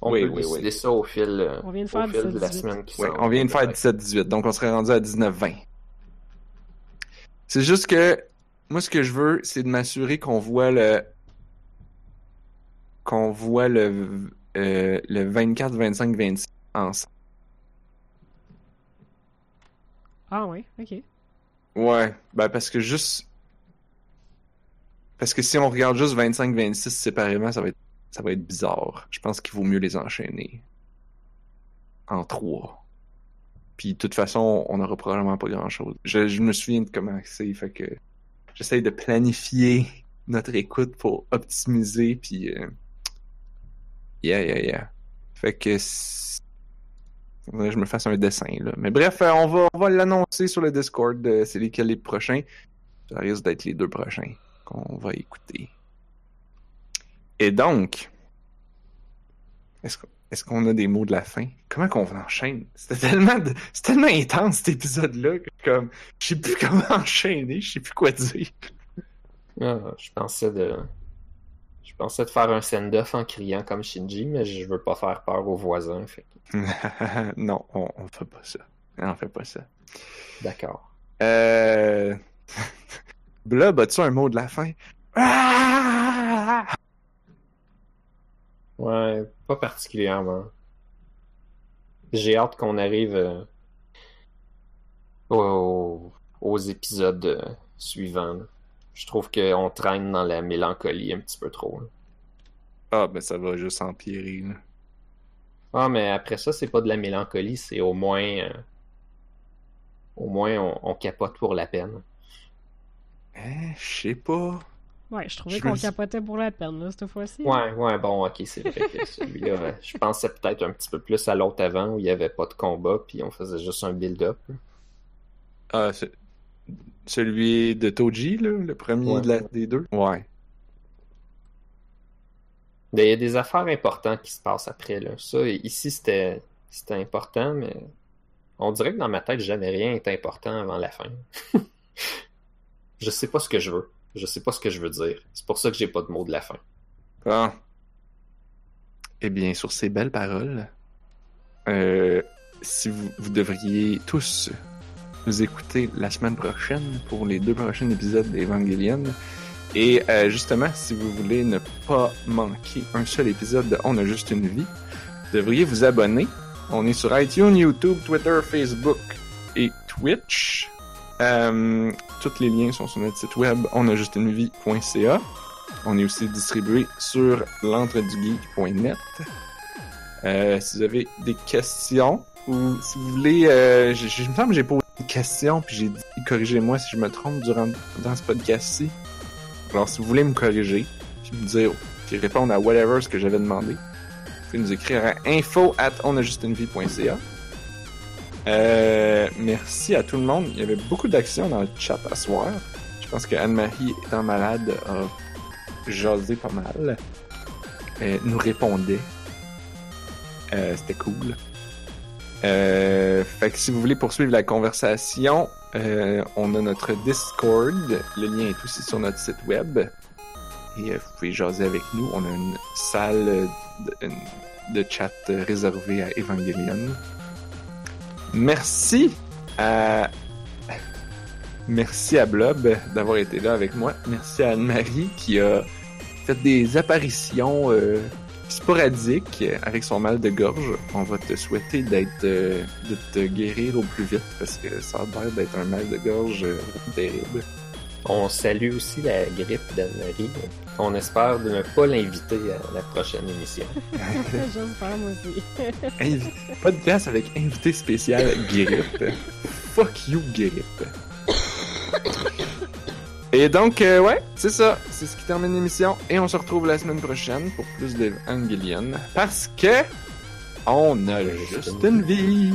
On 0.00 0.10
Oui, 0.12 0.22
peut 0.22 0.28
oui, 0.28 0.36
décider 0.42 0.64
oui. 0.64 0.72
ça 0.72 0.90
au 0.90 1.02
fil, 1.04 1.24
euh, 1.40 1.60
On 1.62 1.70
vient 1.70 1.84
de 1.84 1.88
au 1.88 1.90
faire 1.92 2.08
fil 2.08 2.30
de 2.30 2.38
la 2.38 2.48
17-18. 2.48 2.52
semaine 2.52 2.84
qui 2.84 3.02
on 3.18 3.28
vient 3.28 3.44
de 3.44 3.50
faire 3.50 3.62
vient. 3.62 3.70
17-18, 3.72 4.22
donc 4.24 4.46
on 4.46 4.52
serait 4.52 4.70
rendu 4.70 4.90
à 4.90 5.00
19-20. 5.00 5.56
C'est 7.46 7.62
juste 7.62 7.86
que 7.86 8.18
moi, 8.70 8.80
ce 8.80 8.90
que 8.90 9.02
je 9.02 9.12
veux, 9.12 9.40
c'est 9.44 9.62
de 9.62 9.68
m'assurer 9.68 10.18
qu'on 10.18 10.38
voit 10.38 10.70
le 10.70 11.02
qu'on 13.04 13.30
voit 13.30 13.68
le 13.68 14.30
euh, 14.56 15.00
le 15.08 15.24
24, 15.30 15.74
25, 15.74 16.16
26 16.16 16.46
ensemble. 16.74 17.13
Ah 20.30 20.46
ouais, 20.46 20.64
ok. 20.78 21.02
Ouais, 21.76 22.14
ben 22.34 22.48
parce 22.48 22.70
que 22.70 22.80
juste 22.80 23.28
parce 25.18 25.34
que 25.34 25.42
si 25.42 25.58
on 25.58 25.70
regarde 25.70 25.96
juste 25.96 26.14
25, 26.14 26.54
26 26.54 26.90
séparément, 26.90 27.50
ça 27.52 27.60
va 27.60 27.68
être 27.68 27.78
ça 28.10 28.22
va 28.22 28.32
être 28.32 28.46
bizarre. 28.46 29.08
Je 29.10 29.18
pense 29.20 29.40
qu'il 29.40 29.54
vaut 29.54 29.64
mieux 29.64 29.78
les 29.78 29.96
enchaîner 29.96 30.62
en 32.08 32.24
trois. 32.24 32.84
Puis 33.76 33.94
de 33.94 33.98
toute 33.98 34.14
façon, 34.14 34.64
on 34.68 34.78
n'aura 34.78 34.96
probablement 34.96 35.36
pas 35.38 35.48
grand-chose. 35.48 35.94
Je, 36.04 36.28
je 36.28 36.42
me 36.42 36.52
souviens 36.52 36.82
de 36.82 36.90
comment 36.90 37.20
c'est, 37.24 37.52
fait 37.54 37.70
que 37.70 37.84
j'essaye 38.54 38.82
de 38.82 38.90
planifier 38.90 39.86
notre 40.28 40.54
écoute 40.54 40.96
pour 40.96 41.26
optimiser, 41.32 42.16
puis 42.16 42.50
euh, 42.54 42.68
yeah, 44.22 44.42
yeah, 44.42 44.60
yeah. 44.60 44.90
Fait 45.34 45.54
que 45.54 45.76
faudrait 47.50 47.68
que 47.68 47.74
je 47.74 47.78
me 47.78 47.86
fasse 47.86 48.06
un 48.06 48.16
dessin, 48.16 48.46
là. 48.60 48.72
Mais 48.76 48.90
bref, 48.90 49.20
euh, 49.22 49.30
on 49.32 49.46
va, 49.46 49.68
on 49.72 49.78
va 49.78 49.90
l'annoncer 49.90 50.48
sur 50.48 50.60
le 50.60 50.70
Discord, 50.70 51.26
euh, 51.26 51.44
c'est 51.44 51.58
lesquels 51.58 51.88
les 51.88 51.96
prochains. 51.96 52.42
Ça 53.10 53.18
risque 53.18 53.44
d'être 53.44 53.64
les 53.64 53.74
deux 53.74 53.88
prochains 53.88 54.32
qu'on 54.64 54.96
va 54.96 55.12
écouter. 55.12 55.68
Et 57.38 57.50
donc, 57.50 58.10
est-ce 60.34 60.44
qu'on 60.44 60.66
a 60.66 60.72
des 60.72 60.88
mots 60.88 61.04
de 61.04 61.12
la 61.12 61.22
fin? 61.22 61.46
Comment 61.68 61.88
qu'on 61.88 62.06
enchaîne? 62.16 62.66
C'était 62.74 63.08
tellement, 63.08 63.38
tellement 63.82 64.08
intense 64.08 64.56
cet 64.56 64.68
épisode-là 64.68 65.38
que 65.38 65.50
comme 65.64 65.90
je 66.18 66.28
sais 66.28 66.36
plus 66.36 66.56
comment 66.60 66.90
enchaîner, 66.90 67.60
je 67.60 67.74
sais 67.74 67.80
plus 67.80 67.92
quoi 67.92 68.10
dire. 68.10 68.48
Ah, 69.60 69.78
je 69.98 70.10
pensais 70.14 70.50
de. 70.50 70.76
Je 71.84 71.94
pensais 71.94 72.24
de 72.24 72.30
faire 72.30 72.50
un 72.50 72.60
send-off 72.62 73.14
en 73.14 73.24
criant 73.24 73.62
comme 73.62 73.84
Shinji, 73.84 74.26
mais 74.26 74.44
je 74.44 74.66
veux 74.66 74.82
pas 74.82 74.94
faire 74.96 75.22
peur 75.22 75.46
aux 75.46 75.56
voisins. 75.56 76.06
Fait 76.06 76.24
non, 77.36 77.64
on, 77.74 77.88
on 77.96 78.08
fait 78.08 78.24
pas 78.24 78.42
ça. 78.42 78.60
On 78.98 79.14
fait 79.14 79.28
pas 79.28 79.44
ça. 79.44 79.60
D'accord. 80.42 80.90
Euh... 81.22 82.16
Blob, 83.46 83.80
as-tu 83.80 84.00
un 84.00 84.10
mot 84.10 84.28
de 84.28 84.36
la 84.36 84.48
fin? 84.48 84.72
Ah! 85.14 86.66
Ouais, 88.78 89.24
pas 89.46 89.56
particulièrement. 89.56 90.44
J'ai 92.12 92.36
hâte 92.36 92.56
qu'on 92.56 92.78
arrive 92.78 93.14
euh, 93.14 93.44
aux, 95.28 96.12
aux 96.40 96.58
épisodes 96.58 97.24
euh, 97.26 97.54
suivants. 97.76 98.34
là. 98.34 98.44
Je 98.94 99.06
trouve 99.06 99.30
qu'on 99.30 99.70
traîne 99.70 100.12
dans 100.12 100.24
la 100.24 100.40
mélancolie 100.42 101.12
un 101.12 101.20
petit 101.20 101.38
peu 101.38 101.50
trop. 101.50 101.80
là. 101.80 101.86
Ah, 102.92 103.06
ben 103.08 103.20
ça 103.20 103.36
va 103.38 103.56
juste 103.56 103.82
empirer, 103.82 104.40
là. 104.40 104.54
Ah, 105.72 105.88
mais 105.88 106.10
après 106.10 106.36
ça, 106.38 106.52
c'est 106.52 106.68
pas 106.68 106.80
de 106.80 106.88
la 106.88 106.96
mélancolie, 106.96 107.56
c'est 107.56 107.80
au 107.80 107.92
moins. 107.92 108.22
euh, 108.22 108.52
au 110.16 110.28
moins, 110.28 110.56
on, 110.58 110.78
on 110.82 110.94
capote 110.94 111.36
pour 111.38 111.54
la 111.54 111.66
peine. 111.66 112.00
Eh, 113.36 113.74
je 113.76 114.02
sais 114.02 114.14
pas. 114.14 114.60
Ouais, 115.10 115.28
je 115.28 115.36
trouvais 115.36 115.60
qu'on 115.60 115.74
capotait 115.74 116.20
pour 116.20 116.36
la 116.36 116.50
peine, 116.50 116.78
là, 116.82 116.90
cette 116.90 117.06
fois-ci. 117.08 117.42
Ouais, 117.42 117.72
ouais, 117.72 117.98
bon, 117.98 118.24
ok, 118.26 118.42
c'est 118.46 118.62
vrai 118.62 118.88
que 118.88 119.04
celui-là, 119.04 119.52
euh, 119.52 119.72
je 119.82 119.98
pensais 119.98 120.28
peut-être 120.28 120.62
un 120.62 120.72
petit 120.72 120.88
peu 120.88 121.00
plus 121.00 121.26
à 121.28 121.34
l'autre 121.34 121.62
avant 121.62 121.88
où 121.88 121.98
il 121.98 122.04
y 122.04 122.10
avait 122.10 122.28
pas 122.28 122.46
de 122.46 122.54
combat, 122.54 122.98
puis 123.06 123.22
on 123.22 123.30
faisait 123.30 123.58
juste 123.58 123.82
un 123.84 123.92
build-up. 123.92 124.38
Ah, 125.72 125.90
celui 127.06 127.76
de 127.76 127.90
Toji, 127.90 128.38
là, 128.38 128.50
le 128.50 128.74
premier 128.74 129.12
Ouais. 129.12 129.20
de 129.20 129.28
la- 129.28 129.40
des 129.40 129.66
deux? 129.66 129.86
Ouais. 129.92 130.24
Mais 132.92 133.06
il 133.06 133.10
y 133.10 133.12
a 133.12 133.16
des 133.16 133.36
affaires 133.36 133.66
importantes 133.66 134.22
qui 134.22 134.30
se 134.32 134.40
passent 134.40 134.68
après, 134.68 135.00
là. 135.00 135.10
Ça, 135.18 135.46
ici, 135.48 135.90
c'était 135.90 136.42
c'était 136.70 136.94
important, 136.94 137.54
mais 137.54 137.74
on 138.58 138.72
dirait 138.72 138.92
que 138.92 138.98
dans 138.98 139.08
ma 139.08 139.20
tête, 139.20 139.40
jamais 139.40 139.70
rien 139.70 139.92
est 139.94 140.08
important 140.08 140.60
avant 140.60 140.76
la 140.78 140.90
fin. 140.90 141.10
je 143.00 143.10
sais 143.10 143.28
pas 143.28 143.38
ce 143.40 143.48
que 143.48 143.58
je 143.58 143.70
veux. 143.70 143.90
Je 144.14 144.26
sais 144.26 144.40
pas 144.40 144.52
ce 144.52 144.60
que 144.60 144.70
je 144.70 144.80
veux 144.80 144.90
dire. 144.90 145.20
C'est 145.32 145.44
pour 145.46 145.58
ça 145.58 145.70
que 145.70 145.76
j'ai 145.76 145.88
pas 145.88 146.02
de 146.02 146.10
mot 146.10 146.24
de 146.24 146.30
la 146.32 146.40
fin. 146.40 146.56
Ah. 147.26 147.54
Eh 149.20 149.30
bien, 149.30 149.54
sur 149.54 149.72
ces 149.72 149.88
belles 149.88 150.10
paroles, 150.10 150.68
euh, 151.68 152.22
si 152.62 152.90
vous, 152.90 153.10
vous 153.18 153.30
devriez 153.30 153.98
tous 154.06 154.50
nous 155.26 155.42
écouter 155.42 155.90
la 155.96 156.10
semaine 156.10 156.36
prochaine 156.36 157.00
pour 157.08 157.26
les 157.26 157.38
deux 157.38 157.54
prochains 157.54 157.90
épisodes 157.90 158.30
d'Evangelion. 158.30 159.02
Et 159.74 160.02
euh, 160.08 160.30
justement, 160.30 160.68
si 160.74 160.94
vous 160.94 161.10
voulez 161.12 161.42
ne 161.42 161.58
pas 161.86 162.12
manquer 162.26 162.84
un 162.94 163.04
seul 163.04 163.28
épisode 163.28 163.68
de 163.68 163.78
On 163.84 163.98
a 163.98 164.04
juste 164.04 164.30
une 164.30 164.46
vie, 164.46 164.66
vous 164.66 165.36
devriez 165.36 165.64
vous 165.64 165.84
abonner. 165.84 166.28
On 166.70 166.86
est 166.86 166.92
sur 166.92 167.18
iTunes, 167.18 167.56
YouTube, 167.56 167.98
Twitter, 168.04 168.38
Facebook 168.42 168.98
et 169.56 169.70
Twitch. 169.86 170.70
Euh, 171.20 171.90
tous 172.20 172.40
les 172.40 172.48
liens 172.48 172.72
sont 172.72 172.86
sur 172.86 173.00
notre 173.00 173.16
site 173.16 173.36
web 173.36 173.58
onajustunevie.ca. 173.72 175.20
On 175.86 175.98
est 175.98 176.04
aussi 176.04 176.28
distribué 176.28 176.86
sur 176.98 177.44
l'entredugeek.net. 177.62 178.96
Euh, 180.24 180.58
si 180.60 180.78
vous 180.78 180.82
avez 180.82 181.08
des 181.24 181.34
questions 181.46 182.24
ou 182.48 182.80
si 182.80 182.98
vous 182.98 183.10
voulez, 183.10 183.46
euh, 183.46 183.94
je, 183.94 184.08
je 184.08 184.28
me 184.28 184.34
semble 184.34 184.48
que 184.48 184.54
j'ai 184.54 184.64
posé 184.64 184.83
une 185.00 185.06
question 185.06 185.60
puis 185.60 185.76
j'ai 185.76 185.88
dit 185.88 186.00
corrigez-moi 186.26 186.78
si 186.78 186.90
je 186.92 186.96
me 186.96 187.08
trompe 187.08 187.42
durant 187.42 187.68
dans 187.98 188.16
ce 188.16 188.22
podcast-ci. 188.22 188.90
Alors 189.70 189.88
si 189.88 189.98
vous 189.98 190.04
voulez 190.04 190.24
me 190.24 190.32
corriger 190.32 190.86
puis 191.22 191.32
me 191.40 191.46
dire 191.46 191.70
qui 192.06 192.16
répondent 192.18 192.52
à 192.52 192.60
whatever 192.60 193.00
ce 193.00 193.08
que 193.08 193.18
j'avais 193.18 193.38
demandé. 193.38 193.74
Vous 193.74 194.44
pouvez 194.50 194.58
nous 194.58 194.72
écrire 194.72 195.04
à 195.04 195.28
info 195.28 195.74
at 195.78 195.92
onajustunevie.ca. 196.04 197.18
Euh, 198.46 199.28
merci 199.38 199.94
à 199.94 200.02
tout 200.02 200.16
le 200.16 200.24
monde. 200.24 200.46
Il 200.48 200.60
y 200.60 200.62
avait 200.62 200.76
beaucoup 200.76 201.08
d'actions 201.08 201.48
dans 201.48 201.62
le 201.62 201.68
chat 201.78 201.98
à 202.10 202.14
soir. 202.14 202.48
Je 203.00 203.08
pense 203.08 203.26
que 203.26 203.36
Anne-Marie, 203.36 203.94
étant 204.06 204.22
malade, 204.22 204.74
a 204.86 205.90
jasé 205.90 206.36
pas 206.36 206.50
mal. 206.50 206.96
Euh, 208.02 208.18
nous 208.24 208.38
répondait. 208.38 208.98
Euh, 210.52 210.74
C'était 210.76 210.94
cool. 210.94 211.36
Euh, 212.44 213.24
fait 213.24 213.50
que 213.50 213.58
si 213.58 213.70
vous 213.70 213.80
voulez 213.80 213.96
poursuivre 213.96 214.30
la 214.30 214.42
conversation, 214.42 215.48
euh, 215.74 216.22
on 216.36 216.54
a 216.54 216.60
notre 216.60 216.92
Discord. 217.04 218.02
Le 218.16 218.26
lien 218.26 218.50
est 218.50 218.64
aussi 218.64 218.82
sur 218.82 218.98
notre 218.98 219.18
site 219.18 219.36
web. 219.46 219.78
Et 219.78 220.90
euh, 220.90 220.98
vous 220.98 221.12
pouvez 221.18 221.32
jaser 221.32 221.64
avec 221.64 221.82
nous. 221.94 222.10
On 222.12 222.24
a 222.24 222.28
une 222.28 222.54
salle 222.74 223.48
de, 224.74 224.84
chat 224.88 225.10
réservée 225.28 226.02
à 226.02 226.08
Evangelion. 226.18 226.94
Merci 228.32 229.14
à 229.58 230.10
Merci 231.66 232.18
à 232.18 232.26
Blob 232.26 232.76
d'avoir 232.94 233.16
été 233.16 233.40
là 233.40 233.54
avec 233.54 233.74
moi. 233.74 233.94
Merci 234.06 234.42
à 234.42 234.50
Anne-Marie 234.50 235.08
qui 235.16 235.40
a 235.40 235.62
fait 236.26 236.34
des 236.42 236.76
apparitions 236.76 237.70
sporadiques 238.54 239.44
avec 239.62 239.84
son 239.84 240.00
mal 240.00 240.20
de 240.20 240.30
gorge. 240.30 240.72
On 240.94 241.02
va 241.02 241.18
te 241.18 241.34
souhaiter 241.36 241.82
d'être 241.82 242.24
euh, 242.24 242.62
de 242.88 242.96
te 243.12 243.26
guérir 243.26 243.78
au 243.78 243.82
plus 243.82 244.04
vite 244.04 244.22
parce 244.38 244.56
que 244.58 244.80
ça 244.80 244.98
a 244.98 245.20
l'air 245.20 245.30
d'être 245.32 245.56
un 245.58 245.64
mal 245.64 245.88
de 245.88 245.96
gorge 245.98 246.44
euh, 246.44 246.58
terrible. 246.94 247.42
On 248.06 248.28
salue 248.28 248.74
aussi 248.76 249.00
la 249.00 249.24
grippe 249.24 249.74
d'Anne-Marie. 249.76 250.28
On 250.78 250.94
espère 250.94 251.38
de 251.40 251.48
ne 251.50 251.62
pas 251.62 251.86
l'inviter 251.86 252.36
à 252.52 252.74
la 252.74 252.82
prochaine 252.82 253.26
émission. 253.28 253.64
J'espère, 254.52 254.96
moi 254.98 255.10
aussi. 255.10 255.42
Invi- 256.00 256.32
Podcast 256.62 257.08
avec 257.08 257.24
invité 257.36 257.72
spécial 257.72 258.30
grippe. 258.48 259.04
Fuck 259.74 260.08
you 260.08 260.20
grippe. 260.34 260.84
Et 263.34 263.48
donc, 263.48 263.82
euh, 263.82 263.98
ouais, 263.98 264.22
c'est 264.36 264.50
ça. 264.50 264.78
C'est 264.92 265.06
ce 265.06 265.16
qui 265.16 265.24
termine 265.24 265.52
l'émission. 265.54 265.96
Et 266.08 266.20
on 266.20 266.28
se 266.28 266.36
retrouve 266.36 266.66
la 266.66 266.78
semaine 266.78 267.00
prochaine 267.00 267.50
pour 267.56 267.64
plus 267.78 267.96
d'Evangelion. 267.96 268.92
Parce 269.12 269.50
que 269.56 269.82
on 270.66 271.08
a 271.08 271.22
juste 271.22 271.82
une 271.82 272.02
vie. 272.02 272.52